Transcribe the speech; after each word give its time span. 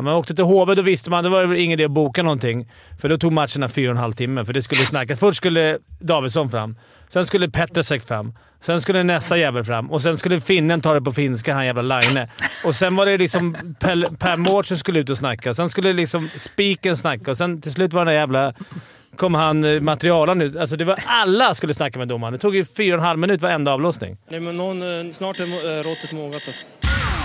Ja, 0.00 0.04
man 0.04 0.14
åkte 0.14 0.34
till 0.34 0.44
HV, 0.44 0.74
då 0.74 0.82
visste 0.82 1.10
man. 1.10 1.24
Då 1.24 1.30
var 1.30 1.46
det 1.46 1.60
ingen 1.60 1.80
idé 1.80 1.84
att 1.84 1.90
boka 1.90 2.22
någonting. 2.22 2.68
För 3.00 3.08
då 3.08 3.18
tog 3.18 3.32
matcherna 3.32 3.68
fyra 3.68 3.90
och 3.90 3.96
en 3.96 4.02
halv 4.02 4.12
timme, 4.12 4.44
för 4.44 4.52
det 4.52 4.62
skulle 4.62 4.80
snackas. 4.80 5.20
Först 5.20 5.36
skulle 5.36 5.78
Davidsson 5.98 6.50
fram. 6.50 6.76
Sen 7.08 7.26
skulle 7.26 7.48
Petrasek 7.50 8.02
fram. 8.02 8.32
Sen 8.60 8.80
skulle 8.80 9.02
nästa 9.02 9.36
jävel 9.36 9.64
fram. 9.64 9.90
Och 9.90 10.02
sen 10.02 10.18
skulle 10.18 10.40
finnen 10.40 10.80
ta 10.80 10.94
det 10.94 11.00
på 11.00 11.12
finska, 11.12 11.54
han 11.54 11.66
jävla 11.66 11.82
Laine. 11.82 12.26
Och 12.64 12.74
sen 12.74 12.96
var 12.96 13.06
det 13.06 13.18
liksom 13.18 13.56
Per, 13.80 14.16
per 14.16 14.36
Mård 14.36 14.66
som 14.66 14.78
skulle 14.78 14.98
ut 14.98 15.10
och 15.10 15.18
snacka. 15.18 15.54
Sen 15.54 15.68
skulle 15.68 15.92
liksom 15.92 16.28
Spiken 16.36 16.96
snacka 16.96 17.30
och 17.30 17.36
sen 17.36 17.60
till 17.60 17.72
slut 17.72 17.92
var 17.92 18.00
den 18.04 18.14
där 18.14 18.20
jävla 18.20 18.54
kom 19.16 19.34
han 19.34 19.64
eh, 19.64 19.80
materialen 19.80 20.42
ut. 20.42 20.56
Alltså 20.56 20.76
det 20.76 20.84
var 20.84 20.98
alla 21.06 21.54
skulle 21.54 21.74
snacka 21.74 21.98
med 21.98 22.08
domaren. 22.08 22.32
Det 22.32 22.38
tog 22.38 22.56
ju 22.56 22.64
fyra 22.64 22.94
och 22.94 23.00
en 23.00 23.06
halv 23.06 23.18
minut 23.18 23.42
varenda 23.42 23.72
avlossning. 23.72 24.16
Nej, 24.30 24.40
men 24.40 24.56
någon, 24.56 25.06
eh, 25.06 25.12
snart 25.12 25.40
är 25.40 25.42
eh, 25.42 25.82
råttet 25.82 26.12
mogat 26.12 26.34
alltså. 26.34 26.66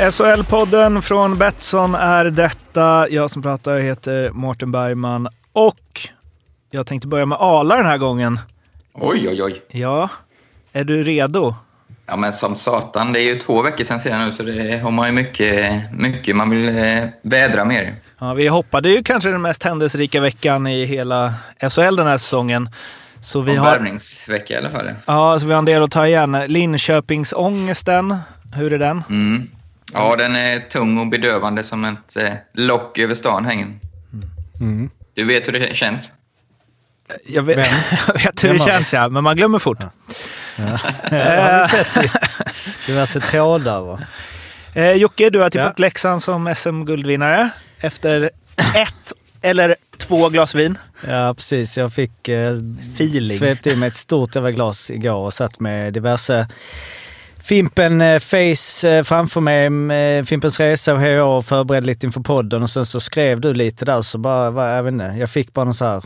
SHL-podden 0.00 1.00
från 1.00 1.38
Betsson 1.38 1.94
är 1.94 2.24
detta. 2.24 3.06
Jag 3.10 3.30
som 3.30 3.42
pratar 3.42 3.76
heter 3.76 4.30
Mårten 4.30 4.72
Bergman 4.72 5.28
och 5.52 6.00
jag 6.70 6.86
tänkte 6.86 7.08
börja 7.08 7.26
med 7.26 7.38
Ala 7.40 7.76
den 7.76 7.86
här 7.86 7.98
gången. 7.98 8.38
Oj, 8.94 9.28
oj, 9.28 9.42
oj. 9.42 9.62
Ja, 9.68 10.08
är 10.72 10.84
du 10.84 11.04
redo? 11.04 11.54
Ja, 12.06 12.16
men 12.16 12.32
som 12.32 12.56
satan. 12.56 13.12
Det 13.12 13.20
är 13.20 13.24
ju 13.24 13.38
två 13.38 13.62
veckor 13.62 13.84
sedan 13.84 14.00
sedan 14.00 14.26
nu, 14.26 14.32
så 14.32 14.42
det 14.42 14.78
har 14.82 14.90
man 14.90 15.06
ju 15.06 15.12
mycket, 15.12 15.82
mycket 15.92 16.36
man 16.36 16.50
vill 16.50 16.78
eh, 16.78 17.04
vädra 17.22 17.64
mer. 17.64 17.94
Ja, 18.18 18.34
vi 18.34 18.48
hoppade 18.48 18.90
ju 18.90 19.02
kanske 19.02 19.30
den 19.30 19.42
mest 19.42 19.62
händelserika 19.62 20.20
veckan 20.20 20.66
i 20.66 20.84
hela 20.84 21.34
SHL 21.70 21.96
den 21.96 22.06
här 22.06 22.18
säsongen. 22.18 22.68
Så 23.20 23.40
vi 23.40 23.56
har, 23.56 23.70
Värvningsvecka 23.70 24.54
i 24.54 24.56
alla 24.56 24.70
fall. 24.70 24.90
ja, 25.06 25.38
så 25.40 25.46
vi 25.46 25.52
har 25.52 25.58
en 25.58 25.64
del 25.64 25.82
att 25.82 25.90
ta 25.90 26.06
igen. 26.06 26.36
Linköpingsångesten, 26.46 28.16
hur 28.54 28.72
är 28.72 28.78
den? 28.78 29.02
Mm. 29.08 29.50
Ja, 29.92 30.16
den 30.16 30.36
är 30.36 30.60
tung 30.60 30.98
och 30.98 31.06
bedövande 31.06 31.62
som 31.62 31.84
ett 31.84 32.16
eh, 32.16 32.32
lock 32.54 32.98
över 32.98 33.14
stan 33.14 33.44
hänger. 33.44 33.66
Du 35.14 35.24
vet 35.24 35.48
hur 35.48 35.52
det 35.52 35.76
känns? 35.76 36.12
Jag 37.26 37.42
vet, 37.42 37.58
jag 38.06 38.14
vet 38.14 38.44
hur 38.44 38.48
det 38.48 38.54
Vem 38.54 38.62
av 38.62 38.66
känns 38.66 38.92
ja, 38.94 39.08
men 39.08 39.24
man 39.24 39.36
glömmer 39.36 39.58
fort. 39.58 39.78
Jag 40.56 40.64
har 41.12 41.68
sett 41.68 42.04
i 42.04 42.10
diverse 42.86 43.20
trådar. 43.20 43.80
Va? 43.80 44.00
Eh, 44.74 44.92
Jocke, 44.92 45.30
du 45.30 45.38
har 45.38 45.50
tippat 45.50 45.74
Ja. 45.76 45.82
Leksand 45.82 46.22
som 46.22 46.54
SM-guldvinnare 46.56 47.50
efter 47.80 48.30
ett 48.74 49.12
eller 49.42 49.76
två 49.98 50.28
glas 50.28 50.54
vin. 50.54 50.78
Ja, 51.06 51.34
precis. 51.34 51.78
Jag 51.78 51.92
fick 51.92 52.28
eh, 52.28 52.52
Feeling. 52.94 53.38
svepte 53.38 53.70
i 53.70 53.76
mig 53.76 53.86
ett 53.86 53.94
stort 53.94 54.34
jävla 54.34 54.50
glas 54.50 54.90
igår 54.90 55.14
och 55.14 55.34
satt 55.34 55.60
med 55.60 55.92
diverse 55.92 56.48
Fimpen 57.42 58.00
eh, 58.00 58.18
Face 58.18 58.88
eh, 58.88 59.02
framför 59.04 59.40
mig, 59.40 59.70
med 59.70 60.28
Fimpens 60.28 60.60
Resa 60.60 60.94
och 60.94 61.02
jag 61.02 61.38
och 61.38 61.46
förberedde 61.46 61.86
lite 61.86 62.06
inför 62.06 62.20
podden 62.20 62.62
och 62.62 62.70
sen 62.70 62.86
så 62.86 63.00
skrev 63.00 63.40
du 63.40 63.54
lite 63.54 63.84
där 63.84 64.02
så 64.02 64.18
bara, 64.18 64.76
jag 64.76 64.82
vet 64.82 64.92
inte, 64.92 65.04
jag 65.18 65.30
fick 65.30 65.52
bara 65.52 65.64
någon 65.64 65.74
så 65.74 65.84
här 65.84 66.02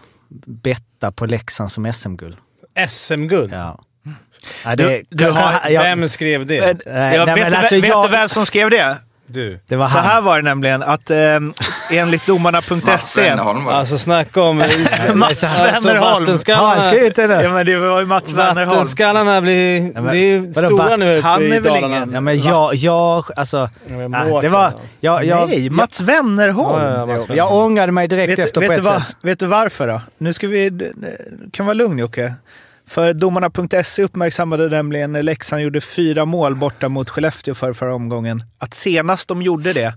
betta 0.46 1.12
på 1.12 1.26
Leksand 1.26 1.72
som 1.72 1.92
SM-guld. 1.92 2.36
SM-guld? 2.88 3.52
Ja. 3.52 3.80
Ja, 4.64 4.76
det, 4.76 4.84
Du- 4.84 5.02
du 5.10 5.30
har- 5.30 5.70
jag- 5.70 5.82
Vem 5.82 6.08
skrev 6.08 6.46
det? 6.46 6.58
Eh, 6.58 6.76
Nej, 6.86 7.16
ja, 7.16 7.24
nej, 7.24 7.34
vet 7.34 7.44
men 7.44 7.54
alltså, 7.54 7.74
vet 7.74 7.84
jag- 7.88 8.04
du 8.04 8.10
vem 8.10 8.28
som 8.28 8.46
skrev 8.46 8.70
det? 8.70 8.96
Du. 9.26 9.58
det 9.68 9.76
var 9.76 9.86
Så 9.86 9.98
han. 9.98 10.04
här 10.06 10.20
var 10.20 10.36
det 10.36 10.42
nämligen 10.42 10.82
att 10.82 11.10
eh, 11.10 11.18
enligt 11.90 12.26
domarna.se... 12.26 13.34
Var 13.34 13.54
det. 13.70 13.76
Alltså 13.76 13.98
snacka 13.98 14.42
om... 14.42 14.56
Mats 15.14 15.44
alltså, 15.44 15.62
Wennerholm. 15.62 16.26
Har 16.48 16.54
han 16.66 16.82
skrivit 16.82 17.16
det? 17.16 17.22
Ja, 17.42 17.50
men 17.50 17.66
det 17.66 17.76
var 17.76 18.00
ju 18.00 18.06
Mats 18.06 18.32
Wennerholm. 18.32 18.68
vattenskallarna 18.70 19.40
blir, 19.40 19.80
men- 19.94 20.06
blir 20.08 20.54
vadå, 20.54 20.76
stora 20.76 20.96
nu 20.96 21.18
uppe 21.18 21.26
han 21.26 21.42
i 21.42 21.50
är 21.50 21.60
väl 21.60 21.84
ingen- 21.84 22.12
Ja 22.12 22.20
men 22.20 22.38
jag, 22.40 22.74
jag, 22.74 23.24
alltså... 23.36 23.70
men 23.86 24.00
ja, 24.00 24.08
Mårten 24.08 24.40
det 24.42 24.48
var... 24.48 24.72
Jag, 25.00 25.24
jag, 25.24 25.48
Nej, 25.48 25.70
Mats 25.70 26.00
Wennerholm. 26.00 26.82
Ja, 26.84 26.96
ja, 26.98 27.06
Mats 27.06 27.24
jag, 27.28 27.36
jag 27.36 27.52
ångrade 27.54 27.92
mig 27.92 28.08
direkt 28.08 28.30
Vet, 28.38 28.38
efter 28.46 28.60
vet, 28.60 28.68
på 28.68 28.74
du 28.74 28.80
ett 28.80 28.86
vad, 28.86 29.02
sätt. 29.06 29.16
vet 29.22 29.38
du 29.40 29.46
varför 29.46 29.88
då? 29.88 30.00
Nu 30.18 30.32
ska 30.32 30.48
vi... 30.48 30.90
Kan 31.52 31.66
vara 31.66 31.74
lugn 31.74 31.98
Jocke. 31.98 32.34
För 32.86 33.12
domarna.se 33.14 34.02
uppmärksammade 34.02 34.68
nämligen 34.68 35.12
när 35.12 35.22
Leksand 35.22 35.62
gjorde 35.62 35.80
fyra 35.80 36.24
mål 36.24 36.56
borta 36.56 36.88
mot 36.88 37.10
Skellefteå 37.10 37.54
för 37.54 37.72
förra 37.72 37.94
omgången. 37.94 38.42
Att 38.58 38.74
senast 38.74 39.28
de 39.28 39.42
gjorde 39.42 39.72
det 39.72 39.94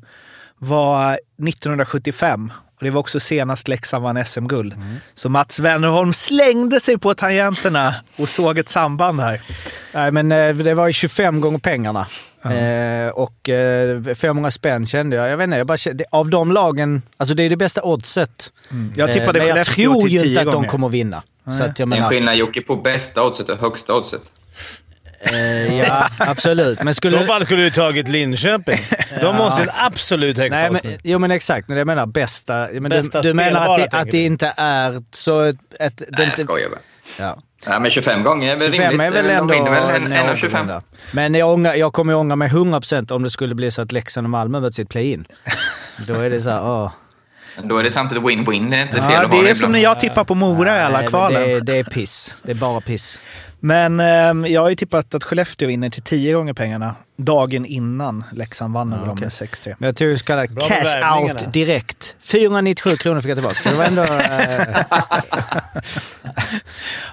var 0.58 1.20
1975. 1.48 2.52
Och 2.80 2.84
det 2.86 2.90
var 2.90 3.00
också 3.00 3.20
senast 3.20 3.68
Leksand 3.68 4.04
vann 4.04 4.26
SM-guld. 4.26 4.74
Så 5.16 5.30
Mats 5.30 5.60
Wennerholm 5.60 6.14
slängde 6.14 6.80
sig 6.80 6.98
på 6.98 7.14
tangenterna 7.14 7.96
och 8.18 8.30
såg 8.30 8.58
ett 8.60 8.70
samband 8.70 9.20
här. 9.22 9.42
Nej 9.92 10.12
men 10.12 10.32
eh, 10.32 10.56
det 10.56 10.74
var 10.74 10.88
ju 10.88 10.94
25 10.94 11.42
gånger 11.42 11.60
pengarna. 11.60 12.08
Eh, 12.44 13.10
och 13.10 13.50
eh, 13.50 14.16
500 14.16 14.52
spänn 14.52 14.86
kände 14.86 15.16
jag. 15.16 15.30
Jag 15.30 15.38
vet 15.38 15.44
inte, 15.44 15.58
jag 15.58 15.68
bara 15.68 15.78
kände, 15.78 16.04
av 16.12 16.30
de 16.30 16.52
lagen, 16.52 17.02
alltså 17.18 17.36
det 17.36 17.44
är 17.44 17.50
det 17.50 17.58
bästa 17.58 17.84
oddset. 17.84 18.52
Jag 18.96 19.12
tippade 19.12 19.40
Eh, 19.40 19.46
men 19.48 19.58
jag 19.58 19.66
tror 19.66 20.10
ju 20.10 20.26
inte 20.26 20.42
att 20.42 20.52
de 20.52 20.66
kommer 20.66 20.88
att 20.88 20.94
vinna. 20.94 21.24
Så 21.58 21.64
att 21.64 21.68
jag 21.68 21.74
Det 21.76 21.80
är 21.80 21.84
en 21.84 21.90
menar, 21.90 22.10
skillnad 22.10 22.36
Jocke 22.36 22.62
på 22.62 22.76
bästa 22.76 23.24
oddset 23.24 23.50
och 23.50 23.58
högsta 23.58 23.94
oddset. 23.94 24.32
Eh, 25.20 25.80
ja 25.80 26.08
absolut. 26.18 26.78
Men 26.80 26.88
I 26.88 26.94
skulle... 26.94 27.20
så 27.20 27.26
fall 27.26 27.46
skulle 27.46 27.64
du 27.64 27.70
tagit 27.72 28.08
Linköping. 28.08 28.80
De 29.22 29.36
måste 29.36 29.62
ju 29.62 29.68
absolut 29.78 30.38
högsta 30.38 30.60
Nej, 30.70 30.72
men, 30.84 30.98
jo 31.04 31.20
men 31.20 31.32
exakt, 31.32 31.68
men 31.68 31.78
jag 31.78 31.88
menar 31.88 32.06
bästa. 32.06 32.74
Jag 32.74 32.82
menar, 32.84 32.98
Bästa 32.98 33.22
du, 33.22 33.28
du 33.28 33.34
menar 33.34 33.70
att 33.80 33.92
det, 33.92 33.98
att 33.98 34.12
det 34.12 34.24
inte 34.26 34.54
är 34.58 35.04
så... 35.12 35.42
Ett, 35.42 35.56
ett, 35.80 36.00
Nej, 36.00 36.10
jag 36.18 36.28
inte, 36.28 36.42
skojar 36.42 36.70
bara. 36.70 36.80
ja. 37.20 37.42
Nej, 37.68 37.80
men 37.80 37.92
25 37.92 38.24
gånger 38.24 38.52
är 38.52 38.58
väl 38.58 38.72
25 38.74 38.92
rimligt. 38.92 39.08
är 39.08 39.12
väl 39.12 39.30
ändå 39.30 39.64
väl 39.72 40.02
en- 40.02 40.12
en 40.14 40.30
av 40.30 40.36
25. 40.36 40.52
någorlunda. 40.68 40.82
Men 41.12 41.34
jag, 41.34 41.54
ångrar, 41.54 41.74
jag 41.74 41.94
kommer 41.94 42.14
ju 42.14 42.20
ångra 42.20 42.36
mig 42.36 42.50
100% 42.50 43.12
om 43.12 43.24
det 43.24 43.30
skulle 43.30 43.56
bli 43.56 43.72
så 43.72 43.82
att 43.82 43.92
Leksand 43.92 44.26
och 44.26 44.30
Malmö 44.32 44.60
möts 44.60 44.80
i 44.80 44.82
ett 44.82 44.90
play-in. 44.90 45.26
Då 46.08 46.14
är 46.14 46.30
det 46.30 46.42
så 46.42 46.50
här, 46.50 46.64
åh. 46.64 46.92
Men 47.58 47.68
Då 47.68 47.78
är 47.78 47.84
det 47.84 47.92
samtidigt 47.92 48.24
win-win. 48.24 48.70
Det 48.70 48.78
är 48.78 48.82
inte 48.82 48.96
fel 48.96 49.04
Ja, 49.12 49.18
att 49.18 49.24
ha 49.24 49.28
det 49.32 49.38
är 49.38 49.40
ibland. 49.40 49.58
som 49.58 49.72
när 49.72 49.80
jag 49.80 50.00
tippar 50.00 50.24
på 50.24 50.36
Mora 50.36 50.78
i 50.78 50.80
alla 50.82 50.90
Nej, 50.94 51.02
men 51.02 51.10
kvalen. 51.10 51.42
Det, 51.50 51.60
det 51.60 51.76
är 51.78 51.84
piss. 51.84 52.38
Det 52.44 52.52
är 52.52 52.56
bara 52.56 52.82
piss. 52.82 53.22
Men 53.60 54.00
ehm, 54.00 54.46
jag 54.46 54.62
har 54.62 54.70
ju 54.70 54.76
tippat 54.76 55.16
att 55.16 55.24
Skellefteå 55.24 55.68
vinner 55.68 55.90
till 55.90 56.02
tio 56.04 56.34
gånger 56.34 56.54
pengarna 56.54 56.96
dagen 57.18 57.66
innan 57.66 58.24
Leksand 58.32 58.74
vann 58.74 58.94
över 58.94 59.06
dem 59.06 59.14
okej. 59.14 59.26
med 59.26 59.50
6-3. 59.50 59.76
Men 59.80 59.88
jag 59.88 60.20
så 60.20 60.26
kallad 60.26 60.54
Bra 60.54 60.68
med 60.70 60.84
cash 60.84 61.20
out 61.20 61.54
direkt. 61.54 62.16
497 62.20 62.90
kronor 62.98 63.22
fick 63.22 63.30
jag 63.32 63.38
tillbaka. 63.38 63.56
Så 63.56 63.70
det 63.70 63.76
var 63.76 63.86
ändå... 63.86 64.04
Eh, 64.04 64.84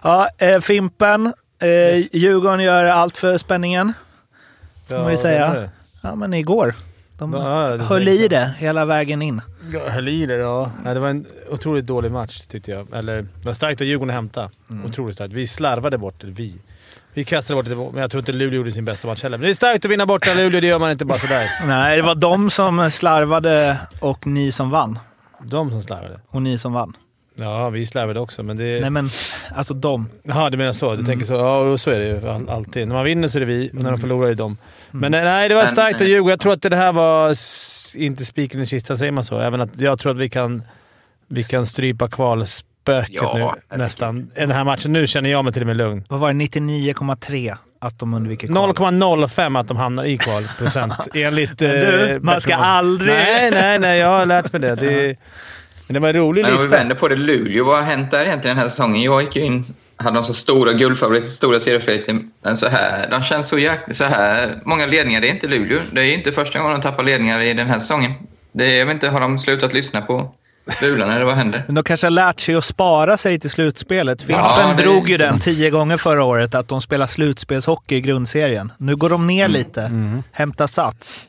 Ja, 0.03 0.29
eh, 0.39 0.61
Fimpen. 0.61 1.27
Eh, 1.59 1.97
Djurgården 2.13 2.61
gör 2.61 2.85
allt 2.85 3.17
för 3.17 3.39
spänningen. 3.39 3.93
Får 4.89 4.99
man 4.99 5.13
ju 5.13 5.19
säga. 5.19 5.71
Ja, 6.01 6.15
men 6.15 6.35
igår. 6.35 6.75
De 7.19 7.33
Ja, 7.33 7.77
höll 7.77 8.09
i 8.09 8.29
det 8.29 8.55
hela 8.59 8.85
vägen 8.85 9.23
in. 9.23 9.41
Ja, 9.73 9.81
höll 9.89 10.09
i 10.09 10.27
det, 10.27 10.35
ja. 10.35 10.71
ja. 10.85 10.95
Det 10.95 11.01
var 11.01 11.09
en 11.09 11.27
otroligt 11.51 11.87
dålig 11.87 12.13
match 12.13 12.41
tyckte 12.41 12.71
jag. 12.71 12.87
Eller, 12.95 13.17
det 13.23 13.47
var 13.47 13.55
starkt 13.55 13.81
av 13.81 13.87
Djurgården 13.87 14.11
att 14.11 14.15
hämta. 14.15 14.51
Otroligt 14.87 15.15
starkt. 15.15 15.35
Vi 15.35 15.47
slarvade 15.47 15.99
bort 15.99 16.15
det. 16.21 16.27
Vi. 16.27 16.55
Vi 17.15 17.25
kastade 17.25 17.57
bort 17.57 17.69
det, 17.69 17.93
men 17.93 18.01
jag 18.01 18.11
tror 18.11 18.19
inte 18.19 18.33
Luleå 18.33 18.57
gjorde 18.57 18.73
sin 18.73 18.85
bästa 18.85 19.09
match 19.09 19.23
heller. 19.23 19.39
Men 19.39 19.45
det 19.45 19.51
är 19.53 19.55
starkt 19.55 19.85
att 19.85 19.91
vinna 19.91 20.07
borta 20.07 20.35
Luleå, 20.35 20.61
det 20.61 20.67
gör 20.67 20.79
man 20.79 20.91
inte 20.91 21.05
bara 21.05 21.19
sådär. 21.19 21.51
Nej, 21.67 21.97
det 21.97 22.03
var 22.03 22.15
de 22.15 22.51
som 22.51 22.91
slarvade 22.91 23.79
och 24.01 24.27
ni 24.27 24.53
som 24.53 24.71
vann. 24.71 24.99
De 25.43 25.71
som 25.71 25.83
slarvade. 25.83 26.21
Och 26.29 26.43
ni 26.43 26.59
som 26.59 26.73
vann. 26.73 26.97
Ja, 27.37 27.71
vi 27.71 27.87
slarvade 27.87 28.21
också, 28.21 28.43
men 28.43 28.57
det... 28.57 28.81
Nej, 28.81 28.91
men 28.91 29.11
alltså 29.55 29.75
de. 29.75 30.09
Jaha, 30.23 30.51
du 30.51 30.57
menar 30.59 30.73
så? 30.73 30.95
Du 30.97 31.03
tänker 31.03 31.27
så? 31.27 31.33
Ja, 31.35 31.79
så 31.79 31.91
är 31.91 31.99
det 31.99 32.07
ju 32.07 32.29
all- 32.29 32.49
alltid. 32.49 32.89
När 32.89 32.95
man 32.95 33.05
vinner 33.05 33.29
så 33.29 33.39
är 33.39 33.41
det 33.41 33.47
vi, 33.47 33.71
när 33.73 33.91
de 33.91 34.01
förlorar 34.01 34.25
är 34.27 34.29
det 34.29 34.35
de. 34.35 34.57
Men 34.91 35.13
nej, 35.13 35.49
det 35.49 35.55
var 35.55 35.67
starkt 35.67 36.01
av 36.01 36.07
Djurgården. 36.07 36.31
Jag 36.31 36.41
tror 36.41 36.53
att 36.53 36.63
det 36.63 36.77
här 36.77 36.93
var 36.93 37.37
inte 37.99 38.25
spiken 38.25 38.61
i 38.63 38.67
kistan, 38.67 38.99
säger 38.99 39.13
man 39.13 39.25
så? 39.25 39.39
Även 39.39 39.61
att 39.61 39.81
jag 39.81 39.99
tror 39.99 40.13
att 40.13 40.19
vi 40.19 40.29
kan, 40.29 40.63
vi 41.29 41.45
kan 41.45 41.67
strypa 41.67 42.09
kvalspöket 42.09 43.13
Ja, 43.13 43.57
nu 43.71 43.77
nästan. 43.79 44.31
I 44.37 44.41
den 44.41 44.51
här 44.51 44.65
matchen. 44.65 44.93
Nu 44.93 45.07
känner 45.07 45.31
jag 45.31 45.45
mig 45.45 45.53
till 45.53 45.63
och 45.63 45.67
med 45.67 45.77
lugn. 45.77 46.05
Vad 46.09 46.21
var 46.21 46.33
det? 46.33 46.35
99,3 46.45 47.57
att 47.79 47.99
de 47.99 48.15
undviker 48.15 48.49
kval. 48.49 48.71
0,05 48.71 49.61
att 49.61 49.69
de 49.69 49.77
hamnar 49.77 50.05
i 50.05 50.19
kval 50.19 50.49
procent 50.59 50.93
enligt... 51.15 51.61
Men 51.61 51.71
du, 51.71 52.07
eh, 52.11 52.21
man 52.21 52.41
ska 52.41 52.55
aldrig- 52.55 53.15
Nej, 53.15 53.51
nej, 53.51 53.79
nej. 53.79 53.99
Jag 53.99 54.09
har 54.09 54.27
lärt 54.27 54.53
mig 54.53 54.61
det. 54.61 54.75
det 54.75 55.17
men 55.87 55.95
det 55.95 56.01
var 56.01 56.09
en 56.09 56.15
rolig 56.15 56.43
Men 56.43 56.51
om 56.51 56.57
vi 56.57 56.63
lista. 56.63 56.77
vänder 56.79 56.95
på 56.95 57.09
det, 57.09 57.17
Luleå, 57.17 57.65
vad 57.65 57.77
har 57.77 57.83
hänt 57.83 58.11
där 58.11 58.25
egentligen 58.27 58.57
den 58.57 58.63
här 58.63 58.71
säsongen? 58.71 59.03
Jag 59.03 59.23
gick 59.23 59.37
ju 59.37 59.43
in, 59.43 59.65
hade 59.97 60.17
de 60.17 60.25
så 60.25 60.35
stora 60.35 60.73
guldfavoriter, 60.73 61.29
stora 61.29 61.61
seriefavoriter, 61.61 62.21
men 62.43 62.57
så 62.57 62.69
här, 62.69 63.09
de 63.11 63.23
känns 63.23 63.49
så 63.49 63.59
jäkla... 63.59 63.95
Så 63.95 64.05
här 64.05 64.61
många 64.65 64.87
ledningar, 64.87 65.21
det 65.21 65.29
är 65.29 65.35
inte 65.35 65.47
Luleå. 65.47 65.79
Det 65.93 66.01
är 66.01 66.15
inte 66.15 66.33
första 66.33 66.59
gången 66.59 66.75
de 66.77 66.83
tappar 66.83 67.05
ledningar 67.05 67.41
i 67.41 67.55
den 67.55 67.67
här 67.67 67.79
säsongen. 67.79 68.13
Det, 68.53 68.77
jag 68.77 68.87
vet 68.87 68.95
inte, 68.95 69.09
har 69.09 69.21
de 69.21 69.39
slutat 69.39 69.73
lyssna 69.75 70.01
på 70.03 70.35
Bulan 70.81 71.11
eller 71.11 71.25
vad 71.25 71.35
händer? 71.35 71.63
Men 71.67 71.75
de 71.75 71.85
kanske 71.85 72.07
har 72.07 72.11
lärt 72.11 72.41
sig 72.41 72.55
att 72.55 72.65
spara 72.65 73.17
sig 73.17 73.41
till 73.41 73.51
slutspelet. 73.51 74.23
Fimpen 74.23 74.45
Ja, 74.45 74.75
det- 74.77 74.83
drog 74.83 75.09
ju 75.09 75.17
den 75.17 75.41
tio 75.41 75.71
gånger 75.71 75.97
förra 75.97 76.25
året, 76.25 76.55
att 76.55 76.69
de 76.69 76.81
spelar 76.81 77.07
slutspelshockey 77.07 77.97
i 77.97 78.01
grundserien. 78.01 78.73
Nu 78.79 78.97
går 78.97 79.11
de 79.11 79.27
ner 79.27 79.49
lite, 79.49 79.91
hämtar 80.33 80.67
sats. 80.67 81.21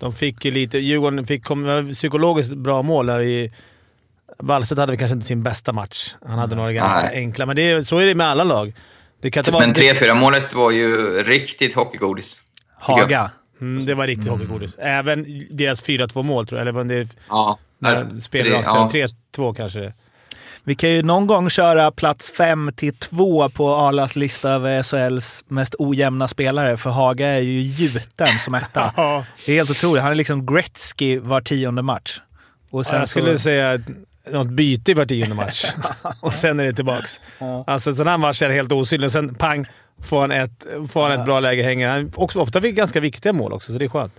De 0.00 0.12
fick 0.14 0.44
ju 0.44 0.50
lite... 0.50 0.78
Djurgården 0.78 1.26
fick 1.26 1.44
kom, 1.44 1.90
psykologiskt 1.94 2.54
bra 2.54 2.82
mål 2.82 3.06
där 3.06 3.20
i... 3.20 3.52
Wallstedt 4.38 4.78
hade 4.78 4.92
väl 4.92 4.98
kanske 4.98 5.14
inte 5.14 5.26
sin 5.26 5.42
bästa 5.42 5.72
match. 5.72 6.14
Han 6.26 6.38
hade 6.38 6.56
några 6.56 6.72
ganska 6.72 7.06
Nej. 7.06 7.16
enkla, 7.16 7.46
men 7.46 7.56
det, 7.56 7.70
är- 7.70 7.82
så 7.82 7.98
är 7.98 8.06
det 8.06 8.14
med 8.14 8.26
alla 8.26 8.44
lag. 8.44 8.74
Det 9.20 9.30
kan 9.30 9.40
inte 9.40 9.50
vara... 9.50 9.66
Men 9.66 9.74
3-4 9.74 10.14
målet 10.14 10.54
var 10.54 10.70
ju 10.70 11.22
riktigt 11.22 11.74
hockeygodis. 11.74 12.40
Haga. 12.74 13.30
Mm, 13.60 13.86
det 13.86 13.94
var 13.94 14.06
riktigt 14.06 14.28
hockeygodis. 14.28 14.74
Även 14.78 15.26
deras 15.50 15.84
4-2 15.84 16.22
mål, 16.22 16.46
tror 16.46 16.58
jag. 16.58 16.62
Eller 16.62 16.72
var 16.72 16.84
det 16.84 17.08
Ja. 17.28 17.58
när 17.78 18.20
spel 18.20 18.46
tre- 18.46 18.54
rakt 18.54 18.94
ja. 18.94 19.06
3-2 19.36 19.54
kanske. 19.54 19.92
Vi 20.64 20.74
kan 20.74 20.90
ju 20.90 21.02
någon 21.02 21.26
gång 21.26 21.50
köra 21.50 21.90
plats 21.92 22.30
5 22.30 22.70
till 22.76 22.96
2 22.96 23.48
på 23.48 23.74
Arlas 23.74 24.16
lista 24.16 24.50
över 24.50 24.82
SHLs 24.82 25.44
mest 25.48 25.74
ojämna 25.78 26.28
spelare, 26.28 26.76
för 26.76 26.90
Haga 26.90 27.26
är 27.28 27.40
ju 27.40 27.60
gjuten 27.62 28.26
som 28.44 28.54
etta. 28.54 28.92
Ja. 28.96 29.24
Det 29.46 29.52
är 29.52 29.56
helt 29.56 29.70
otroligt. 29.70 30.02
Han 30.02 30.10
är 30.10 30.14
liksom 30.16 30.46
Gretzky 30.46 31.18
var 31.18 31.40
tionde 31.40 31.82
match. 31.82 32.20
Och 32.70 32.86
sen 32.86 32.98
jag 32.98 33.08
skulle 33.08 33.36
så, 33.38 33.42
säga 33.42 33.80
något 34.30 34.48
byte 34.48 34.90
i 34.90 34.94
var 34.94 35.06
tionde 35.06 35.34
match. 35.34 35.64
och 36.20 36.32
sen 36.32 36.60
är 36.60 36.64
det 36.64 36.72
tillbaks. 36.72 37.20
Alltså 37.66 37.90
en 37.90 37.96
sån 37.96 38.06
här 38.06 38.18
match 38.18 38.42
är 38.42 38.50
helt 38.50 38.72
osynlig 38.72 39.06
och 39.06 39.12
sen 39.12 39.34
pang 39.34 39.66
får 40.02 40.20
han 40.20 40.30
ett, 40.30 40.66
får 40.88 41.02
han 41.02 41.20
ett 41.20 41.24
bra 41.24 41.40
läge 41.40 41.62
hänger. 41.62 41.88
Han 41.88 42.10
också, 42.16 42.40
ofta 42.40 42.60
fick 42.60 42.76
ganska 42.76 43.00
viktiga 43.00 43.32
mål 43.32 43.52
också, 43.52 43.72
så 43.72 43.78
det 43.78 43.84
är 43.84 43.88
skönt. 43.88 44.12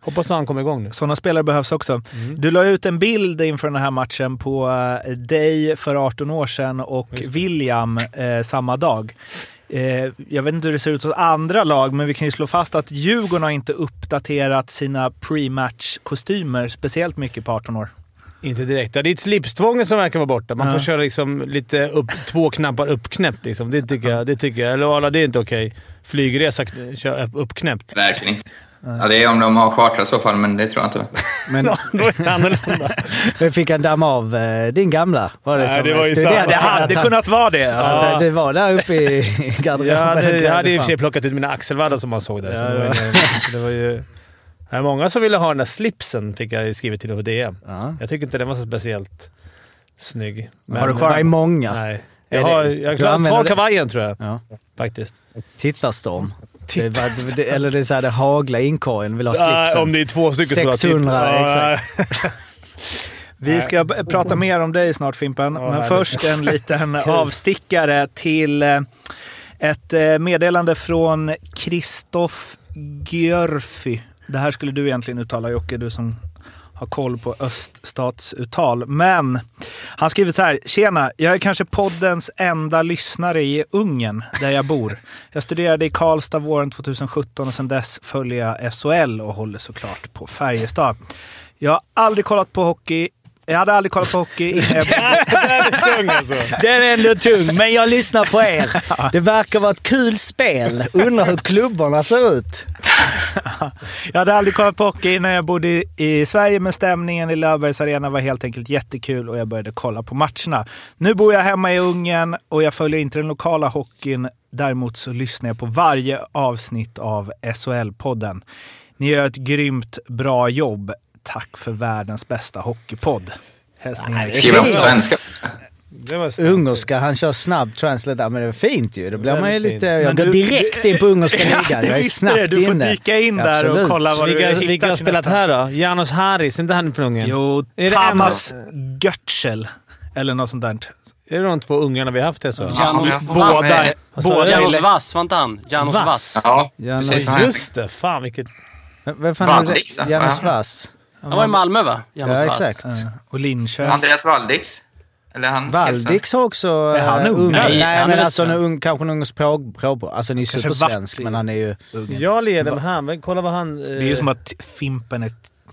Hoppas 0.00 0.26
att 0.26 0.36
han 0.36 0.46
kommer 0.46 0.60
igång 0.60 0.82
nu. 0.82 0.90
sådana 0.90 1.16
spelare 1.16 1.44
behövs 1.44 1.72
också. 1.72 2.02
Du 2.36 2.50
la 2.50 2.64
ut 2.64 2.86
en 2.86 2.98
bild 2.98 3.40
inför 3.40 3.68
den 3.68 3.82
här 3.82 3.90
matchen 3.90 4.38
på 4.38 4.68
eh, 5.06 5.12
dig 5.12 5.76
för 5.76 6.06
18 6.06 6.30
år 6.30 6.46
sedan 6.46 6.80
och 6.80 7.08
William 7.28 7.98
eh, 7.98 8.42
samma 8.44 8.76
dag. 8.76 9.14
Eh, 9.68 10.12
jag 10.28 10.42
vet 10.42 10.54
inte 10.54 10.68
hur 10.68 10.72
det 10.72 10.78
ser 10.78 10.92
ut 10.92 11.02
hos 11.02 11.12
andra 11.12 11.64
lag, 11.64 11.92
men 11.92 12.06
vi 12.06 12.14
kan 12.14 12.26
ju 12.26 12.32
slå 12.32 12.46
fast 12.46 12.74
att 12.74 12.90
Djurgården 12.90 13.42
har 13.42 13.50
inte 13.50 13.72
uppdaterat 13.72 14.70
sina 14.70 15.10
pre-match-kostymer 15.10 16.68
speciellt 16.68 17.16
mycket 17.16 17.44
på 17.44 17.52
18 17.52 17.76
år. 17.76 17.88
Inte 18.44 18.64
direkt. 18.64 18.96
Ja, 18.96 19.02
det 19.02 19.10
är 19.10 19.16
slipstvånget 19.16 19.88
som 19.88 19.98
verkar 19.98 20.18
vara 20.18 20.26
borta. 20.26 20.54
Man 20.54 20.66
Ja. 20.66 20.72
får 20.72 20.80
köra 20.80 20.96
liksom 20.96 21.42
lite 21.42 21.88
upp, 21.88 22.10
två 22.26 22.50
knappar 22.50 22.86
uppknäppt. 22.86 23.44
Liksom. 23.44 23.70
Det, 23.70 23.82
tycker 23.82 24.08
jag, 24.08 24.26
det 24.26 24.36
tycker 24.36 24.62
jag. 24.62 24.72
Eller 24.72 24.96
Arla, 24.96 25.10
det 25.10 25.18
är 25.18 25.24
inte 25.24 25.38
okej. 25.38 25.74
Flygresa, 26.04 26.64
kör 26.96 27.22
upp, 27.24 27.30
uppknäppt. 27.34 27.96
Verkligen 27.96 28.34
inte. 28.34 28.48
Ja, 29.00 29.08
det 29.08 29.22
är 29.22 29.28
om 29.30 29.40
de 29.40 29.56
har 29.56 29.70
chartrat 29.70 30.06
i 30.06 30.10
så 30.10 30.18
fall, 30.18 30.36
men 30.36 30.56
det 30.56 30.66
tror 30.66 30.84
jag 30.84 30.88
inte. 30.88 31.06
Men 31.52 31.64
Då 31.92 32.04
är 32.04 32.22
det 32.24 32.30
annorlunda. 32.30 32.90
men 33.38 33.52
fick 33.52 33.70
han 33.70 33.82
damma 33.82 34.06
av 34.06 34.36
eh, 34.36 34.66
din 34.72 34.90
gamla? 34.90 35.30
Var 35.42 35.58
det 35.58 35.64
Nej, 35.66 35.82
det 35.82 35.94
var 35.94 36.06
ju 36.06 36.16
samma. 36.16 36.46
Det 36.46 36.54
hade 36.54 36.94
kunnat 36.94 37.28
vara 37.28 37.50
det. 37.50 37.64
Alltså. 37.76 37.92
Alltså, 37.94 38.18
Det 38.24 38.30
var 38.30 38.52
där 38.52 38.72
uppe 38.74 38.94
i 38.94 39.54
garderoben. 39.58 39.86
Jag 39.94 40.06
hade, 40.06 40.38
jag 40.40 40.54
hade 40.54 40.70
i 40.70 40.78
och 40.78 40.82
för 40.82 40.86
sig 40.86 40.96
plockat 40.98 41.24
ut 41.24 41.32
mina 41.32 41.48
axelvaddar 41.48 41.98
som 41.98 42.10
man 42.10 42.20
såg 42.20 42.42
där. 42.42 42.56
så 42.56 42.62
Ja, 42.62 42.68
det, 42.68 42.78
var, 42.78 42.94
ju- 42.94 43.12
det 43.52 43.58
var 43.58 43.70
ju... 43.70 44.02
Det 44.74 44.78
är 44.78 44.82
många 44.82 45.10
som 45.10 45.22
ville 45.22 45.36
ha 45.36 45.48
den 45.48 45.56
där 45.56 45.64
slipsen, 45.64 46.36
fick 46.36 46.52
jag 46.52 46.76
skrivit 46.76 47.00
till 47.00 47.10
på 47.10 47.22
DM. 47.22 47.56
Ja. 47.66 47.96
Jag 48.00 48.08
tycker 48.08 48.26
inte 48.26 48.38
den 48.38 48.48
var 48.48 48.54
så 48.54 48.62
speciellt 48.62 49.30
snygg. 49.98 50.50
Men, 50.64 50.80
Har 50.80 50.88
du 50.88 50.96
kvar 50.96 51.08
var 51.10 51.18
ju 51.18 51.24
många. 51.24 51.74
Nej. 51.74 52.04
Jag 52.28 52.42
har, 52.42 52.64
jag 52.64 52.90
har 52.90 52.96
kvar 52.96 53.44
kavajen 53.44 53.88
tror 53.88 54.04
jag. 54.04 54.16
Ja. 54.18 54.40
Faktiskt. 54.76 55.14
Tittarstorm. 55.56 56.32
Det 56.74 56.88
var, 56.88 57.36
det, 57.36 57.50
eller 57.50 57.70
det 57.70 57.78
är 57.78 57.82
så 57.82 57.94
här, 57.94 58.02
det 58.02 58.08
hagla 58.08 58.60
inkorgen, 58.60 59.16
vill 59.16 59.26
ha 59.26 59.34
slipsen. 59.34 59.82
om 59.82 59.92
det 59.92 60.00
är 60.00 60.04
två 60.04 60.32
stycken 60.32 60.56
som 60.56 60.66
har 60.66 60.74
600, 60.74 61.20
tittat. 61.20 61.80
exakt. 62.00 62.34
Vi 63.36 63.60
ska 63.60 63.84
prata 63.84 64.36
mer 64.36 64.60
om 64.60 64.72
dig 64.72 64.94
snart 64.94 65.16
Fimpen, 65.16 65.52
men 65.52 65.72
härligt. 65.72 65.88
först 65.88 66.24
en 66.24 66.44
liten 66.52 66.96
avstickare 66.96 68.08
till 68.14 68.62
eh, 68.62 68.80
ett 69.58 69.92
eh, 69.92 70.18
meddelande 70.18 70.74
från 70.74 71.34
Kristoff 71.54 72.56
Gjörfy. 73.10 74.00
Det 74.26 74.38
här 74.38 74.50
skulle 74.50 74.72
du 74.72 74.86
egentligen 74.86 75.18
uttala 75.18 75.50
Jocke, 75.50 75.76
du 75.76 75.90
som 75.90 76.16
har 76.74 76.86
koll 76.86 77.18
på 77.18 77.34
öststatsuttal. 77.40 78.86
Men 78.86 79.40
han 79.96 80.10
skriver 80.10 80.32
så 80.32 80.42
här. 80.42 80.58
Tjena, 80.66 81.10
jag 81.16 81.34
är 81.34 81.38
kanske 81.38 81.64
poddens 81.64 82.30
enda 82.36 82.82
lyssnare 82.82 83.42
i 83.42 83.64
Ungern, 83.70 84.24
där 84.40 84.50
jag 84.50 84.64
bor. 84.64 84.98
Jag 85.32 85.42
studerade 85.42 85.84
i 85.84 85.90
Karlstad 85.90 86.38
våren 86.38 86.70
2017 86.70 87.48
och 87.48 87.54
sedan 87.54 87.68
dess 87.68 88.00
följer 88.02 88.38
jag 88.46 88.72
SHL 88.72 89.20
och 89.20 89.34
håller 89.34 89.58
såklart 89.58 90.12
på 90.12 90.26
Färjestad. 90.26 90.96
Jag 91.58 91.72
har 91.72 91.80
aldrig 91.94 92.24
kollat 92.24 92.52
på 92.52 92.64
hockey. 92.64 93.08
Jag 93.46 93.58
hade 93.58 93.72
aldrig 93.72 93.92
kollat 93.92 94.12
på 94.12 94.18
hockey 94.18 94.50
innan 94.50 94.64
jag... 94.72 95.96
Tung 95.96 96.08
alltså. 96.08 96.34
Den 96.60 96.82
är 96.82 96.94
ändå 96.94 97.14
tung, 97.14 97.56
men 97.56 97.72
jag 97.72 97.88
lyssnar 97.88 98.24
på 98.24 98.42
er. 98.42 98.82
Det 99.12 99.20
verkar 99.20 99.60
vara 99.60 99.70
ett 99.70 99.82
kul 99.82 100.18
spel. 100.18 100.84
Undrar 100.92 101.24
hur 101.24 101.36
klubborna 101.36 102.02
ser 102.02 102.32
ut. 102.38 102.66
Jag 104.12 104.18
hade 104.18 104.34
aldrig 104.34 104.54
kollat 104.54 104.76
på 104.76 104.84
hockey 104.84 105.18
när 105.18 105.34
jag 105.34 105.44
bodde 105.44 105.68
i, 105.68 105.84
i 105.96 106.26
Sverige, 106.26 106.60
men 106.60 106.72
stämningen 106.72 107.30
i 107.30 107.36
Löfbergs 107.36 107.80
Arena 107.80 108.10
var 108.10 108.20
helt 108.20 108.44
enkelt 108.44 108.68
jättekul 108.68 109.28
och 109.28 109.38
jag 109.38 109.48
började 109.48 109.72
kolla 109.74 110.02
på 110.02 110.14
matcherna. 110.14 110.66
Nu 110.96 111.14
bor 111.14 111.34
jag 111.34 111.40
hemma 111.40 111.72
i 111.74 111.78
Ungern 111.78 112.36
och 112.48 112.62
jag 112.62 112.74
följer 112.74 113.00
inte 113.00 113.18
den 113.18 113.28
lokala 113.28 113.68
hockeyn. 113.68 114.28
Däremot 114.50 114.96
så 114.96 115.12
lyssnar 115.12 115.50
jag 115.50 115.58
på 115.58 115.66
varje 115.66 116.18
avsnitt 116.32 116.98
av 116.98 117.32
SHL-podden. 117.42 118.42
Ni 118.96 119.08
gör 119.10 119.26
ett 119.26 119.36
grymt 119.36 119.98
bra 120.08 120.48
jobb. 120.48 120.92
Tack 121.24 121.56
för 121.56 121.72
världens 121.72 122.28
bästa 122.28 122.60
hockeypodd. 122.60 123.32
Hälsningar. 123.78 124.20
Skriver 124.30 124.62
de 124.62 124.70
på 124.70 124.76
svenska? 124.76 125.16
Det 125.90 126.16
var 126.16 126.30
snabbt. 126.30 126.50
Ungerska, 126.50 126.98
han 126.98 127.16
kör 127.16 127.32
snabb 127.32 127.76
translate 127.76 128.14
där, 128.22 128.30
men 128.30 128.42
det 128.42 128.48
är 128.48 128.52
fint 128.52 128.96
ju. 128.96 129.10
Då 129.10 129.18
blir 129.18 129.40
man 129.40 129.52
ju 129.52 129.58
lite... 129.58 129.72
fint. 129.72 129.82
Jag 129.82 130.04
Men 130.04 130.16
går 130.16 130.24
du- 130.24 130.32
direkt 130.32 130.84
in 130.84 130.98
på 130.98 131.06
ungerska 131.06 131.44
Ja, 131.50 131.58
ligan. 131.68 131.84
Jag 131.86 131.98
är 131.98 132.02
snabbt 132.02 132.36
det. 132.36 132.46
Du 132.46 132.64
får 132.64 132.74
inne. 132.74 132.90
dyka 132.90 133.18
in 133.20 133.36
där 133.36 133.64
och 133.64 133.70
Absolut. 133.70 133.90
kolla 133.90 134.14
vad 134.14 134.28
Vilka, 134.28 134.40
du 134.48 134.54
hittar 134.54 134.66
vilka 134.66 134.88
har 134.88 134.96
spelat 134.96 135.24
nästa. 135.24 135.30
här 135.38 135.48
då? 135.48 135.70
Janos 135.70 136.10
Harris, 136.10 136.58
är 136.58 136.62
inte 136.62 136.74
han 136.74 136.94
från 136.94 137.06
Ungern? 137.06 137.28
Jo, 137.28 137.64
Tamas 137.92 138.54
Götzel. 139.02 139.68
Eller 140.16 140.34
något 140.34 140.50
sånt 140.50 140.62
där. 140.62 140.78
Är 141.28 141.40
det 141.40 141.46
de 141.48 141.60
två 141.60 141.74
ungarna 141.74 142.10
vi 142.10 142.18
har 142.20 142.26
haft 142.26 142.42
det 142.42 142.52
så? 142.52 142.62
Janos 142.78 143.20
Båda 143.26 143.46
Vass. 143.46 143.64
är- 143.70 143.94
Båda 144.22 144.50
Janos 144.50 144.80
Vass, 144.80 145.14
var 145.14 145.20
inte 145.20 145.34
han? 145.34 145.60
Janos 145.68 145.94
Vass. 145.94 146.06
Vass. 146.06 146.40
Ja, 146.44 146.70
Janos-. 146.76 147.24
Ja, 147.26 147.40
just 147.40 147.74
det. 147.74 147.88
Fan 147.88 148.22
vilket... 148.22 148.46
Vem 149.18 149.34
fan 149.34 149.68
är 149.68 149.74
det? 149.74 149.80
va? 149.98 150.06
Janus 150.10 150.34
Ja. 150.42 150.48
Vass? 150.52 150.90
Han 151.28 151.36
var 151.36 151.44
i 151.44 151.48
Malmö 151.48 151.82
va? 151.82 152.00
Janos 152.12 152.38
Ja, 152.40 152.46
Vass. 152.46 152.60
exakt. 152.60 152.84
Ja, 153.04 153.10
Och 153.28 153.40
Linköping. 153.40 153.92
Andreas 153.92 154.24
Valdix. 154.24 154.80
Eller 155.34 155.48
han... 155.48 155.70
Valdix 155.70 156.32
har 156.32 156.44
också... 156.44 156.68
Är 156.68 157.06
han 157.06 157.20
eh, 157.22 157.30
ung? 157.30 157.36
ung? 157.38 157.52
Nej, 157.52 157.78
Nej, 157.78 157.98
han 157.98 158.10
men 158.10 158.18
är 158.18 158.24
alltså 158.24 158.42
en 158.42 158.50
ung, 158.50 158.80
kanske 158.80 159.04
en 159.04 159.10
ungersk 159.10 159.34
påbrå. 159.34 160.08
Alltså 160.08 160.32
han 160.32 160.38
är 160.38 160.42
ju 160.42 160.46
supersvensk, 160.46 161.18
men 161.18 161.34
han 161.34 161.48
är 161.48 161.52
ju 161.54 161.76
Jag 162.08 162.44
leder 162.44 162.72
med 162.72 162.82
han, 162.82 163.04
men 163.04 163.20
kolla 163.20 163.40
vad 163.40 163.52
han... 163.52 163.76
Det 163.76 163.96
är 163.96 164.00
ju 164.02 164.16
som 164.16 164.28
att 164.28 164.52
Fimpen 164.58 165.22
är 165.22 165.32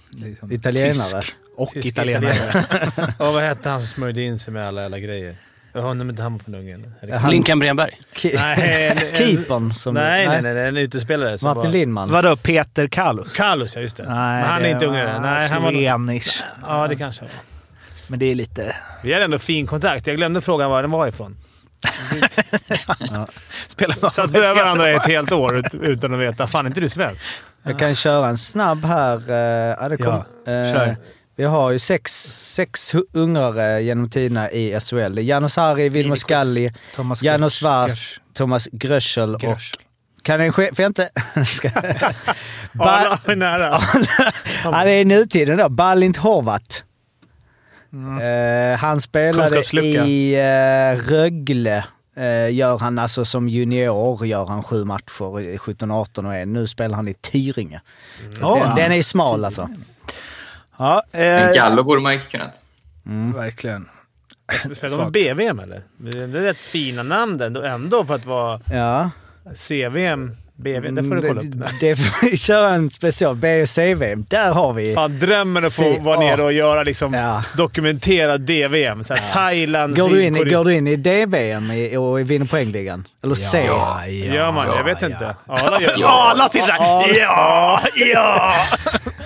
liksom 0.10 0.52
italienare. 0.52 1.22
tysk 1.22 1.36
och 1.58 1.70
Tysk 1.74 1.86
italienare. 1.88 2.66
Ja, 3.20 3.32
vad 3.32 3.44
hette 3.44 3.70
han 3.70 3.80
som 3.80 3.88
smörjde 3.88 4.22
in 4.22 4.40
sig 4.40 4.54
med 4.54 4.68
alla 4.68 4.82
jävla 4.82 5.00
grejer? 5.00 5.36
Jag 5.74 5.82
har 5.82 5.92
inte 5.92 6.24
han 6.24 6.34
var 6.34 6.40
från 6.40 6.56
Ungern. 6.56 6.94
Han- 7.14 7.32
Linkan 7.32 7.60
Bremberg. 7.60 7.98
Ki- 8.16 8.32
Nej, 8.36 9.12
Keepern 9.16 9.74
som... 9.74 9.94
Nej, 9.94 10.28
nej, 10.28 10.42
nej, 10.42 10.54
nej. 10.54 10.68
En 10.68 10.78
utespelare 10.78 11.38
som 11.38 11.48
Martin 11.48 11.64
var... 11.64 11.70
Lindman. 11.72 12.12
Vadå, 12.12 12.36
Peter 12.36 12.88
Kalus? 12.88 13.34
Carlos, 13.34 13.76
ja 13.76 13.82
just 13.82 13.98
det. 13.98 14.04
Nej, 14.04 14.14
men 14.42 14.50
han 14.50 14.60
är 14.60 14.64
det 14.64 14.70
inte 14.70 14.88
var 14.88 14.94
ungrare. 14.94 15.20
Nej, 15.20 15.48
han 15.50 15.64
var... 15.64 15.72
Slenish. 15.72 16.44
Ja, 16.68 16.88
det 16.88 16.96
kanske 16.96 17.22
var. 17.22 17.32
Men 18.08 18.20
det 18.20 18.32
är 18.32 18.36
lite... 18.36 18.76
Vi 19.04 19.14
hade 19.14 19.26
ändå 19.26 19.40
fin 19.40 19.68
kontakt. 19.68 20.08
Jag 20.08 20.18
glömde 20.18 20.42
fråga 20.42 20.68
var 20.68 20.82
den 20.82 20.92
var 20.92 21.08
ifrån. 21.08 21.36
Spelar 23.68 23.96
man 24.02 24.12
Satt 24.12 24.32
bredvid 24.32 24.64
varandra 24.64 24.92
i 24.92 24.96
ett 24.96 25.08
helt 25.08 25.32
år 25.32 25.58
ut, 25.58 25.74
utan 25.74 26.14
att 26.14 26.20
veta. 26.20 26.48
Fan, 26.48 26.66
är 26.66 26.70
inte 26.70 26.82
du 26.82 26.90
svensk? 26.90 27.24
Jag 27.64 27.80
kan 27.80 27.96
köra 27.96 28.28
en 28.28 28.38
snabb 28.38 28.86
här. 28.86 29.16
eh, 29.32 29.76
Ja, 29.82 29.90
det 29.90 29.98
kom, 29.98 30.24
Ja, 30.46 30.52
eh, 30.52 30.74
kör. 30.74 30.96
Vi 31.36 31.44
har 31.44 31.72
ju 31.72 31.80
sex, 31.80 32.12
sex 32.54 32.96
ungrare 33.14 33.82
genom 33.84 34.10
tiderna 34.10 34.52
i 34.52 34.80
SHL. 34.80 35.16
Det 35.16 35.22
är 35.22 35.24
Janos 35.24 35.56
Harry, 35.56 35.90
Vilmos 35.90 36.20
Skalli, 36.20 36.74
Thomas 36.96 37.24
Janos 37.24 37.62
Vass, 37.62 38.16
Thomas 38.34 38.68
Gröschel 38.72 39.36
och... 39.36 39.58
Kan 40.24 40.42
en 40.42 40.54
chef... 40.54 40.76
Får 40.76 40.84
jag 40.84 40.90
inte... 40.90 41.04
Arla 42.80 43.20
är 43.26 43.36
nära. 43.36 43.80
Han 44.64 44.88
är 44.88 44.88
i 44.88 45.06
nutiden 45.06 45.58
då. 45.58 45.70
Balint 45.70 46.18
Horvat. 46.18 46.84
Eh, 47.94 48.80
han 48.80 49.02
spelade 49.02 49.64
i 50.08 50.36
uh, 50.36 51.12
Rögle. 51.12 51.86
Eh, 52.16 52.54
gör 52.54 52.78
han 52.78 53.00
alltså 53.00 53.26
som 53.26 53.50
junior 53.50 54.26
gör 54.26 54.46
han 54.46 54.64
sju 54.64 54.86
matcher, 54.86 55.40
i 55.40 55.58
17-18 55.58 56.28
och 56.28 56.36
en. 56.36 56.54
Nu 56.54 56.68
spelar 56.68 56.96
han 56.96 57.08
i 57.08 57.14
Tyringe. 57.14 57.82
Ja. 58.40 58.56
den, 58.56 58.76
den 58.76 58.92
är 58.92 59.04
smal 59.04 59.46
alltså. 59.46 59.70
Ja, 60.82 61.04
En 61.12 61.48
eh, 61.50 61.54
Gallo 61.54 61.84
borde 61.84 62.02
man 62.02 62.14
ju 62.14 62.20
kunnat. 62.20 62.52
verkligen. 63.36 63.90
Spelar 64.76 64.98
de 64.98 65.12
BVM 65.12 65.60
eller? 65.60 65.82
Det 65.98 66.20
är 66.20 66.28
rätt 66.28 66.58
fina 66.58 67.04
namn 67.04 67.42
ändå, 67.42 67.62
ändå 67.62 68.06
för 68.06 68.16
att 68.16 68.26
vara 68.26 68.62
Ja. 68.74 69.10
CVM. 69.56 70.38
BV, 70.56 70.92
det 70.92 71.04
får 71.04 71.16
du 71.16 71.22
kolla 71.22 71.42
upp. 71.42 71.54
Mm, 71.54 71.60
Det, 71.80 71.90
det 71.90 71.96
får 71.96 72.30
vi 72.30 72.38
köra 72.38 72.70
en 72.74 72.90
special. 72.90 73.36
B 73.36 73.62
och 73.62 73.68
CV. 73.76 74.16
Där 74.28 74.52
har 74.52 74.74
vi... 74.74 74.94
Fan, 74.94 75.20
drömmen 75.20 75.66
att 75.66 75.74
få 75.74 76.00
vara 76.00 76.20
nere 76.20 76.44
och 76.44 76.54
göra 76.54 76.84
liksom 76.84 77.14
Ja. 77.14 77.44
dokumenterad 77.58 78.42
DVM. 78.42 79.04
Så 79.04 79.14
här, 79.16 79.30
Thailand, 79.34 79.96
Går 79.98 80.10
du, 80.10 80.24
in, 80.24 80.34
går 80.50 80.66
du 80.66 80.74
in 80.76 80.88
i 80.88 80.96
DVM 80.96 81.72
i- 81.72 81.98
och 81.98 82.20
vinner 82.20 82.46
poängligan? 82.46 83.08
Eller 83.24 83.36
C? 83.36 83.64
Ja. 83.68 84.08
Gör 84.08 84.52
man? 84.52 84.68
Jag 84.68 84.84
vet 84.84 85.02
inte. 85.02 85.36
Arla 85.48 85.82
gör 85.82 86.36
det. 86.44 86.50
Sitter 86.52 86.68
såhär 86.68 87.20
ja, 87.20 87.80
ja! 88.14 88.54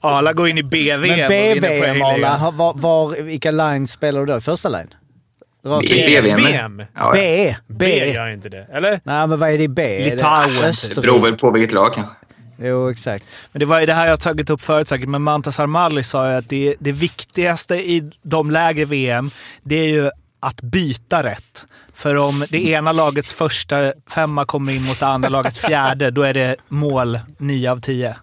Arla 0.00 0.32
går 0.32 0.48
in 0.48 0.58
i 0.58 0.62
BV 0.62 1.06
Men 1.06 1.28
BVM. 1.28 2.02
Arla, 2.02 2.50
var, 2.50 2.74
var, 2.74 3.22
vilka 3.22 3.50
lines 3.50 3.92
spelar 3.92 4.20
du 4.20 4.26
då? 4.26 4.40
Första 4.40 4.68
line? 4.68 4.94
BVM. 5.62 6.44
VM? 6.44 6.82
Ja, 6.94 7.10
B. 7.14 7.56
B 7.66 7.74
B. 7.78 8.12
gör 8.12 8.28
inte 8.28 8.48
det. 8.48 8.66
Eller? 8.72 9.00
Nej, 9.04 9.26
men 9.26 9.38
vad 9.38 9.50
är 9.50 9.58
det 9.58 9.64
i 9.64 9.68
B? 9.68 10.04
Litauen. 10.04 10.72
det 10.94 11.00
beror 11.00 11.18
väl 11.22 11.36
på 11.36 11.50
vilket 11.50 11.72
lag 11.72 11.94
kanske. 11.94 12.14
Jo, 12.62 12.90
exakt. 12.90 13.24
Men 13.52 13.60
det 13.60 13.66
var 13.66 13.80
ju 13.80 13.86
det 13.86 13.92
här 13.92 14.04
jag 14.04 14.12
har 14.12 14.16
tagit 14.16 14.50
upp 14.50 14.62
förut 14.62 14.88
säkert, 14.88 15.08
men 15.08 15.22
Mantas 15.22 15.60
Armali 15.60 16.02
sa 16.02 16.30
ju 16.30 16.36
att 16.36 16.48
det, 16.48 16.74
det 16.78 16.92
viktigaste 16.92 17.74
i 17.74 18.10
de 18.22 18.50
lägre 18.50 18.84
VM, 18.84 19.30
det 19.62 19.76
är 19.76 19.88
ju 19.88 20.10
att 20.40 20.62
byta 20.62 21.22
rätt. 21.22 21.66
För 21.94 22.16
om 22.16 22.44
det 22.50 22.64
ena 22.68 22.92
lagets 22.92 23.32
första 23.32 23.92
femma 24.10 24.44
kommer 24.44 24.72
in 24.72 24.82
mot 24.82 25.00
det 25.00 25.06
andra 25.06 25.28
lagets 25.28 25.60
fjärde, 25.60 26.10
då 26.10 26.22
är 26.22 26.34
det 26.34 26.56
mål 26.68 27.18
9 27.38 27.70
av 27.70 27.80
10. 27.80 28.16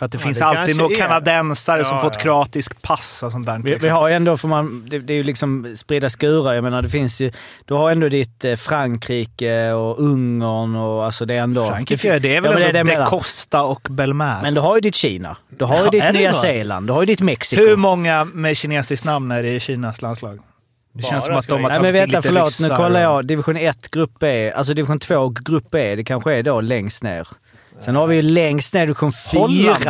För 0.00 0.06
att 0.06 0.12
det 0.12 0.18
Ja, 0.18 0.22
finns 0.24 0.38
det 0.38 0.44
alltid 0.44 0.76
några 0.76 0.94
kanadensare 0.94 1.84
som 1.84 1.96
Ja, 1.96 2.02
fått 2.02 2.14
ja. 2.14 2.20
kroatiskt 2.20 2.82
pass 2.82 3.22
och 3.22 3.32
sånt 3.32 3.46
där. 3.46 3.58
Vi, 3.64 3.74
vi 3.74 3.88
har 3.88 4.10
ändå, 4.10 4.36
för 4.36 4.48
man, 4.48 4.86
det, 4.90 4.98
det 4.98 5.12
är 5.12 5.16
ju 5.16 5.22
liksom 5.22 5.76
spridda 5.76 6.10
skurar. 6.10 6.54
Jag 6.54 6.64
menar, 6.64 6.82
det 6.82 6.88
finns 6.88 7.20
ju... 7.20 7.32
Du 7.64 7.74
har 7.74 7.90
ändå 7.90 8.08
ditt 8.08 8.44
eh, 8.44 8.56
Frankrike 8.56 9.72
och 9.72 9.98
Ungern 9.98 10.76
och 10.76 11.04
alltså 11.04 11.24
det 11.26 11.34
är 11.34 11.38
ändå... 11.38 11.66
Frankrike, 11.66 12.18
det 12.18 12.36
är 12.36 12.40
väl 12.40 12.50
Ja, 12.52 12.66
ändå 12.66 12.78
jag 12.78 12.86
De 12.86 12.92
menar. 12.92 13.06
Costa 13.06 13.62
och 13.62 13.86
Belmer. 13.90 14.38
Men 14.42 14.54
du 14.54 14.60
har 14.60 14.74
ju 14.74 14.80
ditt 14.80 14.94
Kina. 14.94 15.36
Du 15.48 15.64
har 15.64 15.76
ju 15.78 15.84
Ja, 15.84 15.90
ditt 15.90 16.02
det 16.02 16.12
Nya? 16.12 16.32
Zeeland. 16.32 16.86
Du 16.86 16.92
har 16.92 17.02
ju 17.02 17.06
ditt 17.06 17.20
Mexiko. 17.20 17.62
Hur 17.62 17.76
många 17.76 18.24
med 18.24 18.56
kinesiskt 18.56 19.04
namn 19.04 19.30
är 19.30 19.42
det 19.42 19.48
i 19.54 19.60
Kinas 19.60 20.02
landslag? 20.02 20.38
Det 20.92 21.02
Bara 21.02 21.08
känns 21.10 21.24
som 21.24 21.34
att 21.34 21.48
de 21.48 21.64
har 21.64 21.70
jag- 21.70 21.82
Nej 21.82 21.92
men 21.92 22.00
vänta, 22.10 22.22
förlåt. 22.22 22.58
Nu 22.60 22.68
kollar 22.68 23.00
jag. 23.00 23.26
Division 23.26 23.56
1, 23.56 23.90
grupp 23.90 24.12
B. 24.20 24.52
Alltså 24.52 24.74
division 24.74 24.98
2, 25.00 25.28
grupp 25.28 25.66
B. 25.70 25.96
Det 25.96 26.04
kanske 26.04 26.34
är 26.34 26.42
då 26.42 26.60
längst 26.60 27.02
ner. 27.02 27.28
Sen 27.80 27.96
har 27.96 28.06
vi 28.06 28.16
ju 28.16 28.22
längst 28.22 28.74
ner 28.74 28.80
division 28.80 29.12
4. 29.12 29.40
Holland, 29.40 29.84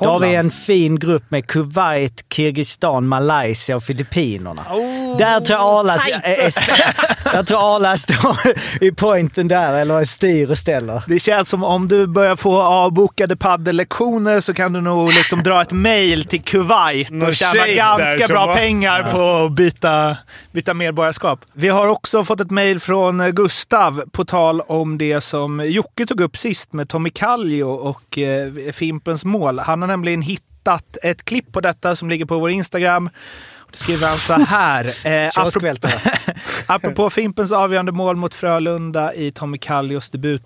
då? 0.00 0.06
Har 0.06 0.20
vi 0.20 0.34
en 0.34 0.50
fin 0.50 0.98
grupp 0.98 1.30
med 1.30 1.46
Kuwait, 1.46 2.24
Kirgizistan, 2.32 3.06
Malaysia 3.08 3.76
och 3.76 3.82
Filippinerna. 3.82 4.64
där 5.18 5.40
tror 5.40 5.58
jag 5.58 5.68
Arla, 5.68 7.42
tror 7.44 7.76
Arla 7.76 7.96
står 7.96 8.36
i 8.80 8.90
pointen 8.92 9.48
där, 9.48 9.72
eller 9.74 10.04
styr 10.04 10.50
och 10.50 10.58
ställer. 10.58 11.02
Det 11.06 11.18
känns 11.20 11.48
som 11.48 11.64
om 11.64 11.88
du 11.88 12.06
börjar 12.06 12.36
få 12.36 12.62
avbokade 12.62 13.36
paddellektioner 13.36 14.40
så 14.40 14.54
kan 14.54 14.72
du 14.72 14.80
nog 14.80 15.12
liksom 15.12 15.42
dra 15.42 15.62
ett 15.62 15.72
mail 15.72 16.24
till 16.24 16.42
Kuwait 16.42 17.22
och 17.22 17.34
tjäna 17.34 17.66
ganska 17.66 18.26
bra 18.26 18.46
var- 18.46 18.54
pengar 18.54 19.12
på 19.12 19.44
att 19.46 19.52
byta, 19.52 20.16
byta 20.52 20.74
medborgarskap. 20.74 21.40
Vi 21.52 21.68
har 21.68 21.88
också 21.88 22.24
fått 22.24 22.40
ett 22.40 22.50
mail 22.50 22.80
från 22.80 23.20
eh, 23.20 23.28
Gustav 23.28 24.02
på 24.12 24.24
tal 24.24 24.60
om 24.60 24.98
det 24.98 25.20
som 25.20 25.60
Jocke 25.66 26.06
tog 26.06 26.20
upp 26.20 26.36
sist 26.36 26.72
med 26.72 26.88
Tommy 26.88 27.10
Kallio 27.26 27.64
och 27.64 28.18
eh, 28.18 28.52
Fimpens 28.72 29.24
mål. 29.24 29.58
Han 29.58 29.82
har 29.82 29.88
nämligen 29.88 30.22
hittat 30.22 30.96
ett 31.02 31.24
klipp 31.24 31.52
på 31.52 31.60
detta 31.60 31.96
som 31.96 32.10
ligger 32.10 32.24
på 32.24 32.38
vår 32.38 32.50
Instagram. 32.50 33.10
Då 33.70 33.76
skriver 33.76 34.06
han 34.06 34.18
så 34.18 34.32
här. 34.32 34.84
Eh, 35.06 35.30
apropå, 35.36 35.88
apropå 36.66 37.10
Fimpens 37.10 37.52
avgörande 37.52 37.92
mål 37.92 38.16
mot 38.16 38.34
Frölunda 38.34 39.14
i 39.14 39.32
Tommy 39.32 39.58
Kallios 39.58 40.10
debut 40.10 40.42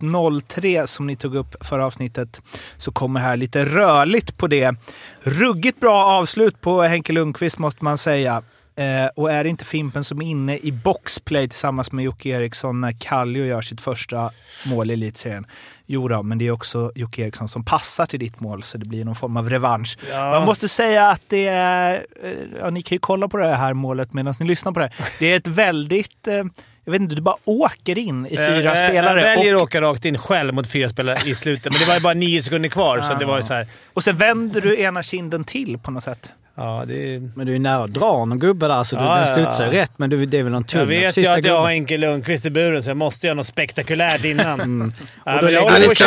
03 0.48 0.86
som 0.86 1.06
ni 1.06 1.16
tog 1.16 1.34
upp 1.34 1.66
förra 1.66 1.86
avsnittet 1.86 2.40
så 2.76 2.92
kommer 2.92 3.20
här 3.20 3.36
lite 3.36 3.64
rörligt 3.64 4.36
på 4.36 4.46
det. 4.46 4.74
Ruggigt 5.22 5.80
bra 5.80 6.04
avslut 6.04 6.60
på 6.60 6.82
Henke 6.82 7.12
Lundqvist 7.12 7.58
måste 7.58 7.84
man 7.84 7.98
säga. 7.98 8.42
Eh, 8.80 9.06
och 9.16 9.32
är 9.32 9.44
det 9.44 9.50
inte 9.50 9.64
Fimpen 9.64 10.04
som 10.04 10.22
är 10.22 10.26
inne 10.26 10.56
i 10.58 10.72
boxplay 10.72 11.48
tillsammans 11.48 11.92
med 11.92 12.04
Jocke 12.04 12.28
Eriksson 12.28 12.80
när 12.80 12.92
Kallio 12.92 13.44
gör 13.44 13.62
sitt 13.62 13.80
första 13.80 14.30
mål 14.66 14.90
i 14.90 14.94
elitserien? 14.94 15.46
Jo 15.86 16.08
då, 16.08 16.22
men 16.22 16.38
det 16.38 16.46
är 16.46 16.50
också 16.50 16.92
Jocke 16.94 17.22
Eriksson 17.22 17.48
som 17.48 17.64
passar 17.64 18.06
till 18.06 18.18
ditt 18.20 18.40
mål 18.40 18.62
så 18.62 18.78
det 18.78 18.84
blir 18.86 19.04
någon 19.04 19.14
form 19.16 19.36
av 19.36 19.50
revansch. 19.50 19.98
Ja. 20.10 20.30
Man 20.30 20.44
måste 20.44 20.68
säga 20.68 21.08
att 21.10 21.22
det 21.28 21.46
är... 21.48 21.94
eh, 22.22 22.30
Ja, 22.60 22.70
ni 22.70 22.82
kan 22.82 22.96
ju 22.96 23.00
kolla 23.00 23.28
på 23.28 23.36
det 23.36 23.54
här 23.56 23.74
målet 23.74 24.12
medan 24.12 24.34
ni 24.40 24.46
lyssnar 24.46 24.72
på 24.72 24.80
det. 24.80 24.90
Det 25.18 25.26
är 25.32 25.36
ett 25.36 25.46
väldigt... 25.46 26.26
eh, 26.26 26.34
Jag 26.84 26.92
vet 26.92 27.00
inte, 27.00 27.14
du 27.14 27.22
bara 27.22 27.36
åker 27.44 27.98
in 27.98 28.26
i 28.26 28.36
fyra 28.36 28.46
Eh, 28.76 28.88
spelare. 28.88 29.20
Jag 29.20 29.36
väljer 29.36 29.54
och, 29.54 29.60
att 29.62 29.66
åka 29.68 29.80
rakt 29.80 30.04
in 30.04 30.18
själv 30.18 30.54
mot 30.54 30.70
fyra 30.72 30.88
spelare 30.88 31.18
i 31.24 31.34
slutet, 31.34 31.72
men 31.72 31.80
det 31.80 31.86
var 31.86 31.94
ju 31.94 32.00
bara 32.00 32.14
nio 32.14 32.42
sekunder 32.42 32.68
kvar. 32.68 33.00
Så 33.00 33.14
det 33.14 33.24
var 33.24 33.36
ju 33.36 33.42
så 33.42 33.54
här, 33.54 33.66
och 33.94 34.04
sen 34.04 34.16
vänder 34.16 34.60
du 34.60 34.80
ena 34.80 35.02
kinden 35.02 35.44
till 35.44 35.78
på 35.78 35.90
något 35.90 36.04
sätt. 36.04 36.32
Ja, 36.60 36.84
det 36.86 37.14
är... 37.14 37.30
Men 37.36 37.46
du 37.46 37.54
är 37.54 37.58
nära 37.58 37.84
att 37.84 37.94
dra 37.94 38.24
någon 38.24 38.38
gubbe 38.38 38.68
där, 38.68 38.84
så 38.84 38.96
du, 38.96 39.02
Ja, 39.02 39.14
den 39.16 39.26
studsar 39.26 39.64
ja. 39.66 39.72
rätt. 39.72 39.90
Men 39.96 40.10
du, 40.10 40.26
det 40.26 40.38
är 40.38 40.42
väl 40.42 40.52
någon 40.52 40.64
tum 40.64 40.80
Jag 40.80 40.86
vet 40.86 41.16
ju 41.18 41.26
att 41.26 41.44
jag 41.44 41.60
har. 41.60 41.68
Henke 41.68 41.96
Lundqvist 41.96 42.44
i 42.46 42.50
buren, 42.50 42.82
så 42.82 42.90
jag 42.90 42.96
måste 42.96 43.26
göra 43.26 43.34
något 43.34 43.46
spektakulärt 43.46 44.24
innan. 44.24 44.60
Mm. 44.60 44.92
Ja, 45.24 45.36
då 45.36 45.42
men 45.42 45.54
jag 45.54 45.62
håller 45.62 45.84
på 45.84 45.90
att 45.90 45.98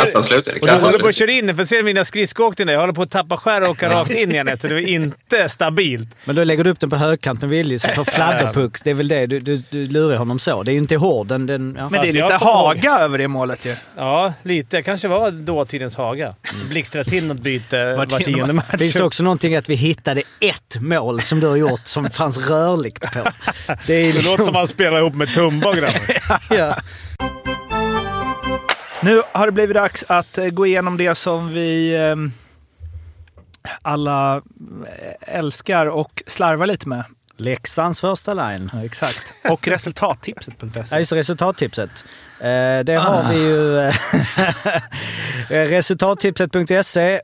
köra- 1.16 1.28
och 1.28 1.28
in 1.30 1.56
för 1.56 1.64
ser 1.64 1.82
mina 1.82 2.04
skridskoåkningar. 2.04 2.72
Jag 2.72 2.80
håller 2.80 2.92
på 2.92 3.02
att 3.02 3.10
tappa 3.10 3.36
skär 3.36 3.62
och 3.62 3.68
åka 3.68 3.90
rakt 3.90 4.10
in 4.10 4.30
igen 4.30 4.48
så 4.60 4.66
det 4.66 4.74
är 4.74 4.88
inte 4.88 5.48
stabilt. 5.48 6.08
Men 6.24 6.36
då 6.36 6.44
lägger 6.44 6.64
du 6.64 6.70
upp 6.70 6.80
den 6.80 6.90
på 6.90 6.96
högkant 6.96 7.40
med 7.40 7.50
vilje, 7.50 7.78
så 7.78 7.88
får 7.88 8.04
fladderpucks. 8.04 8.82
Det 8.82 8.90
är 8.90 8.94
väl 8.94 9.08
det. 9.08 9.26
Du, 9.26 9.38
du, 9.38 9.62
du 9.70 9.86
lurar 9.86 10.16
honom 10.16 10.38
så. 10.38 10.62
Det 10.62 10.70
är 10.70 10.72
ju 10.72 10.78
inte 10.78 10.96
hård. 10.96 11.26
Den, 11.26 11.46
den, 11.46 11.74
ja. 11.78 11.88
Men 11.90 12.02
det 12.02 12.08
är 12.08 12.12
lite 12.12 12.20
kommer 12.20 12.34
ihåg- 12.34 12.76
Haga 12.76 12.98
över 12.98 13.18
det 13.18 13.28
målet 13.28 13.66
ju. 13.66 13.74
Ja, 13.96 14.32
lite. 14.42 14.82
Kanske 14.82 15.08
var 15.08 15.30
dåtidens 15.30 15.96
Haga. 15.96 16.34
Blixtra 16.68 17.04
till 17.04 17.26
något 17.26 17.38
byte 17.40 17.94
var 17.96 18.06
tionde 18.06 18.24
tionde 18.24 18.52
match. 18.52 18.66
Det 18.72 18.78
finns 18.78 19.00
också 19.00 19.22
någonting 19.22 19.56
att 19.56 19.68
vi 19.68 19.74
hittade 19.74 20.22
ett 20.48 20.76
mål 20.80 21.22
som 21.22 21.40
du 21.40 21.46
har 21.46 21.56
gjort 21.56 21.86
som 21.86 22.10
fanns 22.10 22.38
rörligt 22.38 23.12
på. 23.12 23.18
Det 23.86 23.94
är 23.94 24.06
Det 24.06 24.12
liksom... 24.12 24.30
låter 24.30 24.44
som 24.44 24.54
han 24.54 24.66
spelar 24.66 24.98
ihop 24.98 25.14
med 25.14 25.34
Tumba 25.34 25.74
grabbar. 25.74 26.00
ja. 26.50 26.76
Nu 29.02 29.22
har 29.32 29.46
det 29.46 29.52
blivit 29.52 29.74
dags 29.74 30.04
att 30.08 30.38
eh, 30.38 30.46
gå 30.46 30.66
igenom 30.66 30.96
det 30.96 31.14
som 31.14 31.48
vi 31.48 31.94
eh, 31.94 32.16
alla 33.82 34.36
eh, 34.36 35.36
älskar 35.36 35.86
och 35.86 36.22
slarvar 36.26 36.66
lite 36.66 36.88
med. 36.88 37.04
Leksands 37.36 38.00
första 38.00 38.34
line. 38.34 38.70
Ja, 38.72 38.84
exakt. 38.84 39.22
Och 39.50 39.68
resultattipset.se. 39.68 40.82
Ja, 40.90 40.98
just 40.98 41.10
det, 41.10 41.16
resultattipset. 41.16 42.04
Eh, 42.40 42.84
det 42.84 42.94
har 42.96 43.32
vi 43.32 43.38
ju. 43.38 43.78
eh, 43.78 45.68
resultattipset.se 45.70 47.12
eh, 47.14 47.20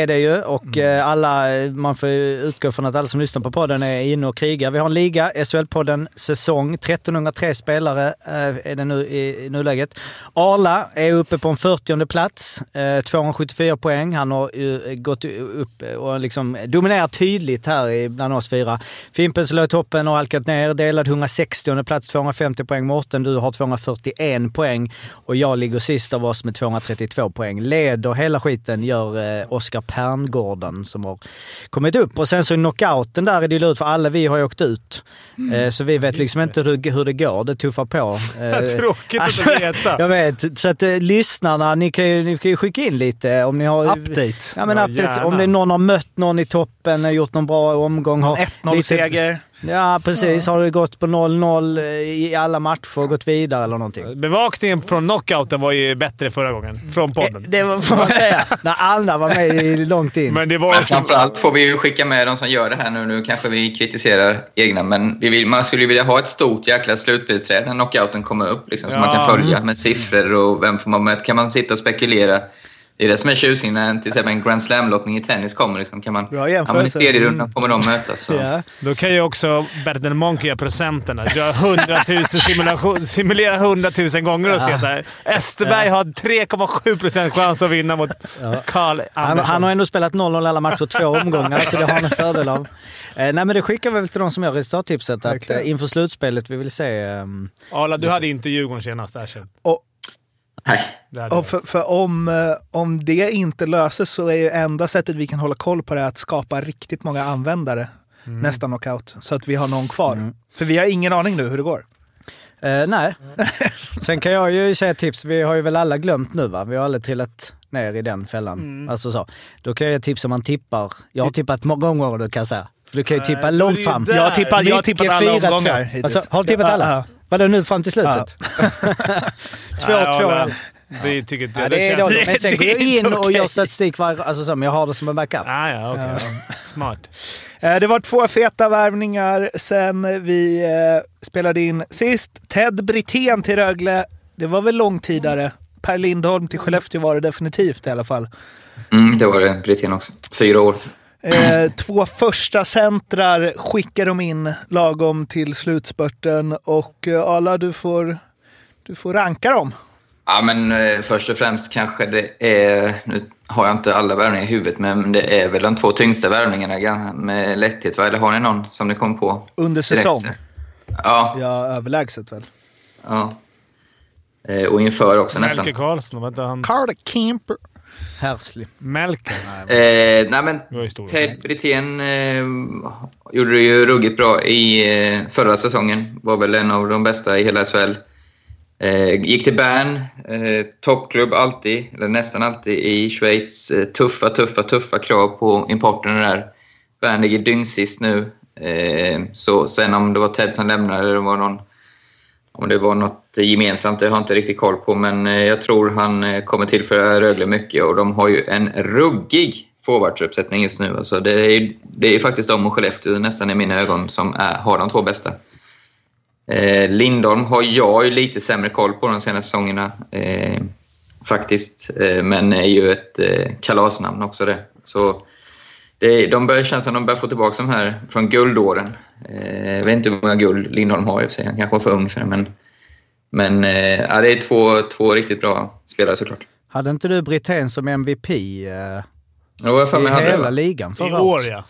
är 0.00 0.06
det 0.06 0.18
ju 0.18 0.42
och 0.42 0.78
eh, 0.78 1.06
alla, 1.06 1.46
man 1.70 1.94
får 1.96 2.08
utgå 2.08 2.72
från 2.72 2.86
att 2.86 2.94
alla 2.94 3.08
som 3.08 3.20
lyssnar 3.20 3.42
på 3.42 3.50
podden 3.50 3.82
är 3.82 4.00
inne 4.00 4.26
och 4.26 4.36
krigar. 4.36 4.70
Vi 4.70 4.78
har 4.78 4.86
en 4.86 4.94
liga, 4.94 5.32
SHL-podden 5.34 6.06
säsong. 6.16 6.74
1303 6.74 7.54
spelare 7.54 8.14
är 8.24 8.76
det 8.76 8.84
nu 8.84 9.06
i, 9.06 9.48
nuläget. 9.50 9.98
Arla 10.34 10.86
är 10.94 11.12
uppe 11.12 11.38
på 11.38 11.48
en 11.48 11.56
40 11.56 12.06
plats, 12.06 12.62
eh, 12.74 13.00
274 13.02 13.76
poäng. 13.76 14.14
Han 14.14 14.30
har 14.30 14.50
ju 14.54 14.96
gått 14.96 15.24
upp 15.54 15.82
och 15.98 16.20
liksom 16.20 16.58
dominerat 16.66 17.12
tydligt 17.12 17.66
här 17.66 17.90
i- 17.90 18.08
bland 18.08 18.34
oss 18.34 18.48
fyra. 18.48 18.80
Fimpen 19.12 19.58
i 19.64 19.68
toppen 19.68 20.08
och 20.08 20.14
halkat 20.16 20.46
ner, 20.46 20.74
delad 20.74 21.08
160 21.08 21.84
plats, 21.84 22.08
250 22.10 22.64
poäng. 22.64 22.86
Mårten, 22.86 23.22
du 23.22 23.36
har 23.36 23.52
241 23.52 24.41
poäng 24.50 24.92
och 25.26 25.36
jag 25.36 25.58
ligger 25.58 25.78
sist 25.78 26.12
av 26.12 26.24
oss 26.24 26.44
med 26.44 26.54
232 26.54 27.30
poäng. 27.30 27.60
Leder 27.60 28.14
hela 28.14 28.40
skiten 28.40 28.84
gör 28.84 29.40
eh, 29.40 29.52
Oskar 29.52 29.80
Perngården 29.80 30.84
som 30.86 31.04
har 31.04 31.18
kommit 31.70 31.96
upp. 31.96 32.18
Och 32.18 32.28
sen 32.28 32.44
så 32.44 32.54
i 32.54 32.56
knockouten 32.56 33.24
där 33.24 33.42
är 33.42 33.48
det 33.48 33.54
ju 33.54 33.58
lurt 33.58 33.78
för 33.78 33.84
alla 33.84 34.08
vi 34.10 34.26
har 34.26 34.36
ju 34.36 34.44
åkt 34.44 34.60
ut. 34.60 35.04
Eh, 35.54 35.70
så 35.70 35.84
vi 35.84 35.98
vet 35.98 36.16
liksom 36.16 36.40
inte 36.40 36.62
hur, 36.62 36.90
hur 36.90 37.04
det 37.04 37.12
går. 37.12 37.44
Det 37.44 37.54
tuffar 37.54 37.84
på. 37.84 38.18
Eh, 38.42 38.76
Tråkigt 38.78 39.20
att 39.20 39.24
alltså, 39.26 39.50
veta. 39.50 39.96
Jag 39.98 40.08
vet. 40.08 40.58
Så 40.58 40.68
att 40.68 40.82
eh, 40.82 40.98
lyssnarna, 41.00 41.74
ni 41.74 41.90
kan, 41.92 42.08
ju, 42.08 42.22
ni 42.22 42.38
kan 42.38 42.50
ju 42.50 42.56
skicka 42.56 42.80
in 42.80 42.98
lite 42.98 43.44
om 43.44 43.58
ni 43.58 43.64
har... 43.64 43.98
Update. 43.98 44.34
Ja, 44.56 44.66
men 44.66 44.76
Ja, 44.76 44.86
updates, 44.88 45.18
om 45.24 45.36
det 45.36 45.42
är 45.42 45.46
någon 45.46 45.70
har 45.70 45.78
mött 45.78 46.16
någon 46.16 46.38
i 46.38 46.46
toppen, 46.46 47.04
har 47.04 47.10
gjort 47.10 47.34
någon 47.34 47.46
bra 47.46 47.74
omgång. 47.76 48.22
Har 48.22 48.36
lite- 48.36 48.52
1-0-seger. 48.62 49.40
Ja, 49.68 50.00
precis. 50.04 50.46
Har 50.46 50.62
det 50.62 50.70
gått 50.70 50.98
på 50.98 51.06
0-0 51.06 51.80
i 52.02 52.34
alla 52.34 52.60
matcher 52.60 52.98
och 52.98 53.08
gått 53.08 53.28
vidare 53.28 53.64
eller 53.64 53.78
någonting? 53.78 54.20
Bevakningen 54.20 54.82
från 54.82 55.04
knockouten 55.08 55.60
var 55.60 55.72
ju 55.72 55.94
bättre 55.94 56.30
förra 56.30 56.52
gången. 56.52 56.80
Från 56.94 57.12
podden. 57.12 57.44
Det 57.48 57.62
var, 57.62 57.78
får 57.78 57.96
man 57.96 58.08
säga. 58.08 58.44
När 58.62 58.74
alla 58.78 59.18
var 59.18 59.28
med 59.28 59.48
i- 59.62 59.84
långt 59.86 60.16
in. 60.16 60.34
Men 60.34 60.48
det 60.48 60.58
var 60.58 60.70
Men 60.72 60.80
också... 60.80 60.94
framförallt 60.94 61.38
får 61.38 61.52
vi 61.52 61.64
ju 61.66 61.76
skicka 61.76 62.04
med 62.04 62.26
de 62.26 62.36
som 62.36 62.48
gör 62.48 62.70
det 62.70 62.76
här 62.76 62.90
nu. 62.90 63.06
Nu 63.06 63.22
kanske 63.24 63.48
vi 63.48 63.74
kritiserar 63.74 64.36
egna, 64.54 64.82
men 64.82 65.18
vi 65.20 65.28
vill, 65.28 65.46
man 65.46 65.64
skulle 65.64 65.82
ju 65.82 65.88
vilja 65.88 66.02
ha 66.04 66.18
ett 66.18 66.26
stort 66.28 66.68
jäkla 66.68 66.96
slutspelsträd 66.96 67.66
när 67.66 67.72
knockouten 67.74 68.22
kommer 68.22 68.48
upp. 68.48 68.70
Liksom, 68.70 68.90
så 68.90 68.96
Ja. 68.96 69.00
man 69.06 69.14
kan 69.16 69.28
följa 69.30 69.60
med 69.64 69.78
siffror 69.78 70.32
och 70.34 70.62
vem 70.62 70.78
får 70.78 70.90
man 70.90 71.04
möta. 71.04 71.20
Kan 71.24 71.36
man 71.36 71.50
sitta 71.50 71.74
och 71.74 71.78
spekulera 71.80 72.40
Det 72.96 73.04
är 73.04 73.08
det 73.08 73.18
som 73.18 73.30
är 73.30 73.34
tjusningen 73.34 73.74
när 73.74 73.98
till 74.00 74.08
exempel 74.08 74.32
en 74.32 74.42
Grand 74.42 74.62
Slam-lottning 74.62 75.16
i 75.16 75.20
tennis 75.20 75.54
kommer. 75.54 75.78
Liksom, 75.78 76.02
kan 76.02 76.12
man, 76.12 76.26
Bra 76.26 76.38
ja, 76.38 76.42
men 76.44 76.50
I 76.50 76.52
jämförelse. 76.54 76.98
tredje 76.98 77.20
rundan 77.20 77.52
kommer 77.52 77.68
de 77.68 77.80
mötas. 77.86 78.20
Så. 78.20 78.32
Ja. 78.42 78.62
Då 78.80 78.94
kan 78.94 79.12
ju 79.12 79.20
också 79.20 79.66
Bertil 79.84 80.14
Monk 80.14 80.44
göra 80.44 80.56
procenterna. 80.56 81.24
Dra 81.24 81.50
100 81.50 81.84
000 82.08 82.24
simulation, 82.24 83.06
simulera 83.06 83.54
100 83.56 83.90
000 83.98 84.20
gånger 84.22 84.54
och 84.54 84.60
se 84.62 84.78
så 84.78 84.86
här. 84.86 85.04
Österberg 85.24 85.88
har 85.88 86.04
3,7 86.04 86.98
procent 86.98 87.34
chans 87.34 87.62
att 87.62 87.70
vinna 87.70 87.96
mot 87.96 88.10
Carl 88.64 89.02
Han, 89.12 89.30
Andersson. 89.30 89.50
han 89.52 89.62
har 89.62 89.70
ändå 89.70 89.86
spelat 89.86 90.12
0-0 90.12 90.48
alla 90.48 90.60
matcher 90.60 90.86
två 90.86 91.06
omgångar, 91.20 91.60
så 91.60 91.76
det 91.76 91.84
har 91.84 91.92
han 91.92 92.04
en 92.04 92.10
fördel 92.10 92.48
av. 92.48 92.60
Eh, 93.16 93.32
nej, 93.32 93.32
men 93.32 93.48
det 93.48 93.62
skickar 93.62 93.90
vi 93.90 94.00
väl 94.00 94.08
till 94.08 94.20
de 94.20 94.30
som 94.30 94.42
gör 94.44 94.52
resultattipset 94.52 95.24
att 95.24 95.50
eh, 95.50 95.68
inför 95.68 95.86
slutspelet 95.86 96.50
vi 96.50 96.56
vill 96.56 96.70
se... 96.70 96.98
ehm, 97.00 97.48
Arla, 97.72 97.96
du 97.96 98.08
hade 98.08 98.26
inte 98.26 98.50
Djurgården 98.50 98.82
senast. 98.82 99.16
Erkänn. 99.16 99.48
Nej. 100.64 101.28
Och 101.30 101.46
för, 101.46 101.60
för 101.60 101.90
om, 101.90 102.28
eh, 102.28 102.34
om 102.70 103.04
det 103.04 103.30
inte 103.30 103.66
löses 103.66 104.10
så 104.10 104.28
är 104.28 104.36
ju 104.36 104.48
enda 104.48 104.88
sättet 104.88 105.16
vi 105.16 105.26
kan 105.26 105.38
hålla 105.38 105.54
koll 105.54 105.82
på 105.82 105.94
det 105.94 106.06
att 106.06 106.18
skapa 106.18 106.60
riktigt 106.60 107.04
många 107.04 107.24
användare 107.24 107.88
nästa 108.24 108.66
knockout. 108.66 109.16
Så 109.20 109.34
att 109.34 109.48
vi 109.48 109.54
har 109.54 109.68
någon 109.68 109.88
kvar. 109.88 110.32
För 110.54 110.64
vi 110.64 110.78
har 110.78 110.86
ingen 110.86 111.12
aning 111.12 111.36
nu 111.36 111.48
hur 111.48 111.56
det 111.56 111.62
går. 111.62 111.86
Eh, 112.62 112.86
nej. 112.86 113.14
Sen 114.02 114.20
kan 114.20 114.32
jag 114.32 114.52
ju 114.52 114.74
säga 114.74 114.94
tips. 114.94 115.24
Vi 115.24 115.42
har 115.42 115.54
ju 115.54 115.62
väl 115.62 115.76
alla 115.76 115.98
glömt 115.98 116.34
nu 116.34 116.48
va? 116.48 116.64
Vi 116.64 116.76
har 116.76 116.84
alla 116.84 117.00
trillat 117.00 117.52
ner 117.70 117.94
i 117.94 118.02
den 118.02 118.26
fällan. 118.26 118.88
Alltså 118.88 119.12
så. 119.12 119.26
Då 119.62 119.74
kan 119.74 119.86
jag 119.86 119.92
ge 119.92 120.00
tips 120.00 120.24
om 120.24 120.28
man 120.28 120.42
tippar. 120.42 120.92
Jag 121.12 121.24
har 121.24 121.30
tippat 121.30 121.64
många 121.64 121.86
gånger 121.86 122.18
då 122.18 122.28
kan 122.28 122.46
säga. 122.46 122.68
För 122.92 122.96
du 122.96 123.04
kan 123.04 123.14
ju 123.14 123.18
Nej, 123.18 123.26
tippa 123.26 123.48
är 123.48 123.52
långt 123.52 123.76
det 123.76 123.82
fram. 123.82 124.06
Jag 124.08 124.22
har 124.22 124.30
tippat, 124.30 124.64
jag 124.64 124.74
har 124.74 124.82
tippat 124.82 125.04
Micke 125.06 125.10
alla 125.12 125.30
4-2. 125.32 125.46
omgångar 125.48 125.82
hittills. 125.82 126.16
Alltså, 126.16 126.30
har 126.36 126.42
du 126.42 126.46
tippat 126.48 126.66
Ja, 126.66 126.72
alla? 126.72 126.90
ja. 126.90 127.04
Vadå 127.28 127.46
nu 127.46 127.64
fram 127.64 127.82
till 127.82 127.92
slutet? 127.92 128.36
två, 128.38 129.92
Nej, 129.92 130.18
två. 130.20 130.28
Arla, 130.30 130.48
Det 131.02 131.22
tycker 131.24 131.44
inte 131.46 131.60
Ja, 131.60 131.64
jag. 131.64 131.70
det 131.70 131.86
är 131.86 131.88
känns- 131.96 132.00
dåligt. 132.00 132.26
Men 132.26 132.38
sen 132.38 132.50
det 132.50 132.56
går 132.56 132.64
är 132.66 132.70
jag 132.70 132.80
in 132.80 133.06
och 133.06 133.18
okej. 133.20 133.36
gör 133.36 133.48
statistik 133.48 133.98
varje... 133.98 134.22
Alltså 134.22 134.44
så, 134.44 134.56
men 134.56 134.66
jag 134.66 134.72
har 134.72 134.86
det 134.86 134.94
som 134.94 135.08
en 135.08 135.16
backup. 135.16 135.40
Ah, 135.46 135.68
ja, 135.70 135.92
okej. 135.92 136.28
ja. 136.48 136.54
Smart. 136.74 136.98
Eh, 137.60 137.76
Det 137.80 137.86
var 137.86 138.00
två 138.00 138.28
feta 138.28 138.68
värvningar 138.68 139.50
sen 139.54 140.22
vi 140.24 140.64
eh, 140.64 141.26
spelade 141.26 141.60
in 141.60 141.84
sist. 141.90 142.30
Ted 142.48 142.84
Brithén 142.84 143.42
till 143.42 143.56
Rögle. 143.56 144.04
Det 144.36 144.46
var 144.46 144.62
väl 144.62 144.76
långtidare. 144.76 145.52
Per 145.82 145.98
Lindholm 145.98 146.48
till 146.48 146.58
Skellefteå 146.58 147.00
var 147.00 147.14
det 147.14 147.20
definitivt 147.20 147.86
i 147.86 147.90
alla 147.90 148.04
fall. 148.04 148.28
Mm, 148.92 149.18
det 149.18 149.26
var 149.26 149.40
det 149.40 149.60
Brithén 149.64 149.92
också. 149.92 150.12
Fyra 150.38 150.60
år. 150.60 150.74
Eh, 151.22 151.70
två 151.72 152.06
första 152.06 152.64
centrar 152.64 153.52
skickar 153.56 154.06
de 154.06 154.20
in 154.20 154.52
lagom 154.68 155.26
till 155.26 155.54
slutspurten 155.54 156.56
och 156.64 157.08
eh, 157.08 157.20
Ala, 157.22 157.58
du 157.58 157.72
får, 157.72 158.18
du 158.82 158.94
får 158.94 159.12
ranka 159.12 159.50
dem. 159.50 159.74
Ja, 160.26 160.40
men 160.42 160.72
eh, 160.72 161.00
först 161.00 161.28
och 161.28 161.36
främst 161.36 161.72
kanske 161.72 162.06
det 162.06 162.30
är... 162.38 162.94
Nu 163.04 163.24
har 163.46 163.66
jag 163.66 163.76
inte 163.76 163.94
alla 163.94 164.14
värvningar 164.16 164.44
i 164.44 164.46
huvudet, 164.48 164.78
men 164.78 165.12
det 165.12 165.40
är 165.40 165.48
väl 165.48 165.62
de 165.62 165.76
två 165.76 165.92
tyngsta 165.92 166.28
värvningarna 166.28 167.12
med 167.12 167.58
lätthet. 167.58 167.98
Va? 167.98 168.06
Eller 168.06 168.18
har 168.18 168.32
ni 168.32 168.40
någon 168.40 168.66
som 168.70 168.88
ni 168.88 168.94
kom 168.94 169.18
på? 169.18 169.42
Under 169.54 169.74
direkt? 169.82 169.86
säsong. 169.86 170.24
Ja. 171.04 171.36
Ja, 171.40 171.66
överlägset 171.66 172.32
väl. 172.32 172.46
ja. 173.08 173.34
Eh, 174.48 174.64
Och 174.66 174.80
inför 174.80 175.18
också 175.18 175.38
nästan. 175.38 175.56
Melker 175.56 175.72
Karlsson, 175.72 176.20
var 176.20 176.28
inte 176.28 176.42
han... 176.42 176.62
Carl 176.62 176.88
Kemper. 177.04 177.56
Härslig. 178.20 178.66
Melker? 178.78 179.34
Eh, 179.68 180.30
nej, 180.30 180.42
men. 180.42 180.58
Ted 181.10 181.40
Brithén 181.42 182.00
eh, 182.00 182.44
gjorde 183.32 183.50
det 183.50 183.62
ju 183.62 183.86
ruggigt 183.86 184.16
bra 184.16 184.42
i 184.42 184.94
eh, 185.14 185.20
förra 185.30 185.56
säsongen. 185.56 186.20
Var 186.22 186.36
väl 186.36 186.54
en 186.54 186.70
av 186.70 186.88
de 186.88 187.02
bästa 187.04 187.38
i 187.38 187.44
hela 187.44 187.64
SHL. 187.64 187.94
Eh, 188.78 189.22
gick 189.22 189.44
till 189.44 189.56
Bern, 189.56 189.96
eh, 190.28 190.66
toppklubb 190.80 191.34
alltid, 191.34 191.86
eller 191.94 192.08
nästan 192.08 192.42
alltid, 192.42 192.78
i 192.78 193.10
Schweiz. 193.10 193.70
Eh, 193.70 193.84
tuffa, 193.84 194.28
tuffa, 194.28 194.62
tuffa 194.62 194.98
krav 194.98 195.28
på 195.28 195.66
importen 195.70 196.16
där. 196.16 196.46
Bern 197.00 197.22
ligger 197.22 197.38
dyngsist 197.38 198.00
nu. 198.00 198.30
Eh, 198.60 199.20
så 199.32 199.68
sen 199.68 199.94
om 199.94 200.12
det 200.12 200.20
var 200.20 200.28
Ted 200.28 200.54
som 200.54 200.66
lämnade 200.66 201.00
eller 201.00 201.14
det 201.14 201.20
var 201.20 201.36
någon, 201.36 201.58
om 202.52 202.68
det 202.68 202.78
var 202.78 202.94
något 202.94 203.24
gemensamt, 203.36 204.00
det 204.00 204.08
har 204.08 204.16
jag 204.16 204.22
inte 204.22 204.34
riktigt 204.34 204.56
koll 204.56 204.76
på. 204.76 204.94
Men 204.94 205.26
eh, 205.26 205.44
jag 205.44 205.62
tror 205.62 205.90
han 205.90 206.24
eh, 206.24 206.44
kommer 206.44 206.66
tillföra 206.66 207.20
Rögle 207.20 207.46
mycket 207.46 207.84
och 207.84 207.96
de 207.96 208.12
har 208.12 208.28
ju 208.28 208.44
en 208.44 208.68
ruggig 208.68 209.68
forwardsuppsättning 209.86 210.62
just 210.62 210.80
nu. 210.80 210.96
Alltså 210.96 211.20
det, 211.20 211.56
är, 211.56 211.72
det 211.82 212.14
är 212.14 212.18
faktiskt 212.18 212.48
de 212.48 212.66
och 212.66 212.72
Skellefteå 212.72 213.18
nästan 213.18 213.50
i 213.50 213.54
mina 213.54 213.80
ögon 213.80 214.08
som 214.08 214.34
är, 214.34 214.54
har 214.54 214.78
de 214.78 214.90
två 214.90 215.02
bästa. 215.02 215.32
Eh, 216.50 216.90
Lindholm 216.90 217.44
har 217.44 217.62
jag 217.62 218.04
ju 218.04 218.10
lite 218.10 218.40
sämre 218.40 218.68
koll 218.68 218.92
på 218.92 219.08
de 219.08 219.20
senaste 219.20 219.50
säsongerna. 219.50 219.92
Eh, 220.10 220.62
faktiskt. 221.24 221.90
Eh, 222.00 222.22
men 222.22 222.52
är 222.52 222.68
ju 222.68 222.92
ett 222.92 223.18
eh, 223.18 223.50
kalasnamn 223.60 224.22
också 224.22 224.44
det. 224.44 224.58
Så 224.84 225.22
det, 226.02 226.26
de 226.26 226.46
börjar 226.46 226.64
kännas 226.64 226.84
som 226.84 226.94
de 226.94 227.06
börjar 227.06 227.20
få 227.20 227.26
tillbaka 227.26 227.62
de 227.62 227.68
här 227.68 228.00
från 228.08 228.28
guldåren. 228.28 228.96
Eh, 229.28 229.76
jag 229.76 229.84
vet 229.84 229.96
inte 229.96 230.10
hur 230.10 230.20
många 230.22 230.34
guld 230.34 230.74
Lindholm 230.74 231.06
har 231.06 231.22
i 231.22 231.26
och 231.26 231.30
för 231.30 231.34
sig. 231.34 231.46
Han 231.46 231.56
kanske 231.56 231.76
var 231.76 231.80
för 231.80 231.90
ung 231.90 232.08
för 232.08 232.20
det. 232.20 232.26
Men, 232.26 232.48
men 233.30 233.64
eh, 233.64 234.00
ja, 234.00 234.20
det 234.20 234.32
är 234.32 234.40
två, 234.40 234.80
två 234.96 235.14
riktigt 235.14 235.40
bra 235.40 235.80
spelare 235.86 236.16
såklart. 236.16 236.46
Hade 236.68 236.90
inte 236.90 237.08
du 237.08 237.22
Brithén 237.22 237.70
som 237.70 237.88
MVP 237.88 238.30
eh, 238.30 238.36
Jo, 239.64 239.78
jag 239.78 239.90
för 239.90 240.00
i 240.00 240.02
mig 240.02 240.12
hade 240.12 240.24
det, 240.24 240.30
hela 240.30 240.42
va? 240.42 240.50
ligan 240.50 240.92
I 240.92 240.94
förra 240.94 241.20
år 241.20 241.34
året? 241.34 241.46
ja. 241.46 241.64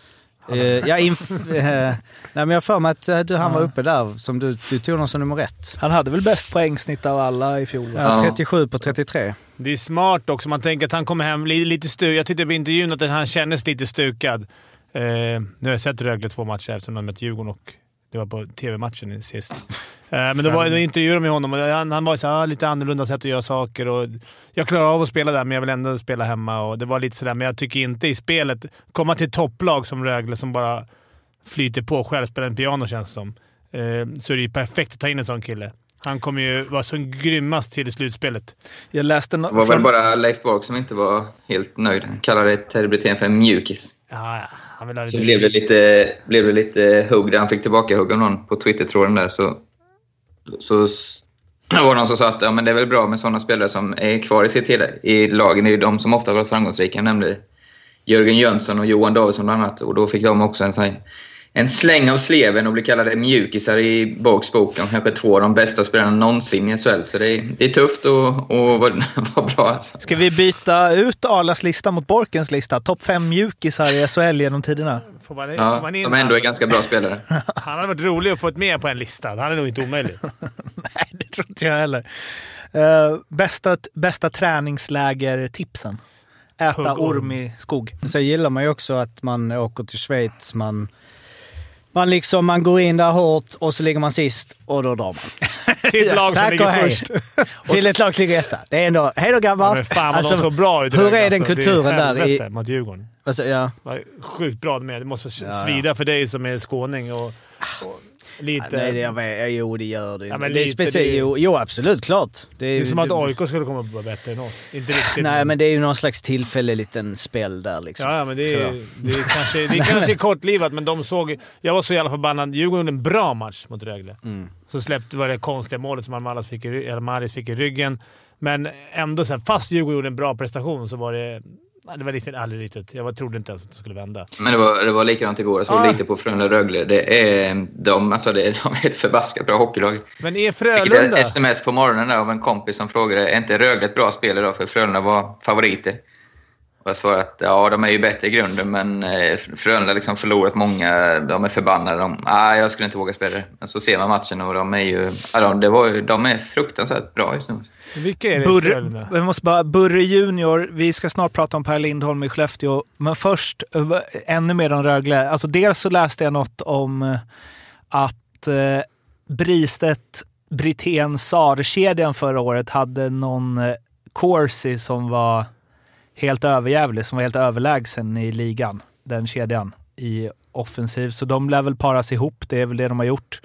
Eh, 0.51 0.57
ja, 0.61 0.97
inf- 0.97 1.55
eh, 1.55 1.63
nej, 1.63 1.95
men 2.33 2.49
jag 2.49 2.55
har 2.55 2.61
för 2.61 2.79
mig 2.79 2.91
att 2.91 3.09
eh, 3.09 3.19
du, 3.19 3.35
han 3.35 3.53
var 3.53 3.61
uppe 3.61 3.81
där. 3.81 4.17
Som 4.17 4.39
du, 4.39 4.57
du 4.69 4.79
tog 4.79 4.93
honom 4.93 5.07
som 5.07 5.19
nummer 5.21 5.39
ett. 5.39 5.75
Han 5.79 5.91
hade 5.91 6.11
väl 6.11 6.21
bäst 6.21 6.53
poängsnitt 6.53 7.05
av 7.05 7.19
alla 7.19 7.59
i 7.59 7.65
fjol? 7.65 7.91
Ja, 7.95 8.01
Ja. 8.25 8.29
37 8.29 8.67
på 8.67 8.79
33. 8.79 9.33
Det 9.57 9.71
är 9.71 9.77
smart 9.77 10.29
också. 10.29 10.49
Man 10.49 10.61
tänker 10.61 10.85
att 10.85 10.91
han 10.91 11.05
kommer 11.05 11.25
hem 11.25 11.45
li- 11.47 11.65
lite 11.65 11.87
stukad. 11.87 12.15
Jag 12.15 12.25
tyckte 12.25 12.45
på 12.45 12.53
intervjun 12.53 12.93
att 12.93 13.01
han 13.01 13.25
kändes 13.25 13.67
lite 13.67 13.87
stukad. 13.87 14.47
Nu 14.93 15.45
har 15.63 15.69
jag 15.71 15.81
sett 15.81 16.01
Rögle 16.01 16.29
två 16.29 16.43
matcher 16.43 16.71
eftersom 16.71 16.93
de 16.93 17.05
mött 17.05 17.21
Djurgården 17.21 17.49
och 17.51 17.73
det 18.13 18.17
var 18.19 18.25
på 18.25 18.45
tv-matchen 18.55 19.23
sist. 19.23 19.53
Eh, 20.09 20.19
men 20.19 20.43
då, 20.43 20.49
var, 20.49 20.69
då 20.69 20.77
intervjuade 20.77 21.15
de 21.15 21.19
med 21.21 21.31
honom 21.31 21.53
och 21.53 21.59
han, 21.59 21.91
han 21.91 22.05
var 22.05 22.15
så 22.15 22.27
här, 22.27 22.33
"Ah, 22.33 22.45
lite 22.45 22.67
annorlunda 22.67 23.05
sätt 23.05 23.15
att 23.15 23.25
göra 23.25 23.41
saker. 23.41 23.87
Och 23.87 24.07
jag 24.51 24.67
klarar 24.67 24.83
av 24.95 25.01
att 25.01 25.07
spela 25.07 25.31
där, 25.31 25.43
men 25.43 25.55
jag 25.55 25.61
vill 25.61 25.69
ändå 25.69 25.97
spela 25.97 26.23
hemma. 26.25 26.61
Och 26.61 26.77
det 26.77 26.85
var 26.85 26.99
lite 26.99 27.15
sådär, 27.17 27.33
men 27.33 27.45
jag 27.45 27.57
tycker 27.57 27.79
inte 27.79 28.07
i 28.07 28.15
spelet... 28.15 28.65
Komma 28.91 29.15
till 29.15 29.31
topplag 29.31 29.87
som 29.87 30.03
Rögle 30.05 30.35
som 30.37 30.53
bara 30.53 30.85
flyter 31.45 31.81
på 31.81 32.03
själv, 32.03 32.25
spelar 32.25 32.47
en 32.47 32.55
piano 32.55 32.87
känns 32.87 33.07
det 33.07 33.13
som. 33.13 33.27
Eh, 33.71 34.19
så 34.19 34.33
är 34.33 34.37
det 34.37 34.43
ju 34.43 34.49
perfekt 34.49 34.93
att 34.93 34.99
ta 34.99 35.09
in 35.09 35.19
en 35.19 35.25
sån 35.25 35.41
kille. 35.41 35.71
Han 36.05 36.19
kommer 36.19 36.41
ju 36.41 36.63
vara 36.63 36.83
som 36.83 37.11
grymmast 37.11 37.73
till 37.73 37.91
slutspelet. 37.93 38.55
Jag 38.91 39.05
läste 39.05 39.37
Det 39.37 39.43
no- 39.47 39.53
var 39.53 39.65
väl 39.65 39.81
bara 39.81 40.15
Leif 40.15 40.43
Borg 40.43 40.63
som 40.63 40.75
inte 40.75 40.93
var 40.95 41.25
helt 41.47 41.77
nöjd. 41.77 42.03
Han 42.03 42.19
kallade 42.19 42.57
Ted 42.57 42.89
Brithén 42.89 43.17
för 43.17 43.25
en 43.25 43.37
mjukis. 43.39 43.89
Ja, 44.09 44.37
ja. 44.37 44.47
Så 44.87 45.17
lite... 45.17 45.17
blev 45.17 45.41
det 45.41 45.49
lite, 45.49 46.09
blev 46.25 46.45
det 46.45 46.53
lite 46.53 47.07
hugg 47.09 47.35
han 47.35 47.49
fick 47.49 47.61
tillbaka 47.61 47.97
hugg 47.97 48.11
av 48.11 48.17
någon 48.17 48.45
på 48.45 48.55
Twitter-tråden 48.55 49.15
där. 49.15 49.27
Så, 49.27 49.57
så 50.59 50.87
det 51.69 51.81
var 51.83 51.95
någon 51.95 52.07
som 52.07 52.17
sa 52.17 52.29
att 52.29 52.41
ja, 52.41 52.51
men 52.51 52.65
det 52.65 52.71
är 52.71 52.75
väl 52.75 52.87
bra 52.87 53.07
med 53.07 53.19
sådana 53.19 53.39
spelare 53.39 53.69
som 53.69 53.93
är 53.97 54.23
kvar 54.23 54.43
i 54.43 54.49
sitt 54.49 54.67
hela, 54.67 54.85
i 55.03 55.27
lagen. 55.27 55.63
Det 55.63 55.69
är 55.69 55.71
ju 55.71 55.77
de 55.77 55.99
som 55.99 56.13
ofta 56.13 56.31
har 56.31 56.35
varit 56.35 56.49
framgångsrika. 56.49 56.97
Jag 56.97 57.03
nämnde 57.03 57.37
Jörgen 58.05 58.37
Jönsson 58.37 58.79
och 58.79 58.85
Johan 58.85 59.13
Davidsson 59.13 59.45
bland 59.45 59.63
annat. 59.63 59.81
Och 59.81 59.95
då 59.95 60.07
fick 60.07 60.23
de 60.23 60.41
också 60.41 60.63
en, 60.63 60.73
sån 60.73 60.83
här- 60.83 61.01
en 61.55 61.69
släng 61.69 62.09
av 62.09 62.17
sleven 62.17 62.67
och 62.67 62.73
blev 62.73 62.83
kallade 62.83 63.15
mjukisar 63.15 63.77
i 63.77 64.15
Borgs 64.19 64.51
bok. 64.51 64.75
De 64.75 64.87
kanske 64.87 65.11
två 65.11 65.35
av 65.35 65.41
de 65.41 65.53
bästa 65.53 65.83
spelarna 65.83 66.11
någonsin 66.11 66.69
i 66.69 66.77
SHL. 66.77 67.03
Så 67.03 67.17
det 67.17 67.27
är, 67.27 67.49
det 67.57 67.65
är 67.65 67.69
tufft 67.69 68.05
att 68.05 68.51
och 68.51 68.79
vara 69.35 69.45
bra. 69.55 69.69
Alltså. 69.69 69.99
Ska 69.99 70.15
vi 70.15 70.31
byta 70.31 70.91
ut 70.93 71.25
Arlas 71.25 71.63
lista 71.63 71.91
mot 71.91 72.07
Borkens 72.07 72.51
lista? 72.51 72.79
Topp 72.79 73.03
fem 73.03 73.29
mjukisar 73.29 73.91
i 73.91 74.07
SHL 74.07 74.41
genom 74.41 74.61
tiderna. 74.61 75.01
Får 75.21 75.35
man, 75.35 75.47
får 75.47 75.55
Ja, 75.55 75.81
man 75.81 75.95
in 75.95 76.03
som 76.03 76.13
ändå 76.13 76.35
är 76.35 76.39
ganska 76.39 76.67
bra 76.67 76.81
spelare. 76.81 77.19
Han 77.55 77.73
hade 77.75 77.87
varit 77.87 78.01
rolig 78.01 78.31
att 78.31 78.39
få 78.39 78.47
ett 78.47 78.57
med 78.57 78.81
på 78.81 78.87
en 78.87 78.97
lista. 78.97 79.29
Han 79.29 79.39
är 79.51 79.55
nog 79.55 79.67
inte 79.67 79.81
omöjligt. 79.81 80.21
Nej, 80.75 81.09
det 81.11 81.25
tror 81.25 81.45
inte 81.49 81.65
jag 81.65 81.77
heller. 81.77 82.09
Uh, 82.75 83.17
bästa, 83.27 83.77
bästa 83.93 84.29
träningsläger-tipsen? 84.29 85.97
Äta 86.57 86.93
orm 86.93 87.31
i 87.31 87.51
skog. 87.57 87.91
Sen 88.03 88.25
gillar 88.25 88.49
man 88.49 88.63
ju 88.63 88.69
också 88.69 88.93
att 88.93 89.23
man 89.23 89.51
åker 89.51 89.83
till 89.83 89.99
Schweiz. 89.99 90.53
Man, 90.53 90.87
man, 91.93 92.09
liksom, 92.09 92.45
man 92.45 92.63
går 92.63 92.79
in 92.79 92.97
där 92.97 93.11
hårt 93.11 93.45
och 93.59 93.73
så 93.73 93.83
ligger 93.83 93.99
man 93.99 94.11
sist 94.11 94.55
och 94.65 94.83
då 94.83 94.95
drar 94.95 95.05
man. 95.05 95.75
Till 95.91 96.07
ett 96.07 96.15
lag 96.15 96.37
som 96.37 96.49
ligger 96.49 96.65
och 96.65 96.71
hej. 96.71 96.89
först. 96.89 97.05
Till 97.69 97.85
ett 97.87 97.99
lag 97.99 98.15
som 98.15 98.21
ligger 98.21 98.39
etta. 98.39 98.59
Det 98.69 98.77
är 98.83 98.87
ändå... 98.87 99.11
Hej 99.15 99.31
då 99.31 99.39
grabbar! 99.39 99.67
Ja, 99.67 99.73
men 99.73 99.85
fan 99.85 100.15
Alltså, 100.15 100.37
såg 100.37 100.53
bra 100.53 100.85
ut. 100.85 100.97
hur 100.97 101.13
är 101.13 101.29
den 101.29 101.41
alltså. 101.41 101.55
kulturen 101.55 101.99
är 101.99 102.15
där 102.15 102.27
i- 102.27 102.49
mot 102.49 102.67
Djurgården. 102.67 103.07
Alltså, 103.23 103.45
ja. 103.45 103.71
Sjukt 104.21 104.61
bra 104.61 104.79
med. 104.79 105.01
Det 105.01 105.05
måste 105.05 105.29
Ja, 105.45 105.63
svida 105.65 105.95
för 105.95 106.05
dig 106.05 106.27
som 106.27 106.45
är 106.45 106.59
skåning. 106.59 107.13
Och, 107.13 107.33
Lite. 108.39 108.67
Nej, 108.71 108.91
det, 108.91 108.99
jag 108.99 109.13
vet, 109.13 109.51
jo, 109.51 109.77
det 109.77 109.85
gör 109.85 110.17
det. 110.17 110.27
Ja, 110.27 110.37
men 110.37 110.53
det 110.53 110.63
är 110.63 110.67
speciellt, 110.67 110.93
det 111.05 111.15
är- 111.15 111.19
jo, 111.19 111.37
jo, 111.37 111.55
absolut. 111.55 112.01
Klart. 112.01 112.37
Det 112.57 112.65
är 112.65 112.83
som 112.83 112.99
att 112.99 113.11
AIK 113.11 113.47
skulle 113.47 113.65
komma 113.65 113.89
på 113.93 114.01
bättre 114.01 114.31
än 114.31 114.39
oss. 114.39 114.73
Inte 114.73 114.91
riktigt. 114.91 115.23
Nej, 115.23 115.45
men 115.45 115.57
det 115.57 115.65
är 115.65 115.71
ju 115.71 115.79
någon 115.79 115.95
slags 115.95 116.21
tillfällig 116.21 116.77
liten 116.77 117.15
spel 117.15 117.63
där 117.63 117.81
liksom. 117.81 118.09
Ja, 118.09 118.17
ja, 118.17 118.25
men 118.25 118.37
det 118.37 118.53
är, 118.53 118.85
det 118.95 119.11
är 119.11 119.29
kanske, 119.33 119.67
det 119.67 119.79
är 119.79 119.83
kanske 119.91 120.15
kortlivat, 120.15 120.73
men 120.73 120.85
de 120.85 121.03
såg... 121.03 121.37
Jag 121.61 121.73
var 121.73 121.81
så 121.81 121.93
jävla 121.93 122.09
förbannad. 122.11 122.55
Djurgården 122.55 122.85
gjorde 122.85 122.89
en 122.97 123.03
bra 123.03 123.33
match 123.33 123.65
mot 123.69 123.83
Rögle. 123.83 124.15
Mm. 124.23 124.49
Så 124.71 124.81
släppte 124.81 125.17
var 125.17 125.27
det 125.27 125.37
konstiga 125.37 125.79
målet 125.79 126.05
som 126.05 126.13
Almaras 126.13 126.47
fick 126.47 126.65
i, 126.65 127.29
fick 127.33 127.49
i 127.49 127.55
ryggen. 127.55 128.01
Men 128.39 128.67
ändå, 128.93 129.25
så 129.25 129.33
här, 129.33 129.41
fast 129.45 129.71
Djurgården 129.71 129.95
gjorde 129.95 130.07
en 130.07 130.15
bra 130.15 130.35
prestation 130.35 130.89
så 130.89 130.95
var 130.95 131.13
det... 131.13 131.41
nej, 131.85 131.97
Det 131.97 132.03
var 132.03 132.11
riktigt, 132.11 132.35
aldrig 132.35 132.61
riktigt. 132.61 132.93
Jag 132.93 133.17
trodde 133.17 133.37
inte 133.37 133.51
ens 133.51 133.63
att 133.63 133.69
det 133.69 133.75
skulle 133.77 133.95
vända. 133.95 134.25
Men 134.39 134.51
det 134.51 134.57
var, 134.57 134.85
det 134.85 134.91
var 134.91 135.03
likadant 135.03 135.39
igår. 135.39 135.59
Jag 135.59 135.67
såg 135.67 135.75
Ja. 135.85 135.91
lite 135.91 136.03
på 136.05 136.15
Frölunda-Rögle. 136.15 136.85
Det 136.85 137.29
är, 137.29 137.67
de, 137.71 138.13
alltså 138.13 138.31
det, 138.33 138.41
de 138.63 138.73
är 138.73 138.85
ett 138.85 138.95
förbaskat 138.95 139.45
bra 139.47 139.55
hockeylag. 139.57 139.97
Men 140.19 140.35
är 140.35 140.45
Jag 140.45 140.55
fick 140.55 140.67
Frölunda... 140.67 141.17
ett 141.17 141.27
sms 141.27 141.63
på 141.63 141.71
morgonen 141.71 142.11
av 142.11 142.31
en 142.31 142.39
kompis 142.39 142.77
som 142.77 142.89
frågade 142.89 143.29
är 143.29 143.37
inte 143.37 143.57
Rögle 143.57 143.85
ett 143.85 143.95
bra 143.95 144.11
spel 144.11 144.37
idag 144.37 144.55
för 144.57 144.65
Frölunda 144.65 145.01
var 145.01 145.35
favoriter. 145.41 145.93
Och 146.83 146.89
jag 146.89 146.97
svarade 146.97 147.21
att 147.21 147.37
ja, 147.39 147.69
de 147.69 147.83
är 147.83 147.89
ju 147.89 147.99
bättre 147.99 148.27
i 148.27 148.29
grunden, 148.29 148.71
men 148.71 149.03
eh, 149.03 149.37
Frölunda 149.57 149.87
har 149.87 149.95
liksom 149.95 150.17
förlorat 150.17 150.55
många. 150.55 151.19
De 151.19 151.43
är 151.43 151.49
förbannade. 151.49 151.97
De, 151.97 152.23
ah, 152.25 152.55
jag 152.55 152.71
skulle 152.71 152.85
inte 152.85 152.97
våga 152.97 153.13
spela 153.13 153.35
det. 153.35 153.43
Men 153.59 153.67
så 153.67 153.79
ser 153.79 153.97
man 153.97 154.09
matchen 154.09 154.41
och 154.41 154.53
de 154.53 154.73
är 154.73 154.79
ju... 154.79 155.11
Ja, 155.33 155.39
de, 155.39 155.59
det 155.59 155.69
var 155.69 156.01
de 156.01 156.25
är 156.25 156.37
fruktansvärt 156.37 157.13
bra 157.13 157.35
just 157.35 157.49
nu. 157.49 157.55
Vilka 157.97 158.33
är 158.33 158.39
det 158.39 158.45
Burre, 158.45 158.61
Frölunda? 158.61 159.07
vi 159.11 159.21
måste 159.21 159.41
bara, 159.41 159.63
Burre 159.63 160.03
Junior, 160.03 160.69
vi 160.71 160.93
ska 160.93 161.09
snart 161.09 161.33
prata 161.33 161.57
om 161.57 161.63
Per 161.63 161.79
Lindholm 161.79 162.23
i 162.23 162.29
Skellefteå, 162.29 162.83
men 162.97 163.15
först 163.15 163.63
eh, 163.75 163.91
ännu 164.25 164.53
mer 164.53 164.73
om 164.73 164.83
Rögle. 164.83 165.29
Alltså 165.29 165.47
dels 165.47 165.79
så 165.79 165.89
läste 165.89 166.23
jag 166.23 166.33
något 166.33 166.61
om 166.61 167.01
eh, 167.03 167.17
att 167.89 168.47
eh, 168.47 168.83
Bristedt, 169.29 170.23
Brithén, 170.49 171.17
Sar-kedjan 171.17 172.13
förra 172.13 172.41
året 172.41 172.69
hade 172.69 173.09
någon 173.09 173.57
eh, 173.57 173.73
Corsi 174.13 174.79
som 174.79 175.09
var 175.09 175.45
helt 176.15 176.43
överjävlig, 176.43 177.05
som 177.05 177.15
var 177.15 177.23
helt 177.23 177.35
överlägsen 177.35 178.17
i 178.17 178.31
ligan, 178.31 178.81
den 179.03 179.27
kedjan, 179.27 179.75
i 179.95 180.29
offensiv. 180.51 181.09
Så 181.09 181.25
de 181.25 181.49
lär 181.49 181.61
väl 181.61 181.75
paras 181.75 182.11
ihop, 182.11 182.43
det 182.49 182.61
är 182.61 182.65
väl 182.65 182.77
det 182.77 182.87
de 182.87 182.99
har 182.99 183.05
gjort. 183.05 183.41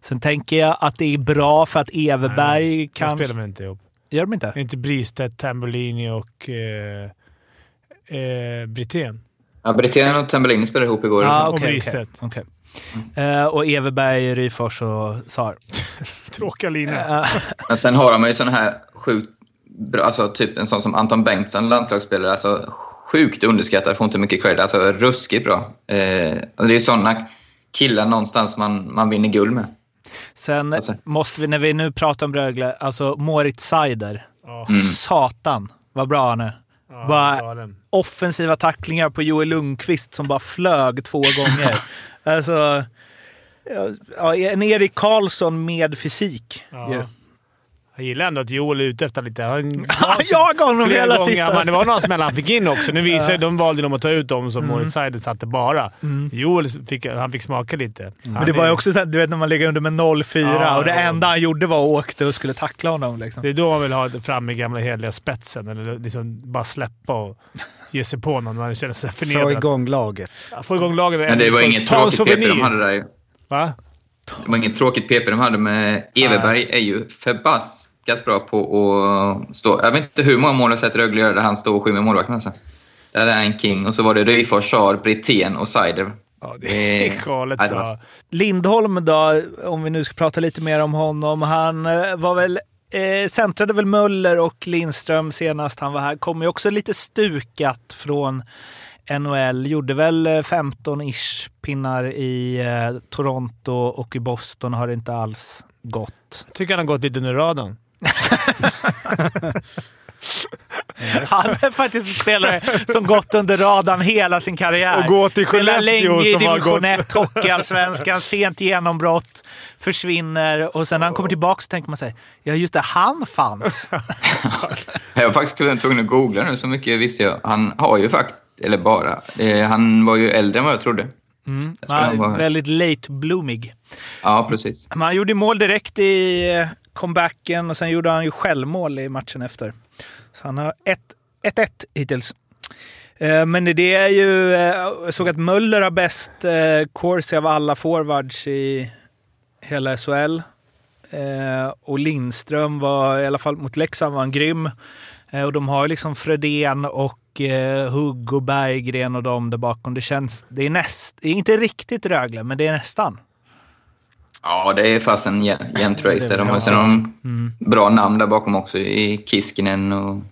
Sen 0.00 0.20
tänker 0.20 0.56
jag 0.58 0.76
att 0.80 0.98
det 0.98 1.14
är 1.14 1.18
bra 1.18 1.66
för 1.66 1.80
att 1.80 1.88
Everberg 1.92 2.66
Nej, 2.66 2.76
De 2.78 2.88
kan... 2.88 3.18
spelar 3.18 3.34
väl 3.34 3.44
inte 3.44 3.64
ihop? 3.64 3.78
Gör 4.10 4.22
de 4.26 4.34
inte? 4.34 4.52
Inte 4.56 4.76
Bristedt, 4.76 5.38
Tambellini 5.38 6.10
och 6.10 6.48
eh, 6.48 7.04
eh, 8.20 8.66
Brithén? 8.66 9.20
Ja, 9.62 9.72
Brithén 9.72 10.16
och 10.16 10.28
Tambellini 10.28 10.66
spelade 10.66 10.86
ihop 10.86 11.04
igår. 11.04 11.24
Ja, 11.24 11.48
och 11.48 11.54
okej, 11.54 11.62
okej, 11.64 11.72
Bristedt. 11.72 12.10
okej. 12.20 12.44
Eh, 13.14 13.44
och 13.44 13.66
Everberg, 13.66 14.34
Ryfors 14.34 14.82
och 14.82 15.14
Sar. 15.26 15.56
Tråkiga 16.30 16.70
linjer. 16.70 17.20
Eh, 17.22 17.26
Men 17.68 17.76
sen 17.76 17.94
har 17.94 18.12
de 18.12 18.24
ju 18.24 18.34
såna 18.34 18.50
här 18.50 18.74
sjukt 18.94 19.30
alltså 20.02 20.28
typ 20.28 20.58
en 20.58 20.66
sån 20.66 20.82
som 20.82 20.94
Anton 20.94 21.24
Bengtsson, 21.24 21.68
landslagsspelare, 21.68 22.32
alltså 22.32 22.72
sjukt 23.04 23.44
underskattad, 23.44 23.96
får 23.96 24.04
inte 24.04 24.18
mycket 24.18 24.42
cred, 24.42 24.60
alltså 24.60 24.78
ruskigt 24.92 25.44
bra. 25.44 25.72
Eh, 25.86 25.96
det 26.66 26.74
är 26.74 26.78
såna 26.78 27.24
killar 27.72 28.06
någonstans 28.06 28.56
man, 28.56 28.94
man 28.94 29.08
vinner 29.10 29.28
guld 29.28 29.52
med. 29.52 29.66
Sen 30.34 30.72
Alltså. 30.72 30.94
måste 31.04 31.40
vi, 31.40 31.46
när 31.46 31.58
vi 31.58 31.72
nu 31.72 31.92
pratar 31.92 32.26
om 32.26 32.34
Rögle, 32.34 32.72
alltså 32.72 33.16
Moritz 33.18 33.64
Seider. 33.64 34.26
Ja. 34.46 34.66
Satan 34.94 35.72
vad 35.92 36.08
bra 36.08 36.28
han 36.28 36.40
är. 36.40 36.60
Ja, 36.90 37.06
Bara 37.08 37.40
galen. 37.40 37.76
offensiva 37.90 38.56
tacklingar 38.56 39.10
på 39.10 39.22
Joel 39.22 39.48
Lundqvist 39.48 40.14
som 40.14 40.28
bara 40.28 40.38
flög 40.38 41.04
två 41.04 41.18
gånger. 41.18 41.74
alltså, 42.24 42.84
ja, 44.16 44.34
en 44.36 44.62
Erik 44.62 44.94
Karlsson 44.94 45.64
med 45.64 45.98
fysik. 45.98 46.62
Ja. 46.70 47.02
Jag 48.00 48.06
gillar 48.06 48.26
ändå 48.26 48.40
att 48.40 48.50
Joel 48.50 48.80
är 48.80 48.84
ute 48.84 49.04
efter 49.04 49.22
lite... 49.22 49.42
Han, 49.42 49.70
Jag 50.30 50.56
gav 50.56 50.68
honom 50.68 50.86
flera 50.86 51.00
hela 51.00 51.16
gånger, 51.16 51.30
sista. 51.30 51.54
Men 51.54 51.66
det 51.66 51.72
var 51.72 51.84
några 51.84 52.00
smällar 52.00 52.24
han 52.24 52.34
fick 52.36 52.50
in 52.50 52.68
också. 52.68 52.92
Nu 52.92 53.00
visar 53.00 53.38
de 53.38 53.56
valde 53.56 53.82
de 53.82 53.92
att 53.92 54.02
ta 54.02 54.10
ut 54.10 54.28
dem 54.28 54.50
som 54.50 54.66
Moritz 54.66 54.92
Seider 54.92 55.18
satte 55.18 55.46
bara. 55.46 55.90
Joel 56.32 56.68
fick, 56.88 57.06
han 57.06 57.32
fick 57.32 57.42
smaka 57.42 57.76
lite. 57.76 58.12
Men 58.22 58.46
det 58.46 58.52
var 58.52 58.66
ju 58.66 58.70
också 58.70 58.92
så 58.92 59.04
du 59.04 59.18
vet 59.18 59.30
när 59.30 59.36
man 59.36 59.48
ligger 59.48 59.66
under 59.68 59.80
med 59.80 59.92
0-4 59.92 60.40
Ja, 60.40 60.78
och 60.78 60.84
det 60.84 60.90
ja. 60.90 61.00
enda 61.00 61.26
han 61.26 61.40
gjorde 61.40 61.66
var 61.66 61.78
att 61.78 62.04
åkte 62.04 62.26
och 62.26 62.34
skulle 62.34 62.54
tackla 62.54 62.90
honom. 62.90 63.18
Liksom. 63.18 63.42
Det 63.42 63.48
är 63.48 63.52
då 63.52 63.70
man 63.70 63.82
vill 63.82 63.92
ha 63.92 64.10
fram 64.10 64.50
i 64.50 64.54
gamla 64.54 64.80
hederliga 64.80 65.12
spetsen. 65.12 65.68
Eller 65.68 65.98
liksom 65.98 66.52
bara 66.52 66.64
släppa 66.64 67.14
och 67.14 67.38
ge 67.90 68.04
sig 68.04 68.20
på 68.20 68.40
någon. 68.40 68.56
Man 68.56 68.74
känner 68.74 68.94
sig 68.94 69.10
Få 69.10 69.16
förnedrad. 69.16 69.52
igång 69.52 69.86
laget. 69.86 70.30
Ja, 70.52 70.62
Få 70.62 70.76
igång 70.76 70.94
laget. 70.96 71.20
Men 71.20 71.38
det 71.38 71.50
var 71.50 71.60
inget 71.60 71.86
tråkigt 71.86 72.26
PP 72.26 72.48
de 72.48 72.60
hade 72.60 72.78
där 72.78 72.90
ju. 72.90 73.04
Va? 73.48 73.72
Det 74.44 74.50
var 74.50 74.56
inget 74.56 74.76
tråkigt 74.76 75.08
PP 75.08 75.30
de 75.30 75.40
hade 75.40 75.58
med 75.58 76.04
Everberg 76.14 76.70
är 76.70 76.78
ju 76.78 77.08
förbaskat 78.06 78.24
bra 78.24 78.40
på 78.40 79.46
att 79.48 79.56
stå. 79.56 79.80
Jag 79.82 79.92
vet 79.92 80.02
inte 80.02 80.22
hur 80.22 80.38
många 80.38 80.52
mål 80.52 80.70
jag 80.70 80.78
sett 80.78 80.96
Rögle 80.96 81.20
göra 81.20 81.32
där 81.32 81.42
han 81.42 81.56
står 81.56 81.74
och 81.74 81.84
skymmer 81.84 82.00
målvakten. 82.00 82.34
Alltså. 82.34 82.52
Där 83.12 83.26
är 83.26 83.44
en 83.44 83.58
king. 83.58 83.86
Och 83.86 83.94
så 83.94 84.02
var 84.02 84.14
det 84.14 84.24
Ryfors, 84.24 84.70
Sar, 84.70 84.96
Brithén 84.96 85.56
och 85.56 85.68
Seider. 85.68 86.12
Ja, 86.40 86.56
det 86.60 87.06
är 87.06 87.26
galet 87.26 87.58
bra. 87.58 87.84
Lindholm 88.30 89.04
då, 89.04 89.42
om 89.64 89.82
vi 89.82 89.90
nu 89.90 90.04
ska 90.04 90.14
prata 90.14 90.40
lite 90.40 90.60
mer 90.60 90.82
om 90.82 90.94
honom. 90.94 91.42
Han 91.42 91.86
eh, 91.86 92.16
var 92.16 92.34
väl, 92.34 92.60
eh, 92.90 93.28
centrade 93.28 93.72
väl 93.72 93.86
Möller 93.86 94.38
och 94.38 94.66
Lindström 94.66 95.32
senast 95.32 95.80
han 95.80 95.92
var 95.92 96.00
här. 96.00 96.16
Kom 96.16 96.42
ju 96.42 96.48
också 96.48 96.70
lite 96.70 96.94
stukat 96.94 97.92
från 97.92 98.42
NHL. 99.18 99.66
Gjorde 99.66 99.94
väl 99.94 100.26
eh, 100.26 100.30
15-ish 100.30 101.50
pinnar 101.62 102.04
i 102.04 102.60
eh, 102.60 103.00
Toronto 103.10 103.72
och 103.72 104.16
i 104.16 104.20
Boston 104.20 104.74
har 104.74 104.86
det 104.86 104.92
inte 104.92 105.14
alls 105.14 105.64
gått. 105.82 106.44
Jag 106.46 106.54
tycker 106.54 106.74
han 106.74 106.86
har 106.86 106.94
gått 106.94 107.04
lite 107.04 107.18
under 107.18 107.34
radarn. 107.34 107.76
Han 111.28 111.50
är 111.50 111.70
faktiskt 111.70 112.08
en 112.08 112.14
spelare 112.14 112.60
som 112.92 113.04
gått 113.04 113.34
under 113.34 113.56
radarn 113.56 114.00
hela 114.00 114.40
sin 114.40 114.56
karriär. 114.56 114.98
Och 114.98 115.04
gå 115.06 115.28
till 115.28 115.46
Spelar 115.46 115.72
Skellefteå 115.74 116.16
länge 116.16 116.28
i 116.28 116.32
division 116.34 116.60
gått- 116.60 116.84
1, 116.84 117.12
Hockeyallsvenskan, 117.12 118.20
sent 118.20 118.60
genombrott, 118.60 119.44
försvinner 119.78 120.76
och 120.76 120.88
sen 120.88 121.00
när 121.00 121.06
han 121.06 121.14
kommer 121.14 121.28
tillbaka 121.28 121.60
så 121.62 121.66
tänker 121.68 121.90
man 121.90 121.96
sig, 121.96 122.14
ja 122.42 122.54
just 122.54 122.72
det, 122.72 122.80
han 122.80 123.26
fanns. 123.26 123.90
Jag 125.14 125.26
var 125.26 125.32
faktiskt 125.32 125.80
tvungen 125.82 126.00
att 126.00 126.06
googla 126.06 126.42
nu, 126.50 126.56
så 126.56 126.66
mycket 126.66 126.98
visste 126.98 127.22
jag. 127.22 127.40
Han 127.44 127.74
har 127.78 127.98
ju 127.98 128.08
faktiskt, 128.08 128.38
eller 128.64 128.78
bara, 128.78 129.20
eh, 129.38 129.68
han 129.68 130.04
var 130.04 130.16
ju 130.16 130.30
äldre 130.30 130.58
än 130.58 130.64
vad 130.64 130.74
jag 130.74 130.80
trodde. 130.80 131.06
Mm. 131.50 131.76
Var- 132.18 132.36
väldigt 132.38 132.66
late 132.66 133.12
bloomig. 133.12 133.74
Ja, 134.22 134.46
precis. 134.50 134.88
Men 134.90 135.00
han 135.00 135.16
gjorde 135.16 135.34
mål 135.34 135.58
direkt 135.58 135.98
i 135.98 136.50
eh, 136.54 136.68
comebacken 136.92 137.70
och 137.70 137.76
sen 137.76 137.90
gjorde 137.90 138.10
han 138.10 138.24
ju 138.24 138.30
självmål 138.30 138.98
i 138.98 139.08
matchen 139.08 139.42
efter. 139.42 139.72
Så 140.32 140.48
han 140.48 140.58
har 140.58 140.72
1-1 141.44 141.68
hittills. 141.94 142.34
Eh, 143.16 143.46
Men 143.46 143.64
det 143.64 143.94
är 143.94 144.08
ju... 144.08 144.54
eh, 144.54 144.60
Jag 145.04 145.14
såg 145.14 145.28
att 145.28 145.36
Möller 145.36 145.80
har 145.80 145.90
bäst 145.90 146.32
corsi 146.92 147.36
av 147.36 147.46
alla 147.46 147.74
forwards 147.76 148.46
i 148.46 148.90
hela 149.60 149.96
SHL. 149.96 150.40
Och 151.82 151.98
Lindström 151.98 152.78
var, 152.78 153.18
i 153.18 153.26
alla 153.26 153.38
fall 153.38 153.56
mot 153.56 153.76
Leksand, 153.76 154.12
var 154.14 154.20
han 154.20 154.30
grym. 154.30 154.70
Och 155.46 155.52
de 155.52 155.68
har 155.68 155.88
liksom 155.88 156.16
Fredén 156.16 156.84
och 156.84 157.19
eh, 157.40 157.90
Hugg 157.92 158.32
och 158.32 158.42
Berggren 158.42 159.16
och 159.16 159.22
de 159.22 159.50
där 159.50 159.58
bakom. 159.58 159.94
Det 159.94 160.00
känns... 160.00 160.46
Det 160.48 160.66
är 160.66 160.70
näst... 160.70 161.16
Det 161.20 161.28
är 161.28 161.32
inte 161.32 161.56
riktigt 161.56 162.06
Rögle, 162.06 162.42
men 162.42 162.58
det 162.58 162.66
är 162.66 162.72
nästan. 162.72 163.20
Ja, 164.42 164.72
det 164.72 164.88
är 164.88 165.00
fast 165.00 165.26
en 165.26 165.42
jä- 165.42 165.78
jämnt 165.80 166.04
race. 166.04 166.28
där. 166.28 166.38
De 166.38 166.48
har 166.48 166.60
sen 166.60 166.74
Mm. 167.24 167.52
de 167.58 167.70
bra 167.70 167.88
namn 167.88 168.18
där 168.18 168.26
bakom 168.26 168.54
också 168.56 168.78
i 168.78 169.22
Kiskinen 169.26 169.92
och... 169.92 170.22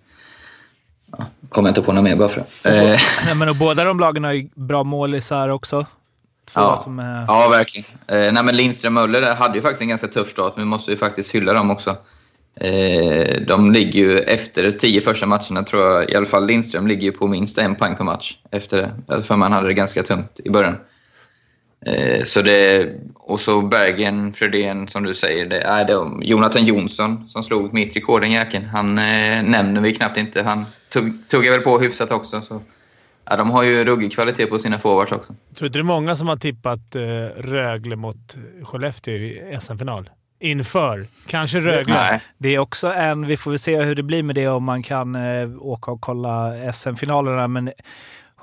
Ja, 1.18 1.24
kommer 1.48 1.68
inte 1.68 1.82
på 1.82 1.92
något 1.92 2.04
mer 2.04 2.16
bara 2.16 2.28
för 2.28 2.44
det. 2.62 2.92
Eh, 2.92 3.00
Nej, 3.26 3.34
men 3.34 3.48
och 3.48 3.56
båda 3.56 3.84
de 3.84 4.00
lagen 4.00 4.24
har 4.24 4.32
ju 4.32 4.48
bra 4.54 4.84
målisar 4.84 5.48
också. 5.48 5.86
Två 6.50 6.60
Ja. 6.60 6.76
som 6.76 6.98
är... 6.98 7.24
Ja, 7.28 7.48
verkligen. 7.48 7.86
Eh, 8.06 8.32
nej, 8.32 8.44
men 8.44 8.56
Lindström 8.56 8.96
och 8.96 9.08
Möller 9.08 9.34
hade 9.34 9.54
ju 9.54 9.60
faktiskt 9.62 9.82
en 9.82 9.88
ganska 9.88 10.08
tuff 10.08 10.30
start, 10.30 10.52
men 10.56 10.64
vi 10.64 10.68
måste 10.70 10.90
ju 10.90 10.96
faktiskt 10.96 11.34
hylla 11.34 11.52
dem 11.52 11.70
också. 11.70 11.96
Eh, 12.60 13.40
de 13.40 13.72
ligger 13.72 13.98
ju 13.98 14.18
efter 14.18 14.62
de 14.62 14.72
tio 14.72 15.00
första 15.00 15.26
matcherna, 15.26 15.62
tror 15.62 15.82
jag, 15.82 16.10
i 16.10 16.16
alla 16.16 16.26
fall 16.26 16.46
Lindström 16.46 16.86
ligger 16.86 17.02
ju 17.02 17.12
på 17.12 17.26
minst 17.26 17.58
en 17.58 17.74
poäng 17.74 17.96
per 17.96 18.04
match 18.04 18.36
efter 18.50 18.92
det. 19.06 19.22
För 19.22 19.36
man 19.36 19.52
hade 19.52 19.66
det 19.66 19.74
ganska 19.74 20.02
tungt 20.02 20.40
i 20.44 20.50
början. 20.50 20.76
Eh, 21.86 22.24
så 22.24 22.42
det, 22.42 22.88
och 23.14 23.40
så 23.40 23.62
Bergen, 23.62 24.32
Fredén, 24.32 24.88
som 24.88 25.02
du 25.02 25.14
säger. 25.14 25.46
Det 25.46 25.60
är 25.60 25.84
det, 25.84 26.26
Jonathan 26.26 26.66
Jonsson 26.66 27.28
som 27.28 27.44
slog 27.44 27.74
mitt 27.74 27.96
rekord, 27.96 28.20
den 28.20 28.30
jäkeln. 28.30 28.64
Han 28.64 28.98
eh, 28.98 29.42
nämner 29.42 29.80
vi 29.80 29.94
knappt 29.94 30.16
inte. 30.16 30.42
Han 30.42 30.64
tugg, 30.92 31.28
tuggar 31.28 31.52
väl 31.52 31.60
på 31.60 31.78
hyfsat 31.78 32.10
också. 32.10 32.42
Så. 32.42 32.62
Ja, 33.24 33.36
de 33.36 33.50
har 33.50 33.62
ju 33.62 33.84
ruggig 33.84 34.12
kvalitet 34.12 34.46
på 34.46 34.58
sina 34.58 34.78
forwards 34.78 35.12
också. 35.12 35.34
Tror 35.54 35.66
inte 35.66 35.78
det 35.78 35.82
är 35.82 35.84
många 35.84 36.16
som 36.16 36.28
har 36.28 36.36
tippat 36.36 36.94
eh, 36.94 37.02
Rögle 37.36 37.96
mot 37.96 38.36
Skellefteå 38.62 39.14
i 39.14 39.58
SM-final? 39.60 40.10
Inför. 40.40 41.06
Kanske 41.26 41.60
Rögle. 41.60 41.94
Nej. 41.94 42.20
Det 42.38 42.54
är 42.54 42.58
också 42.58 42.92
en... 42.92 43.26
Vi 43.26 43.36
får 43.36 43.50
väl 43.50 43.58
se 43.58 43.82
hur 43.82 43.94
det 43.94 44.02
blir 44.02 44.22
med 44.22 44.34
det 44.34 44.48
om 44.48 44.64
man 44.64 44.82
kan 44.82 45.14
eh, 45.14 45.48
åka 45.60 45.90
och 45.90 46.00
kolla 46.00 46.52
SM-finalerna, 46.74 47.48
men 47.48 47.70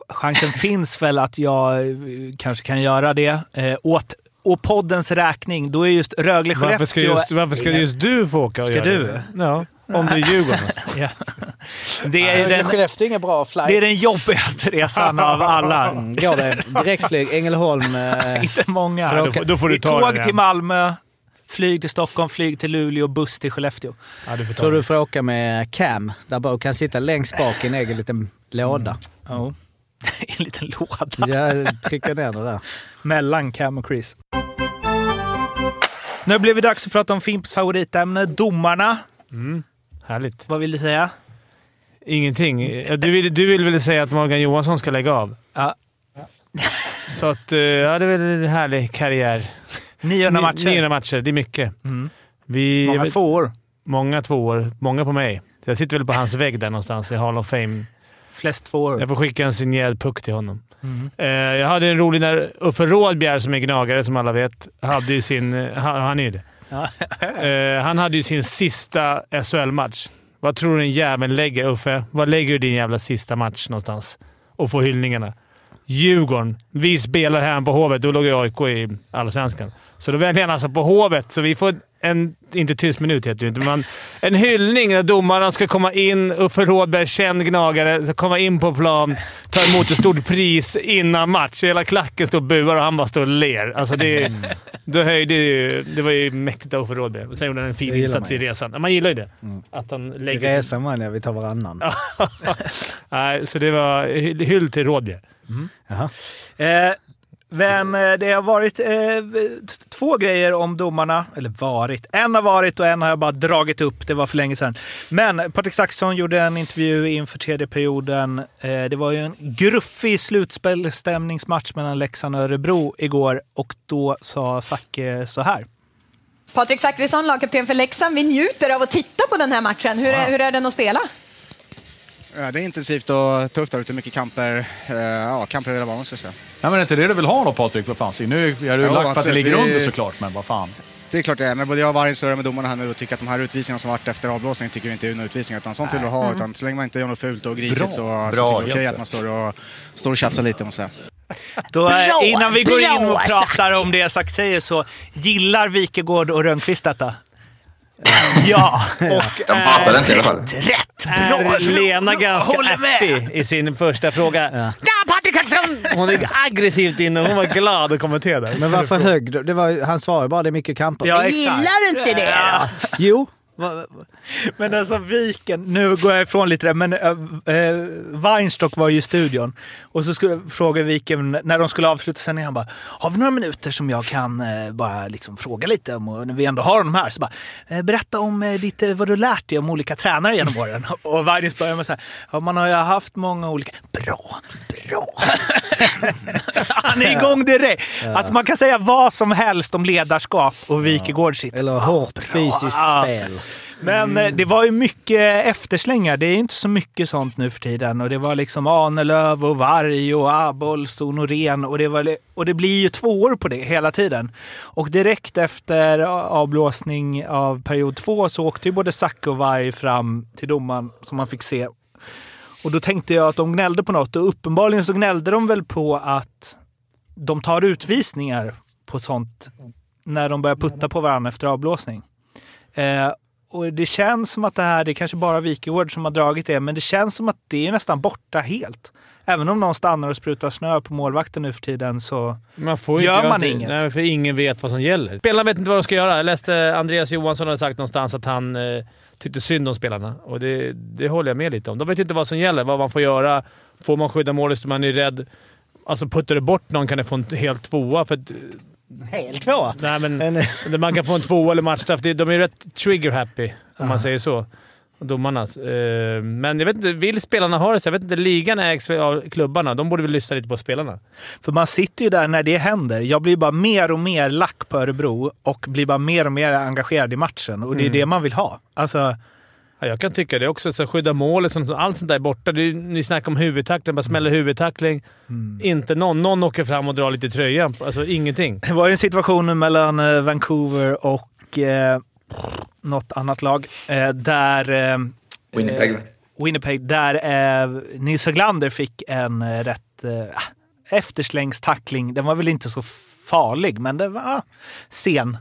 chansen 0.09 0.49
finns 0.53 1.01
väl 1.01 1.19
att 1.19 1.37
jag 1.37 1.79
eh, 1.89 1.95
kanske 2.37 2.65
kan 2.67 2.81
göra 2.81 3.13
det. 3.13 3.39
Eh, 3.53 3.75
åt 3.83 4.13
och 4.43 4.61
poddens 4.61 5.11
räkning, 5.11 5.71
då 5.71 5.87
är 5.87 5.91
just 5.91 6.13
Rögle-Skellefteå... 6.17 6.69
Varför 6.71 6.85
ska, 6.85 6.99
just, 7.01 7.31
varför 7.31 7.55
ska 7.55 7.71
just 7.71 7.99
du 7.99 8.27
få 8.27 8.39
åka 8.43 8.61
och 8.61 8.67
Ska 8.67 8.75
göra 8.75 8.85
du? 8.85 9.03
det? 9.03 9.23
Ja, 9.37 9.65
om 9.93 10.05
du 10.05 10.13
är 10.13 10.17
Djurgården. 10.31 10.59
Ja. 10.97 11.07
Det 12.05 12.29
är, 12.29 12.49
den, 12.49 12.63
Skellefteå 12.65 13.05
är 13.05 13.07
ingen 13.07 13.21
bra 13.21 13.45
flight. 13.45 13.67
det 13.67 13.77
är 13.77 13.81
den 13.81 13.93
jobbigaste 13.93 14.69
resan 14.69 15.19
av 15.19 15.41
alla. 15.41 15.89
Mm, 15.91 16.13
Går 16.15 16.35
det 16.35 16.57
direktflyg 16.83 17.27
Ängelholm? 17.31 17.95
Eh, 17.95 18.35
Inte 18.43 18.63
många. 18.67 19.13
Då 19.25 19.31
får- 19.31 19.45
då 19.45 19.57
får 19.57 19.69
du 19.69 19.77
ta 19.77 19.89
tåg 19.91 20.01
den 20.01 20.13
igen. 20.15 20.25
till 20.25 20.35
Malmö, 20.35 20.93
flyg 21.55 21.81
till 21.81 21.89
Stockholm, 21.89 22.29
flyg 22.29 22.59
till 22.59 22.71
Luleå, 22.71 23.07
buss 23.07 23.39
till 23.39 23.51
Skellefteå. 23.51 23.93
Ja, 24.27 24.35
du 24.35 24.45
får 24.45 24.53
tror 24.53 24.71
du 24.71 24.83
får 24.83 24.95
åka 24.97 25.21
med 25.21 25.71
Cam 25.71 26.11
där 26.27 26.47
och 26.47 26.61
kan 26.61 26.75
sitta 26.75 26.99
längst 26.99 27.37
bak 27.37 27.63
i 27.63 27.67
en 27.67 27.73
egen 27.73 27.97
liten 27.97 28.29
låda. 28.51 28.97
Ja. 29.29 29.45
en 30.37 30.45
liten 30.45 30.67
låda 30.79 31.27
Jag 31.37 31.81
trycker 31.83 32.15
ner 32.15 32.31
det 32.31 32.43
där. 32.43 32.59
mellan 33.01 33.51
Cam 33.51 33.77
och 33.77 33.85
Chris. 33.87 34.15
Nu 36.23 36.39
blev 36.39 36.55
det 36.55 36.61
dags 36.61 36.85
att 36.85 36.91
prata 36.91 37.13
om 37.13 37.21
Fimps 37.21 37.53
favoritämne, 37.53 38.25
domarna. 38.25 38.97
Härligt. 40.05 40.49
Vad 40.49 40.59
vill 40.59 40.71
du 40.71 40.77
säga? 40.77 41.09
Ingenting. 42.05 42.81
Ja, 42.81 42.95
Du 42.95 43.11
vill, 43.11 43.33
du 43.33 43.45
vill 43.47 43.63
väl 43.63 43.81
säga 43.81 44.03
att 44.03 44.11
Morgan 44.11 44.41
Johansson 44.41 44.79
ska 44.79 44.91
lägga 44.91 45.13
av? 45.13 45.35
Ja. 45.53 45.75
Så 47.09 47.25
att, 47.25 47.51
eh, 47.51 47.59
ja, 47.59 47.99
det 47.99 48.05
är 48.05 48.09
väl 48.17 48.21
en 48.21 48.47
härlig 48.47 48.91
karriär. 48.91 49.45
900 50.05 50.39
Ni- 50.41 50.41
matcher. 50.41 50.65
900 50.65 50.89
matcher. 50.89 51.21
Det 51.21 51.31
är 51.31 51.33
mycket. 51.33 51.85
Mm. 51.85 52.09
Vi, 52.45 52.87
Många 52.87 53.05
tvåor. 53.09 53.51
Många 53.85 54.21
tvåor. 54.21 54.71
Många 54.79 55.05
på 55.05 55.11
mig. 55.11 55.41
Så 55.65 55.69
jag 55.69 55.77
sitter 55.77 55.97
väl 55.97 56.07
på 56.07 56.13
hans 56.13 56.33
vägg 56.35 56.59
där 56.59 56.69
någonstans 56.69 57.11
i 57.11 57.15
Hall 57.15 57.37
of 57.37 57.47
Fame. 57.47 57.85
Flest 58.31 58.65
tvåor. 58.65 58.99
Jag 58.99 59.09
får 59.09 59.15
skicka 59.15 59.45
en 59.45 59.53
signerad 59.53 59.99
puck 59.99 60.21
till 60.21 60.33
honom. 60.33 60.61
Mm. 60.83 61.09
Eh, 61.17 61.27
jag 61.59 61.67
hade 61.67 61.87
en 61.87 61.97
rolig 61.97 62.21
när 62.21 62.49
Uffe 62.61 62.85
Rådbjer, 62.85 63.39
som 63.39 63.53
är 63.53 63.59
gnagare 63.59 64.03
som 64.03 64.17
alla 64.17 64.31
vet, 64.31 64.67
hade 64.81 65.13
ju 65.13 65.21
sin... 65.21 65.53
eh, 65.53 65.73
Han, 65.73 66.01
han 66.01 66.19
är 66.19 66.23
ju 66.23 66.31
det. 66.31 66.41
Eh, 67.47 67.83
han 67.83 67.97
hade 67.97 68.17
ju 68.17 68.23
sin 68.23 68.43
sista 68.43 69.21
SHL-match. 69.43 70.07
Vad 70.39 70.55
tror 70.55 70.73
du 70.75 70.81
den 70.81 70.91
jäveln 70.91 71.35
lägger, 71.35 71.63
Uffe? 71.65 72.03
Vad 72.11 72.29
lägger 72.29 72.51
du 72.51 72.57
din 72.57 72.73
jävla 72.73 72.99
sista 72.99 73.35
match 73.35 73.69
någonstans? 73.69 74.19
Och 74.55 74.71
får 74.71 74.81
hyllningarna. 74.81 75.33
Djurgården. 75.85 76.57
Vi 76.71 76.99
spelar 76.99 77.41
här 77.41 77.61
på 77.61 77.71
Hovet. 77.71 78.01
Då 78.01 78.11
låg 78.11 78.25
AIK 78.27 78.61
i 78.61 78.97
Allsvenskan. 79.11 79.71
Så 79.97 80.11
då 80.11 80.17
väljer 80.17 80.41
han 80.43 80.51
alltså 80.51 80.69
på 80.69 80.83
Hovet, 80.83 81.31
så 81.31 81.41
vi 81.41 81.55
får 81.55 81.73
en... 82.01 82.35
Inte 82.53 82.75
tyst 82.75 82.99
minut 82.99 83.27
heter 83.27 83.39
det 83.39 83.47
inte, 83.47 83.59
men 83.59 83.83
en 84.21 84.35
hyllning 84.35 84.89
där 84.89 85.03
domarna 85.03 85.51
ska 85.51 85.67
komma 85.67 85.93
in. 85.93 86.31
Uffe 86.31 86.65
Rådberg, 86.65 87.07
känd 87.07 87.45
gnagare, 87.45 88.03
ska 88.03 88.13
komma 88.13 88.39
in 88.39 88.59
på 88.59 88.73
plan, 88.73 89.15
ta 89.49 89.73
emot 89.73 89.91
ett 89.91 89.97
stort 89.97 90.25
pris 90.27 90.75
innan 90.75 91.29
match. 91.29 91.63
Hela 91.63 91.83
klacken 91.83 92.27
står 92.27 92.37
och 92.37 92.43
buar 92.43 92.75
och 92.75 92.81
han 92.81 92.97
bara 92.97 93.07
står 93.07 93.21
och 93.21 93.27
ler. 93.27 93.71
Alltså 93.77 93.95
det, 93.95 94.31
då 94.85 95.03
höjde 95.03 95.33
ju, 95.33 95.83
det 95.95 96.01
var 96.01 96.11
ju 96.11 96.31
mäktigt 96.31 96.73
av 96.73 96.81
Uffe 96.81 96.93
Rådberg. 96.93 97.25
Och 97.27 97.37
Sen 97.37 97.47
gjorde 97.47 97.59
han 97.61 97.69
en 97.69 97.75
fin 97.75 97.95
insats 97.95 98.31
i 98.31 98.37
resan. 98.37 98.75
Man 98.81 98.93
gillar 98.93 99.09
ju 99.09 99.13
det. 99.15 99.29
Att 99.71 99.91
han 99.91 100.09
lägger 100.09 100.49
sig. 100.49 100.57
resan 100.57 100.81
man, 100.81 101.01
ja, 101.01 101.09
vi 101.09 101.21
tar 101.21 101.33
varannan. 101.33 101.81
Nej, 103.09 103.47
så 103.47 103.59
det 103.59 103.71
var 103.71 104.05
hy- 104.07 104.43
hyll 104.43 104.71
till 104.71 104.83
Rådbjer. 104.83 105.21
Eh, 106.57 106.93
men 107.49 107.95
eh, 107.95 108.13
det 108.13 108.31
har 108.31 108.41
varit 108.41 108.79
eh, 108.79 108.87
två 109.89 110.17
grejer 110.17 110.53
om 110.53 110.77
domarna. 110.77 111.25
Eller 111.37 111.49
varit. 111.49 112.05
En 112.11 112.35
har 112.35 112.41
varit 112.41 112.79
och 112.79 112.87
en 112.87 113.01
har 113.01 113.09
jag 113.09 113.19
bara 113.19 113.31
dragit 113.31 113.81
upp. 113.81 114.07
Det 114.07 114.13
var 114.13 114.27
för 114.27 114.37
länge 114.37 114.55
sedan. 114.55 114.77
Men 115.09 115.51
Patrik 115.51 115.73
Saxton 115.73 116.15
gjorde 116.15 116.39
en 116.41 116.57
intervju 116.57 117.09
inför 117.09 117.39
tredje 117.39 117.67
perioden. 117.67 118.39
Eh, 118.39 118.83
det 118.83 118.95
var 118.95 119.11
ju 119.11 119.17
en 119.17 119.35
gruffig 119.39 120.19
slutspelsstämningsmatch 120.19 121.75
mellan 121.75 121.99
Leksand 121.99 122.35
och 122.35 122.41
Örebro 122.41 122.95
igår 122.97 123.41
och 123.53 123.75
då 123.85 124.17
sa 124.21 124.61
Zacke 124.61 125.27
så 125.27 125.41
här. 125.41 125.65
Patrik 126.53 126.81
Zackrisson, 126.81 127.27
lagkapten 127.27 127.67
för 127.67 127.73
Leksand. 127.73 128.15
Vi 128.15 128.23
njuter 128.23 128.75
av 128.75 128.81
att 128.81 128.91
titta 128.91 129.27
på 129.29 129.37
den 129.37 129.51
här 129.51 129.61
matchen. 129.61 129.97
Hur 129.97 130.09
är, 130.09 130.29
hur 130.29 130.41
är 130.41 130.51
den 130.51 130.65
att 130.65 130.73
spela? 130.73 130.99
Ja, 132.37 132.51
det 132.51 132.59
är 132.59 132.63
intensivt 132.63 133.09
och 133.09 133.53
tufft 133.53 133.71
där 133.71 133.79
ute. 133.79 133.93
Mycket 133.93 134.13
kamper. 134.13 134.65
Eh, 134.89 134.95
Ja, 134.95 135.45
kamper 135.45 135.71
över 135.71 135.79
hela 135.79 135.91
banan 135.91 136.05
ska 136.05 136.13
jag 136.13 136.19
säga. 136.19 136.33
Ja, 136.61 136.69
men 136.69 136.79
är 136.79 136.81
inte 136.81 136.95
det 136.95 137.07
du 137.07 137.13
vill 137.13 137.25
ha 137.25 137.43
då 137.43 137.53
Patrik? 137.53 137.87
Vad 137.87 137.97
fan, 137.97 138.13
så 138.13 138.23
nu 138.23 138.47
är 138.49 138.77
du 138.77 138.83
Jo, 138.85 138.93
lagt 138.93 139.13
för 139.13 139.19
att 139.19 139.23
det 139.25 139.31
ligger 139.33 139.49
Vi- 139.57 139.63
under 139.63 139.79
såklart, 139.79 140.19
men 140.19 140.33
vad 140.33 140.45
fan. 140.45 140.69
Det 141.11 141.17
är 141.17 141.21
klart 141.23 141.37
det 141.37 141.45
är, 141.45 141.55
men 141.55 141.67
både 141.67 141.79
jag 141.81 141.87
och 141.89 141.95
Vargen 141.95 142.15
surrar 142.15 142.35
med 142.35 142.45
domarna 142.45 142.67
här 142.67 142.75
nu 142.75 142.89
och 142.89 142.97
tycker 142.97 143.13
att 143.13 143.19
de 143.19 143.27
här 143.27 143.39
utvisningarna 143.39 143.79
som 143.79 143.89
varit 143.91 144.07
efter 144.07 144.29
avblåsning 144.29 144.69
tycker 144.69 144.87
vi 144.87 144.93
inte 144.93 145.07
är 145.07 145.11
några 145.11 145.25
utvisningar. 145.25 145.59
Utan 145.59 145.75
sånt 145.75 145.93
vill 145.93 146.01
vi 146.01 146.07
ha. 146.07 146.33
Utan 146.35 146.53
så 146.53 146.65
länge 146.65 146.75
man 146.75 146.83
inte 146.83 146.99
gör 146.99 147.07
något 147.07 147.19
fult 147.19 147.45
och 147.45 147.57
grisigt 147.57 147.79
Bra. 147.79 147.87
så, 147.91 147.95
så 147.95 148.01
Bra, 148.01 148.31
tycker 148.31 148.43
jag 148.43 148.65
det 148.67 148.71
okej 148.71 148.83
helt 148.83 148.93
att 148.93 148.97
man 148.99 149.05
står 149.05 149.25
och, 149.27 149.55
står 149.95 150.11
och 150.11 150.17
tjafsar 150.17 150.43
lite 150.43 150.63
måste 150.63 150.81
jag 150.81 150.91
säga. 150.91 151.09
Då, 151.71 151.89
eh, 151.89 152.29
innan 152.29 152.53
vi 152.53 152.63
går 152.63 152.79
in 152.79 152.91
och 152.91 153.01
bra, 153.01 153.19
pratar 153.27 153.71
om 153.71 153.91
det 153.91 154.09
Zack 154.09 154.29
säger 154.29 154.59
så 154.59 154.85
gillar 155.13 155.69
Wikegård 155.69 156.29
och 156.29 156.43
Rönnqvist 156.43 156.83
detta? 156.83 157.13
Ja! 158.47 158.81
Och 158.99 159.41
De 159.47 159.53
hatar 159.53 159.93
det 159.93 159.99
inte 159.99 160.11
i 160.11 160.15
alla 160.15 160.23
fall. 160.23 160.39
rätt! 160.39 161.05
Är 161.07 161.71
Lena 161.71 162.15
ganska 162.15 162.51
Håller 162.57 162.77
med. 162.77 162.95
ärtig 162.95 163.29
i 163.33 163.43
sin 163.43 163.75
första 163.75 164.11
fråga? 164.11 164.49
Ja! 164.53 164.71
Hon 165.95 166.09
är 166.09 166.29
aggressivt 166.47 166.99
inne 166.99 167.21
och 167.21 167.27
hon 167.27 167.35
var 167.35 167.45
glad 167.45 167.93
att 167.93 167.99
kommentera 167.99 168.39
det. 168.39 168.55
Men 168.59 168.71
varför 168.71 168.99
högg? 168.99 169.49
Var, 169.53 169.85
han 169.85 169.99
svarade 169.99 170.27
bara 170.29 170.43
det 170.43 170.49
är 170.49 170.51
mycket 170.51 170.77
kamper. 170.77 171.05
Ja, 171.07 171.25
gillar 171.25 171.93
du 171.93 171.99
inte 171.99 172.13
det 172.13 172.25
då? 172.25 172.87
Jo. 172.97 173.27
Men 174.57 174.73
alltså 174.73 174.97
Viken, 174.97 175.63
nu 175.63 175.95
går 175.95 176.11
jag 176.13 176.21
ifrån 176.21 176.49
lite 176.49 176.67
där, 176.67 176.73
men 176.73 176.93
äh, 176.93 178.19
Weinstock 178.21 178.77
var 178.77 178.89
ju 178.89 178.97
i 178.97 179.01
studion. 179.01 179.53
Och 179.91 180.05
så 180.05 180.13
skulle 180.15 180.41
fråga 180.49 180.83
Viken, 180.83 181.37
när 181.43 181.59
de 181.59 181.69
skulle 181.69 181.87
avsluta 181.87 182.19
sändningen, 182.19 182.45
han 182.45 182.53
bara 182.53 182.67
“Har 182.75 183.09
vi 183.09 183.17
några 183.17 183.31
minuter 183.31 183.71
som 183.71 183.89
jag 183.89 184.05
kan 184.05 184.41
äh, 184.41 184.71
bara 184.71 185.07
liksom 185.07 185.37
fråga 185.37 185.67
lite 185.67 185.95
om, 185.95 186.07
och 186.07 186.27
när 186.27 186.33
vi 186.33 186.45
ändå 186.45 186.61
har 186.61 186.77
dem 186.77 186.95
här?” 186.95 187.09
Så 187.09 187.19
bara 187.19 187.31
äh, 187.67 187.81
“Berätta 187.81 188.19
om 188.19 188.43
äh, 188.43 188.59
lite 188.59 188.93
vad 188.93 189.07
du 189.07 189.15
lärt 189.15 189.47
dig 189.47 189.57
om 189.57 189.69
olika 189.69 189.95
tränare 189.95 190.35
genom 190.35 190.57
åren.” 190.57 190.85
Och 191.01 191.27
Weinstock 191.27 191.59
började 191.59 191.75
med 191.77 191.85
så 191.85 191.91
här 191.91 192.01
“Ja, 192.31 192.39
man 192.39 192.57
har 192.57 192.67
ju 192.67 192.73
haft 192.73 193.15
många 193.15 193.49
olika...” 193.49 193.71
Bra, 193.91 194.19
bra! 194.89 195.05
han 196.67 197.01
är 197.01 197.11
igång 197.17 197.45
direkt! 197.45 197.83
Alltså 198.15 198.33
man 198.33 198.45
kan 198.45 198.57
säga 198.57 198.77
vad 198.77 199.13
som 199.13 199.31
helst 199.31 199.75
om 199.75 199.85
ledarskap 199.85 200.55
och 200.67 200.85
Wikegård 200.85 201.37
sitter. 201.37 201.57
Eller 201.59 201.79
hårt 201.79 202.23
fysiskt 202.23 202.77
Ah. 202.79 203.03
spel. 203.03 203.39
Men 203.79 204.17
mm. 204.17 204.37
det 204.37 204.45
var 204.45 204.63
ju 204.65 204.71
mycket 204.71 205.45
efterslängar. 205.45 206.17
Det 206.17 206.25
är 206.25 206.35
inte 206.35 206.53
så 206.53 206.67
mycket 206.67 207.09
sånt 207.09 207.37
nu 207.37 207.49
för 207.49 207.59
tiden. 207.59 208.01
Och 208.01 208.09
det 208.09 208.17
var 208.17 208.35
liksom 208.35 208.67
Ahnelöv 208.67 209.45
och 209.45 209.57
Varg 209.57 210.15
och 210.15 210.33
Abols 210.33 211.01
och 211.01 211.13
Norén. 211.13 211.65
Och 211.65 211.77
det, 211.77 211.87
var, 211.87 212.17
och 212.33 212.45
det 212.45 212.53
blir 212.53 212.81
ju 212.81 212.89
två 212.89 213.21
år 213.21 213.35
på 213.35 213.47
det 213.47 213.55
hela 213.55 213.91
tiden. 213.91 214.31
Och 214.57 214.91
direkt 214.91 215.37
efter 215.37 215.99
avblåsning 215.99 217.27
av 217.27 217.61
period 217.61 217.95
två 217.95 218.29
så 218.29 218.45
åkte 218.45 218.67
ju 218.67 218.71
både 218.71 218.91
Zacke 218.91 219.29
och 219.29 219.37
Varg 219.37 219.71
fram 219.71 220.27
till 220.35 220.47
domaren 220.47 220.91
som 221.01 221.17
man 221.17 221.27
fick 221.27 221.43
se. 221.43 221.67
Och 222.63 222.71
då 222.71 222.79
tänkte 222.79 223.13
jag 223.13 223.27
att 223.27 223.35
de 223.35 223.53
gnällde 223.53 223.83
på 223.83 223.91
något. 223.91 224.15
Och 224.15 224.27
uppenbarligen 224.27 224.85
så 224.85 224.93
gnällde 224.93 225.31
de 225.31 225.47
väl 225.47 225.63
på 225.63 225.95
att 225.95 226.57
de 227.15 227.41
tar 227.41 227.61
utvisningar 227.61 228.53
på 228.85 228.99
sånt 228.99 229.49
när 230.05 230.29
de 230.29 230.41
börjar 230.41 230.55
putta 230.55 230.89
på 230.89 231.01
varandra 231.01 231.29
efter 231.29 231.47
avblåsning. 231.47 232.03
Eh, 232.73 233.11
och 233.55 233.73
det 233.73 233.85
känns 233.85 234.31
som 234.31 234.45
att 234.45 234.55
det 234.55 234.63
här, 234.63 234.83
det 234.83 234.91
är 234.91 234.93
kanske 234.93 235.17
bara 235.17 235.39
Wikegård 235.41 235.93
som 235.93 236.05
har 236.05 236.11
dragit 236.11 236.45
det, 236.45 236.59
men 236.59 236.75
det 236.75 236.81
känns 236.81 237.15
som 237.15 237.29
att 237.29 237.37
det 237.47 237.67
är 237.67 237.71
nästan 237.71 238.01
borta 238.01 238.39
helt. 238.39 238.91
Även 239.25 239.49
om 239.49 239.59
någon 239.59 239.75
stannar 239.75 240.09
och 240.09 240.15
sprutar 240.15 240.49
snö 240.49 240.81
på 240.81 240.93
målvakten 240.93 241.41
nu 241.41 241.53
för 241.53 241.61
tiden 241.61 242.01
så 242.01 242.37
Man 242.55 242.77
gör 243.01 243.29
man 243.29 243.41
det. 243.41 243.49
inget. 243.49 243.69
Nej, 243.69 243.89
för 243.91 243.99
ingen 243.99 244.35
vet 244.35 244.61
vad 244.63 244.71
som 244.71 244.81
gäller. 244.81 245.17
Spelarna 245.19 245.43
vet 245.43 245.57
inte 245.57 245.69
vad 245.69 245.77
de 245.79 245.83
ska 245.83 245.95
göra. 245.95 246.17
Jag 246.17 246.25
läste 246.25 246.75
Andreas 246.77 247.11
Johansson 247.11 247.47
hade 247.47 247.57
sagt 247.57 247.77
någonstans 247.77 248.13
att 248.13 248.25
han 248.25 248.55
eh, 248.55 248.85
tyckte 249.17 249.41
synd 249.41 249.67
om 249.67 249.75
spelarna. 249.75 250.15
Och 250.23 250.39
det, 250.39 250.71
det 250.73 251.07
håller 251.07 251.29
jag 251.29 251.37
med 251.37 251.51
lite 251.51 251.71
om. 251.71 251.77
De 251.77 251.87
vet 251.87 251.99
inte 251.99 252.13
vad 252.13 252.27
som 252.27 252.37
gäller, 252.37 252.63
vad 252.63 252.79
man 252.79 252.89
får 252.89 253.01
göra. 253.01 253.43
Får 253.81 253.97
man 253.97 254.09
skydda 254.09 254.33
målet 254.33 254.59
så 254.59 254.67
man 254.67 254.83
är 254.83 254.93
rädd. 254.93 255.25
Alltså 255.85 256.07
puttar 256.07 256.35
du 256.35 256.41
bort 256.41 256.71
någon 256.71 256.87
kan 256.87 256.97
du 256.97 257.03
få 257.03 257.15
en 257.15 257.25
helt 257.31 257.63
tvåa. 257.63 258.05
För 258.05 258.19
att, 259.03 259.09
Helt 259.09 259.41
två. 259.41 259.73
nej, 259.81 259.99
men, 259.99 260.43
man 260.79 260.93
kan 260.95 261.05
få 261.05 261.13
en 261.15 261.21
tvåa 261.21 261.51
eller 261.51 261.61
matchstraff. 261.61 262.01
De 262.01 262.29
är 262.29 262.37
rätt 262.37 262.65
trigger-happy, 262.75 263.51
om 263.77 263.87
man 263.87 263.99
säger 263.99 264.17
så. 264.17 264.45
Domarna. 264.99 265.41
Eh, 265.41 266.21
Men 266.23 266.59
jag 266.59 266.65
vet 266.65 266.75
inte, 266.75 266.91
vill 266.91 267.21
spelarna 267.21 267.57
ha 267.57 267.73
det 267.73 267.79
så? 267.79 267.87
Jag 267.87 267.91
vet 267.91 268.01
inte, 268.01 268.15
ligan 268.15 268.59
ägs 268.59 268.89
av 268.89 269.29
klubbarna. 269.29 269.75
De 269.75 269.89
borde 269.89 270.01
väl 270.03 270.11
lyssna 270.11 270.35
lite 270.35 270.47
på 270.49 270.57
spelarna. 270.57 270.99
För 271.41 271.51
man 271.51 271.67
sitter 271.67 272.03
ju 272.03 272.09
där 272.09 272.27
när 272.27 272.43
det 272.43 272.57
händer. 272.57 273.01
Jag 273.01 273.21
blir 273.21 273.37
bara 273.37 273.51
mer 273.51 273.91
och 273.91 273.99
mer 273.99 274.29
lack 274.29 274.69
på 274.69 274.77
Örebro 274.79 275.31
och 275.43 275.65
blir 275.69 275.85
bara 275.85 275.97
mer 275.97 276.25
och 276.25 276.31
mer 276.31 276.53
engagerad 276.53 277.13
i 277.13 277.15
matchen. 277.15 277.63
Och 277.63 277.75
det 277.75 277.81
är 277.83 277.85
Mm. 277.85 277.91
det 277.99 278.05
man 278.05 278.21
vill 278.23 278.33
ha. 278.33 278.59
Alltså, 278.73 279.15
Ja, 279.79 279.87
jag 279.87 279.99
kan 279.99 280.11
tycka 280.11 280.39
det 280.39 280.47
också. 280.47 280.73
Så 280.73 280.87
skydda 280.87 281.13
målet, 281.13 281.51
sånt, 281.51 281.69
allt 281.71 281.97
sånt 281.97 282.07
där 282.07 282.15
är 282.15 282.19
borta. 282.19 282.51
Det 282.51 282.61
är, 282.61 282.73
ni 282.73 283.03
snackar 283.03 283.31
om 283.31 283.37
huvudtackling, 283.37 283.95
bara 283.95 284.03
smäller 284.03 284.31
huvudtackling. 284.31 285.03
Inte 285.61 285.95
någon. 285.95 286.21
Någon 286.21 286.43
åker 286.43 286.63
fram 286.63 286.87
och 286.87 286.95
drar 286.95 287.11
lite 287.11 287.27
i 287.27 287.29
tröjan. 287.29 287.73
Alltså 287.79 288.05
ingenting. 288.05 288.59
det 288.59 288.73
var 288.73 288.87
ju 288.87 288.91
en 288.91 288.97
situation 288.97 289.59
mellan 289.59 289.99
eh, 289.99 290.21
Vancouver 290.21 291.05
och 291.05 291.59
eh, 291.59 291.99
något 292.81 293.11
annat 293.15 293.41
lag 293.41 293.67
eh, 293.87 294.09
där... 294.09 294.71
Eh, 294.71 294.97
Winnipeg. 295.55 295.91
eh, 295.91 295.97
Winnipeg, 296.43 296.81
där 296.87 297.15
eh, 297.63 297.81
Nils 297.99 298.25
Höglander 298.25 298.69
fick 298.69 299.03
en 299.07 299.41
eh, 299.41 299.63
rätt 299.63 300.03
eh, 300.03 300.97
efterslängstackling. 300.97 302.13
Den 302.13 302.25
var 302.25 302.35
väl 302.35 302.47
inte 302.47 302.69
så 302.69 302.81
farlig, 303.25 303.79
men 303.79 303.97
det 303.97 304.07
var 304.07 304.21
ah, 304.21 304.41
sen. 304.89 305.37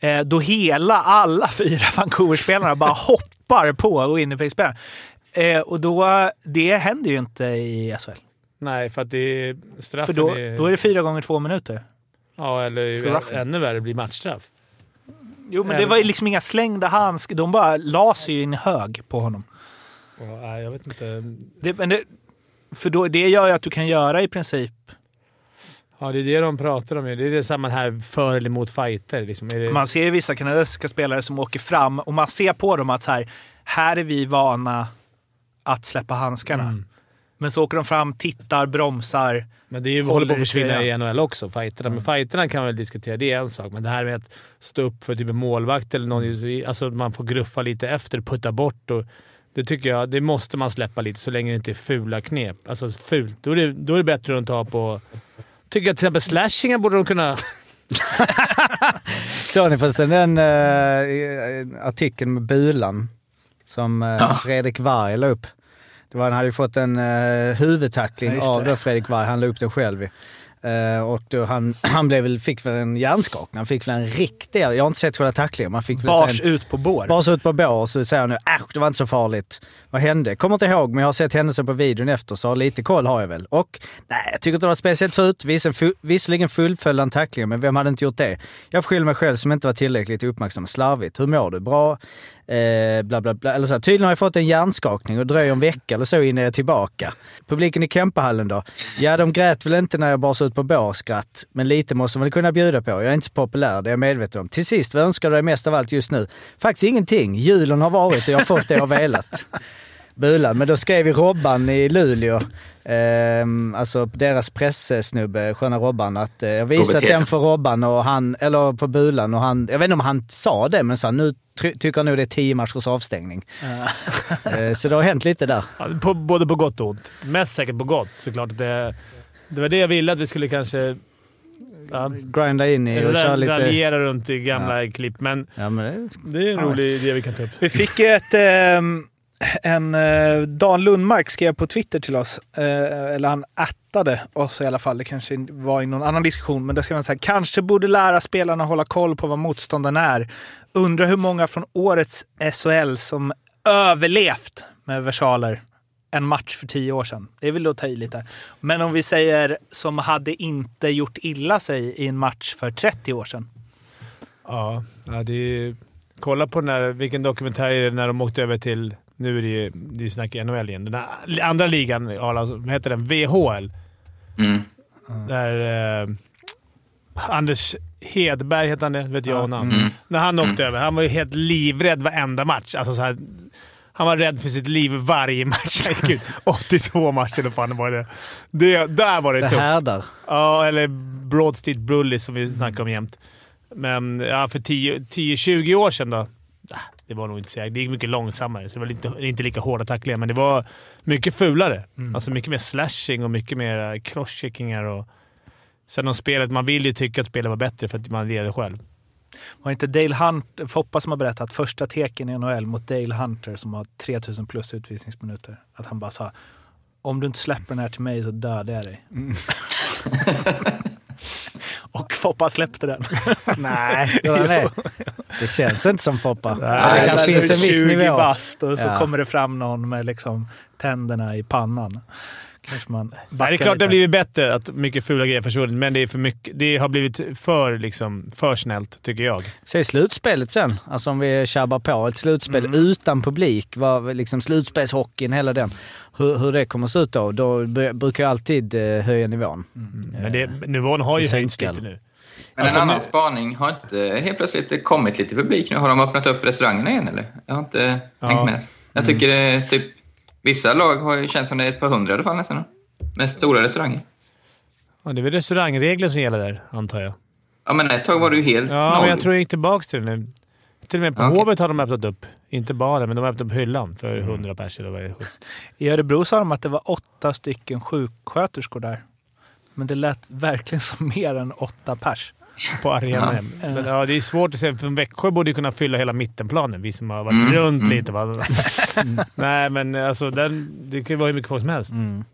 Eh, 0.00 0.20
då 0.20 0.40
hela, 0.40 0.94
alla 0.94 1.48
fyra 1.52 1.86
Vancouver-spelarna 1.96 2.74
bara 2.74 2.94
hoppar 3.52 3.72
på 3.72 4.14
Winnipeg-spelaren. 4.14 4.76
Eh, 5.32 5.60
och 5.60 5.80
då, 5.80 6.30
det 6.42 6.76
händer 6.76 7.10
ju 7.10 7.18
inte 7.18 7.44
i 7.44 7.96
SHL. 8.00 8.10
Nej, 8.58 8.90
för 8.90 9.02
att 9.02 9.10
det 9.10 9.56
straffen 9.78 10.14
För 10.14 10.22
då, 10.22 10.36
är... 10.36 10.58
då 10.58 10.66
är 10.66 10.70
det 10.70 10.76
fyra 10.76 11.02
gånger 11.02 11.22
två 11.22 11.38
minuter. 11.38 11.84
Ja, 12.36 12.62
eller 12.62 13.32
ännu 13.32 13.58
värre, 13.58 13.80
blir 13.80 13.94
matchstraff. 13.94 14.50
Jo, 15.50 15.64
men 15.64 15.76
det 15.76 15.86
var 15.86 15.96
ju 15.96 16.02
liksom 16.02 16.26
inga 16.26 16.40
slängda 16.40 16.86
handskar. 16.86 17.34
De 17.34 17.52
bara 17.52 17.76
la 17.76 18.14
sig 18.14 18.34
i 18.34 18.42
en 18.42 18.54
hög 18.54 19.02
på 19.08 19.20
honom. 19.20 19.44
Ja, 20.18 20.60
jag 20.60 20.70
vet 20.70 20.86
inte. 20.86 21.22
Det, 21.60 21.78
men 21.78 21.88
det, 21.88 22.04
för 22.72 22.90
då, 22.90 23.08
det 23.08 23.28
gör 23.28 23.46
ju 23.46 23.52
att 23.52 23.62
du 23.62 23.70
kan 23.70 23.86
göra 23.86 24.22
i 24.22 24.28
princip... 24.28 24.72
Ja, 26.02 26.12
det 26.12 26.18
är 26.18 26.24
det 26.24 26.40
de 26.40 26.56
pratar 26.56 26.96
om. 26.96 27.04
Det 27.04 27.12
är 27.12 27.30
det 27.30 27.44
samma 27.44 27.68
här 27.68 28.00
för 28.00 28.36
eller 28.36 28.50
mot 28.50 28.70
fighter. 28.70 29.22
Liksom. 29.22 29.48
Det... 29.48 29.72
Man 29.72 29.86
ser 29.86 30.04
ju 30.04 30.10
vissa 30.10 30.34
kanadensiska 30.34 30.88
spelare 30.88 31.22
som 31.22 31.38
åker 31.38 31.58
fram 31.58 31.98
och 31.98 32.14
man 32.14 32.26
ser 32.26 32.52
på 32.52 32.76
dem 32.76 32.90
att 32.90 33.02
så 33.02 33.10
här, 33.10 33.30
här 33.64 33.96
är 33.96 34.04
vi 34.04 34.26
vana 34.26 34.86
att 35.62 35.84
släppa 35.84 36.14
handskarna. 36.14 36.62
Mm. 36.62 36.84
Men 37.38 37.50
så 37.50 37.64
åker 37.64 37.76
de 37.76 37.84
fram, 37.84 38.14
tittar, 38.14 38.66
bromsar. 38.66 39.46
Men 39.68 39.82
det 39.82 39.90
är 39.90 39.92
ju, 39.92 40.02
håller 40.02 40.26
på 40.26 40.32
att 40.32 40.38
försvinna 40.38 40.82
i 40.82 40.98
NHL 40.98 41.18
också, 41.18 41.48
fighterna. 41.48 41.90
Men 41.90 42.00
fighterna 42.00 42.48
kan 42.48 42.58
man 42.58 42.66
väl 42.66 42.76
diskutera, 42.76 43.16
det 43.16 43.32
är 43.32 43.38
en 43.38 43.48
sak. 43.48 43.72
Men 43.72 43.82
det 43.82 43.88
här 43.88 44.04
med 44.04 44.14
att 44.14 44.34
stå 44.60 44.82
upp 44.82 45.04
för 45.04 45.14
typ 45.14 45.28
en 45.28 45.36
målvakt 45.36 45.94
eller 45.94 46.06
någon, 46.06 46.64
alltså 46.66 46.90
man 46.90 47.12
får 47.12 47.24
gruffa 47.24 47.62
lite 47.62 47.88
efter, 47.88 48.20
putta 48.20 48.52
bort. 48.52 48.90
Och, 48.90 49.04
det 49.54 49.64
tycker 49.64 49.90
jag, 49.90 50.10
det 50.10 50.20
måste 50.20 50.56
man 50.56 50.70
släppa 50.70 51.00
lite 51.00 51.20
så 51.20 51.30
länge 51.30 51.52
det 51.52 51.56
inte 51.56 51.70
är 51.70 51.74
fula 51.74 52.20
knep. 52.20 52.68
Alltså 52.68 52.88
fult. 52.88 53.38
Då 53.40 53.50
är 53.52 53.56
det, 53.56 53.72
då 53.72 53.94
är 53.94 53.98
det 53.98 54.04
bättre 54.04 54.38
att 54.38 54.46
ta 54.46 54.64
på... 54.64 55.00
Tycker 55.72 55.86
jag 55.86 55.96
till 55.96 56.06
exempel 56.06 56.22
slashingar 56.22 56.78
borde 56.78 56.96
de 56.96 57.04
kunna... 57.04 57.36
Såg 59.46 59.70
ni 59.70 59.78
förresten 59.78 60.10
den 60.10 60.38
uh, 60.38 61.86
artikeln 61.86 62.34
med 62.34 62.42
Bulan 62.42 63.08
som 63.64 64.02
uh, 64.02 64.34
Fredrik 64.34 64.80
Varg 64.80 65.16
la 65.16 65.26
upp? 65.26 65.46
Det 66.12 66.18
var, 66.18 66.24
han 66.24 66.32
hade 66.32 66.48
ju 66.48 66.52
fått 66.52 66.76
en 66.76 66.98
uh, 66.98 67.54
huvudtackling 67.54 68.34
Ja, 68.34 68.48
av 68.48 68.64
då 68.64 68.76
Fredrik 68.76 69.08
Varg. 69.08 69.26
Han 69.26 69.40
la 69.40 69.46
upp 69.46 69.60
den 69.60 69.70
själv. 69.70 70.08
Uh, 70.64 71.02
och 71.02 71.46
han, 71.46 71.74
han 71.82 72.08
blev 72.08 72.22
väl, 72.22 72.40
fick 72.40 72.66
väl 72.66 72.74
en 72.74 72.96
hjärnskakning. 72.96 73.58
Han 73.58 73.66
fick 73.66 73.88
väl 73.88 73.94
en 73.94 74.06
riktig... 74.06 74.60
Jag 74.60 74.82
har 74.82 74.86
inte 74.86 75.00
sett 75.00 75.16
själva 75.16 75.32
tacklingen. 75.32 75.72
Man 75.72 75.82
fick 75.82 76.02
Bars 76.02 76.40
en, 76.40 76.46
ut 76.46 76.68
på 76.68 76.76
bår. 76.76 77.06
Bars 77.08 77.28
ut 77.28 77.42
på 77.42 77.52
bår 77.52 77.66
och 77.66 77.90
så 77.90 78.04
säger 78.04 78.20
han 78.20 78.30
nu 78.30 78.36
äsch, 78.36 78.72
det 78.74 78.80
var 78.80 78.86
inte 78.86 78.96
så 78.96 79.06
farligt. 79.06 79.60
Vad 79.90 80.02
hände? 80.02 80.36
Kommer 80.36 80.54
inte 80.54 80.66
ihåg, 80.66 80.90
men 80.90 81.02
jag 81.02 81.08
har 81.08 81.12
sett 81.12 81.32
händelsen 81.32 81.66
på 81.66 81.72
videon 81.72 82.08
efter 82.08 82.34
så 82.34 82.54
lite 82.54 82.82
koll 82.82 83.06
har 83.06 83.20
jag 83.20 83.28
väl. 83.28 83.46
Och 83.46 83.80
nej, 84.08 84.28
jag 84.32 84.40
tycker 84.40 84.54
inte 84.54 84.66
det 84.66 84.68
var 84.68 84.74
speciellt 84.74 85.14
fult. 85.14 85.94
Visserligen 86.00 86.48
fullföljde 86.48 87.02
han 87.02 87.10
tacklingen, 87.10 87.48
men 87.48 87.60
vem 87.60 87.76
hade 87.76 87.88
inte 87.88 88.04
gjort 88.04 88.16
det? 88.16 88.38
Jag 88.70 88.84
skyller 88.84 89.04
mig 89.04 89.14
själv 89.14 89.36
som 89.36 89.52
inte 89.52 89.66
var 89.66 89.74
tillräckligt 89.74 90.22
uppmärksam. 90.22 90.66
Slarvigt. 90.66 91.20
Hur 91.20 91.26
mår 91.26 91.50
du? 91.50 91.60
Bra? 91.60 91.98
Eh, 92.52 93.02
bla 93.02 93.20
bla 93.20 93.34
bla. 93.34 93.54
Eller 93.54 93.66
så 93.66 93.72
här, 93.74 93.80
tydligen 93.80 94.04
har 94.04 94.10
jag 94.10 94.18
fått 94.18 94.36
en 94.36 94.46
hjärnskakning 94.46 95.18
och 95.18 95.26
dröjer 95.26 95.52
en 95.52 95.60
vecka 95.60 95.94
eller 95.94 96.04
så 96.04 96.22
innan 96.22 96.42
jag 96.42 96.48
är 96.48 96.52
tillbaka. 96.52 97.14
Publiken 97.48 97.82
i 97.82 97.88
Kempehallen 97.88 98.48
då? 98.48 98.62
Ja, 98.98 99.16
de 99.16 99.32
grät 99.32 99.66
väl 99.66 99.74
inte 99.74 99.98
när 99.98 100.10
jag 100.10 100.20
bars 100.20 100.42
ut 100.42 100.54
på 100.54 100.62
bårskratt, 100.62 101.44
men 101.52 101.68
lite 101.68 101.94
måste 101.94 102.18
man 102.18 102.24
väl 102.24 102.32
kunna 102.32 102.52
bjuda 102.52 102.82
på. 102.82 102.90
Jag 102.90 103.04
är 103.04 103.14
inte 103.14 103.26
så 103.26 103.32
populär, 103.32 103.82
det 103.82 103.90
är 103.90 103.92
jag 103.92 103.98
medveten 103.98 104.40
om. 104.40 104.48
Till 104.48 104.66
sist, 104.66 104.94
vad 104.94 105.02
önskar 105.02 105.30
du 105.30 105.36
dig 105.36 105.42
mest 105.42 105.66
av 105.66 105.74
allt 105.74 105.92
just 105.92 106.10
nu? 106.10 106.26
Faktiskt 106.58 106.84
ingenting. 106.84 107.34
Julen 107.34 107.80
har 107.80 107.90
varit 107.90 108.22
och 108.22 108.28
jag 108.28 108.38
har 108.38 108.44
fått 108.44 108.68
det 108.68 108.74
jag 108.74 108.86
velat. 108.86 109.46
Bulan. 110.14 110.58
Men 110.58 110.68
då 110.68 110.76
skrev 110.76 111.06
ju 111.06 111.12
Robban 111.12 111.68
i 111.68 111.88
Luleå, 111.88 112.40
ehm, 112.84 113.74
alltså 113.74 114.06
deras 114.06 114.50
pressnubbe, 114.50 115.54
sköna 115.54 115.78
Robban, 115.78 116.16
att 116.16 116.42
eh, 116.42 116.50
jag 116.50 116.66
visat 116.66 117.02
den 117.02 117.26
för 117.26 117.38
Robban 117.38 117.84
och 117.84 118.04
han, 118.04 118.36
eller 118.40 118.72
på 118.72 118.86
Bulan 118.86 119.34
och 119.34 119.40
han, 119.40 119.68
jag 119.70 119.78
vet 119.78 119.84
inte 119.84 119.94
om 119.94 120.00
han 120.00 120.24
sa 120.28 120.68
det, 120.68 120.82
men 120.82 120.96
så 120.96 121.06
här, 121.06 121.12
nu 121.12 121.32
tycker 121.54 121.96
han 121.96 122.06
nog 122.06 122.16
det 122.16 122.22
är 122.22 122.26
tio 122.26 122.54
matchers 122.54 122.86
avstängning. 122.86 123.44
Eh, 124.44 124.72
så 124.72 124.88
det 124.88 124.94
har 124.94 125.02
hänt 125.02 125.24
lite 125.24 125.46
där. 125.46 125.64
Ja, 125.78 125.86
på, 126.00 126.14
både 126.14 126.46
på 126.46 126.54
gott 126.54 126.80
och 126.80 126.88
ont. 126.88 127.10
Mest 127.24 127.54
säkert 127.54 127.78
på 127.78 127.84
gott 127.84 128.08
såklart. 128.16 128.58
Det, 128.58 128.94
det 129.48 129.60
var 129.60 129.68
det 129.68 129.76
jag 129.76 129.88
ville 129.88 130.12
att 130.12 130.18
vi 130.18 130.26
skulle 130.26 130.48
kanske... 130.48 130.96
Ja, 131.90 132.12
Grinda 132.22 132.68
in 132.68 132.88
i 132.88 133.04
och 133.04 133.14
köra 133.14 133.36
lite... 133.36 133.52
raljera 133.52 133.98
runt 133.98 134.30
i 134.30 134.38
gamla 134.38 134.86
klipp, 134.86 135.20
men 135.20 135.46
Ja, 135.54 135.70
men 135.70 135.84
det, 135.84 136.38
det 136.38 136.48
är 136.48 136.52
en 136.52 136.60
rolig 136.60 136.84
idé 136.84 137.12
vi 137.12 137.22
kan 137.22 137.34
ta 137.34 137.42
upp. 137.42 137.50
Vi 137.58 137.70
fick 137.70 137.98
ju 137.98 138.06
ett... 138.06 138.34
ehm, 138.34 139.04
en 139.62 139.94
eh, 139.94 140.40
Dan 140.42 140.84
Lundmark 140.84 141.30
skrev 141.30 141.54
på 141.54 141.66
Twitter 141.66 142.00
till 142.00 142.16
oss, 142.16 142.40
eh, 142.56 143.14
eller 143.14 143.28
han 143.28 143.44
attade 143.54 144.20
oss 144.32 144.60
i 144.60 144.66
alla 144.66 144.78
fall. 144.78 144.98
Det 144.98 145.04
kanske 145.04 145.46
var 145.50 145.82
i 145.82 145.86
någon 145.86 146.02
annan 146.02 146.22
diskussion, 146.22 146.66
men 146.66 146.74
det 146.74 146.82
han 146.90 147.04
så 147.04 147.06
säga. 147.06 147.18
Kanske 147.18 147.62
borde 147.62 147.88
lära 147.88 148.20
spelarna 148.20 148.64
hålla 148.64 148.84
koll 148.84 149.16
på 149.16 149.26
vad 149.26 149.38
motståndaren 149.38 149.96
är. 149.96 150.28
Undrar 150.72 151.06
hur 151.06 151.16
många 151.16 151.46
från 151.46 151.64
årets 151.72 152.24
SHL 152.52 152.96
som 152.96 153.32
överlevt 153.68 154.64
med 154.84 155.04
versaler 155.04 155.62
en 156.10 156.26
match 156.26 156.56
för 156.56 156.66
tio 156.66 156.92
år 156.92 157.04
sedan. 157.04 157.28
Det 157.40 157.48
är 157.48 157.52
väl 157.52 157.66
att 157.66 157.76
ta 157.76 157.86
i 157.86 157.96
lite. 157.96 158.26
Men 158.60 158.80
om 158.80 158.92
vi 158.92 159.02
säger 159.02 159.58
som 159.70 159.98
hade 159.98 160.42
inte 160.42 160.88
gjort 160.88 161.18
illa 161.18 161.60
sig 161.60 161.82
i 161.84 162.06
en 162.06 162.16
match 162.16 162.54
för 162.54 162.70
30 162.70 163.12
år 163.12 163.24
sedan. 163.24 163.50
Ja, 164.48 164.84
ja 165.04 165.22
det 165.22 165.32
är, 165.32 165.76
kolla 166.20 166.46
på 166.46 166.60
den 166.60 166.68
här, 166.68 166.80
vilken 166.88 167.22
dokumentär 167.22 167.70
är 167.70 167.84
det 167.84 167.96
när 167.96 168.06
de 168.06 168.20
åkte 168.20 168.42
över 168.42 168.58
till... 168.58 168.96
Nu 169.22 169.38
är 169.38 169.42
det 169.42 169.48
ju 169.48 169.70
det 169.74 170.04
är 170.04 170.08
snack 170.08 170.34
i 170.34 170.44
NHL 170.44 170.68
igen. 170.70 170.84
Den 170.84 171.02
andra 171.42 171.66
ligan, 171.66 172.06
vad 172.06 172.70
heter 172.70 172.90
den? 172.90 173.04
VHL. 173.04 173.70
Mm. 174.38 174.62
Där... 175.28 176.02
Eh, 176.02 176.08
Anders 177.14 177.76
Hedberg 178.00 178.68
heter 178.68 178.82
han 178.82 178.92
det, 178.92 179.02
vet 179.02 179.26
jag 179.26 179.50
namn. 179.50 179.70
Mm. 179.72 179.90
När 180.08 180.18
han 180.18 180.38
åkte 180.38 180.64
över. 180.64 180.78
Han 180.78 180.94
var 180.94 181.02
ju 181.02 181.08
helt 181.08 181.34
livrädd 181.34 182.02
varenda 182.02 182.44
match. 182.44 182.74
Alltså 182.74 182.94
så 182.94 183.02
här, 183.02 183.16
han 183.92 184.06
var 184.06 184.16
rädd 184.16 184.40
för 184.40 184.48
sitt 184.48 184.68
liv 184.68 184.92
varje 184.92 185.44
match 185.44 185.82
han 185.84 185.94
gick 185.94 186.10
ut. 186.10 186.28
82 186.44 187.12
matcher 187.12 187.40
eller 187.40 187.50
fan 187.50 187.76
var 187.76 187.90
det. 187.90 188.06
det. 188.50 188.86
Där 188.86 189.20
var 189.20 189.34
det, 189.34 189.40
det 189.40 189.48
tufft. 189.48 189.60
härdar. 189.60 190.04
Ja, 190.26 190.66
eller 190.66 190.86
Broad 191.28 191.56
Street 191.56 191.78
Bullies 191.78 192.24
som 192.24 192.34
vi 192.34 192.48
snackar 192.48 192.82
om 192.82 192.90
jämt. 192.90 193.18
Men 193.74 194.20
ja, 194.20 194.48
för 194.48 194.58
10 194.58 194.98
10-20 194.98 195.74
år 195.74 195.90
sedan 195.90 196.10
då. 196.10 196.28
Det 197.12 197.16
var 197.16 197.28
nog 197.28 197.38
inte 197.38 197.50
så. 197.50 197.60
Det 197.60 197.80
gick 197.80 197.90
mycket 197.90 198.08
långsammare, 198.08 198.68
så 198.68 198.74
det 198.74 198.80
var 198.80 198.90
inte, 198.90 199.12
inte 199.18 199.42
lika 199.42 199.60
hårda 199.60 199.84
tacklingar. 199.84 200.18
Men 200.18 200.28
det 200.28 200.34
var 200.34 200.66
mycket 201.04 201.34
fulare. 201.34 201.84
Alltså 202.14 202.30
mycket 202.30 202.50
mer 202.50 202.58
slashing 202.58 203.24
och 203.24 203.30
mycket 203.30 203.58
mer 203.58 203.98
crosscheckingar. 203.98 204.84
Och 204.84 205.08
sen 205.86 206.08
om 206.08 206.14
spelet. 206.14 206.50
Man 206.50 206.66
vill 206.66 206.84
ju 206.84 206.92
tycka 206.92 207.20
att 207.20 207.26
spelet 207.26 207.48
var 207.48 207.56
bättre 207.56 207.88
för 207.88 207.98
att 207.98 208.08
man 208.08 208.28
leder 208.28 208.52
själv. 208.52 208.78
Var 209.58 209.70
det 209.70 209.72
inte 209.72 209.86
Dale 209.86 210.14
Hunter, 210.14 210.66
Foppa 210.66 211.00
som 211.00 211.12
har 211.12 211.16
berättat 211.16 211.52
första 211.52 211.86
teken 211.86 212.28
i 212.28 212.38
NHL 212.38 212.66
mot 212.66 212.88
Dale 212.88 213.14
Hunter 213.14 213.56
som 213.56 213.74
har 213.74 213.86
3000 213.96 214.46
plus 214.46 214.74
utvisningsminuter? 214.74 215.56
Att 215.74 215.86
han 215.86 215.98
bara 215.98 216.10
sa 216.10 216.32
om 217.02 217.20
du 217.20 217.26
inte 217.26 217.38
släpper 217.38 217.68
den 217.68 217.78
här 217.78 217.88
till 217.88 218.00
mig 218.00 218.22
så 218.22 218.30
dödar 218.30 218.74
jag 218.74 218.84
dig. 218.84 219.04
Och 221.92 222.12
Foppa 222.12 222.50
släppte 222.50 222.86
den. 222.86 223.02
Nej, 223.56 224.20
det 224.22 224.70
det. 225.40 225.46
Känns 225.46 225.86
inte 225.86 226.02
som 226.02 226.18
Foppa. 226.18 226.54
Nej, 226.54 227.00
det 227.00 227.06
kanske 227.06 227.26
finns 227.26 227.50
en 227.50 227.56
viss 227.56 227.76
20 227.76 227.96
nivå. 227.96 228.16
bast 228.16 228.62
och 228.62 228.78
så 228.78 228.84
Ja. 228.84 228.98
kommer 228.98 229.18
det 229.18 229.26
fram 229.26 229.58
någon 229.58 229.88
med 229.88 230.04
liksom 230.06 230.48
tänderna 230.80 231.36
i 231.36 231.42
pannan. 231.42 232.00
Kanske 232.68 232.92
man 232.92 233.14
Nej, 233.30 233.48
det 233.50 233.54
är 233.54 233.58
klart 233.58 233.78
det 233.78 233.84
har 233.84 233.88
blivit 233.88 234.10
bättre 234.10 234.54
att 234.54 234.68
mycket 234.74 235.04
fula 235.04 235.26
grejer 235.26 235.42
försvunnit, 235.42 235.76
men 235.76 235.92
det, 235.92 236.00
är 236.02 236.06
för 236.06 236.18
mycket, 236.18 236.58
det 236.58 236.76
har 236.76 236.88
blivit 236.88 237.20
för, 237.38 237.78
liksom, 237.78 238.30
för 238.34 238.54
snällt, 238.56 239.02
tycker 239.02 239.24
jag. 239.24 239.42
Se 239.64 239.84
slutspelet 239.84 240.50
sen, 240.50 240.74
alltså 240.84 241.10
om 241.10 241.18
vi 241.18 241.46
tjabbar 241.46 241.78
på. 241.78 242.06
Ett 242.08 242.16
slutspel 242.16 242.64
Mm. 242.66 242.80
utan 242.80 243.22
publik, 243.22 243.76
var 243.76 244.14
liksom 244.14 244.40
slutspelshockeyn, 244.40 245.32
hela 245.32 245.52
den. 245.52 245.74
Hur, 246.18 246.36
hur 246.36 246.52
det 246.52 246.64
kommer 246.64 246.84
att 246.86 246.92
se 246.92 246.98
ut 246.98 247.12
då, 247.12 247.32
då 247.32 247.62
br- 247.64 247.92
brukar 247.92 248.24
jag 248.24 248.30
alltid 248.30 248.74
eh, 248.74 249.04
höja 249.04 249.28
nivån. 249.28 249.64
Men 250.22 250.32
det, 250.32 250.46
nivån 250.66 251.00
har 251.00 251.18
ju 251.18 251.28
höjts 251.28 251.60
lite 251.60 251.72
nu. 251.80 251.98
Men 252.54 252.64
Alltså, 252.64 252.78
en 252.78 252.82
annan 252.82 252.94
nu- 252.94 253.00
spaning, 253.00 253.56
har 253.56 253.68
inte 253.70 254.20
helt 254.24 254.36
plötsligt 254.36 254.84
kommit 254.84 255.18
lite 255.18 255.34
publik 255.34 255.70
nu? 255.70 255.76
Har 255.76 255.88
de 255.88 256.00
öppnat 256.00 256.26
upp 256.26 256.44
restaurangerna 256.44 256.90
igen 256.90 257.08
eller? 257.08 257.24
Jag 257.46 257.54
har 257.54 257.60
inte 257.62 257.98
Ja. 258.20 258.28
hängt 258.28 258.44
med. 258.44 258.60
Jag 258.92 259.06
tycker 259.06 259.28
det 259.28 259.34
är 259.34 259.60
typ... 259.60 259.82
Vissa 260.42 260.74
lag 260.74 260.96
har 260.96 261.16
ju 261.18 261.28
känts 261.28 261.48
som 261.48 261.58
det 261.58 261.64
är 261.64 261.68
ett 261.68 261.80
par 261.80 261.88
hundra 261.88 262.12
i 262.12 262.14
alla 262.14 262.22
fall 262.22 262.36
nästan. 262.36 262.64
Med 263.16 263.30
stora 263.30 263.62
restauranger. 263.62 264.00
Ja, 265.02 265.12
det 265.12 265.20
är 265.20 265.22
väl 265.22 265.32
restaurangregler 265.32 266.08
som 266.08 266.20
gäller 266.20 266.38
där, 266.38 266.62
antar 266.70 267.00
jag. 267.00 267.12
Ja, 267.66 267.72
men 267.72 267.90
ett 267.90 268.04
tag 268.04 268.20
var 268.20 268.32
ju 268.32 268.42
helt 268.42 268.70
Ja, 268.70 268.90
noll. 268.90 269.00
men 269.00 269.10
jag 269.10 269.20
tror 269.20 269.34
jag 269.34 269.38
gick 269.40 269.48
tillbaka 269.48 269.84
till 269.84 270.04
det 270.04 270.16
nu. 270.16 270.26
Till 270.88 270.98
och 271.00 271.02
med 271.02 271.16
på 271.16 271.22
Okej. 271.22 271.38
Hovet 271.38 271.58
har 271.58 271.68
de 271.68 271.80
öppnat 271.80 272.04
upp. 272.04 272.26
Inte 272.48 272.74
bara, 272.74 273.06
men 273.06 273.16
de 273.16 273.22
har 273.22 273.30
öppnat 273.32 273.46
upp 273.46 273.52
hyllan 273.52 273.96
för 273.96 274.18
100 274.18 274.54
pers 274.54 274.80
eller 274.80 274.90
vad. 274.90 275.14
I 275.78 275.88
Örebro 275.88 276.24
sa 276.24 276.38
de 276.38 276.52
att 276.52 276.62
det 276.62 276.68
var 276.68 276.90
åtta 276.90 277.34
stycken 277.34 277.80
sjuksköterskor 277.80 278.80
där. 278.80 279.02
Men 279.74 279.86
det 279.86 279.94
lät 279.94 280.24
verkligen 280.28 280.80
som 280.80 281.12
mer 281.16 281.34
än 281.34 281.52
åtta 281.52 281.96
pers. 281.96 282.34
På 282.82 282.92
arenan. 282.92 283.50
Ja. 283.62 283.68
Men, 283.68 283.84
ja, 283.84 284.06
det 284.06 284.16
är 284.16 284.20
svårt 284.20 284.54
att 284.54 284.60
säga, 284.60 284.76
för 284.76 284.88
Växjö 284.96 285.30
borde 285.30 285.50
ju 285.50 285.54
kunna 285.54 285.72
fylla 285.72 285.98
hela 285.98 286.12
mittenplanen. 286.12 286.82
Vi 286.82 286.92
som 286.92 287.10
har 287.10 287.24
varit 287.24 287.42
Mm, 287.42 287.52
runt 287.52 287.82
mm. 287.82 287.96
lite. 287.96 288.12
Va? 288.12 288.24
Nej, 289.34 289.70
men 289.70 289.94
alltså, 289.94 290.30
den, 290.30 290.70
det 290.90 291.04
kan 291.04 291.14
ju 291.14 291.18
vara 291.18 291.26
hur 291.26 291.34
mycket 291.34 291.48
folk 291.48 291.60
som 291.60 291.68
helst. 291.70 291.90
Mm. 291.90 292.24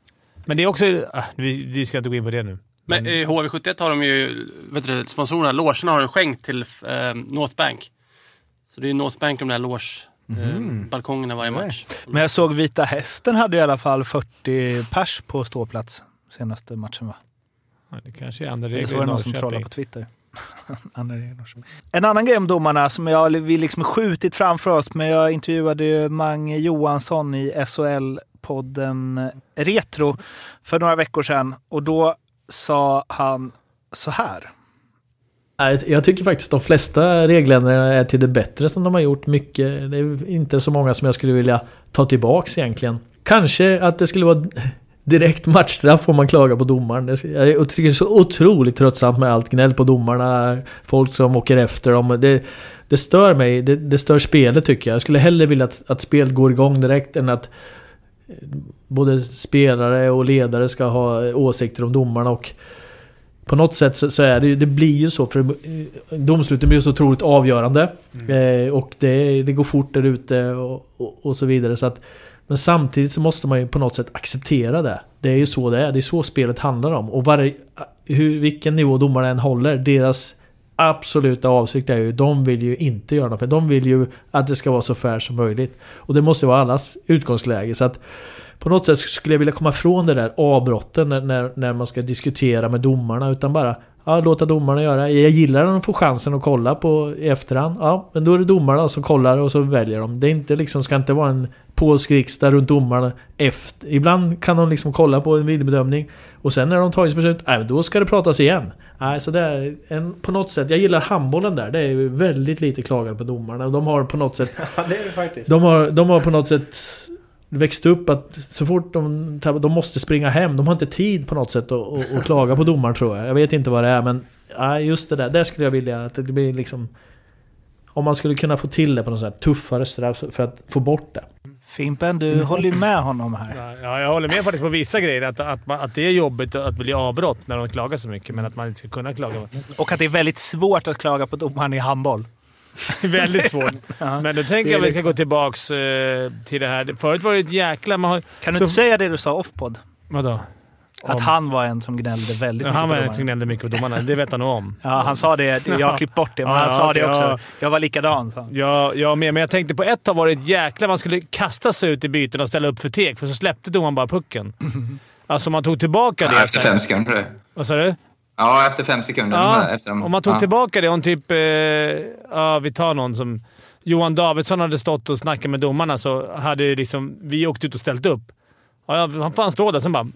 Men 0.45 0.57
det 0.57 0.62
är 0.62 0.66
också... 0.66 1.07
Ah, 1.12 1.25
vi, 1.37 1.62
vi 1.62 1.87
ska 1.87 1.99
inte 1.99 2.11
gå 2.11 2.16
in 2.16 2.25
på 2.25 2.31
det 2.31 2.43
nu. 2.43 2.59
Men 2.85 3.07
i 3.07 3.25
HV71 3.25 3.81
har 3.81 3.91
de 3.91 4.03
ju, 4.03 4.47
vet 4.73 4.87
du, 4.87 5.05
sponsorerna, 5.07 5.53
logerna 5.53 5.93
har 5.93 5.99
de 6.01 6.09
skänkt 6.09 6.45
till 6.45 6.61
eh, 6.62 7.14
North 7.14 7.55
Bank. 7.55 7.91
Så 8.75 8.81
det 8.81 8.91
är 8.91 8.95
North 8.95 9.19
Bank 9.19 9.39
de 9.39 9.49
där 9.49 9.59
loge, 9.59 9.85
eh, 10.31 10.61
balkongerna 10.91 11.35
varje 11.35 11.51
match. 11.51 11.87
Men 12.07 12.23
jag 12.23 12.31
såg 12.31 12.55
Vita 12.55 12.85
Hästen 12.85 13.37
hade 13.37 13.57
i 13.57 13.61
alla 13.61 13.79
fall 13.79 14.05
40 14.05 14.85
pers 14.85 15.23
på 15.27 15.45
ståplats 15.45 16.03
senaste 16.39 16.77
matchen 16.77 17.07
va? 17.07 17.14
Ja, 17.91 17.97
det 18.05 18.12
kanske 18.12 18.47
är 18.47 18.49
andra 18.49 18.68
regler 18.68 18.97
var 18.97 19.03
i 19.03 19.07
det 19.07 19.12
någon 19.12 19.22
som 19.22 19.32
trollade 19.32 19.64
på 19.64 19.68
Twitter. 19.68 20.07
En 21.93 22.05
annan 22.05 22.24
grej 22.24 22.36
om 22.36 22.47
domarna 22.47 22.89
som 22.89 23.07
jag, 23.07 23.30
vi 23.30 23.59
liksom 23.59 23.84
skjutit 23.84 24.34
framför 24.34 24.70
oss, 24.70 24.95
men 24.95 25.07
jag 25.07 25.32
intervjuade 25.32 25.84
ju 25.84 26.09
Mange 26.09 26.59
Johansson 26.59 27.34
i 27.34 27.53
SHL-podden 27.57 29.30
Retro 29.57 30.16
för 30.62 30.80
några 30.80 30.97
veckor 30.97 31.22
sedan 31.22 31.55
och 31.68 31.82
då 31.82 32.16
sa 32.49 33.05
han 33.09 33.53
så 33.93 34.11
här. 34.11 34.51
Jag 35.86 36.05
tycker 36.05 36.24
faktiskt 36.24 36.51
de 36.51 36.61
flesta 36.61 37.28
regeländringarna 37.28 37.93
är 37.95 38.05
till 38.05 38.20
det 38.20 38.28
bättre 38.28 38.68
som 38.68 38.84
de 38.84 38.95
har 38.95 39.01
gjort. 39.01 39.26
Mycket, 39.26 39.91
det 39.91 39.99
är 39.99 40.28
inte 40.28 40.61
så 40.61 40.70
många 40.70 40.95
som 40.95 41.07
jag 41.07 41.14
skulle 41.14 41.32
vilja 41.32 41.61
ta 41.93 42.05
tillbaks 42.05 42.59
egentligen. 42.59 42.99
Kanske 43.22 43.82
att 43.82 43.99
det 43.99 44.07
skulle 44.07 44.24
vara 44.24 44.45
direkt 45.09 45.47
matchstraff 45.47 46.09
om 46.09 46.17
man 46.17 46.29
klagar 46.29 46.57
på 46.57 46.65
domaren. 46.65 47.09
Jag 47.33 47.69
tycker 47.69 47.83
det 47.83 47.89
är 47.89 47.93
så 47.93 48.21
otroligt 48.21 48.77
tröttsamt 48.77 49.19
med 49.19 49.33
allt 49.33 49.49
gnäll 49.49 49.75
på 49.75 49.85
domarna. 49.85 50.59
Folk 50.85 51.15
som 51.15 51.37
åker 51.37 51.57
efter 51.57 51.91
dem. 51.93 52.19
Det, 52.21 52.43
det 52.89 52.97
stör 52.97 53.35
mig. 53.35 53.63
Det, 53.63 53.77
det 53.77 53.99
stör 53.99 54.19
spelet 54.19 54.65
tycker 54.65 54.91
jag. 54.91 54.95
Jag 54.95 55.03
skulle 55.03 55.19
hellre 55.19 55.47
vilja 55.47 55.65
att, 55.65 55.83
att 55.87 56.01
spelet 56.01 56.35
går 56.35 56.51
igång 56.51 56.81
direkt 56.81 57.17
än 57.17 57.29
att 57.29 57.49
eh, 58.29 58.35
både 58.89 59.21
spelare 59.21 60.11
och 60.11 60.25
ledare 60.25 60.69
ska 60.69 60.85
ha 60.85 61.35
åsikter 61.35 61.85
om 61.85 61.93
domarna 61.93 62.31
och 62.31 62.51
på 63.45 63.57
något 63.57 63.75
sätt 63.75 63.97
så, 63.97 64.11
så 64.11 64.23
är 64.23 64.41
det 64.41 64.55
det 64.55 64.67
blir 64.67 64.97
ju 64.97 65.11
så 65.11 65.27
för 65.27 65.41
eh, 65.41 66.19
domsluten 66.19 66.69
blir 66.69 66.81
så 66.81 66.91
otroligt 66.91 67.23
avgörande. 67.23 67.93
Eh, 68.29 68.75
och 68.75 68.95
det, 68.99 69.43
det 69.43 69.53
går 69.53 69.65
fort 69.65 69.95
där 69.95 70.03
ute 70.03 70.45
och, 70.45 70.87
och, 70.97 71.19
och 71.23 71.37
så 71.37 71.47
vidare. 71.47 71.77
Så 71.77 71.87
att, 71.87 72.01
men 72.49 72.59
samtidigt 72.59 73.12
så 73.12 73.20
måste 73.20 73.46
man 73.46 73.61
ju 73.61 73.66
på 73.66 73.78
något 73.78 73.94
sätt 73.94 74.11
acceptera 74.12 74.82
det. 74.82 75.01
Det 75.20 75.28
är 75.28 75.36
ju 75.36 75.46
så 75.46 75.70
det 75.70 75.86
är. 75.86 75.92
Det 75.92 75.99
är 75.99 76.01
så 76.01 76.22
spelet 76.22 76.59
handlar 76.59 76.92
om. 76.92 77.11
Och 77.11 77.24
varje, 77.24 77.55
hur, 78.05 78.40
vilken 78.40 78.76
nivå 78.76 78.99
domarna 78.99 79.28
än 79.28 79.38
håller, 79.38 79.76
deras 79.76 80.34
absoluta 80.76 81.49
avsikt 81.49 81.90
är 81.90 81.96
ju, 81.96 82.12
de 82.12 82.44
vill 82.44 82.62
ju 82.62 82.76
inte 82.76 83.16
göra 83.16 83.28
något. 83.28 83.51
De 83.51 83.68
vill 83.68 83.86
ju 83.86 84.07
att 84.30 84.46
det 84.46 84.57
ska 84.57 84.70
vara 84.70 84.82
så 84.82 84.94
fair 84.94 85.18
som 85.18 85.36
möjligt. 85.36 85.78
Och 85.82 86.14
det 86.14 86.22
måste 86.22 86.46
vara 86.46 86.62
allas 86.62 86.96
utgångsläge. 87.07 87.74
Så 87.74 87.84
att 87.84 88.01
på 88.59 88.69
något 88.69 88.87
sätt 88.87 88.99
skulle 88.99 89.35
jag 89.35 89.39
vilja 89.39 89.53
komma 89.53 89.71
ifrån 89.71 90.07
det 90.07 90.15
där 90.15 90.33
avbrotten 90.37 91.09
när, 91.09 91.21
när, 91.21 91.51
när 91.55 91.73
man 91.73 91.87
ska 91.87 92.03
diskutera 92.03 92.69
med 92.69 92.81
domarna. 92.81 93.31
Utan 93.31 93.53
bara 93.53 93.77
ja, 94.05 94.21
låta 94.21 94.45
domarna 94.45 94.83
göra. 94.83 95.11
Jag 95.11 95.31
gillar 95.31 95.65
när 95.65 95.73
de 95.73 95.83
får 95.83 95.93
chansen 95.93 96.35
att 96.35 96.43
kolla 96.43 96.75
på 96.75 97.15
i 97.19 97.29
efterhand. 97.29 97.77
Ja, 97.81 98.11
men 98.13 98.25
då 98.25 98.35
är 98.35 98.39
det 98.39 98.45
domarna 98.45 98.89
som 98.89 99.03
kollar 99.03 99.39
och 99.39 99.53
så 99.53 99.61
väljer 99.61 100.01
de. 100.01 100.21
Det 100.21 100.27
är 100.27 100.31
inte 100.31 100.57
liksom, 100.57 100.85
ska 100.85 100.97
inte 100.97 101.13
vara 101.13 101.31
en 101.31 101.49
polsk 101.75 102.11
riksdag 102.11 102.55
runt 102.55 102.69
domarna 102.69 103.13
efter. 103.37 103.89
Ibland 103.89 104.43
kan 104.43 104.57
de 104.57 104.69
liksom 104.69 104.93
kolla 104.93 105.21
på 105.21 105.37
en 105.37 105.47
videobedömning. 105.47 106.11
Och 106.43 106.53
sen 106.53 106.69
när 106.69 106.77
de 106.77 106.93
tagit 106.93 107.15
beslut, 107.15 107.39
nej, 107.47 107.65
då 107.65 107.83
ska 107.83 108.01
det 108.01 108.07
pratas 108.07 108.41
igen. 108.41 108.73
Nej, 108.99 109.21
så 109.21 109.31
det 109.31 109.41
är 109.41 109.77
en, 109.89 110.15
på 110.23 110.33
något 110.33 110.51
sätt, 110.51 110.71
jag 110.71 110.79
gillar 110.79 111.01
handbollen 111.01 111.55
där. 111.55 111.71
Det 111.71 111.81
är 111.81 112.09
väldigt 112.09 112.61
lite 112.61 112.83
klagan 112.83 113.17
på 113.17 113.25
domarna. 113.25 113.69
De 113.69 113.87
har 113.87 114.05
på 114.05 114.17
något 114.17 114.37
sätt... 114.37 114.53
Ja, 114.77 114.85
det 114.89 114.97
är 114.97 115.05
det 115.05 115.11
faktiskt. 115.11 115.49
De 115.49 115.63
har, 115.63 115.91
de 115.91 116.11
har 116.11 116.21
på 116.21 116.31
något 116.31 116.49
sätt 116.49 116.77
växt 117.49 117.86
upp 117.86 118.11
att 118.11 118.38
så 118.49 118.66
fort 118.66 118.92
de 118.92 119.38
de 119.40 119.72
måste 119.72 120.01
springa 120.01 120.28
hem. 120.28 120.57
De 120.57 120.66
har 120.66 120.74
inte 120.74 120.86
tid 120.86 121.28
på 121.28 121.34
något 121.34 121.51
sätt 121.51 121.72
att, 121.72 121.92
att, 121.92 122.16
att 122.16 122.24
klaga 122.24 122.57
på 122.57 122.64
domaren 122.64 122.94
tror 122.94 123.16
jag. 123.16 123.26
Jag 123.26 123.34
vet 123.34 123.53
inte 123.53 123.70
vad 123.70 123.84
det 123.84 123.90
är 123.90 124.03
men 124.03 124.26
ja, 124.57 124.80
just 124.80 125.09
det 125.09 125.16
där. 125.16 125.30
Där 125.30 125.44
skulle 125.44 125.64
jag 125.64 125.70
vilja 125.70 126.05
att 126.05 126.14
det 126.14 126.22
blir 126.22 126.53
liksom... 126.53 126.88
Om 127.88 128.05
man 128.05 128.16
skulle 128.16 128.34
kunna 128.34 128.57
få 128.57 128.66
till 128.66 128.94
det 128.94 129.03
på 129.03 129.11
något 129.11 129.20
sätt 129.20 129.40
tuffare 129.40 129.86
straff 129.86 130.24
för 130.30 130.42
att 130.42 130.62
få 130.68 130.80
bort 130.80 131.14
det. 131.14 131.24
Fimpen, 131.64 132.18
du 132.18 132.42
håller 132.42 132.70
ju 132.70 132.74
med 132.74 133.03
honom 133.03 133.34
här. 133.34 133.78
Ja, 133.82 134.01
jag 134.01 134.12
håller 134.12 134.28
med 134.28 134.44
faktiskt 134.44 134.62
på 134.62 134.68
vissa 134.68 135.01
grejer. 135.01 135.22
Att, 135.22 135.40
att, 135.40 135.66
man, 135.66 135.80
att 135.80 135.94
det 135.94 136.03
är 136.03 136.11
jobbigt 136.11 136.55
att 136.55 136.74
bli 136.74 136.92
avbrott 136.92 137.38
när 137.46 137.57
de 137.57 137.68
klagar 137.68 137.96
så 137.96 138.09
mycket, 138.09 138.34
men 138.34 138.44
att 138.44 138.57
man 138.57 138.68
inte 138.68 138.78
ska 138.78 138.88
kunna 138.88 139.14
klaga. 139.14 139.40
Och 139.76 139.92
att 139.92 139.99
det 139.99 140.05
är 140.05 140.09
väldigt 140.09 140.38
svårt 140.38 140.88
att 140.88 140.99
klaga 140.99 141.26
på 141.26 141.36
domaren 141.36 141.72
i 141.72 141.78
handboll. 141.78 142.24
Väldigt 143.03 143.51
svårt. 143.51 143.73
Men 144.23 144.37
då 144.37 144.43
tänker 144.43 144.71
jag 144.73 144.81
att 144.81 144.87
vi 144.87 144.93
ska 144.93 145.01
gå 145.01 145.12
tillbaks 145.12 145.71
eh, 145.71 146.33
till 146.45 146.61
det 146.61 146.69
här. 146.69 146.95
Förut 146.99 147.23
var 147.23 147.33
det 147.35 147.39
ett 147.41 147.53
jäkla... 147.53 147.97
Man 147.97 148.11
har, 148.11 148.21
Kan 148.45 148.55
du 148.55 148.59
så- 148.59 148.64
inte 148.64 148.75
säga 148.75 148.99
det 148.99 149.09
du 149.09 149.16
sa 149.16 149.33
off-podd? 149.33 149.79
Vadå? 150.09 150.41
Att 151.03 151.16
Om- 151.16 151.23
han 151.23 151.51
var 151.51 151.64
en 151.64 151.81
som 151.81 151.97
gnällde 151.97 152.33
väldigt 152.33 152.43
Ja, 152.66 152.71
mycket 152.71 152.75
han 152.81 152.89
var 152.89 152.97
en 152.97 153.14
som 153.14 153.25
gnällde 153.25 153.47
mycket 153.47 153.71
på 153.71 153.77
domarna. 153.77 154.01
Det 154.01 154.14
vet 154.14 154.31
han 154.31 154.41
nog 154.41 154.49
om. 154.49 154.77
Ja, 154.83 155.03
han 155.03 155.16
sa 155.16 155.37
det. 155.37 155.66
Jag 155.66 155.87
har 155.91 155.97
klippt 155.97 156.14
bort 156.14 156.31
det, 156.37 156.45
men 156.45 156.55
han 156.55 156.71
sa 156.71 156.93
det 156.93 157.05
också. 157.05 157.23
Ja. 157.23 157.39
Jag 157.61 157.71
var 157.71 157.81
likadan, 157.81 158.31
sa 158.31 158.41
han. 158.41 158.55
Ja, 158.55 158.95
jag 158.95 159.19
med. 159.19 159.35
Men 159.35 159.41
jag 159.41 159.51
tänkte 159.51 159.75
på 159.75 159.83
ett 159.83 160.03
tag 160.05 160.14
var 160.14 160.27
det 160.27 160.33
ett 160.33 160.49
jäkla... 160.49 160.89
Man 160.89 160.99
skulle 160.99 161.21
kasta 161.21 161.73
sig 161.73 161.91
ut 161.91 162.05
i 162.05 162.09
byten 162.09 162.41
och 162.41 162.49
ställa 162.49 162.69
upp 162.69 162.79
för 162.79 162.89
tek, 162.89 163.19
för 163.19 163.27
så 163.27 163.35
släppte 163.35 163.71
domaren 163.71 163.95
bara 163.95 164.07
pucken. 164.07 164.53
Alltså 165.27 165.51
man 165.51 165.62
tog 165.62 165.81
tillbaka 165.81 166.27
det. 166.29 166.35
Ja, 166.35 166.45
efter 166.45 166.61
fem 166.61 166.79
sekunder. 166.79 167.27
Vad 167.55 167.66
sa 167.66 167.75
du? 167.77 167.95
Ja, 168.39 168.66
efter 168.66 168.84
fem 168.84 169.03
sekunder. 169.03 169.36
Ja, 169.39 169.68
efter 169.68 169.91
de, 169.91 170.03
om 170.03 170.11
man 170.11 170.22
tog 170.22 170.34
ja. 170.34 170.39
tillbaka 170.39 170.80
det. 170.80 170.89
Om 170.89 171.03
typ... 171.03 171.30
Eh, 171.30 171.36
ja, 172.30 172.59
vi 172.59 172.72
tar 172.72 172.95
någon 172.95 173.14
som... 173.14 173.45
Johan 173.82 174.14
Davidsson 174.14 174.61
hade 174.61 174.78
stått 174.78 175.09
och 175.09 175.18
snackat 175.18 175.51
med 175.51 175.61
domarna 175.61 175.99
så 175.99 176.36
hade 176.36 176.74
liksom 176.74 177.18
vi 177.22 177.47
åkt 177.47 177.64
ut 177.64 177.74
och 177.74 177.80
ställt 177.80 178.07
upp. 178.07 178.20
Ja, 178.86 178.95
han 179.07 179.32
får 179.32 179.43
han 179.43 179.53
stå 179.53 179.70
där, 179.70 179.80
sen 179.80 179.93
bara 179.93 180.07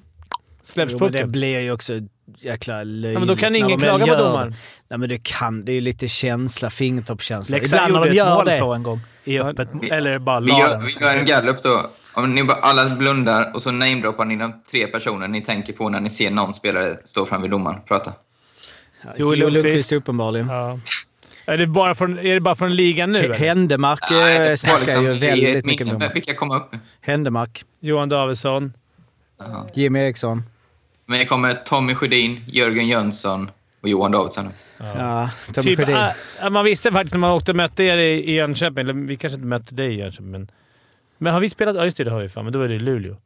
släpps 0.64 0.92
men 0.92 1.00
det 1.00 1.18
pucken. 1.18 1.32
blir 1.32 1.60
ju 1.60 1.72
också 1.72 1.92
jäkla 2.38 2.82
löjligt. 2.82 3.12
Ja, 3.12 3.18
men 3.18 3.28
då 3.28 3.36
kan 3.36 3.56
ingen 3.56 3.78
klaga 3.78 4.06
på 4.06 4.22
domaren. 4.22 4.54
Nej 4.88 4.98
men 4.98 5.08
det 5.08 5.22
kan, 5.22 5.64
det 5.64 5.72
är 5.72 5.74
ju 5.74 5.80
lite 5.80 6.08
känsla, 6.08 6.70
fingertoppskänsla. 6.70 7.56
Leksand 7.56 7.90
gjorde 7.92 8.10
de 8.10 8.18
ett 8.18 8.26
mål 8.28 8.44
det. 8.44 8.58
så 8.58 8.72
en 8.72 8.82
gång. 8.82 9.00
I 9.24 9.40
öppet, 9.40 9.68
Vi- 9.80 9.90
eller 9.90 10.18
bara 10.18 10.40
Vi 10.40 10.50
gör, 10.50 10.86
vi 10.86 11.04
gör 11.04 11.16
en 11.16 11.26
gallup 11.26 11.62
då. 11.62 11.90
Om 12.14 12.34
ni 12.34 12.44
bara, 12.44 12.58
alla 12.58 12.96
blundar 12.96 13.54
och 13.54 13.62
så 13.62 13.70
namedroppar 13.70 14.24
ni 14.24 14.36
de 14.36 14.52
tre 14.70 14.86
personer 14.86 15.28
ni 15.28 15.40
tänker 15.40 15.72
på 15.72 15.88
när 15.88 16.00
ni 16.00 16.10
ser 16.10 16.30
någon 16.30 16.54
spelare 16.54 16.96
stå 17.04 17.26
framvid 17.26 17.50
domaren 17.50 17.78
och 17.78 17.88
prata. 17.88 18.12
Joel 19.16 19.38
Lundqvist 19.38 19.92
uppenbarligen. 19.92 20.48
Ja. 20.48 20.78
Är 21.44 21.58
det 21.58 21.66
bara 21.66 21.94
från, 21.94 22.18
är 22.18 22.34
det 22.34 22.40
bara 22.40 22.54
från 22.54 22.74
ligan 22.74 23.12
nu? 23.12 23.18
eller? 23.18 23.34
Händemark 23.34 24.00
det 24.08 24.50
eh, 24.50 24.56
snackar 24.56 24.80
liksom 24.80 25.04
ju 25.04 25.12
väldigt 25.12 25.64
mycket 25.64 25.86
med. 25.86 26.10
Vilka 26.14 26.34
kommer 26.34 26.56
upp? 26.56 26.74
Händemark, 27.00 27.64
Johan 27.80 28.08
Davidsson. 28.08 28.72
Jimmy 29.74 29.98
Eriksson. 29.98 30.42
Men 31.06 31.18
det 31.18 31.24
kommer 31.24 31.54
Tommy 31.54 31.94
Sjödin, 31.94 32.44
Jörgen 32.46 32.88
Jönsson 32.88 33.50
och 33.80 33.88
Johan 33.88 34.12
Davidsson. 34.12 34.48
Ja, 34.78 35.30
Tommy 35.52 35.64
Typ, 35.64 35.78
Sjödin. 35.78 35.96
äh, 36.42 36.50
man 36.50 36.64
visste 36.64 36.92
faktiskt 36.92 37.14
när 37.14 37.20
man 37.20 37.30
åkte 37.30 37.52
och 37.52 37.56
mötte 37.56 37.82
er 37.82 37.96
i, 37.96 38.30
i 38.30 38.34
Jönköping, 38.34 38.78
eller 38.78 38.92
vi 38.92 39.16
kanske 39.16 39.34
inte 39.34 39.46
mötte 39.46 39.74
dig 39.74 39.94
i 39.94 39.98
Jönköping, 39.98 40.30
men... 40.30 40.50
Men 41.22 41.32
har 41.32 41.40
vi 41.40 41.50
spelat? 41.50 41.76
Ja, 41.76 41.84
just 41.84 41.96
det. 41.96 42.04
Det 42.04 42.10
har 42.10 42.20
vi 42.20 42.28
fan. 42.28 42.44
Men 42.44 42.52
då 42.52 42.60
är 42.60 42.68
det 42.68 42.74
i 42.74 42.78
Luleå. 42.78 43.16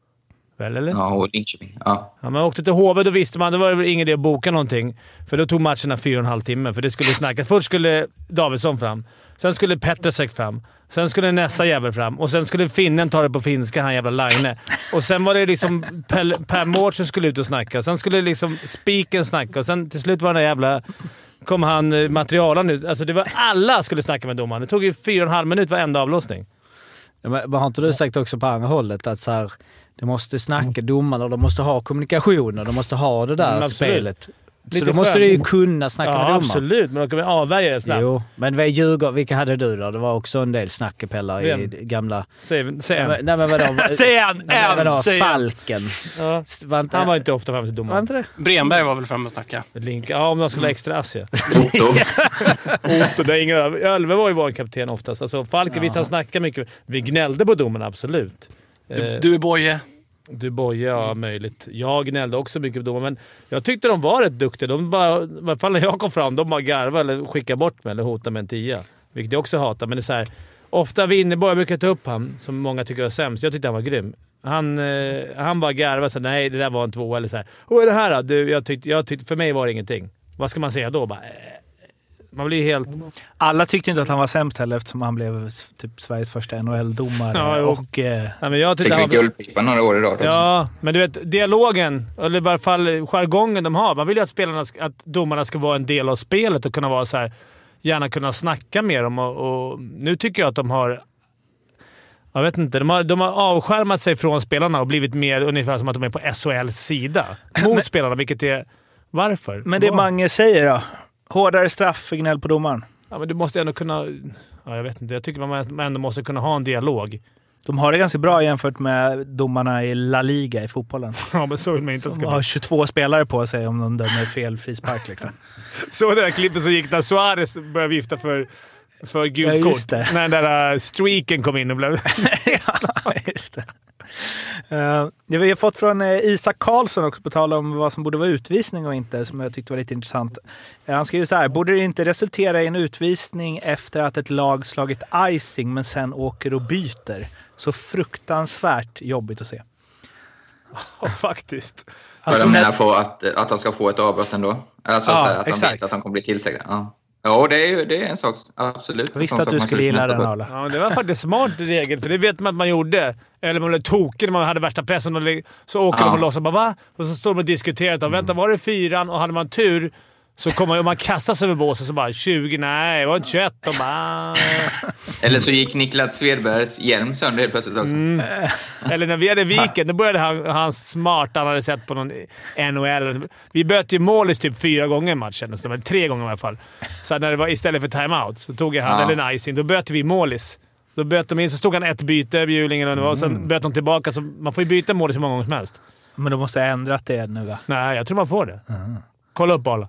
Väl, 0.58 0.76
eller? 0.76 0.92
Ja, 0.92 1.14
och 1.14 1.28
Linköping. 1.32 1.78
Ja. 1.84 2.14
Ja, 2.20 2.30
man 2.30 2.42
åkte 2.42 2.64
till 2.64 2.72
HV, 2.72 3.02
då 3.02 3.10
visste 3.10 3.38
man. 3.38 3.52
Då 3.52 3.58
var 3.58 3.70
det 3.70 3.76
väl 3.76 3.86
ingen 3.86 4.08
idé 4.08 4.12
att 4.12 4.20
boka 4.20 4.50
någonting. 4.50 4.98
För 5.28 5.36
då 5.36 5.46
tog 5.46 5.60
matcherna 5.60 5.96
fyra 5.96 6.18
och 6.18 6.24
en 6.24 6.30
halv 6.30 6.40
timme, 6.40 6.74
för 6.74 6.82
det 6.82 6.90
skulle 6.90 7.14
snackas. 7.14 7.48
Först 7.48 7.66
skulle 7.66 8.06
Davidsson 8.28 8.78
fram. 8.78 9.04
Sen 9.36 9.54
skulle 9.54 9.78
Petrasek 9.78 10.32
fram. 10.32 10.62
Sen 10.88 11.10
skulle 11.10 11.32
nästa 11.32 11.66
jävel 11.66 11.92
fram. 11.92 12.20
Och 12.20 12.30
sen 12.30 12.46
skulle 12.46 12.68
finnen 12.68 13.10
ta 13.10 13.22
det 13.22 13.30
på 13.30 13.40
finska, 13.40 13.82
han 13.82 13.94
jävla 13.94 14.28
Line. 14.28 14.54
Och 14.92 15.04
sen 15.04 15.24
var 15.24 15.34
det 15.34 15.46
liksom 15.46 15.84
Per, 16.08 16.44
per 16.46 16.64
Mårts 16.64 16.96
som 16.96 17.06
skulle 17.06 17.28
ut 17.28 17.38
och 17.38 17.46
snacka. 17.46 17.82
Sen 17.82 17.98
skulle 17.98 18.22
liksom 18.22 18.56
Spiken 18.66 19.24
snacka 19.24 19.58
och 19.58 19.66
sen 19.66 19.90
till 19.90 20.00
slut 20.00 20.22
var 20.22 20.28
den 20.28 20.42
där 20.42 20.48
jävla... 20.48 20.82
kom 21.44 21.62
han 21.62 21.92
eh, 21.92 22.08
materialen 22.08 22.70
ut. 22.70 22.84
Alltså 22.84 23.04
det 23.04 23.12
var 23.12 23.28
alla 23.34 23.82
skulle 23.82 24.02
snacka 24.02 24.26
med 24.26 24.36
domaren. 24.36 24.60
Det 24.60 24.66
tog 24.66 24.84
ju 24.84 24.94
fyra 24.94 25.22
och 25.24 25.28
en 25.28 25.34
halv 25.34 25.48
minut 25.48 25.70
varenda 25.70 26.00
avlossning. 26.00 26.46
Men 27.22 27.52
har 27.52 27.66
inte 27.66 27.80
du 27.80 27.92
sagt 27.92 28.16
också 28.16 28.38
på 28.38 28.46
andra 28.46 28.68
hållet? 28.68 29.06
Att 29.06 29.18
så 29.18 29.30
här, 29.30 29.52
de 29.96 30.06
måste 30.06 30.38
snacka 30.38 30.80
domarna, 30.82 31.28
de 31.28 31.40
måste 31.40 31.62
ha 31.62 31.80
kommunikation 31.80 32.58
och 32.58 32.64
de 32.64 32.74
måste 32.74 32.94
ha 32.96 33.26
det 33.26 33.36
där 33.36 33.56
Mm, 33.56 33.68
spelet. 33.68 34.28
Så 34.72 34.84
då 34.84 34.92
måste 34.92 35.18
du 35.18 35.24
ju 35.26 35.40
kunna 35.40 35.90
snacka 35.90 36.10
Ja, 36.10 36.16
med 36.18 36.26
domaren. 36.26 36.42
absolut. 36.42 36.90
Men 36.90 37.02
då 37.02 37.08
kan 37.08 37.16
vi 37.16 37.22
avvärja 37.22 37.74
det 37.74 37.80
snabbt. 37.80 38.00
Jo, 38.02 38.22
men 38.34 38.56
vad 38.56 38.66
är 38.66 38.70
Djurgården, 38.70 39.14
vilka 39.14 39.36
hade 39.36 39.56
du 39.56 39.76
då? 39.76 39.90
Det 39.90 39.98
var 39.98 40.14
också 40.14 40.38
en 40.38 40.52
del 40.52 40.68
snackepellar 40.70 41.42
i 41.42 41.68
gamla... 41.82 42.26
Säg, 42.40 42.80
säg 42.80 42.98
en. 42.98 43.08
Nej 43.08 43.36
men 43.36 43.50
vadå? 43.50 43.64
Säg 43.98 44.16
en! 44.16 44.36
Nej, 44.36 44.44
men 44.46 44.70
En! 44.70 44.76
vadå? 44.76 44.92
Säg 44.92 45.14
en! 45.14 45.20
Falken. 45.20 45.82
Ja. 46.18 46.44
Var 46.64 46.80
inte, 46.80 46.96
Han 46.96 47.06
var 47.06 47.16
inte 47.16 47.32
ofta 47.32 47.52
framme 47.52 47.66
till 47.66 47.72
var 47.74 47.76
domaren. 47.76 48.00
inte 48.00 48.12
det? 48.14 48.24
Bremberg 48.36 48.82
var 48.82 48.94
väl 48.94 49.06
framme 49.06 49.26
och 49.26 49.32
snackade. 49.32 49.62
Link. 49.72 50.10
Ja, 50.10 50.28
om 50.28 50.38
de 50.38 50.50
skulle 50.50 50.66
ha 50.66 50.70
extra 50.70 50.98
ass 50.98 51.16
ja. 51.16 51.22
Otto. 51.56 51.86
Otto, 52.82 53.22
det 53.22 53.34
är 53.34 53.42
inga 53.42 53.56
Ölve 53.88 54.14
var 54.14 54.28
ju 54.28 54.34
vår 54.34 54.50
kapten 54.50 54.88
oftast. 54.88 55.22
Alltså, 55.22 55.44
Falken, 55.44 55.82
visst 55.82 55.94
han 55.96 56.04
snackade 56.04 56.42
mycket. 56.42 56.68
Vi 56.86 57.00
gnällde 57.00 57.46
på 57.46 57.54
domarna, 57.54 57.86
absolut. 57.86 58.48
Du, 58.88 58.94
Eh, 59.14 59.20
du 59.20 59.34
är 59.34 59.38
Boje. 59.38 59.80
Du 60.28 60.50
Boje, 60.50 60.88
ja 60.88 61.14
möjligt. 61.14 61.68
Jag 61.70 62.06
gnällde 62.06 62.36
också 62.36 62.60
mycket 62.60 62.80
på 62.80 62.84
domarna, 62.84 63.04
men 63.04 63.16
jag 63.48 63.64
tyckte 63.64 63.88
de 63.88 64.00
var 64.00 64.22
rätt 64.22 64.32
duktiga. 64.32 64.68
De 64.68 64.90
bara, 64.90 65.24
I 65.24 65.28
alla 65.42 65.56
fall 65.56 65.72
när 65.72 65.80
jag 65.80 65.98
kom 65.98 66.10
fram, 66.10 66.36
de 66.36 66.50
bara 66.50 66.60
garvade 66.60 67.12
eller 67.12 67.26
skickade 67.26 67.56
bort 67.56 67.84
mig 67.84 67.90
eller 67.90 68.02
hotade 68.02 68.30
med 68.30 68.40
en 68.40 68.48
tia. 68.48 68.82
Vilket 69.12 69.32
jag 69.32 69.40
också 69.40 69.58
hatar, 69.58 69.86
men 69.86 69.96
det 69.96 70.00
är 70.00 70.02
så 70.02 70.12
här, 70.12 70.28
Ofta 70.70 71.06
Winnerborg, 71.06 71.50
jag 71.50 71.56
brukar 71.56 71.76
ta 71.76 71.86
upp 71.86 72.06
han 72.06 72.36
som 72.40 72.58
många 72.58 72.84
tycker 72.84 73.02
är 73.02 73.10
sämst. 73.10 73.42
Jag 73.42 73.52
tyckte 73.52 73.68
han 73.68 73.74
var 73.74 73.80
grym. 73.80 74.14
Han, 74.42 74.78
eh, 74.78 75.22
han 75.36 75.60
bara 75.60 75.72
garvade 75.72 76.10
såhär, 76.10 76.22
nej 76.22 76.50
det 76.50 76.58
där 76.58 76.70
var 76.70 76.84
en 76.84 76.92
tvåa. 76.92 77.16
Eller 77.16 77.28
såhär. 77.28 77.46
Vad 77.68 77.82
är 77.82 77.86
det 77.86 77.92
här 77.92 78.14
då? 78.14 78.22
Du, 78.22 78.50
jag 78.50 78.66
tyckte, 78.66 78.88
jag 78.88 79.06
tyckte, 79.06 79.26
för 79.26 79.36
mig 79.36 79.52
var 79.52 79.66
det 79.66 79.72
ingenting. 79.72 80.08
Vad 80.36 80.50
ska 80.50 80.60
man 80.60 80.72
säga 80.72 80.90
då? 80.90 81.06
Bara, 81.06 81.18
eh, 81.18 81.55
man 82.36 82.46
blir 82.46 82.62
helt... 82.62 82.88
Alla 83.38 83.66
tyckte 83.66 83.90
inte 83.90 84.02
att 84.02 84.08
han 84.08 84.18
var 84.18 84.26
sämst 84.26 84.58
heller 84.58 84.76
eftersom 84.76 85.02
han 85.02 85.14
blev 85.14 85.48
typ 85.76 86.00
Sveriges 86.00 86.30
första 86.30 86.62
NHL-domare. 86.62 87.32
Ja, 87.34 87.58
jo. 87.58 87.66
och, 87.66 87.98
eh, 87.98 88.28
Ja, 88.40 88.48
men 88.48 88.60
jag 88.60 88.78
tyckte 88.78 88.94
Fick 88.94 89.00
han 89.02 89.10
guldpipa 89.10 89.62
några 89.62 89.82
år 89.82 89.98
i 89.98 90.00
rad. 90.00 90.18
Ja, 90.20 90.68
men 90.80 90.94
du 90.94 91.00
vet 91.00 91.30
dialogen, 91.30 92.06
eller 92.18 92.36
i 92.36 92.40
varje 92.40 92.58
fall 92.58 92.86
jargongen 93.06 93.64
de 93.64 93.74
har. 93.74 93.94
Man 93.94 94.06
vill 94.06 94.16
ju 94.16 94.22
att, 94.22 94.28
spelarna, 94.28 94.60
att 94.80 95.04
domarna 95.04 95.44
ska 95.44 95.58
vara 95.58 95.76
en 95.76 95.86
del 95.86 96.08
av 96.08 96.16
spelet 96.16 96.66
och 96.66 96.74
kunna 96.74 96.88
vara 96.88 97.04
så 97.04 97.16
här, 97.16 97.32
gärna 97.82 98.08
kunna 98.08 98.32
snacka 98.32 98.82
med 98.82 99.02
dem. 99.04 99.18
Och, 99.18 99.70
och 99.72 99.80
nu 99.80 100.16
tycker 100.16 100.42
jag 100.42 100.48
att 100.48 100.56
de 100.56 100.70
har... 100.70 101.02
Jag 102.32 102.42
vet 102.42 102.58
inte. 102.58 102.78
De 102.78 102.90
har, 102.90 103.02
de 103.02 103.20
har 103.20 103.28
avskärmat 103.32 104.00
sig 104.00 104.16
från 104.16 104.40
spelarna 104.40 104.80
och 104.80 104.86
blivit 104.86 105.14
mer 105.14 105.40
ungefär 105.40 105.78
som 105.78 105.88
att 105.88 105.94
de 105.94 106.02
är 106.02 106.08
på 106.08 106.18
SHLs 106.18 106.76
sida 106.76 107.26
mot 107.64 107.84
spelarna, 107.84 108.14
vilket 108.14 108.42
är... 108.42 108.64
Varför? 109.10 109.62
men 109.64 109.80
det 109.80 109.90
Var- 109.90 109.96
Mange 109.96 110.28
säger 110.28 110.70
då? 110.70 110.80
Hårdare 111.28 111.70
straff 111.70 111.96
för 111.98 112.16
gnäll 112.16 112.40
på 112.40 112.48
domaren. 112.48 112.84
Ja, 113.08 113.18
men 113.18 113.28
du 113.28 113.34
måste 113.34 113.60
ändå 113.60 113.72
kunna... 113.72 114.06
Ja, 114.64 114.76
jag 114.76 114.82
vet 114.82 115.02
inte. 115.02 115.14
Jag 115.14 115.22
tycker 115.22 115.40
man 115.40 115.80
ändå 115.80 116.00
måste 116.00 116.22
kunna 116.22 116.40
ha 116.40 116.56
en 116.56 116.64
dialog. 116.64 117.20
De 117.66 117.78
har 117.78 117.92
det 117.92 117.98
ganska 117.98 118.18
bra 118.18 118.42
jämfört 118.42 118.78
med 118.78 119.26
domarna 119.26 119.84
i 119.84 119.94
La 119.94 120.22
Liga 120.22 120.64
i 120.64 120.68
fotbollen. 120.68 121.14
Ja, 121.32 121.46
men 121.46 121.58
så 121.58 121.72
vill 121.72 121.82
man 121.82 121.94
inte 121.94 122.02
Som 122.02 122.14
ska 122.14 122.26
har 122.26 122.32
vara. 122.32 122.42
22 122.42 122.86
spelare 122.86 123.26
på 123.26 123.46
sig 123.46 123.66
om 123.66 123.78
de 123.78 123.96
dömer 123.96 124.24
fel 124.24 124.58
frispark. 124.58 125.08
Liksom. 125.08 125.30
Så 125.90 126.14
det 126.14 126.20
där 126.20 126.30
klippet 126.30 126.62
som 126.62 126.72
gick 126.72 126.90
när 126.90 127.00
Suarez 127.00 127.54
började 127.54 127.88
vifta 127.94 128.16
för, 128.16 128.48
för 129.02 129.18
Ja, 129.18 129.24
gult 129.26 129.66
just 129.66 129.90
kort. 129.90 130.12
När 130.12 130.28
den 130.28 130.30
där 130.30 130.72
uh, 130.72 130.78
streaken 130.78 131.42
kom 131.42 131.56
in 131.56 131.70
och 131.70 131.76
blev... 131.76 131.92
ja, 133.04 133.12
just 133.26 133.54
det. 133.54 133.64
Det 135.26 135.38
vi 135.38 135.48
har 135.48 135.56
fått 135.56 135.76
från 135.76 136.00
eh, 136.00 136.18
Isak 136.18 136.56
Karlsson 136.58 137.04
också 137.04 137.22
på 137.22 137.30
tal 137.30 137.52
om 137.52 137.72
vad 137.76 137.92
som 137.92 138.02
borde 138.02 138.18
vara 138.18 138.28
utvisning 138.28 138.86
och 138.86 138.94
inte, 138.94 139.26
som 139.26 139.40
jag 139.40 139.54
tyckte 139.54 139.72
var 139.72 139.78
lite 139.78 139.94
intressant. 139.94 140.38
Eh, 140.86 140.94
han 140.94 141.04
skriver 141.06 141.26
så 141.26 141.36
här, 141.36 141.48
borde 141.48 141.72
det 141.72 141.78
inte 141.78 142.04
resultera 142.04 142.62
i 142.62 142.66
en 142.66 142.76
utvisning 142.76 143.58
efter 143.62 144.00
att 144.00 144.16
ett 144.16 144.30
lag 144.30 144.66
slagit 144.66 145.02
icing 145.30 145.74
men 145.74 145.84
sen 145.84 146.12
åker 146.14 146.54
och 146.54 146.62
byter? 146.62 147.26
Så 147.56 147.72
fruktansvärt 147.72 149.02
jobbigt 149.02 149.40
att 149.40 149.46
se. 149.46 149.62
Ja, 151.02 151.08
faktiskt. 151.08 151.84
För 151.90 152.30
Alltså, 152.30 152.42
de 152.44 152.52
när- 152.52 152.60
menar 152.60 152.72
på 152.76 152.92
att, 152.94 153.24
att 153.24 153.48
de 153.48 153.58
ska 153.58 153.72
få 153.72 153.88
ett 153.88 153.98
avbrott 153.98 154.32
ändå. 154.32 154.56
Alltså 154.82 155.10
Ja, 155.10 155.16
så 155.16 155.24
här, 155.24 155.38
att 155.38 155.44
de 155.44 155.50
exakt. 155.50 155.74
vet 155.74 155.82
att 155.82 155.90
de 155.90 156.00
kommer 156.02 156.12
bli 156.12 156.22
tillsagda. 156.22 156.60
Ja, 156.68 156.95
ja 157.26 157.46
det, 157.50 157.70
är, 157.70 157.86
det 157.86 157.96
är 158.02 158.06
en 158.06 158.16
sak. 158.16 158.36
Absolut. 158.54 159.10
Jag 159.12 159.20
visste 159.20 159.42
att 159.42 159.50
du 159.50 159.60
skulle 159.60 159.82
gilla 159.82 160.06
den. 160.06 160.20
Arla. 160.20 160.46
Ja, 160.50 160.62
men 160.62 160.72
det 160.72 160.78
var 160.78 160.90
faktiskt 160.90 161.20
smart 161.20 161.52
regel, 161.58 162.00
för 162.00 162.08
det 162.08 162.18
vet 162.18 162.40
man 162.40 162.54
att 162.54 162.54
man 162.58 162.68
gjorde. 162.68 163.14
Eller 163.40 163.60
man 163.60 163.68
blev 163.68 163.80
tokig 163.80 164.26
när 164.26 164.32
man 164.32 164.44
hade 164.44 164.60
värsta 164.60 164.82
pressen. 164.82 165.16
Och 165.16 165.22
så 165.66 165.82
åker 165.88 166.00
Ja. 166.00 166.06
de 166.06 166.12
och 166.14 166.20
låtsas 166.20 166.42
bara 166.42 166.54
va? 166.54 166.74
Och 166.96 167.04
så 167.04 167.14
står 167.14 167.34
de 167.34 167.38
och 167.38 167.44
diskuterar. 167.44 168.04
Och, 168.06 168.12
Vänta, 168.12 168.32
var 168.32 168.48
det 168.48 168.58
fyran? 168.58 169.10
Och 169.10 169.18
hade 169.20 169.32
man 169.32 169.48
tur 169.48 169.92
så 170.38 170.50
kommer 170.50 170.82
man, 170.82 170.96
kastas 170.96 171.42
över 171.42 171.54
båset 171.54 171.86
så 171.86 171.92
bara 171.92 172.12
20, 172.12 172.58
nej 172.58 173.00
det 173.00 173.06
var 173.06 173.16
inte 173.16 173.28
21. 173.28 173.52
De 173.64 173.78
bara. 173.78 174.34
Eller 175.20 175.40
så 175.40 175.50
gick 175.50 175.74
Niklas 175.74 176.16
Svedbergs 176.18 176.78
hjälm 176.80 177.14
sönder 177.14 177.40
helt 177.40 177.52
plötsligt 177.52 177.76
också. 177.78 177.94
Mm. 177.94 178.26
Eller 178.90 179.06
när 179.06 179.16
vi 179.16 179.28
hade 179.28 179.44
Viken, 179.44 179.86
då 179.86 179.94
började 179.94 180.18
han, 180.18 180.46
han 180.46 180.72
smart. 180.72 181.30
Han 181.34 181.46
hade 181.46 181.62
sett 181.62 181.86
på 181.86 181.94
någon 181.94 182.12
NHL. 182.72 183.28
Vi 183.52 183.64
böt 183.64 183.92
ju 183.92 183.98
målis 183.98 184.38
typ 184.38 184.58
fyra 184.60 184.86
gånger 184.86 185.12
i 185.12 185.14
matchen. 185.14 185.56
Så 185.58 185.62
det 185.62 185.68
var 185.68 185.76
tre 185.76 186.08
gånger 186.08 186.24
i 186.24 186.28
alla 186.28 186.36
fall. 186.36 186.58
Så 187.02 187.18
när 187.18 187.30
det 187.30 187.36
var 187.36 187.48
istället 187.48 187.80
för 187.82 187.88
timeout 187.88 188.38
så 188.38 188.54
tog 188.54 188.74
jag 188.76 188.84
han, 188.84 189.00
Ja. 189.00 189.10
eller 189.12 189.22
en 189.24 189.34
icing. 189.34 189.54
Då 189.54 189.62
böt 189.62 189.90
vi 189.90 190.02
målis. 190.04 190.58
Då 190.94 191.04
böt 191.04 191.28
de 191.28 191.40
in, 191.40 191.50
så 191.50 191.56
stod 191.56 191.74
han 191.74 191.82
ett 191.82 192.02
byte, 192.02 192.46
Bjurling 192.46 192.80
eller 192.80 192.90
vad 192.90 192.98
det 192.98 193.02
var, 193.02 193.10
och 193.10 193.22
Mm. 193.22 193.36
sen 193.38 193.48
böt 193.48 193.62
de 193.62 193.72
tillbaka. 193.72 194.12
Så 194.12 194.20
man 194.20 194.52
får 194.52 194.64
ju 194.64 194.70
byta 194.70 194.94
målis 194.94 195.16
hur 195.16 195.20
många 195.20 195.32
gånger 195.32 195.44
som 195.44 195.52
helst. 195.52 195.80
Men 196.14 196.30
de 196.30 196.40
måste 196.40 196.60
ha 196.60 196.66
ändrat 196.66 197.06
det 197.06 197.26
nu 197.26 197.44
va? 197.44 197.58
Nej, 197.66 197.96
jag 197.96 198.06
tror 198.06 198.16
man 198.16 198.26
får 198.26 198.46
det. 198.46 198.60
Kolla 199.32 199.54
upp 199.54 199.66
Arla. 199.66 199.88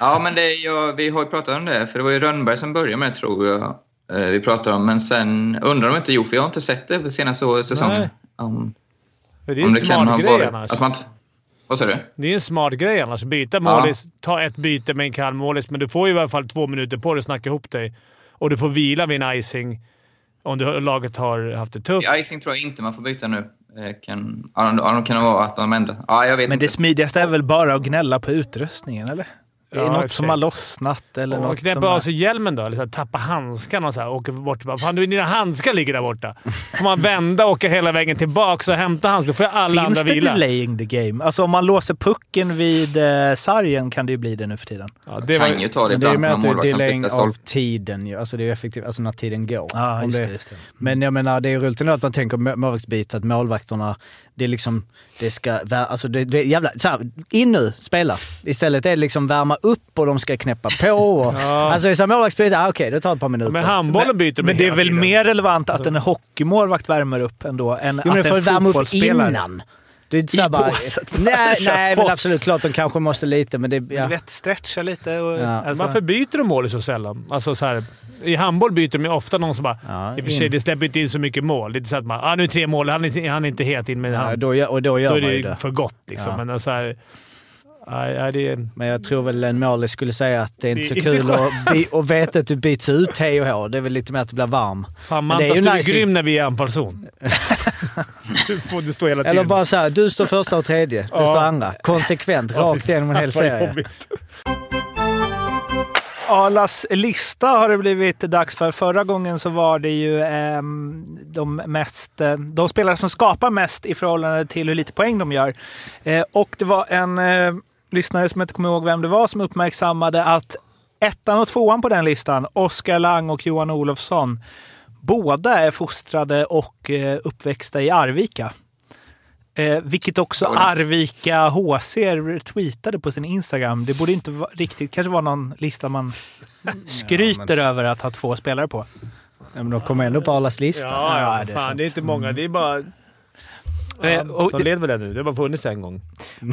Ja, 0.00 0.18
men 0.22 0.34
det, 0.34 0.54
ja, 0.54 0.92
vi 0.96 1.08
har 1.08 1.20
ju 1.20 1.26
pratat 1.26 1.56
om 1.58 1.64
det. 1.64 1.86
För 1.86 1.98
det 1.98 2.04
var 2.04 2.10
ju 2.10 2.18
Rönnberg 2.20 2.56
som 2.58 2.72
började 2.72 2.96
med 2.96 3.10
det, 3.12 3.14
tror 3.16 3.46
jag. 3.46 3.62
eh, 4.20 4.26
Vi 4.26 4.40
pratade 4.40 4.76
om. 4.76 4.86
Men 4.86 5.00
sen 5.00 5.58
undrar 5.62 5.88
de 5.88 5.96
inte 5.96 6.12
gjort, 6.12 6.28
för 6.28 6.36
jag 6.36 6.42
har 6.42 6.46
inte 6.48 6.60
sett 6.60 6.88
det 6.88 6.98
på 6.98 7.10
senaste 7.10 7.64
säsongen. 7.64 8.00
Nej. 8.00 8.08
Om, 8.36 8.74
Det 9.46 9.52
är 9.52 9.58
om 9.58 9.64
en 9.68 9.74
det 9.74 9.86
smart 9.86 10.20
grej 10.20 10.32
varit- 10.32 10.48
annars. 10.48 10.70
Att 10.70 10.80
man, 10.80 10.92
vad 11.66 11.78
sa 11.78 11.86
du? 11.86 11.96
Det 12.16 12.28
är 12.28 12.34
en 12.34 12.40
smart 12.40 12.72
grej 12.72 13.00
annars. 13.00 13.24
Byta 13.24 13.60
målis, 13.60 14.04
ta 14.20 14.42
ett 14.42 14.56
byte 14.56 14.94
med 14.94 15.04
en 15.06 15.12
kall 15.12 15.34
målis, 15.34 15.70
men 15.70 15.80
du 15.80 15.88
får 15.88 16.08
ju 16.08 16.14
i 16.14 16.18
alla 16.18 16.28
fall 16.28 16.48
två 16.48 16.66
minuter 16.66 16.96
på 16.96 17.14
dig 17.14 17.18
att 17.18 17.24
snacka 17.24 17.50
ihop 17.50 17.70
dig. 17.70 17.94
Och 18.32 18.50
du 18.50 18.56
får 18.56 18.68
vila 18.68 19.06
vid 19.06 19.22
en 19.22 19.32
icing 19.38 19.80
om 20.42 20.58
du, 20.58 20.80
laget 20.80 21.16
har 21.16 21.52
haft 21.52 21.72
det 21.72 21.80
tufft. 21.80 22.08
I 22.16 22.20
icing 22.20 22.40
tror 22.40 22.54
jag 22.54 22.62
inte 22.62 22.82
man 22.82 22.94
får 22.94 23.02
byta 23.02 23.28
nu. 23.28 23.36
Eh, 23.38 23.94
Kan, 24.02 24.50
ja, 24.54 24.74
ja, 24.76 25.02
kan 25.04 25.16
det 25.16 25.22
vara 25.22 25.44
att 25.44 25.56
de 25.56 25.72
ändrar. 25.72 25.96
Ja, 26.08 26.26
jag 26.26 26.36
vet 26.36 26.48
Men 26.48 26.58
det 26.58 26.64
inte. 26.64 26.74
smidigaste 26.74 27.20
är 27.20 27.26
väl 27.26 27.42
bara 27.42 27.74
att 27.74 27.82
gnälla 27.82 28.20
på 28.20 28.30
utrustningen, 28.30 29.08
eller? 29.08 29.26
Är 29.70 29.76
Ja, 29.78 29.82
det 29.82 29.86
i 29.86 29.88
och 29.88 30.02
något 30.02 30.12
som 30.12 30.28
har 30.28 30.36
lossnat 30.36 31.18
eller 31.18 31.36
Och 31.36 31.42
något 31.42 31.58
knäppa 31.58 31.88
av 31.88 32.00
sig 32.00 32.12
hjälmen 32.12 32.54
då, 32.56 32.62
eller 32.66 32.76
så 32.76 32.82
här, 32.82 32.88
tappa 32.88 33.18
handskarna 33.18 33.86
och 33.86 33.94
så 33.94 34.00
här, 34.00 34.08
åka 34.08 34.32
bort. 34.32 34.64
Bara, 34.64 34.78
Fan, 34.78 34.94
du, 34.94 35.06
dina 35.06 35.22
handskar 35.24 35.74
ligger 35.74 35.92
där 35.92 36.00
borta. 36.00 36.34
får 36.74 36.84
man 36.84 37.00
vända 37.00 37.44
och 37.46 37.50
åka 37.52 37.68
hela 37.68 37.92
vägen 37.92 38.16
tillbaka 38.16 38.72
och 38.72 38.78
hämta 38.78 39.08
handskar. 39.08 39.32
Då 39.32 39.36
får 39.36 39.44
alla 39.44 39.84
Finns 39.84 39.98
andra 39.98 40.08
det 40.12 40.20
vila. 40.20 40.32
delaying 40.32 40.78
the 40.78 40.84
game? 40.84 41.24
Alltså 41.24 41.42
om 41.44 41.50
man 41.50 41.66
låser 41.66 41.94
pucken 41.94 42.56
vid 42.56 42.96
eh, 42.96 43.34
sargen 43.36 43.90
kan 43.90 44.06
det 44.06 44.12
ju 44.12 44.16
bli 44.16 44.36
det 44.36 44.46
nu 44.46 44.56
för 44.56 44.66
tiden. 44.66 44.88
Ja, 45.06 45.20
det 45.20 45.38
kan 45.38 45.60
ju 45.60 45.68
ta 45.68 45.88
det 45.88 45.98
Men 45.98 46.00
det 46.00 46.06
är 46.06 46.10
ju 46.10 46.14
ibland 46.14 46.42
för 46.42 46.50
att 46.54 46.62
det 46.62 46.68
är 46.68 46.72
delaying 46.72 47.04
av 47.10 47.32
tiden 47.44 48.06
ju. 48.06 48.16
Alltså 48.16 48.36
det 48.36 48.42
är 48.42 48.46
ju 48.46 48.52
effektivt, 48.52 48.84
alltså 48.84 49.02
när 49.02 49.12
tiden 49.12 49.46
går. 49.46 49.66
Ja, 49.74 50.02
Om 50.02 50.10
just 50.10 50.22
det. 50.24 50.32
Just 50.32 50.50
det. 50.50 50.56
Men 50.78 51.02
jag 51.02 51.12
menar, 51.12 51.40
det 51.40 51.48
är 51.48 51.60
ju 51.60 51.66
ändå 51.80 51.92
att 51.92 52.02
man 52.02 52.12
tänker 52.12 52.36
må- 52.36 52.56
målvaktsbyte, 52.56 53.16
att 53.16 53.24
målvakterna, 53.24 53.96
det 54.38 54.44
är 54.44 54.48
liksom, 54.48 54.86
det 55.18 55.30
ska, 55.30 55.58
alltså 55.70 56.08
det, 56.08 56.24
det 56.24 56.38
är 56.38 56.44
jävla, 56.44 56.70
så 56.76 56.88
här, 56.88 57.00
in 57.30 57.52
nu, 57.52 57.72
spela. 57.78 58.18
Istället 58.44 58.86
är 58.86 58.90
det 58.90 58.96
liksom 58.96 59.26
värma 59.26 59.56
upp 59.62 59.98
och 59.98 60.06
de 60.06 60.18
ska 60.18 60.36
knäppa 60.36 60.68
på. 60.80 60.90
Och, 60.92 61.34
Ja. 61.34 61.72
Alltså 61.72 61.94
så 61.94 62.02
här, 62.02 62.06
målvaktsbyte, 62.06 62.58
ah, 62.58 62.68
okej 62.68 62.90
det 62.90 63.00
tar 63.00 63.14
ett 63.14 63.20
par 63.20 63.28
minuter. 63.28 63.52
Men 63.52 63.64
handbollen 63.64 64.18
byter 64.18 64.32
de 64.32 64.42
Men 64.42 64.56
det 64.56 64.66
är 64.66 64.70
väl 64.70 64.86
tiden. 64.86 65.00
mer 65.00 65.24
relevant 65.24 65.70
att 65.70 65.86
en 65.86 65.96
hockeymålvakt 65.96 66.88
värmer 66.88 67.20
upp 67.20 67.44
ändå 67.44 67.76
än 67.76 68.02
Jo 68.04 68.10
men 68.12 68.18
att 68.18 68.24
det 68.24 68.30
får 68.30 68.36
en 68.36 68.42
värma 68.42 68.68
upp 68.68 68.74
fotbollsspelare... 68.74 69.28
innan. 69.28 69.62
Det 70.08 70.16
är 70.16 70.20
inte 70.20 70.36
så 70.36 70.46
I 70.46 70.48
bara, 70.48 70.68
båset. 70.68 71.12
Nej, 71.18 71.56
nej 71.66 71.96
men 71.96 72.06
absolut, 72.10 72.40
klart 72.42 72.62
de 72.62 72.72
kanske 72.72 72.98
måste 72.98 73.26
lite 73.26 73.58
men 73.58 73.70
det... 73.70 73.80
Du 73.80 73.94
Ja. 73.94 74.06
vet, 74.06 74.30
stretcha 74.30 74.82
lite 74.82 75.18
och... 75.20 75.38
Ja. 75.38 75.46
Alltså, 75.48 75.84
Varför 75.84 76.00
byter 76.00 76.38
de 76.38 76.46
mål 76.46 76.70
så 76.70 76.80
sällan? 76.82 77.26
Alltså 77.30 77.54
så 77.54 77.66
här, 77.66 77.84
I 78.22 78.34
handboll 78.36 78.72
byter 78.72 78.88
de 78.88 79.04
ju 79.04 79.10
ofta 79.10 79.38
någon 79.38 79.54
som 79.54 79.62
bara... 79.62 79.78
Ja, 79.88 80.16
I 80.18 80.20
och 80.20 80.24
för 80.24 80.32
sig, 80.32 80.46
in. 80.46 80.52
det 80.52 80.60
släpper 80.60 80.86
inte 80.86 81.00
in 81.00 81.08
så 81.10 81.18
mycket 81.18 81.44
mål. 81.44 81.72
Det 81.72 81.76
är 81.76 81.80
inte 81.80 81.90
så 81.90 81.96
att 81.96 82.06
man... 82.06 82.20
Ah, 82.22 82.34
nu 82.34 82.42
är 82.42 82.48
tre 82.48 82.66
mål. 82.66 82.88
Han 82.88 83.04
är, 83.04 83.28
han 83.30 83.44
är 83.44 83.48
inte 83.48 83.64
het 83.64 83.88
in 83.88 84.00
med 84.00 84.12
Ja, 84.12 84.18
hand. 84.18 84.38
då, 84.38 84.54
gör- 84.54 84.70
och 84.70 84.82
då 84.82 84.98
gör 84.98 85.10
Då 85.10 85.16
är 85.16 85.20
man 85.20 85.30
det 85.30 85.36
ju 85.36 85.42
det. 85.42 85.56
för 85.56 85.70
gott 85.70 85.94
liksom. 86.10 86.34
Ja. 86.38 86.44
Men 86.44 86.60
så 86.60 86.70
här, 86.70 86.96
nej, 87.90 88.14
nej, 88.18 88.32
det. 88.32 88.56
Men 88.76 88.86
jag 88.88 89.04
tror 89.04 89.22
väl 89.22 89.44
en 89.44 89.58
målis 89.58 89.90
skulle 89.92 90.12
säga 90.12 90.42
att 90.42 90.52
det 90.60 90.68
är 90.68 90.72
inte 90.72 90.88
så 90.88 90.94
Det 90.94 91.00
är 91.00 91.04
kul 91.04 91.20
inte 91.20 91.34
att, 91.34 91.72
by- 91.74 91.86
att 91.92 92.06
veta 92.10 92.38
att 92.38 92.46
du 92.46 92.56
byts 92.56 92.88
ut 92.88 93.18
hej 93.18 93.40
och 93.40 93.46
hå. 93.46 93.68
Det 93.68 93.78
är 93.78 93.82
väl 93.82 93.92
lite 93.92 94.12
mer 94.12 94.20
att 94.20 94.28
du 94.28 94.34
blir 94.34 94.46
varm. 94.46 94.86
Fan 95.08 95.26
Men 95.26 95.38
det 95.38 95.44
är 95.48 95.54
ju 95.54 95.60
du 95.60 95.68
är 95.68 95.74
nice. 95.74 95.90
grym 95.92 96.12
när 96.12 96.22
vi 96.22 96.38
är 96.38 96.44
anfallszon. 96.44 97.06
du 98.46 98.60
får 98.60 98.82
du 98.82 98.92
står 98.92 99.08
hela 99.08 99.22
tiden. 99.22 99.36
Eller 99.38 99.44
bara 99.48 99.64
så 99.64 99.76
här, 99.76 99.90
du 99.90 100.10
står 100.10 100.26
första 100.26 100.56
och 100.56 100.64
tredje, 100.64 101.02
du 101.02 101.08
Ja. 101.12 101.26
står 101.26 101.38
andra. 101.40 101.74
Konsekvent, 101.82 102.52
Ja, 102.56 102.60
rakt 102.62 102.88
igenom 102.88 103.10
en 103.10 103.16
hel 103.16 103.32
serie. 103.32 103.84
Arlas 106.30 106.86
lista 106.90 107.46
har 107.46 107.68
det 107.68 107.78
blivit 107.78 108.20
dags 108.20 108.56
för. 108.56 108.70
Förra 108.72 109.04
gången 109.04 109.38
så 109.38 109.50
var 109.50 109.78
det 109.78 109.90
ju 109.90 110.22
ehm, 110.22 111.04
de, 111.26 111.56
mest, 111.56 112.20
eh, 112.20 112.32
de 112.36 112.68
spelare 112.68 112.96
som 112.96 113.10
skapar 113.10 113.50
mest 113.50 113.86
i 113.86 113.94
förhållande 113.94 114.46
till 114.46 114.68
hur 114.68 114.74
lite 114.74 114.92
poäng 114.92 115.18
de 115.18 115.32
gör. 115.32 115.52
Eh, 116.04 116.24
och 116.32 116.56
det 116.58 116.64
var 116.64 116.86
en 116.88 117.18
eh, 117.18 117.54
lyssnare 117.90 118.28
som 118.28 118.40
jag 118.40 118.44
inte 118.44 118.54
kommer 118.54 118.68
ihåg 118.68 118.84
vem 118.84 119.00
det 119.02 119.08
var 119.08 119.26
som 119.26 119.40
uppmärksammade 119.40 120.24
att 120.24 120.56
ettan 121.00 121.38
och 121.40 121.48
tvåan 121.48 121.80
på 121.82 121.88
den 121.88 122.04
listan, 122.04 122.46
Oskar 122.52 122.98
Lang 122.98 123.30
och 123.30 123.46
Johan 123.46 123.70
Olofsson, 123.70 124.40
båda 125.00 125.58
är 125.58 125.70
fostrade 125.70 126.44
och 126.44 126.90
eh, 126.90 127.18
uppväxta 127.24 127.82
i 127.82 127.90
Arvika. 127.90 128.52
Eh, 129.54 129.80
vilket 129.82 130.18
också. 130.18 130.46
Arvika 130.46 131.48
HC 131.48 131.94
tweetade 132.44 132.98
på 132.98 133.12
sin 133.12 133.24
Instagram. 133.24 133.84
Det 133.84 133.94
borde 133.94 134.12
inte 134.12 134.30
vara 134.30 134.50
riktigt, 134.54 134.90
kanske 134.90 135.10
vara 135.10 135.20
någon 135.20 135.54
lista 135.58 135.88
man 135.88 136.12
skryter 136.86 137.56
över 137.56 137.84
att 137.84 138.02
ha 138.02 138.10
två 138.10 138.36
spelare 138.36 138.68
på. 138.68 138.84
Ja, 139.40 139.62
men 139.62 139.70
de 139.70 139.80
kommer 139.80 140.04
ändå 140.06 140.20
på 140.20 140.32
Arlas 140.32 140.60
lista. 140.60 140.86
Ja, 140.88 141.20
ja, 141.20 141.38
Ja, 141.38 141.44
det 141.44 141.52
är 141.52 141.56
fan. 141.56 141.76
Det 141.76 141.82
är 141.84 141.86
inte 141.86 142.02
många. 142.02 142.32
Det 142.32 142.44
är 142.44 142.48
bara... 142.48 142.78
Ja, 142.78 142.84
Eh, 144.02 144.30
och 144.30 144.50
de 144.52 144.58
det- 144.58 144.64
leder 144.64 144.80
väl 144.86 145.00
det 145.00 145.06
nu? 145.06 145.12
Det 145.12 145.18
har 145.18 145.24
bara 145.24 145.34
funnits 145.36 145.66
en 145.66 145.82
gång. 145.82 146.00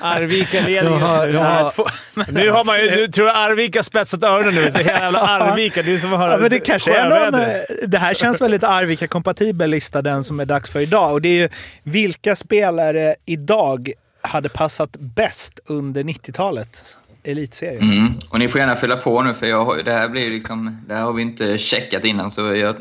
Arvika 0.00 0.60
leder 0.66 0.90
De 0.90 1.02
har- 1.02 1.32
har- 1.32 2.32
Nu 2.32 2.50
har 2.50 2.64
man 2.64 2.78
ju... 2.80 2.90
Nu 2.90 3.08
tror 3.08 3.26
jag 3.26 3.36
Arvika 3.36 3.82
spetsat 3.82 4.22
öronen 4.22 4.54
nu. 4.54 4.70
Det 4.70 4.80
är 4.80 4.84
jävla 5.00 5.18
Arvika. 5.20 5.82
Det 5.82 5.94
är 5.94 5.98
som 5.98 6.12
att 6.12 6.18
höra 6.18 6.32
Ja, 6.32 6.38
men 6.38 6.50
det 6.50 6.58
kanske 6.58 6.94
är 6.96 7.30
någon, 7.30 7.40
eh, 7.40 7.56
det 7.88 7.98
här 7.98 8.14
känns 8.14 8.40
väldigt 8.40 8.62
Arvika-kompatibel 8.62 9.70
lista, 9.70 10.02
den 10.02 10.24
som 10.24 10.40
är 10.40 10.44
dags 10.44 10.70
för 10.70 10.80
idag. 10.80 11.12
Och 11.12 11.22
det 11.22 11.28
är 11.28 11.32
ju 11.42 11.48
vilka 11.82 12.36
spelare 12.36 13.14
idag 13.26 13.92
hade 14.22 14.48
passat 14.48 14.96
bäst 14.98 15.60
under 15.66 16.02
90-talet? 16.04 16.96
Elitserien. 17.24 17.82
Mm. 17.82 18.12
Och 18.30 18.38
ni 18.38 18.48
får 18.48 18.60
gärna 18.60 18.76
fylla 18.76 18.96
på 18.96 19.22
nu, 19.22 19.34
för 19.34 19.46
jag, 19.46 19.64
har- 19.64 19.82
det 19.84 19.92
här 19.92 20.08
blir 20.08 20.22
ju 20.22 20.30
liksom, 20.30 20.84
det 20.88 20.94
här 20.94 21.02
har 21.02 21.12
vi 21.12 21.22
inte 21.22 21.58
checkat 21.58 22.04
innan. 22.04 22.30
Så 22.30 22.40
jag, 22.40 22.56
jag, 22.56 22.74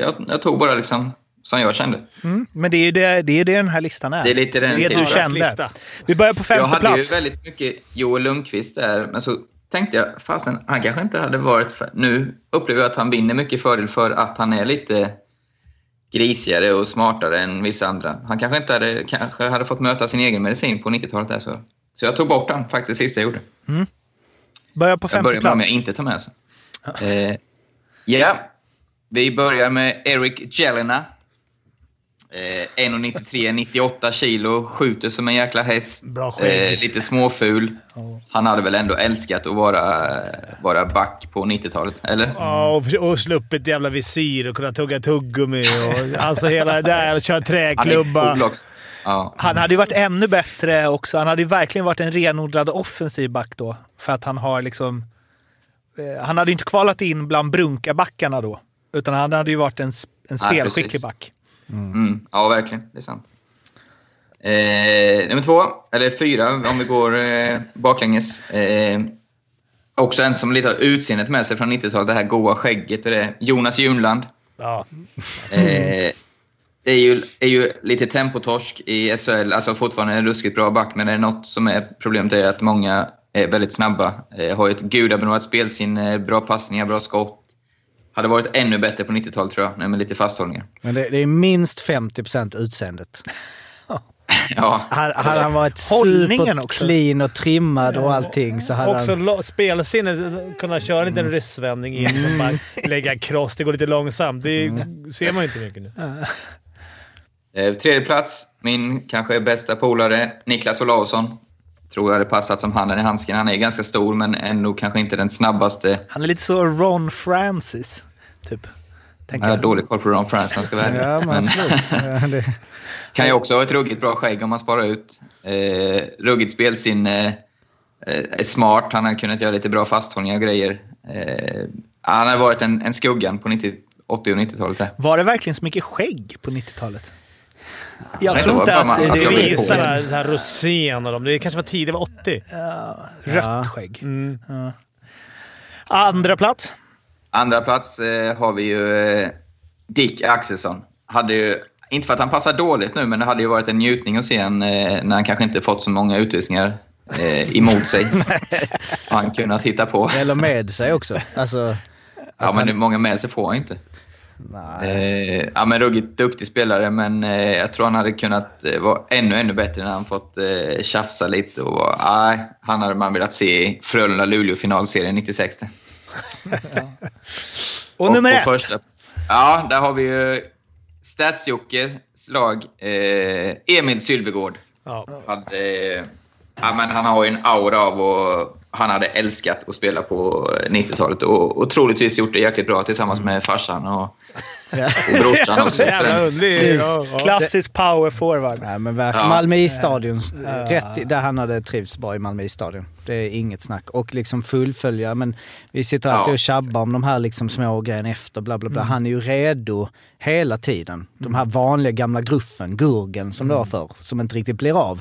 jag, 0.00 0.14
jag 0.28 0.42
tog 0.42 0.58
bara 0.58 0.74
liksom 0.74 1.12
som 1.46 1.60
jag 1.60 1.74
kände. 1.74 2.00
Mm. 2.24 2.46
Men 2.52 2.70
det 2.70 2.76
är 2.76 2.84
ju 2.84 2.90
det, 2.90 3.22
det, 3.22 3.40
är 3.40 3.44
det 3.44 3.56
den 3.56 3.68
här 3.68 3.80
listan 3.80 4.12
är. 4.12 4.24
Det 4.24 4.30
är 4.30 4.34
lite 4.34 4.60
den 4.60 4.80
det 4.80 4.88
du 4.88 5.06
kände. 5.06 5.70
Vi 6.06 6.14
börjar 6.14 6.32
på 6.32 6.44
femte 6.44 6.62
Jag 6.62 6.68
hade 6.68 6.80
plats. 6.80 7.12
ju 7.12 7.14
väldigt 7.14 7.44
mycket 7.44 7.76
Joel 7.92 8.22
Lundqvist 8.22 8.74
där, 8.74 9.06
men 9.12 9.22
så 9.22 9.38
tänkte 9.70 9.96
jag, 9.96 10.22
fasen, 10.22 10.58
han 10.66 10.82
kanske 10.82 11.02
inte 11.02 11.18
hade 11.18 11.38
varit... 11.38 11.72
För, 11.72 11.90
nu 11.94 12.34
upplever 12.50 12.82
jag 12.82 12.90
att 12.90 12.96
han 12.96 13.10
vinner 13.10 13.34
mycket 13.34 13.62
fördel 13.62 13.88
för 13.88 14.10
att 14.10 14.38
han 14.38 14.52
är 14.52 14.64
lite 14.64 15.10
grisigare 16.12 16.72
och 16.72 16.88
smartare 16.88 17.40
än 17.40 17.62
vissa 17.62 17.86
andra. 17.86 18.20
Han 18.28 18.38
kanske 18.38 18.58
inte 18.58 18.72
hade, 18.72 19.04
kanske 19.08 19.48
hade 19.48 19.64
fått 19.64 19.80
möta 19.80 20.08
sin 20.08 20.20
egen 20.20 20.42
medicin 20.42 20.82
på 20.82 20.90
90-talet. 20.90 21.28
Där, 21.28 21.38
så. 21.38 21.60
så 21.94 22.04
jag 22.04 22.16
tog 22.16 22.28
bort 22.28 22.50
han 22.50 22.68
faktiskt 22.68 22.98
sista 22.98 23.20
jag 23.20 23.26
gjorde. 23.26 23.40
Mm. 23.68 23.86
Börjar 24.72 24.96
på 24.96 25.04
Jag 25.04 25.10
femte 25.10 25.22
börjar 25.22 25.40
med 25.40 25.52
om 25.52 25.58
plats. 25.58 25.70
jag 25.70 25.78
inte 25.78 25.92
tar 25.92 26.04
med 26.04 26.22
så. 26.22 26.30
Eh, 27.04 27.36
ja, 28.04 28.36
vi 29.08 29.36
börjar 29.36 29.70
med 29.70 30.02
Eric 30.04 30.58
Jelena. 30.58 31.04
Eh, 32.30 32.84
1,93, 32.84 33.52
98 33.52 34.12
kilo, 34.12 34.66
skjuter 34.66 35.10
som 35.10 35.28
en 35.28 35.34
jäkla 35.34 35.62
häst. 35.62 36.04
Bra. 36.04 36.34
Eh, 36.40 36.80
lite 36.80 37.00
småful. 37.00 37.76
Han 38.30 38.46
hade 38.46 38.62
väl 38.62 38.74
ändå 38.74 38.94
älskat 38.94 39.46
att 39.46 39.54
vara, 39.54 39.82
vara 40.62 40.86
back 40.86 41.28
på 41.32 41.44
90-talet, 41.44 42.04
eller? 42.04 42.32
Ja, 42.38 42.68
och, 42.76 43.08
och 43.08 43.18
sluppit 43.18 43.66
jävla 43.66 43.88
visir 43.88 44.46
och 44.46 44.56
kunna 44.56 44.72
tugga 44.72 45.00
tuggummi 45.00 45.62
och 45.62 46.22
alltså 46.22 46.46
hela 46.46 46.74
det 46.74 46.82
där. 46.82 47.14
Och 47.14 47.22
köra 47.22 47.40
träklubba. 47.40 48.50
Ja. 49.04 49.34
Han 49.36 49.56
hade 49.56 49.74
ju 49.74 49.78
varit 49.78 49.92
ännu 49.92 50.28
bättre 50.28 50.88
också. 50.88 51.18
Han 51.18 51.26
hade 51.26 51.42
ju 51.42 51.48
verkligen 51.48 51.84
varit 51.84 52.00
en 52.00 52.12
renodlad 52.12 52.68
offensiv 52.68 53.30
back 53.30 53.56
då. 53.56 53.76
För 53.98 54.12
att 54.12 54.24
han 54.24 54.38
har 54.38 54.62
liksom... 54.62 55.04
Eh, 55.98 56.24
han 56.24 56.38
hade 56.38 56.50
ju 56.50 56.52
inte 56.52 56.64
kvalat 56.64 57.00
in 57.02 57.28
bland 57.28 57.50
brunkabackarna 57.50 58.40
då. 58.40 58.60
Utan 58.94 59.14
han 59.14 59.32
hade 59.32 59.50
ju 59.50 59.56
varit 59.56 59.80
en, 59.80 59.92
en 60.28 60.38
spelskicklig 60.38 61.02
back. 61.02 61.32
Mm, 61.70 62.26
ja, 62.32 62.48
verkligen. 62.48 62.82
Det 62.92 62.98
är 62.98 63.02
sant. 63.02 63.24
Eh, 64.40 65.28
nummer 65.28 65.42
två, 65.42 65.62
eller 65.92 66.10
fyra 66.10 66.54
om 66.54 66.78
vi 66.78 66.84
går 66.84 67.18
eh, 67.18 67.58
baklänges. 67.74 68.50
Eh, 68.50 69.00
också 69.94 70.22
en 70.22 70.34
som 70.34 70.52
lite 70.52 70.68
har 70.68 70.74
utseendet 70.74 71.28
med 71.28 71.46
sig 71.46 71.56
från 71.56 71.72
90-talet, 71.72 72.06
det 72.06 72.14
här 72.14 72.22
goa 72.22 72.54
skägget. 72.54 73.02
Det 73.02 73.16
är 73.16 73.36
Jonas 73.40 73.78
Junland. 73.78 74.22
Ja. 74.56 74.86
Eh, 75.50 76.12
är, 76.84 76.94
ju, 76.94 77.22
är 77.40 77.48
ju 77.48 77.72
lite 77.82 78.06
tempotorsk 78.06 78.80
i 78.86 79.16
SHL, 79.16 79.52
alltså 79.52 79.74
fortfarande 79.74 80.14
en 80.14 80.26
ruskigt 80.26 80.54
bra 80.54 80.70
back, 80.70 80.92
men 80.94 81.06
det 81.06 81.12
är 81.12 81.18
något 81.18 81.46
som 81.46 81.66
är 81.66 81.88
problemet 82.00 82.32
är 82.32 82.48
att 82.48 82.60
många 82.60 83.10
är 83.32 83.46
väldigt 83.48 83.72
snabba. 83.72 84.14
Eh, 84.38 84.56
har 84.56 84.70
ett 84.70 84.80
gudabenådat 84.80 85.42
spelsinne, 85.42 86.18
bra 86.18 86.40
passningar, 86.40 86.86
bra 86.86 87.00
skott. 87.00 87.45
Hade 88.16 88.28
varit 88.28 88.46
ännu 88.56 88.78
bättre 88.78 89.04
på 89.04 89.12
90-talet 89.12 89.52
tror 89.52 89.72
jag, 89.78 89.90
med 89.90 89.98
lite 89.98 90.14
fasthållningar. 90.14 90.66
Men 90.80 90.94
det, 90.94 91.08
det 91.10 91.18
är 91.18 91.26
minst 91.26 91.88
50% 91.88 92.56
utseendet. 92.56 93.22
Ja. 94.56 94.80
Hade, 94.90 95.14
hade 95.14 95.40
han 95.40 95.52
varit 95.52 95.72
också. 95.72 96.04
super-clean 96.04 97.24
och 97.24 97.34
trimmad 97.34 97.96
och 97.96 98.14
allting 98.14 98.60
så 98.60 98.74
hade 98.74 98.92
Också 98.92 99.10
han... 99.10 99.24
lo- 99.24 99.42
spelsinnet. 99.42 100.18
Kunna 100.58 100.80
köra 100.80 101.00
en 101.00 101.06
liten 101.14 101.30
ryssvändning 101.30 101.96
in 101.96 102.06
och 102.06 102.38
bara 102.38 102.58
lägga 102.88 103.18
cross. 103.18 103.56
Det 103.56 103.64
går 103.64 103.72
lite 103.72 103.86
långsamt. 103.86 104.42
Det 104.42 104.68
ser 105.14 105.32
man 105.32 105.42
ju 105.42 105.48
inte 105.48 105.58
mycket 105.58 105.82
nu. 105.82 105.92
Eh, 107.56 107.74
tredje 107.74 108.00
plats, 108.00 108.46
min 108.60 109.08
kanske 109.08 109.40
bästa 109.40 109.76
polare, 109.76 110.32
Niklas 110.46 110.80
Olausson. 110.80 111.36
Tror 111.96 112.10
jag 112.10 112.18
hade 112.18 112.30
passat 112.30 112.60
som 112.60 112.72
handen 112.72 112.98
i 112.98 113.02
handsken. 113.02 113.36
Han 113.36 113.48
är 113.48 113.56
ganska 113.56 113.82
stor, 113.82 114.14
men 114.14 114.34
ändå 114.34 114.74
kanske 114.74 115.00
inte 115.00 115.16
den 115.16 115.30
snabbaste. 115.30 115.98
Han 116.08 116.22
är 116.22 116.26
lite 116.26 116.42
så 116.42 116.64
Ron 116.64 117.10
Francis, 117.10 118.04
typ. 118.48 118.66
Tänker 119.26 119.48
Jag 119.48 119.56
har 119.56 119.62
dålig 119.62 119.88
koll 119.88 119.98
på 119.98 120.08
Ron 120.08 120.28
Francis 120.28 120.66
ska 120.66 120.76
vara. 120.76 120.96
Ja, 120.96 121.20
men 121.26 121.48
Men 122.30 122.42
kan 123.12 123.26
ju 123.26 123.32
också 123.32 123.54
ha 123.54 123.62
ett 123.62 123.72
ruggigt 123.72 124.00
bra 124.00 124.14
skägg 124.16 124.42
om 124.42 124.50
man 124.50 124.58
sparar 124.58 124.84
ut. 124.84 125.20
Eh, 125.42 126.02
ruggigt 126.18 126.52
spelsinne. 126.52 127.26
Eh, 128.06 128.24
är 128.30 128.44
smart. 128.44 128.88
Han 128.92 129.04
har 129.04 129.18
kunnat 129.18 129.40
göra 129.40 129.50
lite 129.50 129.68
bra 129.68 129.84
fasthållningar 129.84 130.36
och 130.36 130.42
grejer. 130.42 130.80
Eh, 131.08 131.68
han 132.00 132.28
har 132.28 132.36
varit 132.36 132.62
en, 132.62 132.82
en 132.82 132.94
skuggan 132.94 133.38
på 133.38 133.48
90, 133.48 133.74
80 134.06 134.32
och 134.32 134.38
90-talet. 134.38 134.78
där. 134.78 134.90
Var 134.96 135.18
det 135.18 135.24
verkligen 135.24 135.54
så 135.54 135.64
mycket 135.64 135.84
skägg 135.84 136.36
på 136.42 136.50
90-talet? 136.50 137.12
Jag 138.20 138.34
Nej, 138.34 138.42
tror 138.42 138.60
inte 138.60 138.76
att 138.76 138.86
bara 138.86 138.98
det, 138.98 139.06
att 139.10 139.18
det 139.18 139.28
Visar 139.28 139.76
det 139.76 139.82
här, 139.82 140.02
här 140.10 140.24
Rosén 140.24 141.06
och 141.06 141.12
dem. 141.12 141.24
Det 141.24 141.38
kanske 141.38 141.56
var 141.56 141.62
tidigt, 141.62 141.86
det 141.86 141.92
var 141.92 142.02
80. 142.02 142.42
Rött 143.24 143.44
Ja. 143.44 143.64
skägg. 143.64 143.98
Mm. 144.02 144.38
Ja. 144.48 144.72
Andra 145.90 146.36
plats. 146.36 146.74
Andra 147.30 147.60
plats 147.60 147.98
eh, 147.98 148.36
har 148.38 148.52
vi 148.52 148.62
ju 148.62 149.08
eh, 149.08 149.28
Dick 149.86 150.22
Axelsson. 150.22 150.82
Hade 151.06 151.34
ju, 151.34 151.54
inte 151.90 152.06
för 152.06 152.14
att 152.14 152.20
han 152.20 152.30
passar 152.30 152.52
dåligt 152.52 152.94
nu, 152.94 153.06
men 153.06 153.18
det 153.18 153.24
hade 153.24 153.42
ju 153.42 153.48
varit 153.48 153.68
en 153.68 153.78
njutning 153.78 154.16
att 154.16 154.24
se 154.24 154.38
han 154.38 154.62
eh, 154.62 155.02
när 155.02 155.14
han 155.16 155.24
kanske 155.24 155.44
inte 155.44 155.60
fått 155.60 155.82
så 155.82 155.90
många 155.90 156.16
utvisningar 156.16 156.78
eh, 157.18 157.56
emot 157.56 157.88
sig. 157.88 158.06
han 159.08 159.30
kunnat 159.30 159.62
hitta 159.62 159.86
på. 159.86 160.10
Eller 160.18 160.34
med 160.34 160.70
sig 160.70 160.92
också. 160.92 161.20
Alltså, 161.34 161.76
Ja, 162.38 162.52
men 162.52 162.66
det 162.66 162.72
är 162.72 162.74
många 162.74 162.98
med 162.98 163.20
sig 163.20 163.30
får 163.30 163.46
han 163.46 163.56
inte. 163.56 163.76
Eh, 164.82 165.48
ja, 165.54 165.64
men 165.66 165.80
ruggigt 165.80 166.18
duktig 166.18 166.46
spelare, 166.46 166.90
men 166.90 167.24
eh, 167.24 167.56
jag 167.56 167.72
tror 167.72 167.84
han 167.84 167.94
hade 167.94 168.12
kunnat 168.12 168.64
eh, 168.64 168.80
vara 168.80 169.00
ännu, 169.10 169.36
ännu 169.36 169.52
bättre 169.52 169.84
när 169.84 169.90
han 169.90 170.04
fått 170.04 170.36
eh, 170.38 170.82
tjafsa 170.82 171.28
lite. 171.28 171.62
Och, 171.62 171.94
nej, 172.04 172.38
han 172.60 172.82
hade 172.82 172.94
man 172.94 173.12
velat 173.12 173.32
se 173.32 173.66
i 173.66 173.80
Frölunda-Luleå-finalserien 173.82 175.14
96. 175.14 175.58
Och, 177.96 178.12
nummer 178.12 178.44
på 178.44 178.52
ett. 178.52 178.62
Första, 178.62 178.78
ja, 179.28 179.66
där 179.70 179.80
har 179.80 179.92
vi 179.92 180.02
ju 180.02 180.40
Stats-Jockes 181.02 181.90
lag, 182.28 182.64
eh, 182.78 183.56
Emil 183.78 184.00
Sylvegård. 184.00 184.58
Ja. 184.84 185.06
Hade, 185.26 185.58
eh, 185.58 186.04
ja, 186.54 186.74
men 186.76 186.90
han 186.90 187.04
har 187.04 187.24
ju 187.24 187.30
en 187.30 187.38
aura 187.42 187.78
av 187.78 188.00
och 188.00 188.58
han 188.76 188.90
hade 188.90 189.06
älskat 189.06 189.68
att 189.68 189.74
spela 189.74 190.02
på 190.02 190.50
eh, 190.62 190.70
90-talet 190.70 191.22
och, 191.22 191.58
och 191.58 191.70
troligtvis 191.70 192.18
gjort 192.18 192.32
det 192.32 192.38
jäkligt 192.38 192.66
bra 192.66 192.82
tillsammans 192.82 193.20
med 193.20 193.44
farsan 193.44 193.86
och, 193.86 194.16
och 194.72 195.20
brorsan 195.20 195.66
också. 195.66 195.82
Jävla 195.86 196.20
underlig. 196.20 196.76
Ja, 196.76 197.06
ja. 197.12 197.18
Klassisk 197.18 197.72
power 197.72 198.10
forward. 198.10 198.58
nej, 198.62 198.78
men 198.78 198.96
verkligen. 198.96 199.24
Ja. 199.26 199.28
Malmö 199.28 199.56
isstadion. 199.56 200.20
Rätt 200.68 200.98
i, 200.98 201.04
där 201.04 201.20
han 201.20 201.38
hade 201.38 201.60
trivts 201.60 201.98
bra 201.98 202.16
i 202.16 202.18
Malmö 202.18 202.42
isstadion. 202.42 202.86
Det 203.06 203.14
är 203.14 203.28
inget 203.30 203.62
snack. 203.62 203.90
Och 203.90 204.14
liksom 204.14 204.42
fullfölja. 204.42 205.14
Men 205.14 205.36
vi 205.72 205.84
sitter 205.84 206.10
alltid 206.10 206.28
Ja. 206.30 206.32
och 206.32 206.38
tjabbar 206.38 206.80
om 206.82 206.92
de 206.92 207.04
här 207.04 207.18
liksom 207.18 207.48
små 207.48 207.80
grejerna 207.80 208.08
efter. 208.08 208.40
Bla, 208.40 208.58
bla, 208.58 208.70
bla. 208.70 208.82
Han 208.82 209.06
är 209.06 209.10
ju 209.10 209.20
redo 209.20 209.88
hela 210.18 210.58
tiden. 210.58 211.06
De 211.18 211.34
här 211.34 211.44
vanliga 211.44 211.92
gamla 211.92 212.20
gruffen, 212.20 212.76
Gurgen 212.76 213.32
som 213.32 213.48
det 213.48 213.54
var 213.54 213.64
förr, 213.64 213.90
som 214.00 214.20
inte 214.20 214.34
riktigt 214.34 214.56
blir 214.56 214.80
av. 214.90 215.00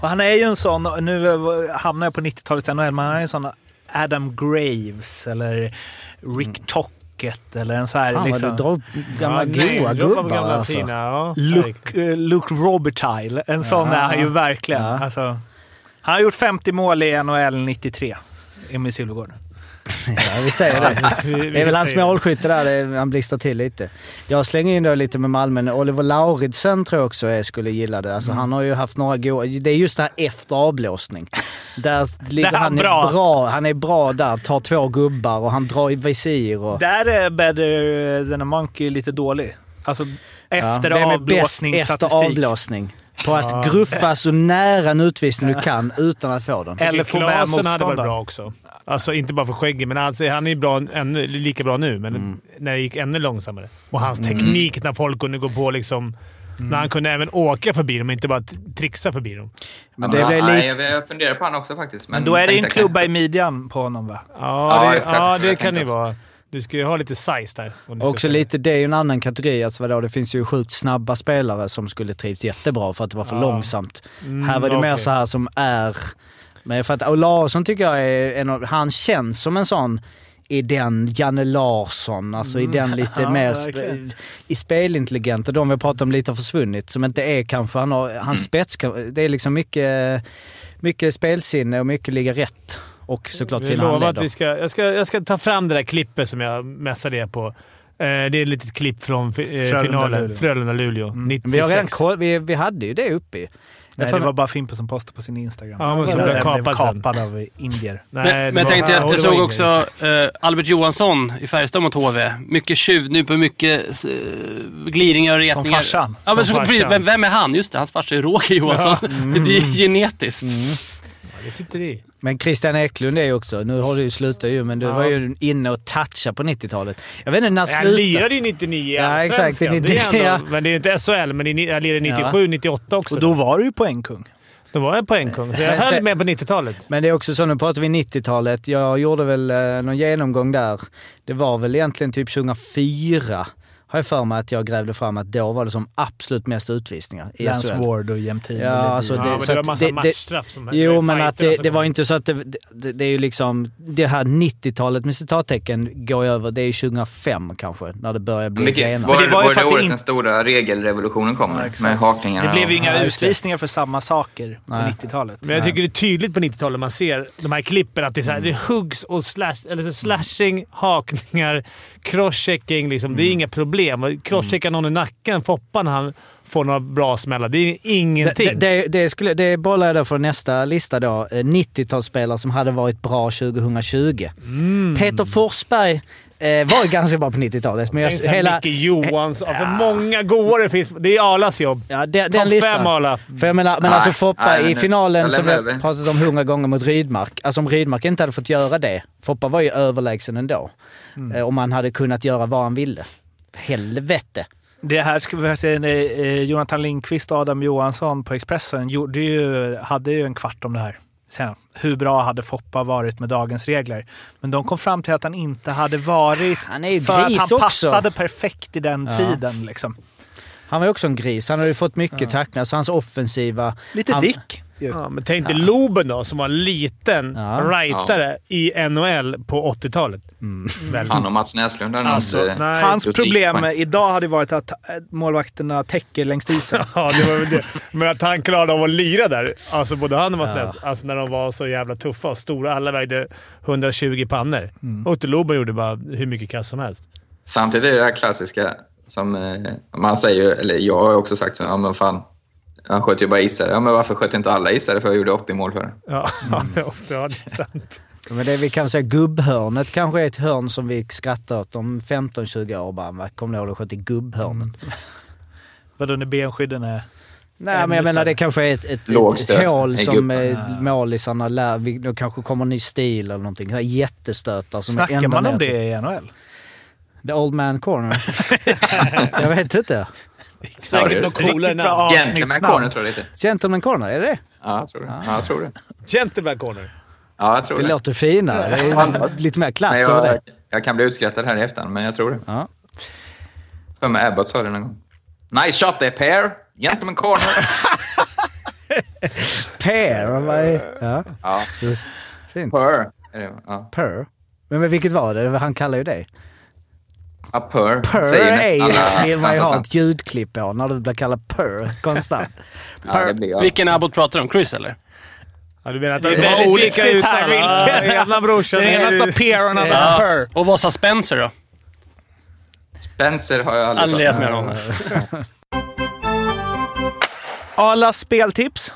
Och 0.00 0.08
han 0.08 0.20
är 0.20 0.30
ju 0.34 0.42
en 0.42 0.56
sån, 0.56 0.82
nu 1.00 1.68
hamnar 1.72 2.06
jag 2.06 2.14
på 2.14 2.20
90-talets 2.20 2.68
NHL, 2.68 2.90
men 2.90 2.98
han 2.98 3.16
är 3.16 3.20
en 3.20 3.28
sån 3.28 3.46
Adam 3.92 4.36
Graves 4.36 5.26
eller 5.26 5.76
Rick 6.38 6.66
Tockett 7.20 7.56
eller 7.56 7.74
en 7.74 7.88
så 7.88 7.98
här 7.98 8.14
Fan 8.14 8.26
liksom, 8.26 8.48
vad 8.48 8.58
du 8.58 8.62
drar 8.62 8.72
upp 8.72 8.80
gamla 9.20 9.44
nej, 9.44 9.78
goa 9.78 9.94
gubbar 9.94 10.22
gamla 10.22 10.40
alltså. 10.40 10.72
Fina, 10.72 10.92
ja, 10.92 11.34
Luke, 11.36 12.02
eh, 12.02 12.16
Luke 12.16 12.54
Robitaille. 12.54 13.42
En 13.46 13.64
sån 13.64 13.88
Ja. 13.88 13.94
är 13.94 14.00
han 14.00 14.18
ju 14.18 14.28
verkligen. 14.28 14.82
Ja. 14.82 15.04
Alltså, 15.04 15.20
han 16.00 16.14
har 16.14 16.20
gjort 16.20 16.34
50 16.34 16.72
mål 16.72 17.02
i 17.02 17.22
NHL 17.22 17.56
93, 17.56 18.16
Emil 18.70 18.92
Sylvegård. 18.92 19.32
Ja, 20.16 20.42
vi 20.44 20.50
säger 20.50 20.80
det. 20.80 21.50
Det 21.50 21.60
är 21.60 21.64
väl 21.64 21.74
hans 21.74 21.94
målskytte 21.94 22.48
där, 22.48 22.96
han 22.96 23.10
blixtrar 23.10 23.38
till 23.38 23.56
lite. 23.56 23.90
Jag 24.28 24.46
slänger 24.46 24.76
in 24.76 24.82
då 24.82 24.94
lite 24.94 25.18
med 25.18 25.30
Malmö. 25.30 25.72
Oliver 25.72 26.02
Lauridsen 26.02 26.84
tror 26.84 27.00
jag 27.00 27.06
också 27.06 27.26
är, 27.26 27.42
skulle 27.42 27.70
gilla 27.70 28.02
det. 28.02 28.14
Alltså, 28.14 28.32
Han 28.32 28.52
har 28.52 28.62
ju 28.62 28.74
haft 28.74 28.96
några 28.96 29.16
goa... 29.16 29.44
Det 29.46 29.70
är 29.70 29.74
just 29.74 29.96
det 29.96 30.02
här 30.02 30.12
efter 30.16 30.56
avblåsning. 30.56 31.28
Där 31.76 32.08
ligger 32.32 32.52
han 32.52 32.76
bra. 32.76 33.08
Är 33.08 33.12
bra. 33.12 33.46
Han 33.48 33.66
är 33.66 33.74
bra 33.74 34.12
där, 34.12 34.36
tar 34.36 34.60
två 34.60 34.88
gubbar 34.88 35.38
och 35.38 35.52
han 35.52 35.66
drar 35.66 35.90
i 35.90 35.94
visir. 35.94 36.58
Och, 36.58 36.78
Där 36.78 37.06
är 37.08 37.30
Better 37.30 38.30
than 38.30 38.42
a 38.42 38.44
Monkey 38.44 38.90
lite 38.90 39.12
dålig. 39.12 39.56
Alltså 39.84 40.04
efter 40.48 40.90
bäst 40.90 41.06
avblåsning 41.06 41.74
efter 41.74 42.14
avblåsning? 42.14 42.94
På 43.24 43.34
att 43.34 43.72
gruffa 43.72 44.16
så 44.16 44.32
nära 44.32 44.90
en 44.90 45.00
utvisning 45.00 45.52
du 45.54 45.60
kan 45.60 45.92
utan 45.98 46.32
att 46.32 46.44
få 46.44 46.64
den. 46.64 46.78
Eller 46.78 47.04
få 47.04 47.20
med 47.20 47.28
Klasen 47.28 47.36
hade 47.36 47.54
varit 47.54 47.64
motståndaren. 47.64 48.08
bra 48.08 48.20
också. 48.20 48.52
Alltså 48.84 49.12
inte 49.12 49.34
bara 49.34 49.46
för 49.46 49.52
skägget, 49.52 49.88
men 49.88 49.96
alltså, 49.96 50.28
han 50.28 50.46
är 50.46 50.54
bra, 50.54 50.80
ännu, 50.94 51.26
lika 51.26 51.64
bra 51.64 51.76
nu, 51.76 51.98
men 51.98 52.16
Mm. 52.16 52.40
när 52.58 52.72
det 52.72 52.78
gick 52.80 52.96
ännu 52.96 53.18
långsammare. 53.18 53.68
Och 53.90 54.00
hans 54.00 54.18
teknik 54.18 54.82
när 54.82 54.92
folk 54.92 55.18
kunde 55.20 55.38
gå 55.38 55.48
på 55.48 55.70
liksom... 55.70 56.16
När 56.62 56.76
han 56.76 56.88
kunde 56.88 57.10
även 57.10 57.28
åka 57.32 57.74
förbi 57.74 57.98
dem, 57.98 58.10
inte 58.10 58.28
bara 58.28 58.42
trixa 58.76 59.12
förbi 59.12 59.34
dem. 59.34 59.50
Men 59.96 60.10
Ja, 60.12 60.18
det 60.18 60.26
blir 60.26 60.42
nej, 60.42 60.68
lite... 60.70 60.82
jag, 60.82 60.92
jag 60.92 61.08
funderar 61.08 61.34
på 61.34 61.44
honom 61.44 61.60
också 61.60 61.76
faktiskt. 61.76 62.08
Men, 62.08 62.22
Men 62.22 62.30
då 62.30 62.36
är 62.36 62.46
det 62.46 62.58
en 62.58 62.64
klubba 62.64 63.02
i 63.04 63.08
midjan 63.08 63.68
på 63.68 63.82
honom 63.82 64.06
va? 64.06 64.20
Ja, 64.40 64.84
Ja, 64.84 64.90
det, 64.90 64.96
exakt. 64.96 65.16
ja, 65.16 65.30
Jag 65.32 65.40
det 65.40 65.56
kan 65.56 65.74
det 65.74 65.84
vara. 65.84 66.14
Du 66.50 66.62
ska 66.62 66.76
ju 66.76 66.84
ha 66.84 66.96
lite 66.96 67.14
size 67.16 67.62
där. 67.62 67.72
Också 68.00 68.28
lite, 68.28 68.58
det 68.58 68.70
är 68.70 68.76
ju 68.76 68.84
en 68.84 68.92
annan 68.94 69.20
kategori. 69.20 69.64
Alltså 69.64 69.82
vadå, 69.82 70.00
det 70.00 70.08
finns 70.08 70.34
ju 70.34 70.44
sjukt 70.44 70.72
snabba 70.72 71.16
spelare 71.16 71.68
som 71.68 71.88
skulle 71.88 72.14
trivts 72.14 72.44
jättebra 72.44 72.92
för 72.94 73.04
att 73.04 73.10
det 73.10 73.16
var 73.16 73.24
för 73.24 73.36
Ja. 73.36 73.42
långsamt. 73.42 74.02
Mm, 74.24 74.48
här 74.48 74.60
var 74.60 74.68
det 74.70 74.80
mer 74.80 74.92
okej. 74.92 74.98
så 74.98 75.10
här 75.10 75.26
som 75.26 75.48
är... 75.56 75.96
Men 76.62 76.84
för 76.84 76.94
att 76.94 77.08
Olausson 77.08 77.64
tycker 77.64 77.84
jag 77.84 78.00
är 78.02 78.32
en 78.40 78.50
av, 78.50 78.64
Han 78.64 78.90
känns 78.90 79.42
som 79.42 79.56
en 79.56 79.66
sån 79.66 80.00
i 80.48 80.62
den 80.62 81.08
Janne 81.16 81.44
Larsson, 81.44 82.34
alltså 82.34 82.60
i 82.60 82.66
den 82.66 82.90
lite 82.90 83.22
Mm. 83.22 83.22
Ja, 83.24 83.30
mer 83.30 83.54
verkligen. 83.54 84.08
sp- 84.10 84.12
i 84.46 84.54
spelintelligenta, 84.54 85.52
de 85.52 85.68
vi 85.68 85.76
pratat 85.76 86.02
om 86.02 86.12
lite 86.12 86.30
har 86.30 86.36
försvunnit, 86.36 86.90
som 86.90 87.04
inte 87.04 87.22
är 87.22 87.44
kanske, 87.44 87.78
han 87.78 87.92
har, 87.92 88.10
Mm. 88.10 88.26
hans 88.26 88.44
spets, 88.44 88.76
det 89.12 89.22
är 89.22 89.28
liksom 89.28 89.54
mycket, 89.54 90.22
mycket 90.80 91.14
spelsinne 91.14 91.80
och 91.80 91.86
mycket 91.86 92.14
ligga 92.14 92.32
rätt. 92.32 92.80
Och 93.10 93.28
såklart 93.28 93.64
fina 93.64 93.92
lovar 93.92 94.08
att 94.08 94.22
vi 94.22 94.28
ska, 94.28 94.44
jag, 94.44 94.70
ska, 94.70 94.82
jag 94.82 95.06
ska 95.06 95.20
ta 95.20 95.38
fram 95.38 95.68
det 95.68 95.74
där 95.74 95.82
klippet 95.82 96.28
som 96.28 96.40
jag 96.40 96.64
messade 96.64 97.16
er 97.16 97.26
på. 97.26 97.46
Eh, 97.46 97.54
det 97.98 98.04
är 98.04 98.42
ett 98.42 98.48
litet 98.48 98.72
klipp 98.72 99.02
från 99.02 99.28
eh, 99.28 99.82
finalen. 99.82 100.36
Frölunda-Luleå. 100.36 101.14
96. 101.14 101.54
Vi, 101.54 101.60
har 101.60 101.68
redan 101.68 101.86
koll, 101.86 102.18
vi, 102.18 102.38
vi 102.38 102.54
hade 102.54 102.86
ju 102.86 102.94
det 102.94 103.10
uppe 103.10 103.38
i. 103.38 103.48
Nej, 103.94 104.12
det 104.12 104.18
var 104.18 104.32
bara 104.32 104.46
Fimpen 104.46 104.76
som 104.76 104.88
postade 104.88 105.16
på 105.16 105.22
sin 105.22 105.36
Instagram. 105.36 105.76
Ja, 105.80 105.96
men 105.96 106.08
som 106.08 106.22
blev 106.22 106.42
kapad 106.42 106.76
kapad 106.76 107.18
av 107.18 107.46
indier. 107.56 108.02
Men, 108.10 108.24
men 108.24 108.56
jag 108.56 108.68
tänkte, 108.68 108.92
jag, 108.92 109.12
jag 109.12 109.20
såg 109.20 109.40
också 109.40 109.64
eh, 110.02 110.28
Albert 110.40 110.66
Johansson 110.66 111.32
i 111.40 111.46
Färjestad 111.46 111.82
mot 111.82 111.94
HV. 111.94 112.32
Mycket 112.46 112.78
tjuvnyp 112.78 113.30
och 113.30 113.38
mycket 113.38 114.04
uh, 114.04 114.10
glidningar 114.86 115.34
och 115.34 115.38
retningar. 115.38 115.64
Som 115.64 115.72
farsan. 115.72 116.16
Ja, 116.24 116.34
men 116.34 116.46
Som 116.46 116.54
så, 116.54 116.64
farsan. 116.64 116.88
vem, 116.88 117.04
vem 117.04 117.24
är 117.24 117.28
han? 117.28 117.54
Just 117.54 117.72
det, 117.72 117.78
hans 117.78 117.92
farsa 117.92 118.14
är 118.14 118.22
Roger 118.22 118.54
Johansson. 118.54 118.96
Det 119.44 119.56
är 119.56 119.60
genetiskt. 119.60 120.44
Det 121.44 121.50
sitter 121.50 121.80
i. 121.80 122.02
Men 122.20 122.38
Christian 122.38 122.76
Eklund 122.76 123.18
är 123.18 123.22
ju 123.24 123.32
också, 123.32 123.62
nu 123.62 123.80
har 123.80 123.96
du 123.96 124.02
ju 124.02 124.10
slutat 124.10 124.50
ju, 124.50 124.64
men 124.64 124.78
du 124.78 124.86
Ja. 124.86 124.92
var 124.94 125.04
ju 125.04 125.34
inne 125.40 125.70
och 125.70 125.84
touchade 125.84 126.34
på 126.34 126.42
90-talet. 126.42 127.00
Jag 127.24 127.32
vet 127.32 127.38
inte 127.38 127.50
när 127.50 127.62
Jag 127.62 127.68
slutade... 127.68 127.96
lirade 127.96 128.34
ju 128.34 128.40
99 128.40 128.78
i 128.92 128.94
Ja, 128.96 129.24
exakt, 129.24 129.40
Allsvenskan. 129.46 129.82
det 129.82 129.96
är 129.96 130.12
90, 130.12 130.22
ändå, 130.26 130.46
Men 130.50 130.64
det 130.64 130.70
är 130.70 130.76
inte 130.76 130.98
SHL, 130.98 131.32
men 131.32 131.46
jag 131.46 131.82
lirade 131.82 132.00
97, 132.00 132.46
98 132.48 132.96
också. 132.96 133.14
Och 133.14 133.20
då 133.20 133.32
var 133.32 133.58
du 133.58 133.64
ju 133.64 133.72
poängkung. 133.72 134.24
Då 134.72 134.80
var 134.80 134.94
jag 134.96 135.08
poängkung. 135.08 135.56
Så 135.56 135.62
jag 135.62 135.70
höll 135.70 135.80
sen- 135.80 136.04
med 136.04 136.18
på 136.18 136.24
90-talet. 136.24 136.76
Men 136.88 137.02
det 137.02 137.08
är 137.08 137.12
också 137.12 137.34
så, 137.34 137.46
nu 137.46 137.56
pratar 137.56 137.80
vi 137.80 137.88
90-talet. 137.88 138.68
Jag 138.68 138.98
gjorde 138.98 139.24
väl 139.24 139.50
eh, 139.50 139.56
någon 139.82 139.96
genomgång 139.96 140.52
där. 140.52 140.80
Det 141.24 141.32
var 141.32 141.58
väl 141.58 141.74
egentligen 141.76 142.12
typ 142.12 142.30
2004, 142.30 143.46
har 143.90 143.98
jag 143.98 144.06
för 144.06 144.24
mig 144.24 144.38
att 144.38 144.52
jag 144.52 144.66
grävde 144.66 144.94
fram 144.94 145.16
att 145.16 145.26
då 145.26 145.52
var 145.52 145.64
det 145.64 145.70
som 145.70 145.88
absolut 145.94 146.46
mest 146.46 146.70
utvisningar 146.70 147.32
i 147.34 147.44
Lance 147.44 147.74
SHL. 147.74 147.84
Ward 147.86 148.10
och 148.10 148.18
Jämtin. 148.18 148.58
Ja, 148.58 148.70
alltså 148.70 149.14
Ja, 149.14 149.22
det, 149.22 149.30
men 149.30 149.40
så 149.40 149.52
det 149.52 149.56
var 149.56 149.64
massa 149.64 149.86
det- 149.86 149.92
matchstraff 149.92 150.50
som 150.50 150.70
Jo, 150.72 151.00
men 151.00 151.20
att 151.22 151.36
det, 151.36 151.56
det 151.62 151.70
var 151.70 151.80
kom. 151.80 151.86
inte 151.86 152.04
så 152.04 152.14
att 152.14 152.24
det, 152.26 152.44
det, 152.74 152.92
det 152.92 153.04
är 153.04 153.08
ju 153.08 153.18
liksom... 153.18 153.70
Det 153.76 154.06
här 154.06 154.24
90-talet 154.24 155.04
med 155.04 155.16
citattecken 155.16 155.90
går 156.06 156.24
ju 156.24 156.30
över, 156.30 156.50
det 156.50 156.60
är 156.62 156.66
ju 156.66 156.72
2005 156.72 157.52
kanske, 157.56 157.84
när 158.00 158.12
det 158.12 158.20
börjar 158.20 158.50
bli 158.50 158.64
Vilket, 158.64 158.84
grenar. 158.84 159.08
var, 159.08 159.14
Men 159.14 159.24
det 159.24 159.30
var 159.30 159.44
var 159.44 159.54
det 159.54 159.64
året 159.64 159.82
in- 159.82 159.88
den 159.88 159.98
stora 159.98 160.44
regelrevolutionen 160.44 161.36
kommer? 161.36 161.64
exakt. 161.64 161.80
med 161.82 161.98
hakningarna 161.98 162.48
Det 162.48 162.54
blev 162.58 162.70
ju 162.70 162.76
inga 162.76 162.94
Ja, 162.96 163.02
utvisningar 163.04 163.56
för 163.56 163.66
samma 163.66 164.00
saker 164.00 164.60
på 164.66 164.74
Nej. 164.74 164.92
90-talet. 165.02 165.38
Men 165.40 165.56
jag 165.56 165.64
tycker 165.64 165.82
det 165.82 165.88
är 165.88 165.90
tydligt 165.90 166.34
på 166.34 166.40
90-talet 166.40 166.80
man 166.80 166.90
ser 166.90 167.28
de 167.40 167.52
här 167.52 167.62
klippen 167.62 168.04
att 168.04 168.14
det, 168.14 168.20
är 168.20 168.22
så 168.22 168.30
här, 168.30 168.40
det 168.40 168.56
huggs 168.68 169.02
och 169.02 169.24
slash, 169.24 169.54
eller 169.70 169.92
slashing, 169.92 170.64
hakningar, 170.70 171.64
crosschecking. 172.02 172.88
Liksom. 172.88 173.16
Det 173.16 173.22
är 173.22 173.32
inga 173.32 173.48
problem. 173.48 174.20
Crosschecka 174.20 174.70
någon 174.70 174.86
i 174.86 174.90
nacken, 174.90 175.42
Foppan, 175.42 175.86
han 175.86 176.12
får 176.50 176.64
några 176.64 176.80
bra 176.80 177.16
smällar. 177.16 177.48
Det 177.48 177.58
är 177.58 177.78
ingenting. 177.82 178.58
Det, 178.58 178.82
det, 178.82 178.88
det, 178.88 179.10
skulle, 179.10 179.34
det 179.34 179.56
bollar 179.56 179.86
jag 179.86 179.96
då 179.96 180.04
för 180.04 180.18
nästa 180.18 180.64
lista 180.64 181.00
då. 181.00 181.28
Eh, 181.30 181.34
90-talsspelare 181.34 182.36
som 182.36 182.50
hade 182.50 182.70
varit 182.70 183.02
bra 183.02 183.30
2020. 183.30 184.28
Mm. 184.44 184.96
Peter 184.98 185.24
Forsberg 185.24 186.02
eh, 186.38 186.48
var 186.48 186.90
ganska 186.90 187.18
bra 187.18 187.30
på 187.30 187.38
90-talet. 187.38 187.92
Men 187.92 188.02
jag, 188.02 188.12
Tänk 188.12 188.24
här 188.24 188.34
hela, 188.34 188.60
Micke 188.64 188.80
Johansson. 188.80 189.48
För 189.54 189.66
många 189.66 190.22
goare 190.22 190.68
finns. 190.68 190.88
Det 190.88 191.16
är 191.16 191.34
Arlas 191.34 191.60
jobb. 191.60 191.82
ja, 191.88 192.06
den, 192.06 192.32
Topp 192.32 192.46
listan. 192.46 192.76
fem 192.76 192.86
Arla. 192.86 193.18
För 193.40 193.46
jag 193.46 193.56
menar, 193.56 193.80
men 193.80 193.90
Nej, 193.90 193.94
alltså 193.94 194.12
Foppa 194.12 194.46
nej, 194.46 194.62
men 194.62 194.72
i 194.72 194.76
finalen 194.76 195.22
jag 195.22 195.32
som 195.32 195.46
vi 195.46 195.52
har 195.52 195.80
pratat 195.80 196.08
om 196.08 196.18
hundra 196.18 196.44
gånger 196.44 196.68
mot 196.68 196.82
Rydmark. 196.82 197.40
Alltså 197.42 197.60
om 197.60 197.68
Rydmark 197.68 198.04
inte 198.04 198.22
hade 198.22 198.32
fått 198.32 198.48
göra 198.48 198.78
det. 198.78 199.02
Foppa 199.22 199.48
var 199.48 199.60
ju 199.60 199.70
överlägsen 199.70 200.36
ändå. 200.36 200.70
Mm. 201.20 201.36
Eh, 201.36 201.42
Om 201.48 201.54
man 201.54 201.72
hade 201.72 201.90
kunnat 201.90 202.24
göra 202.24 202.46
vad 202.46 202.62
han 202.62 202.74
ville. 202.74 203.04
Helvete. 203.56 204.46
Det 204.80 205.00
här 205.02 205.18
ska 205.20 205.36
vi 205.36 205.56
säga, 205.56 205.88
eh, 205.88 206.42
Jonathan 206.42 206.82
Lindqvist 206.82 207.32
och 207.32 207.38
Adam 207.38 207.62
Johansson 207.62 208.24
på 208.24 208.34
Expressen 208.34 208.88
gjorde 208.88 209.20
ju, 209.20 209.76
hade 209.76 210.12
ju 210.12 210.22
en 210.22 210.34
kvart 210.34 210.64
om 210.64 210.72
det 210.72 210.78
här. 210.80 210.98
Sen, 211.30 211.54
hur 211.74 211.96
bra 211.96 212.22
hade 212.22 212.42
Foppa 212.42 212.84
varit 212.84 213.20
med 213.20 213.28
dagens 213.28 213.66
regler? 213.66 214.06
Men 214.40 214.50
de 214.50 214.64
kom 214.64 214.78
fram 214.78 215.02
till 215.02 215.14
att 215.14 215.22
han 215.22 215.34
inte 215.34 215.70
hade 215.70 215.96
varit... 215.96 216.58
Han 216.58 216.84
är 216.84 216.92
ju 216.92 217.00
för 217.00 217.12
att 217.18 217.22
han 217.22 217.32
också. 217.32 217.58
passade 217.58 218.10
perfekt 218.10 218.76
i 218.76 218.80
den 218.80 219.06
Ja. 219.10 219.16
tiden. 219.16 219.66
Liksom. 219.66 219.96
Han 220.68 220.80
var 220.80 220.86
ju 220.86 220.90
också 220.90 221.06
en 221.06 221.16
gris. 221.16 221.48
Han 221.48 221.58
hade 221.58 221.68
ju 221.68 221.74
fått 221.74 221.96
mycket 221.96 222.30
tacklingar, 222.30 222.64
så 222.64 222.76
hans 222.76 222.88
offensiva... 222.88 223.76
Lite 223.92 224.12
han, 224.12 224.22
dick. 224.22 224.62
Ja, 224.80 225.08
men 225.08 225.24
tänk 225.24 225.46
dig 225.48 225.56
Loben 225.56 226.08
då, 226.08 226.24
som 226.24 226.38
var 226.38 226.48
liten 226.48 227.34
Ja. 227.36 227.60
rightare 227.72 228.38
i 228.48 228.72
NHL 228.88 229.36
på 229.46 229.72
80-talet. 229.72 230.22
Väl. 230.92 231.10
Han 231.10 231.26
och 231.26 231.32
Mats 231.32 231.54
Näslund 231.54 231.92
nog 231.92 232.06
Alltså, 232.06 232.40
inte 232.40 232.54
nej. 232.58 232.82
Hans 232.82 233.04
problem 233.04 233.56
lika 233.56 233.60
poäng. 233.60 233.76
idag 233.76 234.10
hade 234.10 234.28
varit 234.28 234.52
att 234.52 234.70
eh, 234.70 234.76
målvakterna 235.10 235.84
täcker 235.84 236.24
längs 236.24 236.50
isen. 236.50 236.80
Ja, 236.94 237.10
det 237.12 237.24
var 237.30 237.38
väl 237.40 237.50
det. 237.50 237.62
Men 237.92 238.08
att 238.08 238.22
han 238.22 238.42
klarade 238.42 238.72
av 238.72 238.82
att 238.82 238.90
lira 238.90 239.28
där. 239.28 239.54
Alltså 239.70 239.96
både 239.96 240.16
han 240.16 240.32
och 240.34 240.38
Mats 240.38 240.50
Ja. 240.56 240.64
Näs, 240.64 240.76
alltså 240.82 241.06
när 241.06 241.16
de 241.16 241.30
var 241.30 241.50
så 241.50 241.66
jävla 241.66 241.96
tuffa 241.96 242.28
och 242.28 242.38
stora. 242.38 242.74
Alla 242.74 242.92
vägde 242.92 243.26
120 243.64 244.26
pannor. 244.28 244.70
Mm. 244.82 245.06
Och 245.06 245.24
Loben 245.24 245.56
gjorde 245.56 245.72
bara 245.72 245.94
hur 245.94 246.26
mycket 246.26 246.50
kast 246.50 246.70
som 246.70 246.78
helst. 246.78 247.04
Samtidigt 247.44 247.86
är 247.86 247.90
det 247.92 247.96
det 247.98 248.04
här 248.04 248.16
klassiska 248.16 248.74
som 249.06 249.34
eh, 249.34 249.72
man 249.96 250.16
säger, 250.16 250.50
eller 250.50 250.74
jag 250.78 250.96
har 251.02 251.14
också 251.16 251.36
sagt 251.36 251.56
så, 251.56 251.62
ja 251.62 251.76
men 251.76 251.94
fan, 251.94 252.22
han 252.84 253.02
sköt 253.02 253.22
ju 253.22 253.26
bara 253.26 253.40
isare. 253.40 253.70
Ja 253.70 253.80
men 253.80 253.92
varför 253.92 254.14
sköt 254.14 254.34
inte 254.34 254.52
alla 254.52 254.70
isare 254.70 255.00
för 255.00 255.08
jag 255.08 255.16
gjorde 255.16 255.32
80 255.32 255.54
mål 255.54 255.72
för 255.72 255.80
det? 255.82 255.92
Ja, 256.06 256.28
Mm. 256.46 256.86
ofta, 256.86 257.14
ja 257.14 257.28
det 257.28 257.36
är 257.46 257.50
sant. 257.56 258.02
Men 258.30 258.46
det 258.46 258.56
vi 258.56 258.70
kan 258.70 258.90
säga, 258.90 259.02
gubbhörnet 259.02 259.90
kanske 259.90 260.20
är 260.22 260.26
ett 260.26 260.36
hörn 260.36 260.68
som 260.68 260.88
vi 260.88 261.06
skrattar 261.08 261.58
åt 261.60 261.76
om 261.76 262.00
15-20 262.00 262.76
år 262.76 262.92
bara. 262.92 263.28
Kommer 263.28 263.52
ni 263.52 263.58
ihåg 263.58 263.70
att 263.70 263.78
sköt 263.78 263.92
i 263.92 263.96
gubbhörnet? 263.96 264.68
Vadå 265.96 266.16
när 266.16 266.26
benskydden 266.26 266.82
är... 266.84 267.02
Nej, 267.62 267.86
men 267.86 267.96
jag 267.96 268.04
menar 268.04 268.24
det 268.24 268.34
kanske 268.34 268.62
är 268.68 268.74
ett, 268.74 268.84
ett, 268.84 269.08
ett 269.50 269.66
hål 269.66 269.98
som 269.98 270.30
eh, 270.30 270.58
målisarna 270.80 271.48
lär... 271.48 271.78
vi- 271.78 271.98
Det 271.98 272.14
kanske 272.14 272.42
kommer 272.42 272.64
en 272.64 272.68
ny 272.68 272.80
stil 272.80 273.24
eller 273.24 273.38
någonting. 273.38 273.70
Jättestötar 273.82 274.80
som 274.80 274.94
Snackar 274.94 275.28
man 275.28 275.46
om 275.46 275.58
det 275.58 275.84
i 275.84 276.00
NHL? 276.00 276.32
The 277.26 277.32
old 277.32 277.54
man 277.54 277.80
corner? 277.80 278.24
jag 279.42 279.48
vet 279.48 279.74
inte. 279.74 280.06
Säkert 280.78 281.22
något 281.22 281.34
coolare 281.34 281.74
namn. 281.74 282.10
Gentleman 282.14 282.60
corner 282.60 282.88
tror 282.90 283.04
jag 283.06 283.14
det 283.14 283.20
heter. 283.22 283.36
Gentleman 283.36 283.80
corner, 283.80 284.08
är 284.10 284.20
det 284.20 284.26
det? 284.26 284.38
Ja, 284.64 284.78
jag 284.78 284.88
tror 284.88 285.00
det. 285.00 285.22
Ja, 285.26 285.34
jag 285.34 285.44
tror 285.44 285.60
det. 285.60 285.72
Gentleman 286.06 286.58
corner. 286.58 287.02
Ja, 287.38 287.54
jag 287.54 287.66
tror 287.66 287.76
Det 287.76 287.82
det. 287.82 287.88
låter 287.88 288.12
finare. 288.12 288.76
Det 288.76 288.90
är 288.90 289.38
lite 289.38 289.58
mer 289.58 289.70
klass 289.70 289.92
Nej, 289.92 290.04
över 290.04 290.26
jag, 290.26 290.34
det. 290.34 290.52
jag 290.70 290.84
kan 290.84 290.96
bli 290.96 291.04
utskrattad 291.04 291.44
här 291.44 291.56
i 291.56 291.62
efterhand, 291.62 291.92
men 291.94 292.04
jag 292.04 292.14
tror 292.14 292.30
det. 292.30 292.38
Ja. 292.46 292.68
För 294.00 294.08
mig 294.08 294.26
Abbott 294.26 294.48
sa 294.48 294.62
det 294.62 294.70
någon 294.70 294.82
gång. 294.82 294.96
Nice 295.64 295.84
shot 295.86 295.98
there, 295.98 296.10
pair! 296.10 296.52
Gentleman 296.78 297.14
corner! 297.14 297.68
Per, 299.78 300.40
vad 300.40 300.56
är... 300.58 300.98
Ja, 301.00 301.24
ja. 301.42 301.62
så, 301.80 301.94
fint. 302.52 302.72
Per. 302.72 303.10
Ja. 303.66 303.88
Per? 303.92 304.26
Men, 304.68 304.80
men 304.80 304.90
vilket 304.90 305.12
var 305.12 305.34
det? 305.34 305.58
Han 305.58 305.74
kallar 305.74 305.98
ju 305.98 306.04
det. 306.04 306.24
Ja, 307.52 307.60
per. 307.60 308.00
Per 308.00 308.24
säger 308.24 308.82
alla 308.82 309.24
vill 309.26 309.38
man 309.38 309.54
ju 309.54 309.60
ha 309.60 309.80
ett 309.80 309.94
ljudklipp 309.94 310.52
på 310.52 310.72
när 310.72 310.88
du 310.88 311.00
blir 311.00 311.14
kallad 311.14 311.48
per 311.48 312.02
konstant. 312.02 312.48
Ja, 313.12 313.24
det 313.24 313.34
blir 313.34 313.50
jag. 313.50 313.60
Vilken 313.60 313.88
Abbott 313.88 314.14
pratar 314.14 314.38
du 314.38 314.42
om? 314.42 314.48
Chris 314.50 314.74
eller? 314.74 314.96
Ja, 315.84 315.92
du 315.92 316.00
menar 316.00 316.16
att 316.16 316.22
Det 316.22 316.30
det 316.30 316.36
är 316.36 316.42
var 316.42 316.50
väldigt 316.50 316.68
olika 316.72 317.02
viktigt 317.02 317.24
här 317.24 317.48
uttal? 317.48 317.88
Ja, 317.88 318.00
vilken. 318.00 318.20
Ena 318.20 318.40
brorsan 318.40 318.80
Den 318.80 318.88
ena 318.88 319.10
sa 319.10 319.38
Per 319.38 319.62
och 319.62 319.68
den 319.68 319.78
andra 319.78 319.96
sa 319.98 320.16
Per. 320.18 320.48
Och 320.54 320.66
vad 320.66 320.80
sa 320.80 320.90
Spencer 320.90 321.36
då? 321.36 321.50
Spencer 323.00 323.64
har 323.64 323.76
jag 323.76 323.86
aldrig 323.88 324.02
Aldrig 324.02 324.26
läst 324.26 324.38
med 324.38 324.52
honom. 324.52 324.76
Arlas 327.74 328.18
speltips. 328.18 328.94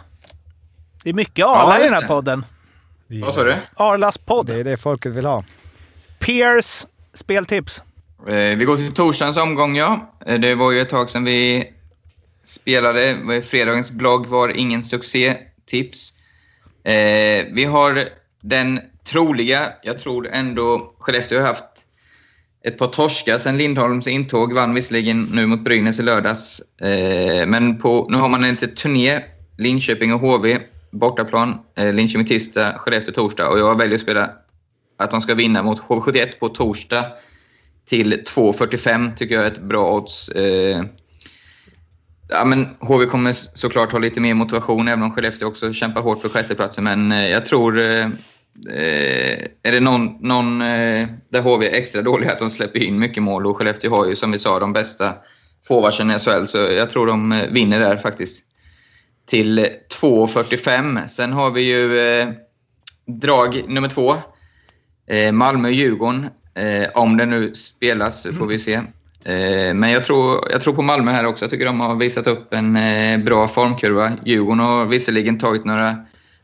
Det 1.03 1.11
är 1.11 1.15
mycket 1.15 1.47
Arla 1.47 1.75
Ja, 1.79 1.81
i 1.81 1.85
den 1.85 1.95
här 1.95 2.01
det. 2.01 2.07
podden. 2.09 2.45
Vad 3.23 3.35
sa 3.35 3.43
du? 3.43 3.57
Arlas 3.75 4.19
podd. 4.19 4.47
Det 4.47 4.55
är 4.55 4.65
det 4.65 4.77
folket 4.77 5.13
vill 5.13 5.27
ha. 5.27 5.45
Peers 6.19 6.87
speltips. 7.15 7.83
Eh, 8.29 8.57
vi 8.57 8.65
går 8.65 8.77
till 8.77 8.93
torsdagens 8.93 9.37
omgång, 9.37 9.77
ja. 9.77 10.15
Eh, 10.27 10.41
det 10.41 10.55
var 10.55 10.73
ju 10.73 10.81
ett 10.81 10.91
tag 10.91 11.11
sedan 11.11 11.25
vi 11.25 11.71
spelade. 12.45 13.09
Eh, 13.11 13.41
fredagens 13.41 13.93
blogg 13.93 14.27
var 14.27 14.49
ingen 14.57 14.85
succé-tips. 14.85 16.13
Vi 17.53 17.65
har 17.65 18.09
den 18.41 18.81
troliga, 19.05 19.73
jag 19.83 19.99
tror 19.99 20.29
ändå 20.33 20.95
Skellefteå 20.99 21.41
har 21.41 21.47
haft 21.47 21.65
ett 22.65 22.79
par 22.79 22.87
torskar 22.87 23.39
sen 23.39 23.59
Lindholms 23.59 24.07
intåg. 24.07 24.53
Vann 24.53 24.75
visserligen 24.75 25.23
nu 25.23 25.47
mot 25.47 25.65
Brynäs 25.65 25.99
i 25.99 26.03
lördags. 26.03 26.63
Men 27.47 27.79
på, 27.79 28.07
nu 28.11 28.17
har 28.17 28.29
man 28.29 28.45
en 28.45 28.51
liten 28.51 28.75
turné. 28.75 29.21
Linköping 29.59 30.15
och 30.15 30.21
HV 30.21 30.59
bortaplan. 30.91 31.59
Linköping 31.77 32.27
tisdag, 32.27 32.75
Skellefteå 32.79 33.15
torsdag. 33.15 33.49
Och 33.49 33.59
jag 33.59 33.79
väljer 33.79 33.95
att 33.95 34.03
spela 34.03 34.31
att 34.99 35.11
de 35.11 35.21
ska 35.21 35.35
vinna 35.35 35.63
mot 35.63 35.81
HV71 35.81 36.39
på 36.39 36.49
torsdag 36.49 37.05
till 37.89 38.13
2,45 38.13 39.15
tycker 39.17 39.35
jag 39.35 39.45
är 39.45 39.51
ett 39.51 39.63
bra 39.63 39.93
odds. 39.93 40.29
Eh, 40.29 40.85
ja, 42.29 42.45
men 42.45 42.69
HV 42.81 43.07
kommer 43.07 43.33
såklart 43.33 43.93
ha 43.93 43.99
lite 43.99 44.21
mer 44.21 44.35
motivation, 44.35 44.89
även 44.89 45.03
om 45.03 45.11
Skellefteå 45.11 45.49
också 45.49 45.73
kämpar 45.73 46.01
hårt 46.01 46.21
för 46.21 46.29
sjätteplatsen. 46.29 46.85
Men 46.85 47.13
eh, 47.13 47.29
jag 47.29 47.47
tror, 47.47 47.79
eh, 47.79 48.05
eh 48.71 49.47
är 49.63 49.73
det 49.73 49.81
någon, 49.81 50.17
någon 50.21 50.63
eh, 50.63 51.09
där 51.29 51.41
HV 51.41 51.67
är 51.67 51.73
extra 51.73 52.03
dåliga, 52.03 52.33
att 52.33 52.39
de 52.39 52.51
släpper 52.51 52.83
in 52.83 52.99
mycket 52.99 53.23
mål. 53.23 53.47
Och 53.47 53.57
Skellefteå 53.57 53.91
har 53.91 54.07
ju, 54.07 54.17
som 54.17 54.33
vi 54.33 54.39
sa, 54.39 54.59
de 54.59 54.73
bästa 54.73 55.15
forwardsen 55.69 56.11
i 56.11 56.19
SHL, 56.19 56.45
så 56.47 56.59
jag 56.59 56.91
tror 56.91 57.07
de 57.07 57.33
eh, 57.33 57.49
vinner 57.49 57.81
där 57.81 57.97
faktiskt. 57.97 58.45
Till 59.27 59.59
2.45. 60.01 61.07
Sen 61.07 61.33
har 61.33 61.51
vi 61.51 61.63
ju 61.63 61.99
eh, 61.99 62.29
drag 63.07 63.65
nummer 63.69 63.89
två. 63.89 64.17
Eh, 65.07 65.33
Malmö-Djurgården. 65.33 66.29
Eh, 66.55 66.89
om 66.95 67.17
det 67.17 67.27
nu 67.27 67.55
spelas 67.55 68.27
får 68.39 68.47
vi 68.47 68.59
se. 68.59 68.75
Eh, 69.25 69.75
men 69.75 69.91
jag 69.91 70.05
tror, 70.05 70.49
jag 70.51 70.61
tror 70.61 70.75
på 70.75 70.83
Malmö 70.83 71.13
här 71.13 71.27
också. 71.27 71.45
Jag 71.45 71.51
tycker 71.51 71.67
de 71.67 71.81
har 71.81 71.95
visat 71.95 72.27
upp 72.27 72.55
en 72.55 72.77
eh, 72.77 73.19
bra 73.19 73.49
formkurva. 73.49 74.13
Djurgården 74.25 74.61
har 74.61 74.87
visserligen 74.87 75.39
tagit 75.39 75.65
några 75.65 75.97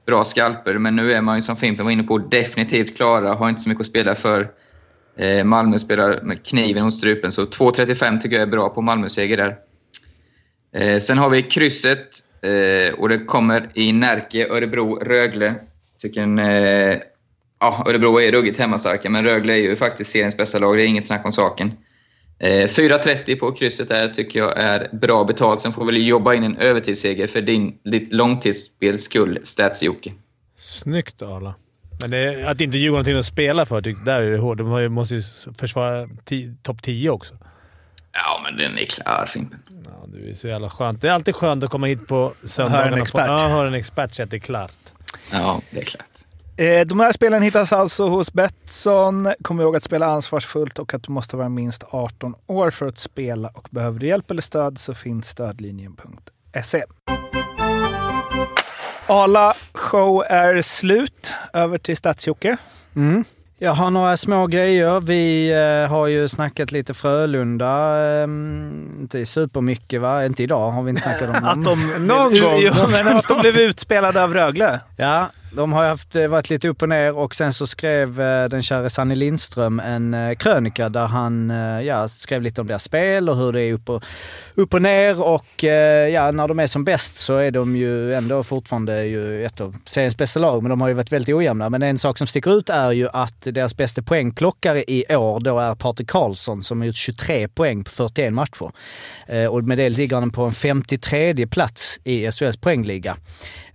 bra 0.07 0.25
skalper, 0.25 0.79
men 0.79 0.97
nu 0.97 1.13
är 1.13 1.21
man 1.21 1.37
ju 1.37 1.43
som 1.43 1.57
Fimpen 1.57 1.85
var 1.85 1.93
inne 1.93 2.03
på 2.03 2.19
definitivt 2.19 2.97
klara. 2.97 3.35
Har 3.35 3.49
inte 3.49 3.61
så 3.61 3.69
mycket 3.69 3.81
att 3.81 3.87
spela 3.87 4.15
för. 4.15 4.51
Eh, 5.17 5.45
Malmö 5.45 5.79
spelar 5.79 6.21
med 6.23 6.47
kniven 6.47 6.85
mot 6.85 6.95
strupen, 6.95 7.33
så 7.33 7.43
2.35 7.45 8.21
tycker 8.21 8.37
jag 8.37 8.43
är 8.43 8.51
bra 8.53 8.69
på 8.69 8.83
Malmö-seger 8.83 9.37
där. 9.37 9.57
Eh, 10.75 11.01
sen 11.01 11.19
har 11.19 11.31
vi 11.31 11.43
krysset 11.43 12.09
eh, 12.43 12.95
och 12.95 13.09
det 13.09 13.19
kommer 13.19 13.69
i 13.75 13.93
Närke, 13.93 14.49
Örebro, 14.49 14.95
Rögle. 14.95 15.55
Tycker 16.03 16.23
en, 16.23 16.39
eh, 16.39 16.99
ja, 17.61 17.85
Örebro 17.89 18.21
är 18.21 18.33
ruggigt 18.33 18.59
hemmastarka, 18.59 19.11
men 19.11 19.25
Rögle 19.25 19.53
är 19.53 19.57
ju 19.57 19.77
faktiskt 19.77 20.11
seriens 20.11 20.37
bästa 20.37 20.59
lag. 20.59 20.77
Det 20.77 20.83
är 20.83 20.87
inget 20.87 21.07
snack 21.07 21.27
om 21.27 21.33
saken. 21.33 21.73
Eh, 22.39 22.49
4.30 22.49 23.39
på 23.39 23.53
krysset 23.53 23.89
där 23.89 24.09
tycker 24.09 24.39
jag 24.39 24.59
är 24.59 24.89
bra 24.93 25.25
betalt. 25.25 25.61
Sen 25.61 25.73
får 25.73 25.85
vi 25.85 25.93
väl 25.93 26.07
jobba 26.07 26.35
in 26.35 26.45
en 26.45 26.57
övertidsseger 26.57 27.27
för 27.27 27.41
din, 27.41 27.79
ditt 27.85 28.13
långtidsspels 28.13 29.03
skull, 29.03 29.39
Stats-Jocke. 29.43 30.13
Snyggt 30.59 31.23
Arla. 31.23 31.55
Men 32.01 32.11
det, 32.11 32.45
att 32.51 32.61
inte 32.61 32.79
Djurgården 32.79 32.93
har 32.95 33.13
någonting 33.13 33.19
att 33.19 33.27
spela 33.27 33.67
för, 33.67 33.81
tyck- 33.81 34.05
där 34.05 34.21
är 34.21 34.31
det 34.31 34.39
hårt. 34.39 34.59
De 34.59 34.81
ju, 34.83 34.89
måste 34.89 35.15
ju 35.15 35.23
försvara 35.59 36.09
topp 36.63 36.83
10 36.83 37.11
också. 37.11 37.35
Ja, 38.13 38.41
men 38.45 38.57
den 38.59 38.79
är 38.79 38.85
klar, 38.85 39.27
Fimpen. 39.29 39.59
Ja, 39.85 40.07
det 40.07 40.31
är 40.31 40.35
så 40.35 40.49
jävla 40.49 40.71
skönt. 40.71 41.01
Det 41.03 41.09
är 41.09 41.13
alltid 41.13 41.35
skönt 41.35 41.65
att 41.65 41.71
komma 41.71 41.87
hit 41.87 42.07
på 42.09 42.33
söndagarna. 42.45 42.87
En 42.87 42.93
och 42.93 42.99
få- 42.99 43.03
expert. 43.19 43.27
Ja, 43.41 43.49
höra 43.49 43.69
en 43.69 43.75
expert 43.75 44.15
så 44.15 44.23
att 44.23 44.31
det 44.31 44.37
är 44.37 44.41
klart. 44.41 44.77
Ja, 45.33 45.61
det 45.71 45.81
är 45.81 45.85
klart. 45.85 46.05
Eh, 46.61 46.87
De 46.87 47.01
här 47.01 47.13
spelen 47.13 47.43
hittas 47.43 47.73
alltså 47.73 48.09
hos 48.09 48.33
Betsson. 48.33 49.33
Kom 49.43 49.61
ihåg 49.61 49.77
att 49.77 49.83
spela 49.83 50.07
ansvarsfullt 50.07 50.79
och 50.79 50.95
att 50.95 51.03
du 51.03 51.13
måste 51.13 51.37
vara 51.37 51.49
minst 51.49 51.85
18 51.91 52.35
år 52.47 52.71
för 52.71 52.87
att 52.87 52.99
spela. 52.99 53.49
Och 53.49 53.69
behöver 53.71 53.99
du 53.99 54.07
hjälp 54.07 54.31
eller 54.31 54.43
stöd 54.43 54.79
så 54.79 54.95
finns 54.95 55.29
stödlinjen.se. 55.29 56.85
Ala 59.07 59.55
show 59.75 60.25
är 60.29 60.63
slut. 60.63 61.33
Över 61.53 61.79
till 61.79 61.97
Stadsjocke. 61.97 62.57
Mm. 62.97 63.25
Jag 63.59 63.73
har 63.73 63.91
några 63.91 64.17
små 64.17 64.47
grejer. 64.47 65.01
Vi 65.01 65.51
eh, 65.51 65.91
har 65.91 66.07
ju 66.07 66.29
snackat 66.29 66.73
lite 66.73 66.95
Frölunda. 66.95 68.05
Eh, 68.17 68.25
inte 69.01 69.27
supermycket 69.27 70.01
va? 70.01 70.27
Inte 70.27 70.43
idag 70.43 70.71
har 70.71 70.83
vi 70.83 70.91
inte 70.91 71.03
snackat 71.03 71.29
om 71.29 71.35
dem. 71.43 71.45
Att 71.45 71.65
de, 71.65 72.07
Någon 72.07 72.41
gång. 72.41 72.59
Jo, 72.59 72.73
men 72.91 73.09
att 73.17 73.29
de 73.29 73.41
blev 73.41 73.57
utspelade 73.57 74.23
av 74.25 74.35
Rögle. 74.35 74.81
Ja, 74.97 75.27
de 75.53 75.73
har 75.73 75.85
haft, 75.85 76.17
eh, 76.17 76.27
varit 76.27 76.51
lite 76.51 76.69
upp 76.69 76.83
och 76.83 76.89
ner 76.89 77.17
och 77.17 77.35
sen 77.35 77.53
så 77.53 77.67
skrev 77.67 78.21
eh, 78.21 78.49
den 78.49 78.63
käre 78.63 78.91
Sanny 78.91 79.15
Lindström 79.15 79.81
en 79.81 80.15
eh, 80.15 80.35
krönika 80.35 80.89
där 80.89 81.05
han 81.05 81.53
ja, 81.85 82.09
skrev 82.09 82.43
lite 82.43 82.61
om 82.61 82.67
deras 82.67 82.85
spel 82.85 83.29
och 83.29 83.37
hur 83.37 83.53
det 83.53 83.63
är 83.63 83.73
upp 83.73 83.89
och, 83.89 84.05
upp 84.55 84.75
och 84.75 84.83
ner 84.83 85.21
och 85.21 85.63
ja, 86.13 86.31
när 86.31 86.49
de 86.49 86.61
är 86.61 86.67
som 86.67 86.85
bäst 86.85 87.17
så 87.17 87.37
är 87.37 87.51
de 87.51 87.77
ju 87.77 88.15
ändå 88.15 88.45
fortfarande 88.45 89.05
ju 89.05 89.45
ett 89.45 89.61
av 89.61 89.77
seriens 89.87 90.17
bästa 90.17 90.41
lag, 90.41 90.63
men 90.63 90.71
de 90.71 90.81
har 90.81 90.89
ju 90.89 90.95
varit 90.95 91.13
väldigt 91.13 91.35
ojämna. 91.35 91.71
Men 91.71 91.83
en 91.83 91.99
sak 91.99 92.19
som 92.19 92.27
sticker 92.27 92.59
ut 92.59 92.71
är 92.71 92.93
ju 92.93 93.09
att 93.13 93.41
deras 93.41 93.77
bästa 93.77 94.03
poängplockare 94.03 94.85
i 94.87 95.17
år 95.17 95.41
då 95.41 95.59
är 95.59 95.75
Patrik 95.75 96.09
Karlsson 96.09 96.63
som 96.63 96.81
har 96.81 96.87
gjort 96.87 96.97
23 96.97 97.49
poäng 97.49 97.85
på 97.85 97.91
41 97.91 98.33
matcher. 98.33 98.71
Och 99.51 99.65
med 99.65 99.79
det 99.79 99.89
ligger 99.89 100.17
han 100.17 100.31
på 100.31 100.43
en 100.43 100.53
53 100.53 101.47
plats 101.47 102.01
i 102.05 102.31
SHLs 102.33 102.57
poängliga. 102.57 103.17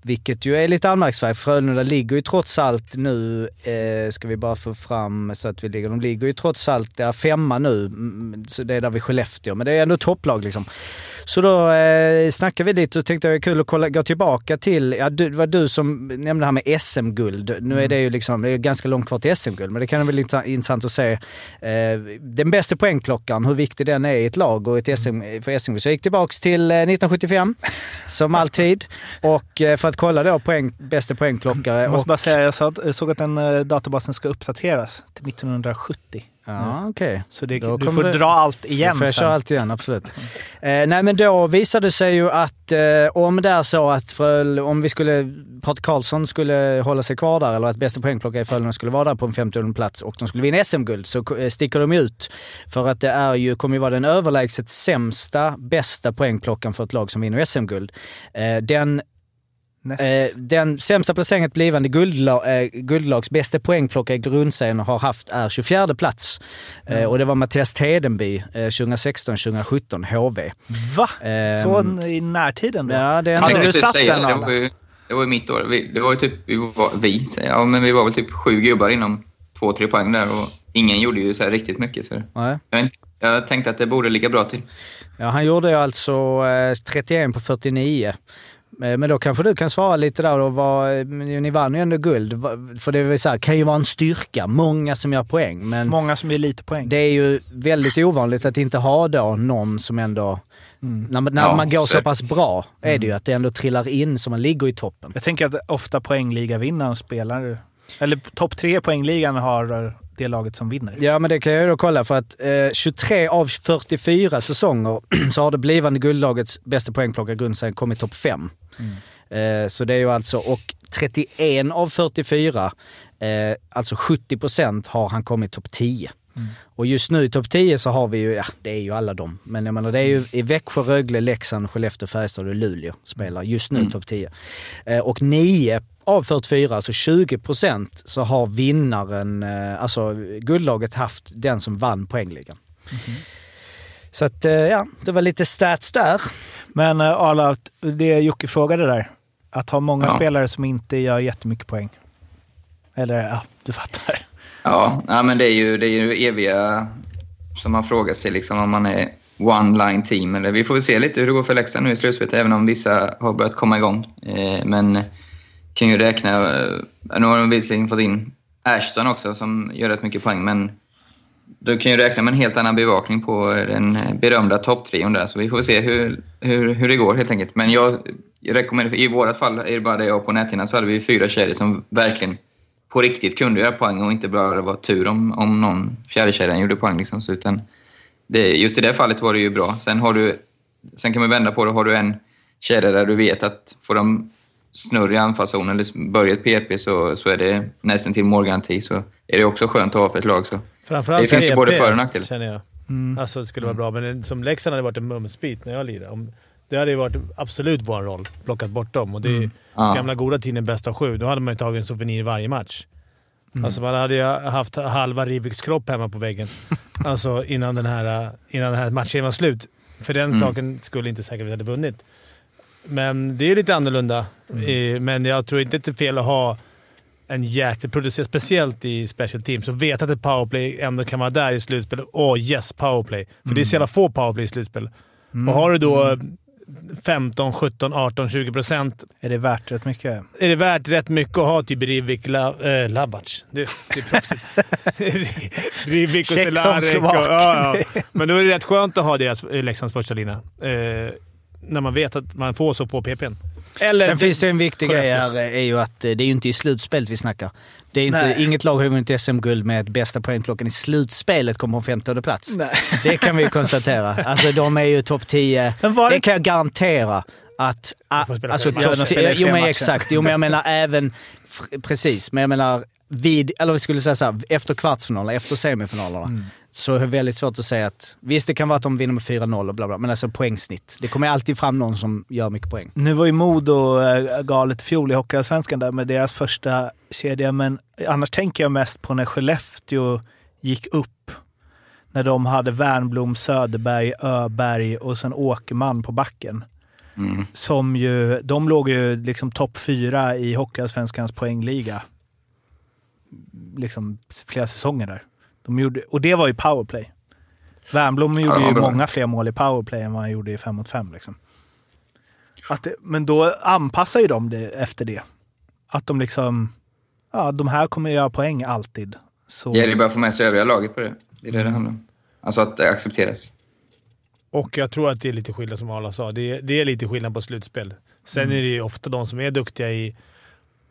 Vilket 0.07 0.45
ju 0.45 0.55
är 0.57 0.67
lite 0.67 0.89
anmärkningsvärt. 0.89 1.37
Frölunda 1.37 1.83
ligger 1.83 2.15
ju 2.15 2.21
trots 2.21 2.59
allt 2.59 2.95
nu, 2.95 3.49
eh, 3.63 4.11
ska 4.11 4.27
vi 4.27 4.37
bara 4.37 4.55
få 4.55 4.73
fram 4.73 5.31
så 5.35 5.47
att 5.47 5.63
vi 5.63 5.69
ligger, 5.69 5.89
de 5.89 6.01
ligger 6.01 6.27
ju 6.27 6.33
trots 6.33 6.69
allt, 6.69 6.91
ja, 6.95 7.13
femma 7.13 7.59
nu, 7.59 7.85
mm, 7.85 8.45
så 8.47 8.63
det 8.63 8.73
är 8.73 8.81
där 8.81 8.89
vid 8.89 9.03
Skellefteå, 9.03 9.55
men 9.55 9.65
det 9.65 9.71
är 9.71 9.83
ändå 9.83 9.97
topplag 9.97 10.43
liksom. 10.43 10.65
Så 11.25 11.41
då 11.41 11.71
eh, 11.71 12.31
snackade 12.31 12.73
vi 12.73 12.81
lite 12.81 12.99
och 12.99 13.05
tänkte 13.05 13.27
det 13.27 13.33
var 13.33 13.39
kul 13.39 13.59
att 13.61 13.67
kolla, 13.67 13.89
gå 13.89 14.03
tillbaka 14.03 14.57
till, 14.57 14.95
ja, 14.99 15.09
du, 15.09 15.29
det 15.29 15.35
var 15.35 15.47
du 15.47 15.67
som 15.67 16.07
nämnde 16.07 16.41
det 16.41 16.45
här 16.45 16.51
med 16.51 16.81
SM-guld. 16.81 17.57
Nu 17.61 17.83
är 17.83 17.87
det 17.87 17.99
ju 17.99 18.09
liksom, 18.09 18.41
det 18.41 18.49
är 18.49 18.57
ganska 18.57 18.87
långt 18.87 19.07
kvar 19.07 19.19
till 19.19 19.35
SM-guld, 19.35 19.71
men 19.71 19.79
det 19.79 19.87
kan 19.87 20.05
vara 20.05 20.15
lite 20.15 20.43
intressant 20.45 20.85
att 20.85 20.91
se. 20.91 21.11
Eh, 21.11 21.99
den 22.19 22.51
bästa 22.51 22.75
poängplockaren, 22.75 23.45
hur 23.45 23.53
viktig 23.53 23.85
den 23.85 24.05
är 24.05 24.15
i 24.15 24.25
ett 24.25 24.37
lag 24.37 24.67
och 24.67 24.77
ett 24.77 24.99
SM, 24.99 25.21
för 25.41 25.59
SM-guld. 25.59 25.81
Så 25.81 25.87
jag 25.87 25.93
gick 25.93 26.01
tillbaka 26.01 26.31
till 26.41 26.71
eh, 26.71 26.77
1975, 26.77 27.55
som 28.07 28.35
alltid. 28.35 28.85
Och 29.21 29.61
eh, 29.61 29.77
för 29.77 29.87
att 29.87 29.95
kolla 29.95 30.23
då 30.23 30.39
poäng, 30.39 30.73
bästa 30.77 31.15
poängplockare. 31.15 31.81
Jag 31.81 31.91
måste 31.91 32.01
och, 32.01 32.07
bara 32.07 32.17
säga, 32.17 32.41
jag 32.41 32.53
jag 32.85 32.95
såg 32.95 33.11
att 33.11 33.17
den 33.17 33.37
eh, 33.37 33.59
databasen 33.59 34.13
ska 34.13 34.29
uppdateras 34.29 35.03
till 35.13 35.29
1970. 35.29 36.23
Ja, 36.47 36.87
okej. 36.89 37.23
Så 37.29 37.45
det, 37.45 37.59
du 37.59 37.91
får 37.91 38.03
det- 38.03 38.11
dra 38.11 38.25
allt 38.25 38.65
igen 38.65 38.95
får 38.95 39.05
jag 39.07 39.13
sen. 39.13 39.21
köra 39.21 39.33
allt 39.33 39.51
igen, 39.51 39.71
absolut. 39.71 40.03
Eh, 40.61 40.87
nej 40.87 41.03
men 41.03 41.15
då 41.15 41.47
visade 41.47 41.87
det 41.87 41.91
sig 41.91 42.15
ju 42.15 42.31
att 42.31 42.71
eh, 42.71 42.77
om 43.13 43.41
det 43.41 43.49
är 43.49 43.63
så 43.63 43.89
att 43.89 44.11
Fröl, 44.11 44.59
om 44.59 44.81
vi 44.81 44.89
skulle, 44.89 45.33
Patrik 45.61 45.85
Karlsson 45.85 46.27
skulle 46.27 46.81
hålla 46.85 47.03
sig 47.03 47.15
kvar 47.15 47.39
där 47.39 47.53
eller 47.55 47.67
att 47.67 47.77
bästa 47.77 48.01
poängplockare 48.01 48.41
i 48.41 48.45
Frölunda 48.45 48.73
skulle 48.73 48.91
vara 48.91 49.03
där 49.03 49.15
på 49.15 49.25
en 49.25 49.33
50 49.33 49.73
plats 49.73 50.01
och 50.01 50.15
de 50.19 50.27
skulle 50.27 50.43
vinna 50.43 50.63
SM-guld 50.63 51.05
så 51.07 51.23
eh, 51.37 51.49
sticker 51.49 51.79
de 51.79 51.91
ut. 51.91 52.31
För 52.73 52.87
att 52.87 53.01
det 53.01 53.09
är 53.09 53.35
ju, 53.35 53.55
kommer 53.55 53.75
ju 53.75 53.79
vara 53.79 53.89
den 53.91 54.05
överlägset 54.05 54.69
sämsta, 54.69 55.55
bästa 55.57 56.13
poängplockaren 56.13 56.73
för 56.73 56.83
ett 56.83 56.93
lag 56.93 57.11
som 57.11 57.21
vinner 57.21 57.45
SM-guld. 57.45 57.91
Eh, 58.33 58.57
den 58.61 59.01
Eh, 59.91 60.29
den 60.35 60.79
sämsta 60.79 61.13
placeringen 61.13 61.49
blivande 61.53 61.89
guldla, 61.89 62.61
eh, 62.61 62.69
guldlags 62.73 63.29
bästa 63.29 63.59
poängplockare 63.59 64.17
i 64.17 64.19
grundserien 64.19 64.79
har 64.79 64.99
haft 64.99 65.29
är 65.29 65.49
24 65.49 65.95
plats. 65.95 66.39
Eh, 66.87 67.03
och 67.03 67.17
det 67.17 67.25
var 67.25 67.35
Mattias 67.35 67.73
Tedenby 67.73 68.43
eh, 68.53 68.59
2016-2017, 68.59 70.05
HV. 70.05 70.51
Va? 70.95 71.09
Ehm, 71.21 71.63
Så 71.63 72.07
i 72.07 72.21
närtiden 72.21 72.87
då? 72.87 72.93
Ja, 72.93 73.21
det 73.21 73.31
är 73.31 73.37
Hade 73.37 73.61
du 73.61 73.71
satt 73.71 73.93
säga, 73.93 74.19
den 74.19 74.27
det 74.27 74.35
var, 74.35 74.51
ju, 74.51 74.69
det 75.07 75.13
var 75.13 75.21
ju 75.21 75.27
mitt 75.27 75.49
år. 75.49 75.65
Vi, 75.69 75.91
det 75.93 76.01
var 76.01 76.11
ju 76.11 76.17
typ, 76.17 76.33
vi, 76.45 76.55
var, 76.55 76.91
vi 77.01 77.25
säger 77.25 77.49
jag, 77.49 77.59
ja, 77.59 77.65
men 77.65 77.83
vi 77.83 77.91
var 77.91 78.03
väl 78.03 78.13
typ 78.13 78.31
sju 78.31 78.61
gubbar 78.61 78.89
inom 78.89 79.23
två, 79.59 79.73
tre 79.73 79.87
poäng 79.87 80.11
där 80.11 80.41
och 80.41 80.49
ingen 80.73 80.99
gjorde 80.99 81.19
ju 81.19 81.33
så 81.33 81.43
här 81.43 81.51
riktigt 81.51 81.79
mycket. 81.79 82.05
Så 82.05 82.21
Nej. 82.35 82.57
jag, 82.69 82.89
jag 83.19 83.47
tänkte 83.47 83.69
att 83.69 83.77
det 83.77 83.85
borde 83.85 84.09
ligga 84.09 84.29
bra 84.29 84.43
till. 84.43 84.61
Ja, 85.17 85.29
han 85.29 85.45
gjorde 85.45 85.69
ju 85.69 85.75
alltså 85.75 86.45
eh, 86.45 86.73
31 86.73 87.33
på 87.33 87.39
49. 87.39 88.13
Eh, 88.83 88.97
Men 88.97 89.09
då 89.09 89.17
kanske 89.19 89.43
du 89.43 89.55
kan 89.55 89.69
svara 89.69 89.95
lite 89.95 90.21
där 90.21 90.39
och 90.39 90.53
vad, 90.53 90.99
eh, 90.99 91.05
ni 91.05 91.49
vann 91.49 91.73
ju 91.73 91.81
ändå 91.81 91.97
guld. 91.97 92.31
För 92.79 92.91
det 92.91 93.19
så 93.19 93.29
här, 93.29 93.37
kan 93.37 93.57
ju 93.57 93.63
vara 93.63 93.75
en 93.75 93.85
styrka, 93.85 94.47
många 94.47 94.95
som 94.95 95.13
gör 95.13 95.23
poäng. 95.23 95.69
Men 95.69 95.87
Många 95.87 96.15
som 96.15 96.31
gör 96.31 96.37
lite 96.37 96.63
poäng. 96.63 96.89
det 96.89 96.97
är 96.97 97.11
ju 97.11 97.39
väldigt 97.53 97.97
ovanligt 97.97 98.45
att 98.45 98.57
inte 98.57 98.77
ha 98.77 99.07
då 99.07 99.35
någon 99.35 99.79
som 99.79 99.99
ändå... 99.99 100.39
När, 100.79 101.21
man- 101.21 101.33
när 101.33 101.41
Ja, 101.41 101.55
man 101.55 101.69
går 101.69 101.85
så 101.85 102.01
pass 102.01 102.23
bra 102.23 102.65
är 102.81 102.97
det 102.99 103.07
ju 103.07 103.13
att 103.13 103.25
det 103.25 103.31
ändå 103.33 103.51
trillar 103.51 103.87
in 103.87 104.19
så 104.19 104.29
man 104.29 104.41
ligger 104.41 104.67
i 104.67 104.73
toppen. 104.73 105.11
Jag 105.13 105.23
tänker 105.23 105.45
att 105.45 105.55
ofta 105.67 106.01
poängligavinnaren 106.01 106.95
spelar... 106.95 107.57
Eller 107.99 108.19
topp 108.35 108.57
tre 108.57 108.81
poängligan 108.81 109.35
har 109.35 109.93
det 110.17 110.27
laget 110.27 110.55
som 110.55 110.69
vinner. 110.69 110.97
Ja, 110.99 111.19
men 111.19 111.29
det 111.29 111.39
kan 111.39 111.53
jag 111.53 111.61
ju 111.63 111.67
då 111.69 111.77
kolla 111.77 112.03
för 112.03 112.15
att 112.17 112.35
eh, 112.39 112.47
23 112.73 113.27
av 113.27 113.45
44 113.47 114.41
säsonger 114.41 114.99
så 115.31 115.41
har 115.41 115.51
det 115.51 115.57
blivande 115.57 115.99
guldlagets 115.99 116.63
bästa 116.63 116.91
poängplockare 116.91 117.35
grundserien 117.35 117.73
kommit 117.75 117.99
topp 117.99 118.13
5. 118.13 118.49
Eh, 119.29 119.67
så 119.67 119.85
det 119.85 119.93
är 119.93 119.97
ju 119.97 120.11
alltså, 120.11 120.37
och 120.37 120.75
31 120.91 121.71
av 121.71 121.89
44, 121.89 122.71
eh, 123.19 123.55
alltså 123.69 123.95
70 123.95 124.37
procent 124.37 124.87
har 124.87 125.09
han 125.09 125.23
kommit 125.23 125.51
topp 125.51 125.71
10. 125.71 126.11
Och 126.75 126.85
just 126.85 127.11
nu 127.11 127.23
i 127.23 127.29
topp 127.29 127.49
10 127.49 127.77
så 127.77 127.89
har 127.89 128.07
vi 128.07 128.17
ju, 128.17 128.33
ja 128.33 128.45
det 128.61 128.71
är 128.71 128.81
ju 128.81 128.91
alla 128.91 129.13
dem, 129.13 129.39
men 129.43 129.65
jag 129.65 129.73
menar 129.73 129.91
det 129.91 129.99
är 129.99 130.03
ju 130.03 130.23
i 130.31 130.41
Växjö, 130.41 130.81
Rögle, 130.81 131.21
Leksand, 131.21 131.69
Skellefteå, 131.69 132.07
Färjestad 132.07 132.47
och 132.47 132.55
Luleå 132.55 132.93
spelar 133.03 133.43
just 133.43 133.71
nu 133.71 133.79
i 133.79 133.91
topp 133.91 134.07
10. 134.07 134.31
Eh, 134.85 134.99
och 134.99 135.21
9 135.21 135.81
av 136.03 136.23
44, 136.23 136.75
alltså 136.75 136.91
20 136.91 137.37
procent, 137.37 138.01
så 138.05 138.21
har 138.23 138.47
vinnaren, 138.47 139.43
alltså 139.79 140.13
guldlaget 140.39 140.93
haft 140.93 141.31
den 141.35 141.61
som 141.61 141.77
vann 141.77 142.07
poängligan. 142.07 142.57
Så 144.15 144.25
att 144.25 144.45
eh, 144.45 144.51
ja, 144.51 144.85
det 145.01 145.11
var 145.11 145.21
lite 145.21 145.45
stats 145.45 145.91
där. 145.91 146.21
Men 146.67 147.01
uh, 147.01 147.07
Arla, 147.07 147.55
det 147.81 148.19
Jocke 148.19 148.47
frågade 148.47 148.85
där. 148.85 149.09
Att 149.49 149.69
ha 149.69 149.79
många 149.79 150.05
Ja. 150.05 150.15
spelare 150.15 150.47
som 150.47 150.65
inte 150.65 150.97
gör 150.97 151.19
jättemycket 151.19 151.67
poäng. 151.67 151.89
Eller 152.95 153.15
ja, 153.29 153.41
du 153.63 153.73
fattar. 153.73 154.25
Ja, 154.63 155.03
ja 155.07 155.23
men 155.23 155.37
det 155.37 155.45
är 155.45 155.53
ju 155.53 155.77
det 155.77 155.85
är 155.87 155.89
ju 155.89 156.25
eviga 156.25 156.87
som 157.57 157.71
man 157.71 157.83
frågar 157.83 158.13
sig 158.13 158.31
liksom 158.31 158.59
om 158.59 158.69
man 158.69 158.85
är 158.85 159.09
one-line 159.37 160.03
team. 160.03 160.35
Eller 160.35 160.51
vi 160.51 160.63
får 160.63 160.73
väl 160.73 160.83
se 160.83 160.99
lite 160.99 161.19
hur 161.19 161.27
det 161.27 161.33
går 161.33 161.43
för 161.43 161.53
Leksand 161.53 161.85
nu 161.85 161.91
i 161.91 161.95
slutspelet, 161.95 162.33
även 162.33 162.53
om 162.53 162.65
vissa 162.65 163.15
har 163.19 163.33
börjat 163.33 163.55
komma 163.55 163.77
igång. 163.77 164.07
Eh, 164.21 164.65
men 164.65 164.99
kan 165.73 165.87
ju 165.87 165.97
räkna... 165.97 166.29
eh, 166.59 166.69
Nu 167.19 167.25
har 167.25 167.37
de 167.37 167.49
visserligen 167.49 167.87
fått 167.87 167.99
in 168.01 168.31
Ashton 168.63 169.07
också 169.07 169.35
som 169.35 169.71
gör 169.73 169.89
rätt 169.89 170.03
mycket 170.03 170.23
poäng, 170.23 170.43
men 170.43 170.71
du 171.45 171.77
kan 171.77 171.91
ju 171.91 171.97
räkna 171.97 172.23
med 172.23 172.33
en 172.33 172.39
helt 172.39 172.57
annan 172.57 172.75
bevakning 172.75 173.21
på 173.21 173.53
den 173.53 173.97
berömda 174.21 174.57
topptrion 174.57 175.13
där, 175.13 175.25
så 175.27 175.39
vi 175.39 175.49
får 175.49 175.61
se 175.61 175.79
hur, 175.79 176.23
hur, 176.39 176.73
hur 176.73 176.87
det 176.87 176.95
går 176.95 177.15
helt 177.15 177.31
enkelt. 177.31 177.55
Men 177.55 177.71
jag, 177.71 177.99
jag 178.39 178.55
rekommenderar, 178.55 178.95
i 178.95 179.07
vårt 179.07 179.37
fall 179.37 179.59
är 179.59 179.71
det 179.71 179.81
bara 179.81 179.97
det 179.97 180.05
jag 180.05 180.25
på 180.25 180.31
näthinnan, 180.31 180.67
så 180.67 180.77
hade 180.77 180.87
vi 180.87 181.01
fyra 181.01 181.29
tjejer 181.29 181.53
som 181.53 181.85
verkligen 181.89 182.37
på 182.89 183.01
riktigt 183.01 183.37
kunde 183.37 183.59
göra 183.59 183.71
poäng 183.71 184.01
och 184.01 184.11
inte 184.11 184.27
bara 184.27 184.61
var 184.61 184.75
tur 184.75 185.07
om, 185.07 185.31
om 185.31 185.61
någon 185.61 185.97
fjärdekedjan 186.07 186.59
gjorde 186.59 186.75
poäng. 186.75 186.97
Liksom, 186.97 187.21
så 187.21 187.31
utan 187.31 187.61
det, 188.27 188.49
just 188.49 188.77
i 188.77 188.81
det 188.81 188.93
fallet 188.93 189.21
var 189.21 189.33
det 189.33 189.39
ju 189.39 189.49
bra. 189.49 189.77
Sen, 189.79 189.99
har 189.99 190.13
du, 190.13 190.39
sen 190.95 191.13
kan 191.13 191.21
man 191.21 191.29
vända 191.29 191.51
på 191.51 191.65
det. 191.65 191.71
Har 191.71 191.83
du 191.83 191.95
en 191.95 192.15
kedja 192.59 192.91
där 192.91 193.05
du 193.05 193.15
vet 193.15 193.43
att 193.43 193.75
får 193.81 193.95
de 193.95 194.31
snurr 194.75 195.13
i 195.13 195.17
anfallszon 195.17 195.69
eller 195.69 196.09
börjar 196.11 196.33
ett 196.33 196.43
PP 196.43 196.77
så, 196.79 197.15
så 197.15 197.29
är 197.29 197.37
det 197.37 197.69
nästan 197.81 198.13
till 198.13 198.23
målgaranti. 198.25 198.81
Så 198.81 198.93
är 199.27 199.37
det 199.37 199.45
också 199.45 199.67
skönt 199.67 199.95
att 199.95 200.01
ha 200.01 200.09
för 200.09 200.19
ett 200.19 200.25
lag. 200.25 200.45
Så. 200.47 200.59
Framförallt 200.85 201.23
det 201.23 201.27
finns 201.35 201.49
ju 201.51 201.55
både 201.55 201.71
för 201.73 201.91
och 201.91 201.97
nackdel. 201.97 202.25
känner 202.25 202.45
jag. 202.45 202.61
Mm. 202.89 203.17
Alltså 203.17 203.39
det 203.41 203.47
skulle 203.47 203.65
vara 203.65 203.73
bra, 203.73 203.91
men 203.91 204.23
som 204.23 204.43
Leksand 204.43 204.71
hade 204.73 204.81
varit 204.83 204.97
en 204.97 205.07
mumsbit 205.07 205.65
när 205.65 205.73
jag 205.73 205.85
lirade. 205.85 206.09
Om, 206.09 206.31
det 206.69 206.77
hade 206.77 206.91
ju 206.91 206.97
varit 206.97 207.15
absolut 207.37 207.81
vår 207.81 208.03
roll, 208.03 208.27
plockat 208.45 208.69
bort 208.69 208.93
dem. 208.93 209.15
Och 209.15 209.21
det 209.21 209.29
är 209.29 209.37
Mm. 209.37 209.51
Ja. 209.75 209.93
gamla 209.93 210.15
goda 210.15 210.39
tiden 210.39 210.65
bästa 210.65 210.89
av 210.89 210.95
sju. 210.95 211.17
Då 211.17 211.25
hade 211.25 211.41
man 211.41 211.51
ju 211.53 211.57
tagit 211.57 211.79
en 211.81 211.85
souvenir 211.85 212.23
varje 212.23 212.47
match. 212.47 212.85
Mm. 213.55 213.65
Alltså 213.65 213.81
man 213.81 213.93
hade 213.95 214.15
ju 214.15 214.23
haft 214.23 214.75
halva 214.75 215.25
Riviks 215.25 215.61
kropp 215.61 215.89
hemma 215.89 216.09
på 216.09 216.17
väggen. 216.17 216.47
alltså 217.05 217.43
innan 217.45 217.75
den 217.75 217.85
här, 217.85 218.31
innan 218.49 218.71
den 218.71 218.81
här 218.81 218.89
matchen 218.91 219.23
var 219.23 219.31
slut. 219.31 219.67
För 220.01 220.13
den 220.13 220.23
Mm. 220.29 220.39
saken 220.39 220.79
skulle 220.81 221.09
inte 221.09 221.23
säkert 221.23 221.45
vi 221.47 221.51
hade 221.51 221.63
vunnit. 221.63 221.95
Men 222.85 223.37
det 223.37 223.51
är 223.51 223.55
lite 223.55 223.75
annorlunda. 223.75 224.25
Eh, 224.49 224.99
Men 224.99 225.25
jag 225.25 225.47
tror 225.47 225.61
inte 225.61 225.77
att 225.77 225.83
det 225.83 225.91
är 225.91 225.95
fel 225.95 226.17
att 226.17 226.25
ha 226.25 226.57
en 227.27 227.43
jäkla 227.43 227.89
producent, 227.89 228.27
speciellt 228.27 228.85
i 228.85 229.07
special 229.07 229.43
teams, 229.43 229.67
och 229.67 229.81
veta 229.81 230.05
att 230.05 230.11
ett 230.11 230.21
powerplay 230.21 230.79
ändå 230.79 231.05
kan 231.05 231.19
vara 231.19 231.29
där 231.29 231.51
i 231.51 231.59
slutspel. 231.59 232.01
Åh 232.13 232.39
yes, 232.39 232.73
powerplay. 232.73 233.27
För 233.47 233.55
det 233.55 233.61
är 233.61 233.65
så 233.65 233.75
jävla 233.75 233.87
få 233.87 234.09
powerplay 234.09 234.45
i 234.45 234.47
slutspel. 234.47 234.89
Mm. 235.33 235.49
Och 235.49 235.55
har 235.55 235.71
du 235.71 235.77
då 235.77 236.17
15, 237.05 237.53
17, 237.53 237.93
18, 237.93 238.29
20 238.29 238.51
procent 238.51 239.03
Är 239.19 239.29
det 239.29 239.37
värt 239.37 239.71
rätt 239.71 239.85
mycket? 239.85 240.23
är 240.39 240.49
det 240.49 240.55
värt 240.55 240.87
rätt 240.89 241.09
mycket 241.09 241.37
att 241.37 241.45
ha 241.45 241.63
typ 241.63 241.81
Rivik 241.81 242.27
La, 242.27 242.55
äh, 242.61 242.89
Labac. 242.89 243.45
Det, 243.51 243.69
det 243.93 243.99
är 243.99 244.09
proffsigt. 244.09 244.43
Rivik 245.87 246.31
och 246.31 246.37
Cehlarik. 246.37 246.95
Ja, 246.95 247.77
ja. 247.93 248.01
Men 248.11 248.27
då 248.27 248.35
är 248.35 248.43
det 248.43 248.55
rätt 248.55 248.63
skönt 248.63 248.97
att 248.97 249.05
ha 249.05 249.17
deras 249.17 249.43
eh, 249.43 249.63
Leksands 249.63 249.93
första 249.93 250.13
lina. 250.13 250.31
Eh, 250.61 251.13
när 251.69 251.81
man 251.81 251.93
vet 251.93 252.15
att 252.15 252.33
man 252.33 252.53
får 252.53 252.73
så 252.73 252.87
få 252.87 253.01
PPn. 253.01 253.35
Eller 253.79 254.07
Sen 254.07 254.17
finns 254.17 254.39
det 254.39 254.49
en 254.49 254.57
viktig 254.57 254.89
grej 254.89 255.09
här, 255.09 255.37
är 255.37 255.59
ju 255.59 255.79
att 255.79 256.05
eh, 256.05 256.11
det 256.11 256.23
är 256.23 256.25
ju 256.25 256.31
inte 256.31 256.49
i 256.49 256.53
slutspelet 256.53 257.09
vi 257.09 257.17
snackar. 257.17 257.49
Det 257.91 258.01
är 258.01 258.07
inte, 258.07 258.25
Nej. 258.25 258.43
inget 258.43 258.63
lag 258.63 258.77
har 258.77 258.85
vunnit 258.85 259.21
SM-guld 259.21 259.65
med 259.65 259.91
bästa 259.91 260.21
poängplocken 260.21 260.67
i 260.67 260.71
slutspelet 260.71 261.57
kommer 261.57 261.77
på 261.77 261.81
femtonde 261.81 262.21
plats. 262.21 262.57
Det 263.03 263.17
kan 263.17 263.37
vi 263.37 263.43
ju 263.43 263.49
konstatera. 263.49 264.15
Alltså 264.25 264.51
de 264.51 264.77
är 264.77 264.83
ju 264.83 265.01
topp 265.01 265.27
10. 265.27 265.73
Men 265.81 265.93
var 265.93 266.09
det 266.09 266.15
Det 266.15 266.19
kan 266.19 266.33
jag 266.33 266.41
garantera. 266.41 267.23
Att, 267.57 267.93
a, 268.07 268.25
spela 268.37 268.53
alltså, 268.53 268.71
fler 268.71 268.81
matcher. 268.81 268.95
topp 268.95 269.07
Spela 269.07 269.29
10, 269.29 269.31
i 269.31 269.35
jo 269.37 269.47
men 269.47 269.63
exakt. 269.63 270.11
Jo 270.11 270.21
men 270.21 270.31
jag 270.31 270.39
menar 270.39 270.63
även, 270.65 271.13
precis, 271.81 272.31
men 272.31 272.41
jag 272.41 272.49
menar 272.49 272.83
vid, 273.07 273.51
eller 273.59 273.73
vi 273.73 273.79
skulle 273.79 274.01
säga 274.01 274.15
så 274.15 274.25
här, 274.25 274.41
efter 274.49 274.73
kvartsfinalerna, 274.73 275.33
efter 275.33 275.55
semifinalerna. 275.55 276.25
Mm. 276.25 276.45
Så 276.77 276.95
är 276.95 276.99
det 276.99 277.05
väldigt 277.05 277.35
svårt 277.37 277.59
att 277.59 277.65
säga 277.65 277.87
att, 277.87 278.15
visst 278.19 278.47
det 278.47 278.53
kan 278.53 278.67
vara 278.67 278.77
att 278.77 278.83
de 278.83 278.97
vinner 278.97 279.13
med 279.13 279.23
4-0 279.23 279.69
och 279.69 279.75
bla 279.75 279.87
bla, 279.87 279.97
men 279.97 280.09
alltså 280.09 280.29
poängsnitt. 280.29 280.97
Det 281.01 281.07
kommer 281.07 281.27
alltid 281.27 281.57
fram 281.57 281.79
någon 281.79 281.97
som 281.97 282.25
gör 282.29 282.49
mycket 282.49 282.69
poäng. 282.69 282.91
Nu 282.93 283.13
var 283.13 283.25
ju 283.25 283.31
Modo 283.31 284.01
eh, 284.01 284.41
galet 284.41 284.81
i 284.81 284.85
fjol 284.85 285.11
i 285.11 285.13
Hockeyallsvenskan 285.13 285.79
där 285.79 285.91
med 285.91 286.07
deras 286.07 286.33
första 286.33 286.91
kedja, 287.09 287.51
men 287.51 287.79
annars 288.07 288.29
tänker 288.29 288.63
jag 288.63 288.71
mest 288.71 289.01
på 289.01 289.13
när 289.13 289.25
Skellefteå 289.25 290.21
gick 290.61 290.87
upp. 290.93 291.31
När 292.11 292.23
de 292.23 292.45
hade 292.45 292.71
Wernbloom, 292.71 293.35
Söderberg, 293.35 294.13
Öberg 294.19 294.97
och 294.97 295.17
sen 295.17 295.33
Åkerman 295.33 296.03
på 296.03 296.11
backen. 296.11 296.63
Mm. 297.17 297.45
Som 297.53 297.95
ju, 297.95 298.41
de 298.41 298.69
låg 298.69 298.89
ju 298.89 299.15
liksom 299.15 299.51
topp 299.51 299.77
fyra 299.77 300.35
i 300.35 300.53
Hockeyallsvenskans 300.53 301.31
poängliga. 301.31 302.01
Liksom 303.77 304.17
flera 304.45 304.67
säsonger 304.67 305.07
där. 305.07 305.23
De 305.65 305.79
gjorde, 305.79 306.01
och 306.01 306.21
det 306.21 306.35
var 306.35 306.47
ju 306.47 306.53
powerplay. 306.53 307.11
Wernbloom 307.91 308.39
gjorde 308.39 308.59
ju 308.67 308.73
många 308.81 309.07
fler 309.07 309.25
mål 309.25 309.47
i 309.47 309.51
powerplay 309.51 310.01
än 310.01 310.13
vad 310.13 310.21
han 310.21 310.31
gjorde 310.31 310.51
i 310.51 310.57
5 310.57 310.75
mot 310.75 310.89
5. 310.89 311.13
Liksom. 311.13 311.35
Att 312.69 312.83
det, 312.83 312.95
men 312.99 313.25
då 313.25 313.53
anpassar 313.61 314.19
ju 314.19 314.27
de 314.27 314.49
det 314.49 314.69
efter 314.69 315.05
det. 315.05 315.21
Att 315.87 316.07
de 316.07 316.19
liksom, 316.19 316.73
ja 317.33 317.51
de 317.51 317.67
här 317.67 317.87
kommer 317.87 318.09
göra 318.09 318.29
poäng 318.29 318.63
alltid. 318.63 319.15
Så, 319.47 319.71
Det 319.71 319.77
gäller 319.79 319.93
ju 319.93 319.97
bara 319.97 320.05
att 320.07 320.13
få 320.13 320.19
med 320.19 320.33
sig 320.33 320.45
övriga 320.47 320.63
laget 320.63 320.95
på 320.95 321.01
det. 321.01 321.15
Det 321.41 321.47
är 321.47 321.51
det 321.51 321.63
det 321.63 321.69
handlar 321.69 321.91
om. 321.91 322.07
Alltså 322.41 322.61
att 322.61 322.77
det 322.77 322.89
accepteras. 322.89 323.51
Och 324.49 324.77
jag 324.77 324.91
tror 324.91 325.09
att 325.09 325.21
det 325.21 325.29
är 325.29 325.33
lite 325.33 325.53
skillnad 325.53 325.79
som 325.79 325.89
Arla 325.91 326.11
sa. 326.11 326.31
Det 326.31 326.51
är, 326.51 326.61
det 326.61 326.81
är 326.81 326.85
lite 326.85 327.07
skillnad 327.07 327.33
på 327.33 327.41
slutspel. 327.41 327.93
Sen 328.25 328.43
Mm. 328.43 328.57
är 328.57 328.61
det 328.61 328.67
ju 328.67 328.81
ofta 328.81 329.09
de 329.09 329.27
som 329.27 329.39
är 329.39 329.51
duktiga 329.51 329.91
i... 329.91 330.15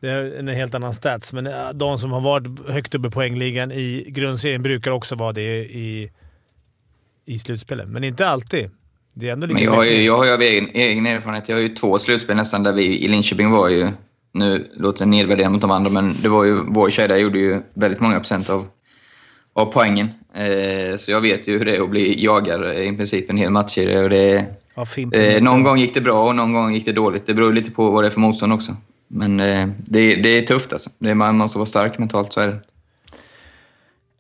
Det 0.05 0.11
är 0.11 0.39
en 0.39 0.49
helt 0.49 0.75
annan 0.75 0.95
stats, 0.95 1.33
men 1.33 1.47
äh, 1.47 1.69
de 1.75 1.99
som 1.99 2.13
har 2.13 2.21
varit 2.21 2.69
högt 2.69 2.95
uppe 2.95 3.09
i 3.09 3.11
poängligan 3.11 3.73
i 3.73 4.05
grundserien 4.09 4.63
brukar 4.63 4.91
också 4.91 5.15
vara 5.15 5.33
det 5.33 5.59
i, 5.65 6.11
i 7.25 7.39
slutspelet. 7.39 7.89
Men 7.89 8.05
inte 8.05 8.29
alltid. 8.29 8.71
Det 9.15 9.29
är 9.29 9.33
ändå 9.33 9.47
lite 9.47 9.55
Men 9.55 9.65
jag 9.65 9.73
har 9.73 9.85
ju, 9.85 10.03
jag 10.03 10.17
har 10.17 10.25
ju 10.25 10.33
av 10.33 10.43
egen, 10.43 10.69
egen 10.75 11.07
erfarenhet, 11.07 11.49
jag 11.49 11.57
har 11.57 11.63
ju 11.63 11.69
två 11.69 11.99
slutspel 11.99 12.37
nästan 12.37 12.63
där 12.63 12.73
vi 12.73 13.05
i 13.05 13.09
Linköping 13.09 13.51
var 13.51 13.69
ju, 13.69 13.89
nu 14.33 14.71
låter 14.77 15.05
det 15.05 15.11
nedvärderande 15.11 15.53
mot 15.53 15.61
de 15.61 15.71
andra, 15.71 15.91
men 15.91 16.15
det 16.23 16.29
var 16.29 16.45
ju, 16.45 16.55
vår 16.69 16.91
kedja 16.91 17.19
gjorde 17.19 17.39
ju 17.39 17.63
väldigt 17.75 18.01
många 18.01 18.19
procent 18.19 18.51
av, 18.51 18.67
av 19.53 19.67
poängen. 19.67 20.09
Eh, 20.35 20.97
så 20.97 21.11
jag 21.11 21.21
vet 21.21 21.49
ju 21.49 21.59
hur 21.59 21.65
det 21.65 21.77
är 21.77 21.83
att 21.83 21.91
bli 21.91 22.25
jagad 22.25 22.79
i 22.79 22.97
princip 22.97 23.31
en 23.31 23.37
hel 23.37 23.51
matchserie. 23.51 24.03
Och 24.03 24.11
det, 24.11 24.47
ja, 24.75 24.87
eh, 25.19 25.43
någon 25.43 25.63
gång 25.63 25.79
gick 25.79 25.95
det 25.95 26.01
bra 26.01 26.29
och 26.29 26.37
någon 26.37 26.53
gång 26.53 26.75
gick 26.75 26.85
det 26.85 26.93
dåligt. 26.93 27.27
Det 27.27 27.35
beror 27.35 27.53
lite 27.53 27.71
på 27.71 27.91
vad 27.91 28.05
det 28.05 28.09
är 28.09 28.11
för 28.11 28.21
motstånd 28.21 28.53
också. 28.53 28.77
Men 29.17 29.41
eh, 29.41 29.69
det, 29.77 30.15
det 30.15 30.29
är 30.29 30.43
tufft 30.43 30.73
alltså. 30.73 30.91
Det 30.99 31.11
är, 31.11 31.15
man 31.15 31.37
måste 31.37 31.59
vara 31.59 31.67
stark 31.67 31.99
mentalt, 31.99 32.33
så 32.33 32.41
är 32.41 32.49
det. 32.49 32.61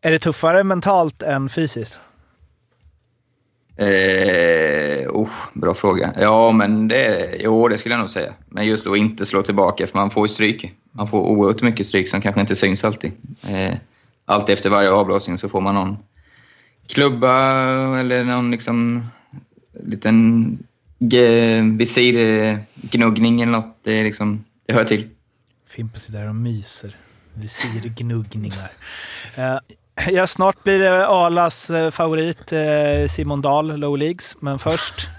Är 0.02 0.10
det 0.10 0.18
tuffare 0.18 0.64
mentalt 0.64 1.22
än 1.22 1.48
fysiskt? 1.48 2.00
Eh, 3.76 5.08
oh, 5.10 5.30
bra 5.52 5.74
fråga. 5.74 6.12
Ja, 6.20 6.52
men 6.52 6.88
det, 6.88 7.36
jo, 7.40 7.68
det 7.68 7.78
skulle 7.78 7.94
jag 7.94 8.00
nog 8.00 8.10
säga. 8.10 8.34
Men 8.48 8.66
just 8.66 8.84
då 8.84 8.96
inte 8.96 9.26
slå 9.26 9.42
tillbaka, 9.42 9.86
för 9.86 9.98
man 9.98 10.10
får 10.10 10.26
ju 10.26 10.34
stryk. 10.34 10.72
Man 10.92 11.08
får 11.08 11.20
oerhört 11.20 11.62
mycket 11.62 11.86
stryk 11.86 12.08
som 12.08 12.20
kanske 12.20 12.40
inte 12.40 12.56
syns 12.56 12.84
alltid. 12.84 13.12
Eh, 13.48 13.74
allt 14.24 14.48
efter 14.48 14.70
varje 14.70 14.90
avblåsning 14.90 15.38
så 15.38 15.48
får 15.48 15.60
man 15.60 15.74
någon 15.74 15.96
klubba 16.86 17.36
eller 17.98 18.24
någon 18.24 18.50
liksom 18.50 19.06
liten 19.72 20.58
visirgnuggning 21.78 23.42
eller 23.42 23.52
något. 23.52 23.78
Det, 23.82 23.92
är 23.92 24.04
liksom, 24.04 24.44
det 24.66 24.74
hör 24.74 24.84
till. 24.84 25.08
Fimpen 25.68 26.00
sitter 26.00 26.18
där 26.18 26.28
och 26.28 26.34
myser. 26.34 26.96
Visirgnuggningar. 27.34 28.70
uh, 29.38 29.58
ja, 30.10 30.26
snart 30.26 30.62
blir 30.64 30.78
det 30.78 31.06
Arlas 31.08 31.70
eh, 31.70 31.90
favorit 31.90 32.52
eh, 32.52 33.08
Simon 33.10 33.42
Dahl, 33.42 33.76
Low 33.76 33.98
Leagues. 33.98 34.36
Men 34.40 34.58
först... 34.58 35.08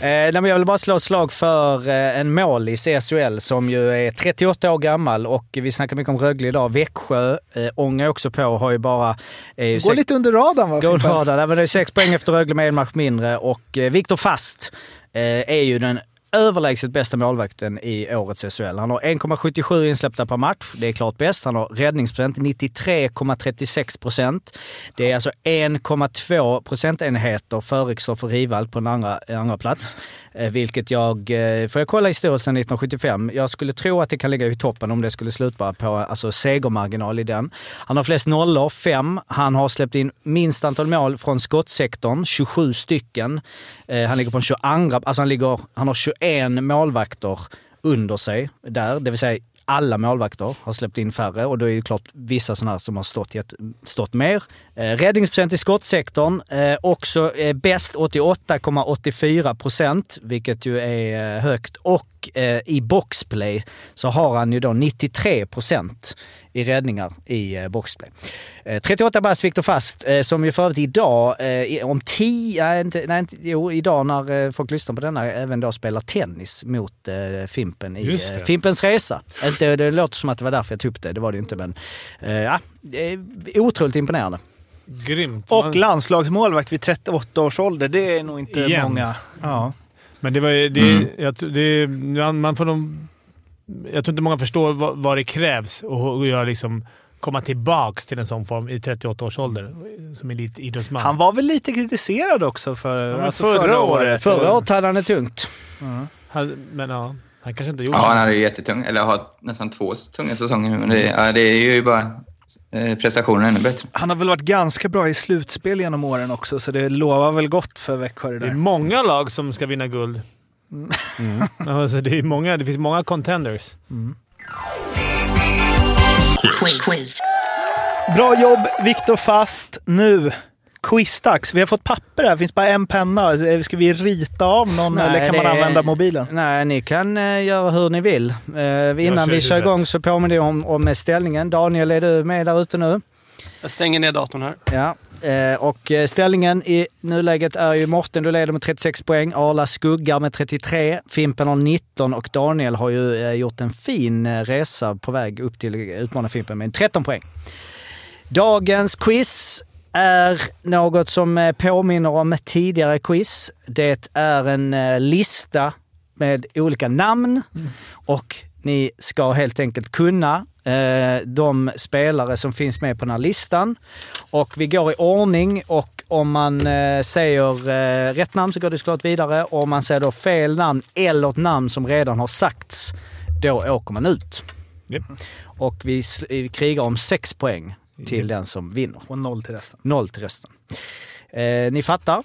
Eh, 0.00 0.08
jag 0.10 0.42
vill 0.42 0.64
bara 0.64 0.78
slå 0.78 0.96
ett 0.96 1.02
slag 1.02 1.32
för 1.32 1.88
eh, 1.88 2.20
en 2.20 2.34
målis 2.34 2.86
i 2.86 3.00
SHL 3.00 3.38
som 3.38 3.70
ju 3.70 3.90
är 4.06 4.10
38 4.10 4.72
år 4.72 4.78
gammal 4.78 5.26
och 5.26 5.44
vi 5.52 5.72
snackar 5.72 5.96
mycket 5.96 6.08
om 6.08 6.18
Rögle 6.18 6.48
idag. 6.48 6.72
Växjö 6.72 7.32
eh, 7.52 7.68
ångar 7.74 8.08
också 8.08 8.30
på 8.30 8.44
och 8.44 8.58
har 8.58 8.70
ju 8.70 8.78
bara... 8.78 9.10
Eh, 9.56 9.66
Går 9.72 9.80
sex- 9.80 9.96
lite 9.96 10.14
under 10.14 10.32
radarn 10.32 10.70
va? 10.70 10.80
Går 10.80 10.90
Fimpen? 10.98 11.10
radarn. 11.10 11.48
Det 11.56 11.62
är 11.62 11.66
sex 11.66 11.90
poäng 11.90 12.14
efter 12.14 12.32
Rögle 12.32 12.54
med 12.54 12.68
en 12.68 12.74
match 12.74 12.90
mindre 12.94 13.36
och 13.36 13.78
eh, 13.78 13.90
Viktor 13.90 14.16
Fast 14.16 14.72
eh, 15.12 15.22
är 15.50 15.62
ju 15.62 15.78
den 15.78 15.98
överlägset 16.36 16.90
bästa 16.90 17.16
målvakten 17.16 17.78
i 17.82 18.14
årets 18.14 18.56
SHL. 18.56 18.78
Han 18.78 18.90
har 18.90 19.00
1,77 19.00 19.84
insläppta 19.84 20.26
per 20.26 20.36
match. 20.36 20.72
Det 20.76 20.86
är 20.86 20.92
klart 20.92 21.18
bäst. 21.18 21.44
Han 21.44 21.56
har 21.56 21.66
räddningsprocent 21.66 22.38
93,36 22.38 24.00
procent. 24.00 24.58
Det 24.96 25.10
är 25.10 25.14
alltså 25.14 25.30
1,2 25.44 26.62
procentenheter 26.62 27.60
före 27.60 27.94
Kristoffer 27.94 28.28
Rivald 28.28 28.72
på 28.72 28.78
en 28.78 28.86
andra, 28.86 29.18
en 29.18 29.38
andra 29.38 29.58
plats. 29.58 29.96
Eh, 30.34 30.50
vilket 30.50 30.90
jag, 30.90 31.30
eh, 31.30 31.68
får 31.68 31.80
jag 31.80 31.88
kolla 31.88 32.08
historiskt 32.08 32.44
sedan 32.44 32.56
1975. 32.56 33.30
Jag 33.34 33.50
skulle 33.50 33.72
tro 33.72 34.00
att 34.00 34.10
det 34.10 34.18
kan 34.18 34.30
ligga 34.30 34.46
i 34.46 34.54
toppen 34.54 34.90
om 34.90 35.02
det 35.02 35.10
skulle 35.10 35.32
sluta 35.32 35.72
på 35.72 35.96
alltså, 35.96 36.32
segermarginal 36.32 37.18
i 37.18 37.24
den. 37.24 37.50
Han 37.78 37.96
har 37.96 38.04
flest 38.04 38.26
nollor, 38.26 38.68
fem. 38.68 39.20
Han 39.26 39.54
har 39.54 39.68
släppt 39.68 39.94
in 39.94 40.10
minst 40.22 40.64
antal 40.64 40.86
mål 40.86 41.18
från 41.18 41.40
skottsektorn, 41.40 42.24
27 42.24 42.72
stycken. 42.72 43.40
Eh, 43.88 44.08
han 44.08 44.18
ligger 44.18 44.30
på 44.30 44.38
en 44.38 44.42
22, 44.42 45.00
alltså 45.04 45.22
han, 45.22 45.28
ligger, 45.28 45.60
han 45.74 45.88
har 45.88 45.94
21 45.94 46.21
en 46.22 46.64
målvakter 46.64 47.38
under 47.82 48.16
sig 48.16 48.50
där. 48.62 49.00
Det 49.00 49.10
vill 49.10 49.18
säga 49.18 49.38
alla 49.64 49.98
målvakter 49.98 50.56
har 50.62 50.72
släppt 50.72 50.98
in 50.98 51.12
färre 51.12 51.46
och 51.46 51.58
då 51.58 51.68
är 51.68 51.76
det 51.76 51.82
klart 51.82 52.08
vissa 52.12 52.56
sådana 52.56 52.70
här 52.70 52.78
som 52.78 52.96
har 52.96 53.02
stått, 53.02 53.34
gett, 53.34 53.54
stått 53.82 54.14
mer. 54.14 54.42
Eh, 54.74 54.96
räddningsprocent 54.96 55.52
i 55.52 55.58
skottsektorn, 55.58 56.40
eh, 56.48 56.78
också 56.82 57.36
eh, 57.36 57.52
bäst 57.52 57.94
88,84 57.94 59.54
procent, 59.54 60.18
vilket 60.22 60.66
ju 60.66 60.80
är 60.80 61.36
eh, 61.36 61.42
högt. 61.42 61.76
Och 61.76 62.30
eh, 62.34 62.60
i 62.66 62.80
boxplay 62.80 63.64
så 63.94 64.08
har 64.08 64.36
han 64.36 64.52
ju 64.52 64.60
då 64.60 64.72
93 64.72 65.46
procent 65.46 66.16
i 66.52 66.64
räddningar 66.64 67.12
i 67.26 67.56
eh, 67.56 67.68
boxplay. 67.68 68.10
Eh, 68.64 68.80
38 68.80 69.20
bast 69.20 69.44
Viktor 69.44 69.62
Fast, 69.62 70.04
eh, 70.08 70.22
som 70.22 70.44
ju 70.44 70.52
för 70.52 70.62
övrigt 70.62 70.78
idag, 70.78 71.36
eh, 71.78 71.86
om 71.86 72.00
10, 72.00 72.64
nej, 72.64 72.80
inte, 72.80 73.04
nej 73.06 73.18
inte, 73.18 73.36
jo 73.40 73.72
idag 73.72 74.06
när 74.06 74.44
eh, 74.46 74.50
folk 74.50 74.70
lyssnar 74.70 74.94
på 74.94 75.00
denna, 75.00 75.24
även 75.32 75.60
då 75.60 75.72
spelar 75.72 76.00
tennis 76.00 76.64
mot 76.64 77.08
eh, 77.08 77.46
Fimpen 77.46 77.96
i 77.96 78.08
eh, 78.12 78.44
Fimpens 78.44 78.84
Resa. 78.84 79.22
Inte, 79.46 79.76
det 79.76 79.90
låter 79.90 80.16
som 80.16 80.28
att 80.28 80.38
det 80.38 80.44
var 80.44 80.50
därför 80.50 80.72
jag 80.72 80.80
tog 80.80 80.90
upp 80.90 81.02
det, 81.02 81.12
det 81.12 81.20
var 81.20 81.32
det 81.32 81.36
ju 81.36 81.42
inte 81.42 81.56
men 81.56 81.74
eh, 82.20 82.32
ja, 82.32 82.58
det 82.80 83.12
är 83.12 83.20
otroligt 83.60 83.96
imponerande. 83.96 84.38
Grymt. 84.86 85.46
Och 85.50 85.74
landsmålvakt 85.74 86.72
vid 86.72 86.80
38 86.80 87.40
års 87.42 87.60
ålder, 87.60 87.88
det 87.88 88.18
är 88.18 88.22
nog 88.22 88.38
inte 88.40 88.60
Igen. 88.60 88.82
många. 88.82 89.14
Ja. 89.42 89.72
Men 90.20 90.32
det 90.32 90.40
var 90.40 90.48
ju... 90.50 90.68
Det, 90.68 90.80
Mm. 90.80 91.06
jag, 91.18 91.34
det, 91.34 91.86
man, 91.86 92.40
man 92.40 92.56
får 92.56 92.64
nog... 92.64 92.96
Jag 93.92 94.04
tror 94.04 94.12
inte 94.12 94.22
många 94.22 94.38
förstår 94.38 94.72
vad, 94.72 94.96
vad 94.98 95.16
det 95.18 95.24
krävs 95.24 95.84
att 95.84 96.26
göra 96.28 96.42
liksom, 96.44 96.84
komma 97.20 97.40
tillbaks 97.40 98.06
till 98.06 98.18
en 98.18 98.26
sån 98.26 98.44
form 98.44 98.68
i 98.68 98.80
38 98.80 99.24
års 99.24 99.38
ålder 99.38 99.74
som 100.14 100.30
elitidrottsman. 100.30 101.02
Han 101.02 101.16
var 101.16 101.32
väl 101.32 101.44
lite 101.44 101.72
kritiserad 101.72 102.42
också 102.42 102.76
för, 102.76 103.16
men 103.16 103.24
alltså 103.24 103.42
förra 103.44 103.62
förra, 103.62 103.80
året. 103.80 104.22
Förra 104.22 104.52
året 104.52 104.68
hade 104.68 104.86
han 104.86 104.94
det 104.94 105.02
tungt. 105.02 105.48
Han, 106.28 106.52
men 106.72 106.90
ja, 106.90 107.14
han 107.42 107.54
kanske 107.54 107.70
inte 107.70 107.82
gjort 107.84 107.94
Ja, 107.94 108.00
så. 108.00 108.06
han 108.06 108.18
hade 108.18 108.34
ju 108.34 108.42
jättetung, 108.42 108.84
eller 108.84 109.00
har 109.00 109.20
nästan 109.40 109.70
två 109.70 109.94
tunga 110.16 110.36
säsonger 110.36 110.70
nu. 110.70 110.78
Men 110.78 110.88
det, 110.88 111.02
ja, 111.02 111.32
det 111.32 111.40
är 111.40 111.54
ju 111.74 111.82
bara 111.82 112.20
eh, 112.70 112.98
prestationen 112.98 113.44
ännu 113.44 113.60
bättre. 113.60 113.88
Han 113.92 114.10
har 114.10 114.16
väl 114.16 114.28
varit 114.28 114.40
ganska 114.40 114.88
bra 114.88 115.08
i 115.08 115.14
slutspel 115.14 115.80
genom 115.80 116.04
åren 116.04 116.30
också, 116.30 116.60
så 116.60 116.72
det 116.72 116.88
lovar 116.88 117.32
väl 117.32 117.48
gott 117.48 117.78
för 117.78 117.96
Växjö 117.96 118.30
det 118.30 118.38
Det 118.38 118.46
är 118.46 118.48
där. 118.50 118.56
många 118.56 119.02
lag 119.02 119.32
som 119.32 119.52
ska 119.52 119.66
vinna 119.66 119.86
guld. 119.86 120.20
Mm. 120.72 121.42
Alltså, 121.80 122.00
det, 122.00 122.18
är 122.18 122.22
många, 122.22 122.56
det 122.56 122.64
finns 122.64 122.78
många 122.78 123.04
contenders. 123.04 123.74
Bra 128.16 128.40
jobb 128.40 128.60
Viktor 128.84 129.16
Fast. 129.16 129.78
Nu, 129.84 130.30
quizdags. 130.82 131.54
Vi 131.54 131.60
har 131.60 131.66
fått 131.66 131.84
papper 131.84 132.22
här, 132.22 132.30
det 132.30 132.38
finns 132.38 132.54
bara 132.54 132.68
en 132.68 132.86
penna. 132.86 133.36
Ska 133.62 133.76
vi 133.76 133.92
rita 133.92 134.44
av 134.44 134.68
någon 134.68 134.94
Nej, 134.94 135.08
eller 135.08 135.26
kan 135.26 135.36
man 135.36 135.46
använda 135.46 135.82
mobilen? 135.82 136.26
Nej, 136.30 136.64
ni 136.64 136.82
kan 136.82 137.16
eh, 137.16 137.44
göra 137.44 137.70
hur 137.70 137.90
ni 137.90 138.00
vill. 138.00 138.30
Eh, 138.30 139.06
innan 139.06 139.26
kör 139.26 139.34
vi 139.34 139.40
kör 139.40 139.58
igång 139.58 139.86
så 139.86 140.00
påminner 140.00 140.36
jag 140.36 140.44
om, 140.44 140.66
om 140.66 140.94
ställningen. 140.94 141.50
Daniel, 141.50 141.90
är 141.90 142.00
du 142.00 142.24
med 142.24 142.46
där 142.46 142.62
ute 142.62 142.78
nu? 142.78 143.00
Jag 143.60 143.70
stänger 143.70 144.00
ner 144.00 144.12
datorn 144.12 144.42
här. 144.42 144.54
Ja, 144.72 144.94
och 145.58 145.90
eh, 145.90 146.06
ställningen 146.06 146.62
i 146.62 146.86
nuläget 147.00 147.56
är 147.56 147.74
ju 147.74 147.86
Morten, 147.86 148.22
du 148.22 148.30
leder 148.32 148.52
med 148.52 148.62
36 148.62 149.02
poäng. 149.02 149.32
Arla 149.36 149.66
skuggar 149.66 150.20
med 150.20 150.32
33. 150.32 151.00
Fimpen 151.10 151.48
har 151.48 151.56
19 151.56 152.14
och 152.14 152.28
Daniel 152.32 152.74
har 152.74 152.88
ju 152.88 153.16
eh, 153.16 153.32
gjort 153.32 153.60
en 153.60 153.70
fin 153.70 154.26
eh, 154.26 154.44
resa 154.44 154.94
på 154.94 155.12
väg 155.12 155.40
upp 155.40 155.58
till 155.58 155.74
utmana 155.74 156.28
Fimpen 156.28 156.58
med 156.58 156.74
13 156.74 157.04
poäng. 157.04 157.22
Dagens 158.28 158.96
quiz 158.96 159.62
är 159.92 160.42
något 160.62 161.08
som 161.08 161.38
eh, 161.38 161.52
påminner 161.52 162.10
om 162.10 162.36
tidigare 162.44 162.98
quiz. 162.98 163.50
Det 163.66 164.10
är 164.14 164.48
en 164.48 164.74
eh, 164.74 165.00
lista 165.00 165.72
med 166.14 166.46
olika 166.54 166.88
namn 166.88 167.42
och 168.06 168.36
ni 168.62 168.90
ska 168.98 169.32
helt 169.32 169.60
enkelt 169.60 169.92
kunna 169.92 170.36
eh, 170.36 170.42
de 171.24 171.70
spelare 171.76 172.36
som 172.36 172.52
finns 172.52 172.80
med 172.80 172.98
på 172.98 173.04
den 173.04 173.10
här 173.10 173.18
listan. 173.18 173.76
Och 174.30 174.54
vi 174.56 174.66
går 174.66 174.92
i 174.92 174.94
ordning 174.98 175.62
och 175.66 176.02
om 176.08 176.30
man 176.30 176.66
eh, 176.66 177.02
säger 177.02 177.68
eh, 177.68 178.14
rätt 178.14 178.34
namn 178.34 178.52
så 178.52 178.60
går 178.60 178.70
det 178.70 178.78
såklart 178.78 179.04
vidare. 179.04 179.44
Och 179.44 179.62
om 179.62 179.70
man 179.70 179.82
säger 179.82 180.00
då 180.00 180.12
fel 180.12 180.56
namn 180.56 180.82
eller 180.94 181.30
ett 181.30 181.36
namn 181.36 181.70
som 181.70 181.86
redan 181.86 182.20
har 182.20 182.26
sagts, 182.26 182.92
då 183.42 183.52
åker 183.52 183.92
man 183.92 184.06
ut. 184.06 184.44
Japp. 184.86 185.02
Och 185.44 185.74
vi, 185.84 186.02
krigar 186.52 186.82
om 186.82 186.96
sex 186.96 187.34
poäng 187.34 187.74
till 188.06 188.28
den 188.28 188.46
som 188.46 188.74
vinner. 188.74 189.00
Och 189.06 189.18
noll 189.18 189.42
till 189.42 189.54
resten. 189.54 189.80
Noll 189.82 190.08
till 190.08 190.22
resten. 190.22 190.50
Eh, 191.32 191.72
ni 191.72 191.82
fattar? 191.82 192.22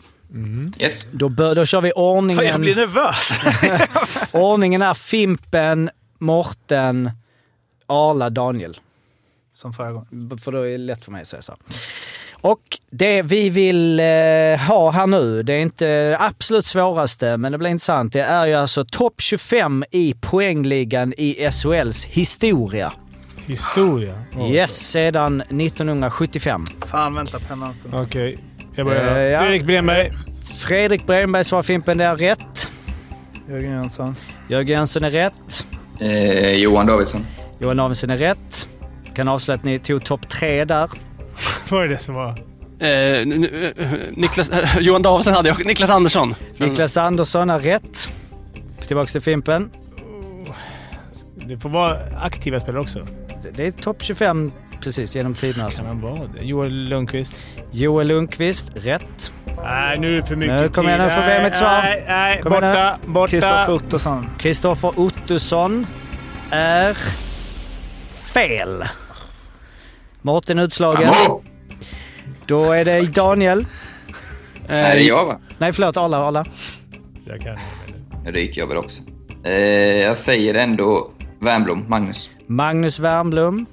Yes. 0.77 1.07
Då, 1.11 1.29
bör, 1.29 1.55
då 1.55 1.65
kör 1.65 1.81
vi 1.81 1.91
ordningen. 1.91 2.43
Fan, 2.43 2.51
jag 2.51 2.61
blir 2.61 2.75
nervös. 2.75 3.31
Ordningen 4.31 4.81
är 4.81 4.93
Fimpen, 4.93 5.89
Morten, 6.19 7.11
Arla, 7.88 8.29
Daniel. 8.29 8.79
Som 9.53 9.73
förra 9.73 9.91
gången. 9.91 10.38
För 10.39 10.51
då 10.51 10.61
är 10.61 10.71
det 10.71 10.77
lätt 10.77 11.05
för 11.05 11.11
mig 11.11 11.21
att 11.21 11.27
säga 11.27 11.41
så. 11.41 11.55
Och 12.41 12.79
det 12.89 13.21
vi 13.21 13.49
vill 13.49 13.99
eh, 13.99 14.05
ha 14.67 14.91
här 14.91 15.07
nu, 15.07 15.43
det 15.43 15.53
är 15.53 15.59
inte 15.59 15.85
det 16.09 16.17
absolut 16.19 16.65
svåraste, 16.65 17.38
men 17.38 17.51
det 17.51 17.57
blir 17.57 17.69
intressant. 17.69 18.13
Det 18.13 18.21
är 18.21 18.45
ju 18.45 18.53
alltså 18.53 18.85
topp 18.85 19.21
25 19.21 19.83
i 19.91 20.13
poängligan 20.21 21.13
i 21.17 21.49
SHLs 21.51 22.05
historia. 22.05 22.93
Historia. 23.45 24.23
Oj. 24.35 24.51
Yes, 24.55 24.91
sedan 24.91 25.41
1975. 25.41 26.65
Fan, 26.85 27.13
vänta 27.13 27.39
pennan. 27.39 27.73
För... 27.73 28.01
Okej, 28.01 28.39
jag 28.75 28.85
börjar. 28.85 29.15
Eh, 29.15 29.21
ja. 29.21 29.39
Fredrik 29.39 29.65
Bremberg. 29.65 30.13
Fredrik 30.55 31.07
Bremberg 31.07 31.43
svarar 31.43 31.63
Fimpen, 31.63 31.97
det 31.97 32.05
är 32.05 32.15
rätt. 32.15 32.69
Jörgen 33.49 33.71
Jönsson. 33.71 34.15
Jörgen 34.49 34.77
Jönsson 34.77 35.03
är 35.03 35.11
rätt. 35.11 35.65
Eh, 35.99 36.51
Johan 36.53 36.88
Davidsson. 36.88 37.25
Johan 37.59 37.77
Davidsson 37.77 38.09
är 38.09 38.17
rätt. 38.17 38.67
Kan 39.15 39.27
avslöja 39.27 39.55
att 39.55 39.63
ni 39.63 39.79
tog 39.79 40.05
topp 40.05 40.29
tre 40.29 40.65
där. 40.65 40.89
Vad 41.69 41.83
är 41.83 41.87
det 41.87 41.97
som 41.97 42.15
var? 42.15 42.35
Eh, 42.79 42.89
eh, 42.89 43.27
Niklas, 44.11 44.49
eh, 44.49 44.77
Johan 44.79 45.01
Davidsson 45.01 45.33
hade 45.33 45.49
jag. 45.49 45.65
Niklas 45.65 45.89
Andersson. 45.89 46.35
Niklas 46.57 46.97
Andersson 46.97 47.49
är 47.49 47.59
rätt. 47.59 48.09
Tillbaks 48.87 49.11
till 49.11 49.21
Fimpen. 49.21 49.69
Det 51.35 51.57
får 51.57 51.69
vara 51.69 51.97
aktiva 52.21 52.59
spelare 52.59 52.81
också. 52.81 53.07
Det 53.53 53.67
är 53.67 53.71
topp 53.71 54.03
25 54.03 54.51
precis 54.81 55.15
genom 55.15 55.33
tiderna. 55.33 55.65
Alltså. 55.65 55.83
Kan 55.83 56.01
man 56.01 56.01
vara 56.01 56.27
det? 56.27 56.45
Joel 56.45 56.71
Lundqvist. 56.71 57.33
Joel 57.71 58.07
Lundqvist, 58.07 58.71
rätt. 58.75 59.31
Nej, 59.63 59.99
nu 59.99 60.11
är 60.11 60.21
det 60.21 60.25
för 60.25 60.35
mycket 60.35 60.61
Nu, 60.61 60.69
kom 60.69 60.87
igen, 60.87 61.01
nu 61.01 61.09
får 61.09 61.21
be 61.21 61.33
ett 61.33 61.55
svar. 61.55 61.81
Nej, 61.83 62.03
nej, 62.07 62.41
borta, 62.43 62.97
borta. 63.05 63.31
Kristoffer 63.31 63.73
Ottosson. 63.73 64.29
Kristoffer 64.37 64.99
Ottosson 64.99 65.87
är 66.51 66.97
fel. 68.38 68.83
Mårten 70.21 70.59
utslagen. 70.59 71.13
Då 72.45 72.71
är 72.71 72.85
det 72.85 73.01
Daniel. 73.01 73.65
Nej, 74.67 74.97
det 74.97 75.03
är 75.03 75.07
jag 75.07 75.25
va? 75.25 75.39
Nej, 75.57 75.73
förlåt. 75.73 75.97
Arla. 75.97 76.17
Arla. 76.17 76.45
Jag 77.25 77.41
kan. 77.41 77.57
Ryker 78.25 78.61
jag 78.61 78.67
väl 78.67 78.77
också. 78.77 79.01
Eh, 79.43 79.51
jag 79.97 80.17
säger 80.17 80.55
ändå 80.55 81.11
Wernbloom, 81.39 81.89
Magnus. 81.89 82.29
Magnus 82.47 82.99
Wernbloom 82.99 83.65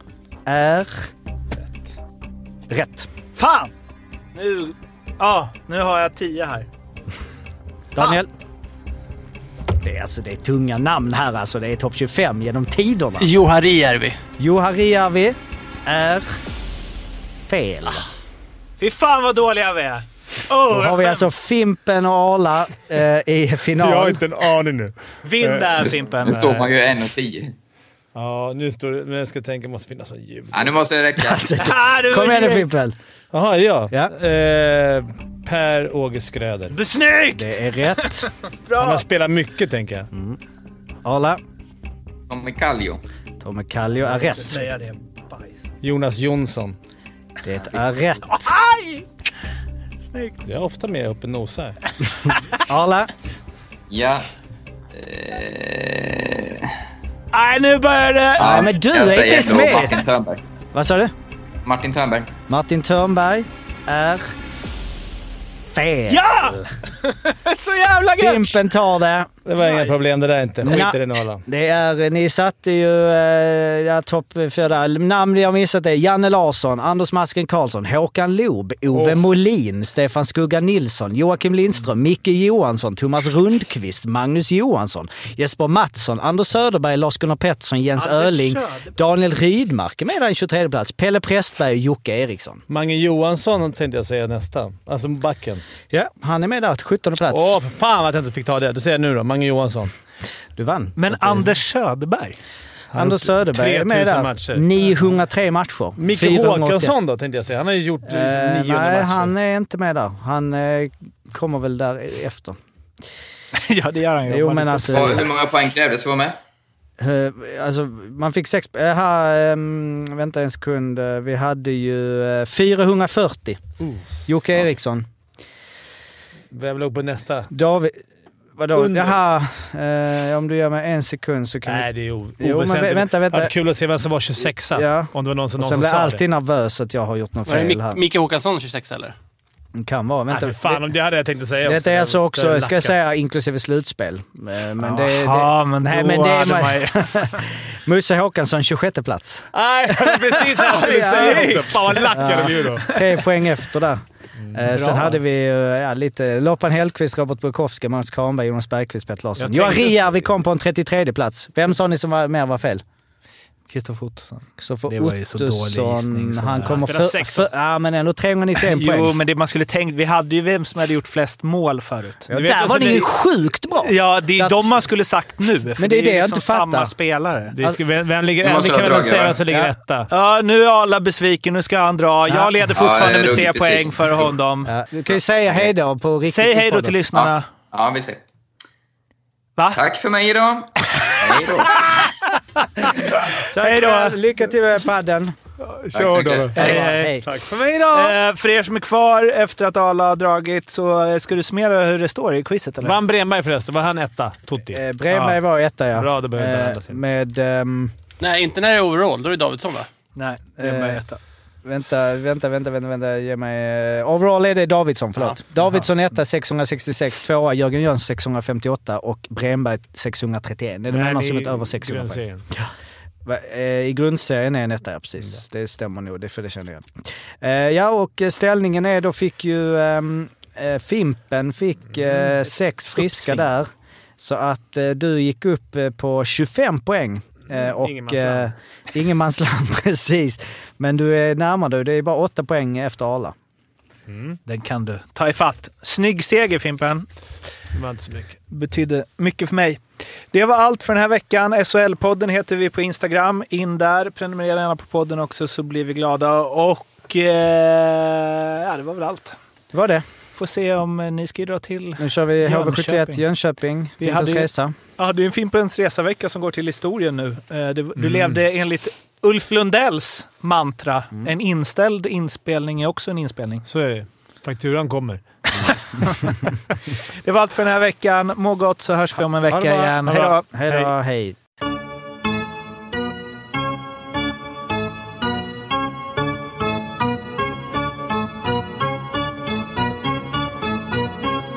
är 0.45 0.89
rätt. 2.69 3.09
Fan! 3.35 3.69
Nu, 4.37 4.75
ja, 5.19 5.49
nu 5.67 5.81
har 5.81 6.01
jag 6.01 6.15
tio 6.15 6.45
här. 6.45 6.67
Daniel. 7.95 8.29
Det 9.85 9.97
är, 9.97 10.01
alltså, 10.01 10.23
det 10.23 10.33
är 10.33 10.37
tunga 10.37 10.79
namn 10.79 11.13
här 11.13 11.33
alltså. 11.33 11.61
Det 11.61 11.69
är 11.69 11.77
topp 11.77 11.95
25 11.95 12.43
genom 12.43 12.65
tiderna. 12.67 13.19
Johari 13.21 14.11
Johari 14.39 14.95
är 15.87 16.21
fel. 17.49 17.89
Fy 18.81 18.91
fan 18.91 19.23
vad 19.23 19.37
dåliga 19.37 19.73
vi 19.73 19.83
är! 19.83 20.03
Då 20.49 20.55
Oh, 20.55 20.85
har 20.85 20.97
vi 20.97 21.07
alltså 21.07 21.31
Fimpen 21.31 22.07
och 22.07 22.13
Arla 22.15 22.67
eh, 22.89 23.35
i 23.35 23.57
final. 23.59 23.91
Jag 23.91 23.97
har 23.97 24.09
inte 24.09 24.25
en 24.25 24.33
aning 24.35 24.77
nu. 24.77 24.93
Vinn 25.23 25.51
där 25.51 25.83
Nu, 25.85 25.89
Fimpen. 25.91 26.27
nu 26.29 26.35
står 26.35 26.59
man 26.59 26.71
ju 26.71 26.77
1,10. 26.79 27.53
Ja, 28.15 28.53
nu 28.55 28.73
står 28.73 28.91
det... 28.93 29.05
Men 29.05 29.19
jag 29.19 29.29
ska 29.29 29.41
tänka, 29.43 29.69
måste 29.69 29.89
finnas 29.89 30.11
någon 30.11 30.23
ljud. 30.23 30.45
Ja, 30.53 30.63
nu 30.65 30.71
måste 30.71 30.97
det 30.97 31.03
räcka. 31.03 31.29
Alltså, 31.31 31.55
Ah, 31.71 32.03
du 32.03 32.13
Kom 32.15 32.31
igen 32.31 32.43
nu 32.43 32.49
är- 32.49 32.55
Fimpen. 32.55 32.95
Jaha, 33.31 33.57
ja. 33.59 33.89
Ja. 33.93 34.05
Eh, 34.29 35.05
per-Åge 35.47 36.21
Skröder. 36.21 36.85
Snyggt! 36.85 37.39
Det 37.41 37.67
är 37.67 37.73
rätt. 37.73 38.25
Han 38.71 38.89
har 38.89 38.97
spelat 38.97 39.31
mycket, 39.31 39.71
tänker 39.71 39.97
jag. 39.97 40.07
Arla. 41.05 41.39
Tommy 42.31 42.53
Kallio. 42.53 43.01
Tommy 43.43 43.65
Kallio 43.65 44.07
är 44.07 44.19
rätt. 44.19 44.37
Säga 44.37 44.79
det. 44.79 44.93
Bajs. 45.31 45.73
Jonas 45.81 46.19
Jonsson. 46.19 46.77
Det 47.45 47.75
är 47.75 47.93
rätt. 47.93 48.21
Aj! 48.29 49.07
Snyggt. 50.11 50.43
Jag 50.47 50.51
är 50.51 50.63
ofta 50.63 50.89
med 50.89 51.07
uppe 51.09 51.23
och 51.27 51.29
nosar. 51.31 51.75
Arla. 52.69 53.09
Ja. 53.89 54.21
Eh, 54.95 56.69
Nej, 57.33 57.61
nu 57.61 57.79
börjar 57.79 58.13
det! 58.13 58.37
Ja, 58.39 58.61
men 58.65 58.81
du 58.81 58.89
jag 58.89 59.15
är 59.15 59.39
inte 59.39 59.55
med. 59.55 59.73
Martin 59.73 60.05
Törnberg. 60.05 60.39
Vad 60.73 60.87
sa 60.87 60.97
du? 60.97 61.09
Martin 61.65 61.93
Törnberg. 61.93 62.23
Martin 62.47 62.83
Törnberg 62.83 63.45
är 63.87 64.21
Fel! 65.75 66.15
Ja! 66.15 66.53
Så 67.57 67.71
jävla 67.75 68.17
gött! 68.17 68.33
Fimpen 68.35 68.69
tar 68.69 68.99
det. 68.99 69.27
Det 69.45 69.55
var 69.55 69.69
inga 69.69 69.85
problem 69.85 70.21
det 70.21 70.27
där 70.27 70.43
inte. 70.43 70.65
Skit 70.67 70.95
i 70.95 70.99
det 70.99 71.07
nu 71.07 71.15
alla. 71.15 71.41
Det 71.45 71.69
är, 71.69 72.11
ni 72.11 72.31
satte 72.31 72.71
ju 72.71 73.09
eh, 73.11 73.81
ja, 73.87 74.03
topp 74.03 74.27
fyra 74.51 74.69
där. 74.69 74.99
Namn 74.99 75.37
jag 75.37 75.55
missat 75.55 75.87
är 75.87 75.91
Janne 75.91 76.31
Larsson, 76.31 76.81
Anders 76.81 77.13
Masken 77.13 77.47
Karlsson, 77.47 77.87
Håkan 77.87 78.37
Loob, 78.37 78.73
Ove 78.83 79.13
Oh. 79.13 79.15
Molin, 79.15 79.85
Stefan 79.85 80.27
Skugga 80.27 80.61
Nilsson, 80.61 81.15
Joakim 81.17 81.55
Lindström, 81.55 82.03
Micke 82.03 82.27
Johansson, 82.27 82.97
Thomas 82.97 83.27
Rundqvist, 83.27 84.05
Magnus 84.05 84.51
Johansson, 84.53 85.09
Jesper 85.37 85.69
Mattsson, 85.69 86.21
Anders 86.21 86.47
Söderberg, 86.49 86.97
Lars-Gunnar 86.97 87.37
Pettersson, 87.37 87.81
Jens 87.81 88.07
Anders 88.07 88.27
Öling, 88.27 88.53
Söderberg. 88.53 88.95
Daniel 88.97 89.33
Rydmark 89.33 90.03
är 90.03 90.07
med 90.07 90.17
där 90.21 90.31
i 90.31 90.35
23 90.35 90.69
plats, 90.69 90.93
Pelle 90.93 91.21
Prästberg 91.21 91.71
och 91.73 91.79
Jocke 91.79 92.13
Eriksson. 92.13 92.63
Mange 92.67 92.95
Johansson 92.95 93.73
tänkte 93.73 93.97
jag 93.99 94.07
säga 94.07 94.27
nästa. 94.27 94.73
Alltså 94.87 95.09
backen. 95.09 95.61
Ja, 95.89 96.09
han 96.21 96.43
är 96.43 96.49
med 96.49 96.63
där, 96.63 96.77
17 96.77 97.17
plats. 97.17 97.41
Åh, 97.41 97.61
för 97.61 97.71
fan 97.71 98.07
att 98.07 98.15
jag 98.15 98.23
inte 98.25 98.35
fick 98.35 98.47
ta 98.47 98.61
det. 98.61 98.73
Du 98.73 98.81
säger 98.81 98.99
nu 98.99 99.15
då. 99.15 99.25
Mange 99.35 99.47
Johansson. 99.47 99.89
Du 100.57 100.63
vann. 100.63 100.93
Men 100.97 101.17
Anders 101.21 101.73
Söderberg? 101.73 102.37
Anders 102.91 103.21
Söderberg 103.21 103.77
är 103.77 103.85
med 103.85 104.07
3000 104.07 104.15
där. 104.17 104.23
matcher. 104.23 104.57
903 104.57 105.51
matcher. 105.51 105.95
Micke 105.97 106.19
480. 106.21 106.63
Håkansson 106.63 107.07
då 107.07 107.17
tänkte 107.17 107.37
jag 107.37 107.47
säga. 107.47 107.59
Han 107.59 107.67
har 107.67 107.75
ju 107.75 107.83
gjort 107.83 108.01
liksom, 108.03 108.19
Eh, 108.19 108.53
nionde 108.53 108.81
nej, 108.81 108.93
matchen. 108.97 109.05
han 109.09 109.37
är 109.37 109.57
inte 109.57 109.79
med 109.79 109.95
där. 109.97 110.09
Han 110.23 110.55
eh, 110.55 110.91
kommer 111.33 111.59
väl 111.59 111.79
där 111.79 112.01
efter. 112.25 112.55
ja, 113.69 113.91
det 113.91 114.01
gör 114.01 114.17
han 114.17 114.27
ju. 114.27 114.37
Jo, 114.37 114.53
men 114.53 114.69
Och 114.69 114.75
alltså... 114.75 114.93
hur 114.97 115.25
många 115.25 115.47
poäng 115.47 115.71
krävdes 115.71 116.03
för 116.03 116.11
att 116.11 116.19
vara 116.19 116.33
med? 116.99 117.27
eh, 117.27 117.65
alltså 117.67 117.85
man 118.09 118.33
fick 118.33 118.47
sex... 118.47 118.67
eh, 118.75 118.95
här, 118.95 119.53
ehm, 119.53 120.05
vänta 120.17 120.43
en 120.43 120.51
sekund. 120.51 120.99
Eh, 120.99 121.05
Vi 121.21 121.35
hade 121.37 121.71
ju 121.71 122.25
eh, 122.41 122.45
440. 122.47 123.59
Uh. 123.81 123.95
Jocke 124.27 124.53
Eriksson. 124.53 125.07
Vem 126.49 126.79
låg 126.79 126.95
på 126.95 127.03
nästa? 127.03 127.45
David... 127.49 127.91
Vadå? 128.57 128.75
Under. 128.75 129.01
Jaha, 129.01 129.37
eh, 130.33 130.39
om 130.39 130.49
du 130.49 130.57
ger 130.57 130.71
mig 130.71 130.91
en 130.93 131.03
sekund 131.03 131.49
så 131.49 131.61
kan 131.61 131.73
Nej, 131.73 131.93
vi... 131.93 132.01
det 132.01 132.07
är 132.07 132.49
Jo, 132.49 132.57
oväsentligt. 132.57 132.93
vä- 132.93 132.95
vänta, 132.95 133.19
vänta. 133.19 133.41
Det 133.41 133.47
kul 133.49 133.69
att 133.69 133.77
se 133.77 133.87
vem 133.87 133.99
som 133.99 134.13
var 134.13 134.21
26 134.21 134.71
Ja. 134.71 135.07
Om 135.13 135.25
det 135.25 135.31
var 135.31 135.35
någon 135.35 135.51
som, 135.51 135.61
någon 135.61 135.69
sen 135.69 135.75
som 135.75 135.81
blir 135.81 135.89
jag 135.89 135.97
sa 135.97 136.03
alltid 136.03 136.31
nervös 136.31 136.81
att 136.81 136.95
jag 136.95 137.03
har 137.03 137.17
gjort 137.17 137.35
något 137.35 137.47
det 137.51 137.53
fel 137.53 137.81
här. 137.81 137.95
Micke 137.95 138.17
Håkansson 138.17 138.61
26 138.61 138.93
eller? 138.93 139.15
Kan 139.87 140.09
vara. 140.09 140.25
det. 140.25 140.31
Vänta. 140.31 140.47
Nej, 140.47 140.55
för 140.55 140.61
fan, 140.61 140.85
om 140.85 140.93
det 140.93 141.01
hade 141.01 141.17
jag 141.17 141.27
tänkt 141.27 141.43
att 141.43 141.49
säga 141.49 141.71
Detta 141.71 141.93
är 141.93 142.01
alltså 142.01 142.19
Det 142.19 142.25
också, 142.25 142.61
ska 142.61 142.75
jag 142.77 142.83
säga, 142.83 143.15
inklusive 143.15 143.61
slutspel. 143.61 144.15
Eh, 144.15 144.75
Men 144.75 144.97
det, 144.97 145.13
Jaha, 145.13 145.59
det, 145.59 145.67
men 145.71 145.83
nej, 145.83 146.05
men 146.05 146.23
det 146.23 146.29
är 146.31 146.47
man. 146.47 147.29
Musse 147.85 148.17
Håkansson, 148.17 148.63
26 148.63 148.99
plats. 149.05 149.43
Nej, 149.55 149.87
precis. 150.21 150.59
Fan 151.73 151.85
vad 151.85 152.03
lack 152.03 152.19
jag 152.19 152.47
blev 152.47 152.65
då. 152.65 152.79
Tre 152.99 153.23
poäng 153.23 153.49
efter 153.49 153.81
där. 153.81 153.99
Eh, 154.59 154.77
sen 154.77 154.87
bra. 154.87 154.95
hade 154.95 155.19
vi 155.19 155.31
eh, 155.47 155.83
ja, 155.83 155.95
lite 155.95 156.41
Loppan 156.41 156.71
Hellqvist, 156.73 157.19
Robert 157.19 157.41
Bukowski, 157.41 157.89
Måns 157.89 158.11
Kahnberg, 158.11 158.47
Jonas 158.49 158.69
Bergqvist, 158.69 159.07
Petter 159.07 159.25
Larsson. 159.29 159.53
Johan 159.53 159.73
tänkte- 159.73 159.89
Riervi 159.91 160.21
kom 160.21 160.43
på 160.43 160.51
en 160.51 160.59
33 160.59 161.13
plats. 161.13 161.49
Vem 161.55 161.75
sa 161.75 161.87
ni 161.87 161.99
som 161.99 162.11
var, 162.11 162.29
mer 162.29 162.47
var 162.47 162.59
fel? 162.59 162.83
Kristoffer 163.75 164.07
Ottosson. 164.07 164.41
Kristoffer 164.57 164.91
Det 164.91 165.01
var 165.01 165.15
ju 165.15 165.25
så 165.25 165.39
dålig 165.39 165.53
gissning 165.73 166.33
Han 166.45 166.61
det 166.61 166.65
är. 166.65 166.69
kommer 166.69 166.87
för, 166.87 167.25
för, 167.25 167.49
ja, 167.53 167.79
men 167.79 167.95
ändå 167.95 168.13
391 168.13 168.63
poäng. 168.87 168.99
Jo, 169.05 169.13
men 169.13 169.27
det 169.27 169.35
man 169.35 169.49
skulle 169.49 169.65
tänkt... 169.65 169.95
Vi 169.95 170.05
hade 170.05 170.37
ju 170.37 170.43
vem 170.43 170.65
som 170.65 170.81
hade 170.81 170.93
gjort 170.93 171.09
flest 171.09 171.43
mål 171.43 171.81
förut. 171.81 172.27
Ja, 172.29 172.41
där 172.41 172.61
vad 172.61 172.69
var 172.69 172.79
ni 172.79 172.87
ju 172.87 172.97
är- 172.97 173.01
sjukt 173.01 173.67
bra! 173.71 173.87
Ja, 173.91 174.21
det 174.21 174.41
är 174.41 174.49
de 174.51 174.69
man 174.69 174.83
skulle 174.83 175.05
sagt 175.05 175.39
nu. 175.39 175.61
för 175.61 175.81
Men 175.81 175.91
det 175.91 175.99
är 175.99 176.03
det 176.03 176.11
ju 176.11 176.17
jag 176.17 176.23
liksom 176.23 176.37
inte 176.37 176.47
fattar. 176.47 176.59
samma 176.61 176.87
spelare. 176.87 177.53
Det 177.57 177.71
ska, 177.73 177.85
vem, 177.85 178.09
vem 178.09 178.25
ligger... 178.25 178.55
Nu 178.55 178.61
Vi 178.63 178.69
kan 178.69 178.91
väl 178.91 179.03
säga 179.03 179.23
vem 179.23 179.35
som 179.35 179.47
ligger 179.47 179.61
Ja. 179.61 179.67
etta. 179.67 180.07
Ja, 180.11 180.41
nu 180.45 180.63
är 180.65 180.83
alla 180.83 181.01
besviken. 181.01 181.55
Nu 181.55 181.63
ska 181.63 181.79
han 181.79 181.97
dra. 181.97 182.29
Ja. 182.29 182.35
Jag 182.35 182.53
leder 182.53 182.75
fortfarande 182.75 183.19
är 183.19 183.27
med 183.27 183.35
tre 183.35 183.53
poäng 183.53 183.93
före 183.93 184.13
honom. 184.13 184.67
Ja, 184.71 184.87
du 184.91 185.03
kan 185.03 185.17
ju 185.17 185.21
säga 185.21 185.53
hej 185.53 185.73
då 185.73 185.99
på 185.99 186.19
riktigt. 186.19 186.35
Säg 186.35 186.55
hej 186.55 186.71
då 186.71 186.83
till 186.83 186.93
lyssnarna. 186.93 187.43
Ja, 187.73 187.91
vi 187.95 188.03
ser. 188.03 188.15
Va? 189.57 189.73
Tack 189.77 189.97
för 189.97 190.11
mig 190.11 190.31
idag. 190.31 190.63
Hej 191.31 191.47
då. 191.49 191.57
Hej 193.57 193.81
då! 193.81 194.17
Lycka 194.17 194.47
till 194.47 194.61
med 194.63 194.85
padden. 194.85 195.33
Tack 195.93 195.93
så 195.93 196.17
mycket. 196.17 196.57
Hej, 196.57 196.79
hej. 196.79 197.23
Tack 197.23 197.41
för 197.41 197.57
mig 197.57 197.79
då! 197.79 197.87
Eh, 197.99 198.35
för 198.37 198.49
er 198.49 198.63
som 198.63 198.77
är 198.77 198.81
kvar 198.81 199.33
efter 199.37 199.65
att 199.67 199.77
alla 199.77 200.09
har 200.09 200.17
dragit 200.17 200.71
så 200.71 201.05
eh, 201.05 201.19
ska 201.19 201.35
du 201.35 201.43
summera 201.43 201.85
hur 201.85 201.99
det 201.99 202.09
står 202.09 202.35
i 202.35 202.43
quizet 202.43 202.79
eller? 202.79 202.89
Vann 202.89 203.07
Bremberg 203.07 203.43
förresten? 203.43 203.75
Var 203.75 203.83
han 203.83 203.99
etta? 203.99 204.33
Totti? 204.47 204.73
Eh, 204.75 204.93
Bremberg 204.93 205.41
var 205.41 205.61
etta 205.61 205.87
ja. 205.89 206.01
Bra, 206.01 206.21
då 206.21 206.29
behöver 206.29 206.69
inte 206.69 206.93
Eh. 206.93 206.95
Med... 206.95 207.39
ehm, 207.39 207.91
Nej, 208.19 208.43
inte 208.43 208.61
när 208.61 208.71
det 208.71 208.77
är 208.77 208.81
overall. 208.81 209.23
Då 209.23 209.29
är 209.29 209.31
det 209.31 209.37
Davidsson 209.37 209.75
va? 209.75 209.81
Nej, 210.13 210.37
det 210.57 210.69
är 210.69 210.79
bara 210.81 210.89
Eh, 210.93 210.97
etta. 210.99 211.17
Vänta, 211.67 212.15
vänta, 212.15 212.49
vänta, 212.49 212.71
vänta, 212.71 212.89
vänta. 212.89 213.19
Ge 213.19 213.37
mig... 213.37 213.99
eh, 213.99 214.11
Overall 214.11 214.45
är 214.45 214.55
det 214.55 214.67
Davidsson, 214.67 215.13
förlåt. 215.13 215.45
Davidsson 215.53 216.01
etta 216.01 216.25
666, 216.25 217.27
tvåa 217.27 217.55
Jörgen 217.55 217.83
Jöns 217.83 218.05
658 218.07 218.99
och 218.99 219.27
Bremberg 219.31 219.79
631. 219.95 220.83
Det 220.83 220.89
är 220.89 220.93
de 220.93 220.99
enda 220.99 221.23
som 221.23 221.37
är 221.37 221.49
över 221.49 221.65
600 221.65 222.03
poäng. 222.15 222.41
eh, 223.53 223.61
I 223.61 223.93
grundserien 223.93 224.57
är 224.57 224.65
en 224.65 224.71
etta, 224.71 224.93
ja 224.93 225.01
precis. 225.01 225.49
Det 225.49 225.69
stämmer 225.69 226.01
nog, 226.03 226.21
det 226.21 226.29
för 226.29 226.43
det 226.43 226.51
känner 226.51 226.73
jag 226.73 226.81
igen. 226.81 227.15
Eh, 227.41 227.51
ja, 227.77 227.91
och 227.91 228.23
ställningen 228.31 228.87
är 228.87 229.01
då 229.01 229.13
fick 229.13 229.45
ju 229.45 229.77
eh, 229.79 230.01
Fimpen 230.81 231.53
fick 231.53 231.99
eh, 231.99 232.43
sex 232.45 232.89
friska 232.89 233.35
där. 233.35 233.67
Så 234.17 234.35
att 234.35 234.77
eh, 234.77 234.91
du 234.91 235.21
gick 235.21 235.45
upp 235.45 235.77
på 235.97 236.25
25 236.25 236.81
poäng. 236.81 237.21
Eh, 237.55 237.71
och 237.71 237.91
Ingenmansland. 237.91 238.45
eh, 238.45 238.51
ingenmansland, 238.97 239.69
precis. 239.83 240.39
Men 240.77 240.97
du 240.97 241.17
är 241.17 241.35
närmare 241.35 241.71
du. 241.71 241.85
Det 241.85 241.93
är 241.93 242.03
bara 242.03 242.17
åtta 242.17 242.45
poäng 242.45 242.79
efter 242.79 243.17
Arla. 243.17 243.35
Den 244.45 244.61
kan 244.61 244.85
du 244.85 244.99
ta 245.13 245.29
ifatt. 245.29 245.69
Snygg 245.83 246.25
seger 246.25 246.59
Fimpen. 246.59 247.07
Det 247.75 247.83
var 247.83 247.91
inte 247.91 248.03
så 248.03 248.13
mycket. 248.13 248.39
Betydde 248.47 249.05
mycket 249.17 249.49
för 249.49 249.57
mig. 249.57 249.81
Det 250.31 250.45
var 250.45 250.57
allt 250.57 250.83
för 250.83 250.93
den 250.93 251.01
här 251.03 251.09
veckan. 251.09 251.55
SHL-podden 251.55 252.29
heter 252.31 252.57
vi 252.57 252.71
på 252.71 252.81
Instagram. 252.81 253.45
In 253.49 253.79
där. 253.79 254.11
Prenumerera 254.11 254.61
gärna 254.61 254.77
på 254.77 254.87
podden 254.87 255.19
också 255.19 255.49
så 255.49 255.63
blir 255.63 255.85
vi 255.85 255.95
glada. 255.95 256.41
Och 256.41 257.17
eh, 257.17 258.63
ja, 258.63 258.77
det 258.77 258.83
var 258.83 258.95
väl 258.95 259.03
allt. 259.03 259.35
Det 259.71 259.77
var 259.77 259.89
det. 259.89 260.03
Får 260.35 260.47
se 260.47 260.75
om 260.75 261.01
eh, 261.01 261.11
ni 261.11 261.27
ska 261.27 261.45
dra 261.45 261.59
till 261.59 261.97
Nu 262.01 262.11
kör 262.11 262.25
vi 262.25 262.47
HV71 262.47 262.93
Jönköping. 262.93 263.21
Jönköping. 263.21 263.95
Vi 263.99 264.07
Fimpens 264.07 264.29
hade 264.29 264.31
ju- 264.31 264.39
Resa. 264.45 264.73
Ja, 264.97 265.13
det 265.13 265.23
är 265.23 265.27
en 265.27 265.33
Fimpens 265.33 265.79
Resavecka 265.79 266.29
som 266.29 266.43
går 266.43 266.51
till 266.51 266.67
historien 266.67 267.17
nu. 267.17 267.37
Eh, 267.49 267.69
Du, 267.69 267.73
du 267.73 267.81
Mm. 267.97 268.13
levde 268.13 268.51
enligt 268.51 268.89
Ulf 269.23 269.51
Lundells 269.51 270.29
mantra. 270.41 271.05
En 271.27 271.41
inställd 271.41 272.07
inspelning 272.07 272.83
är 272.83 272.87
också 272.87 273.11
en 273.11 273.19
inspelning. 273.19 273.63
Så 273.67 273.79
är 273.79 273.89
det. 273.89 274.07
Fakturan 274.45 274.89
kommer. 274.89 275.21
Det 277.25 277.33
var 277.33 277.41
allt 277.41 277.53
för 277.53 277.65
den 277.65 277.73
här 277.73 277.81
veckan. 277.81 278.33
Må 278.37 278.55
gott 278.55 278.81
så 278.81 278.95
hörs 278.95 279.19
vi 279.19 279.25
om 279.25 279.35
en 279.35 279.43
vecka 279.43 279.75
igen. 279.75 280.09
Hej 280.09 280.23
då! 280.23 280.43
Hej 280.53 280.71
då, 280.83 280.89
hej. 280.89 281.37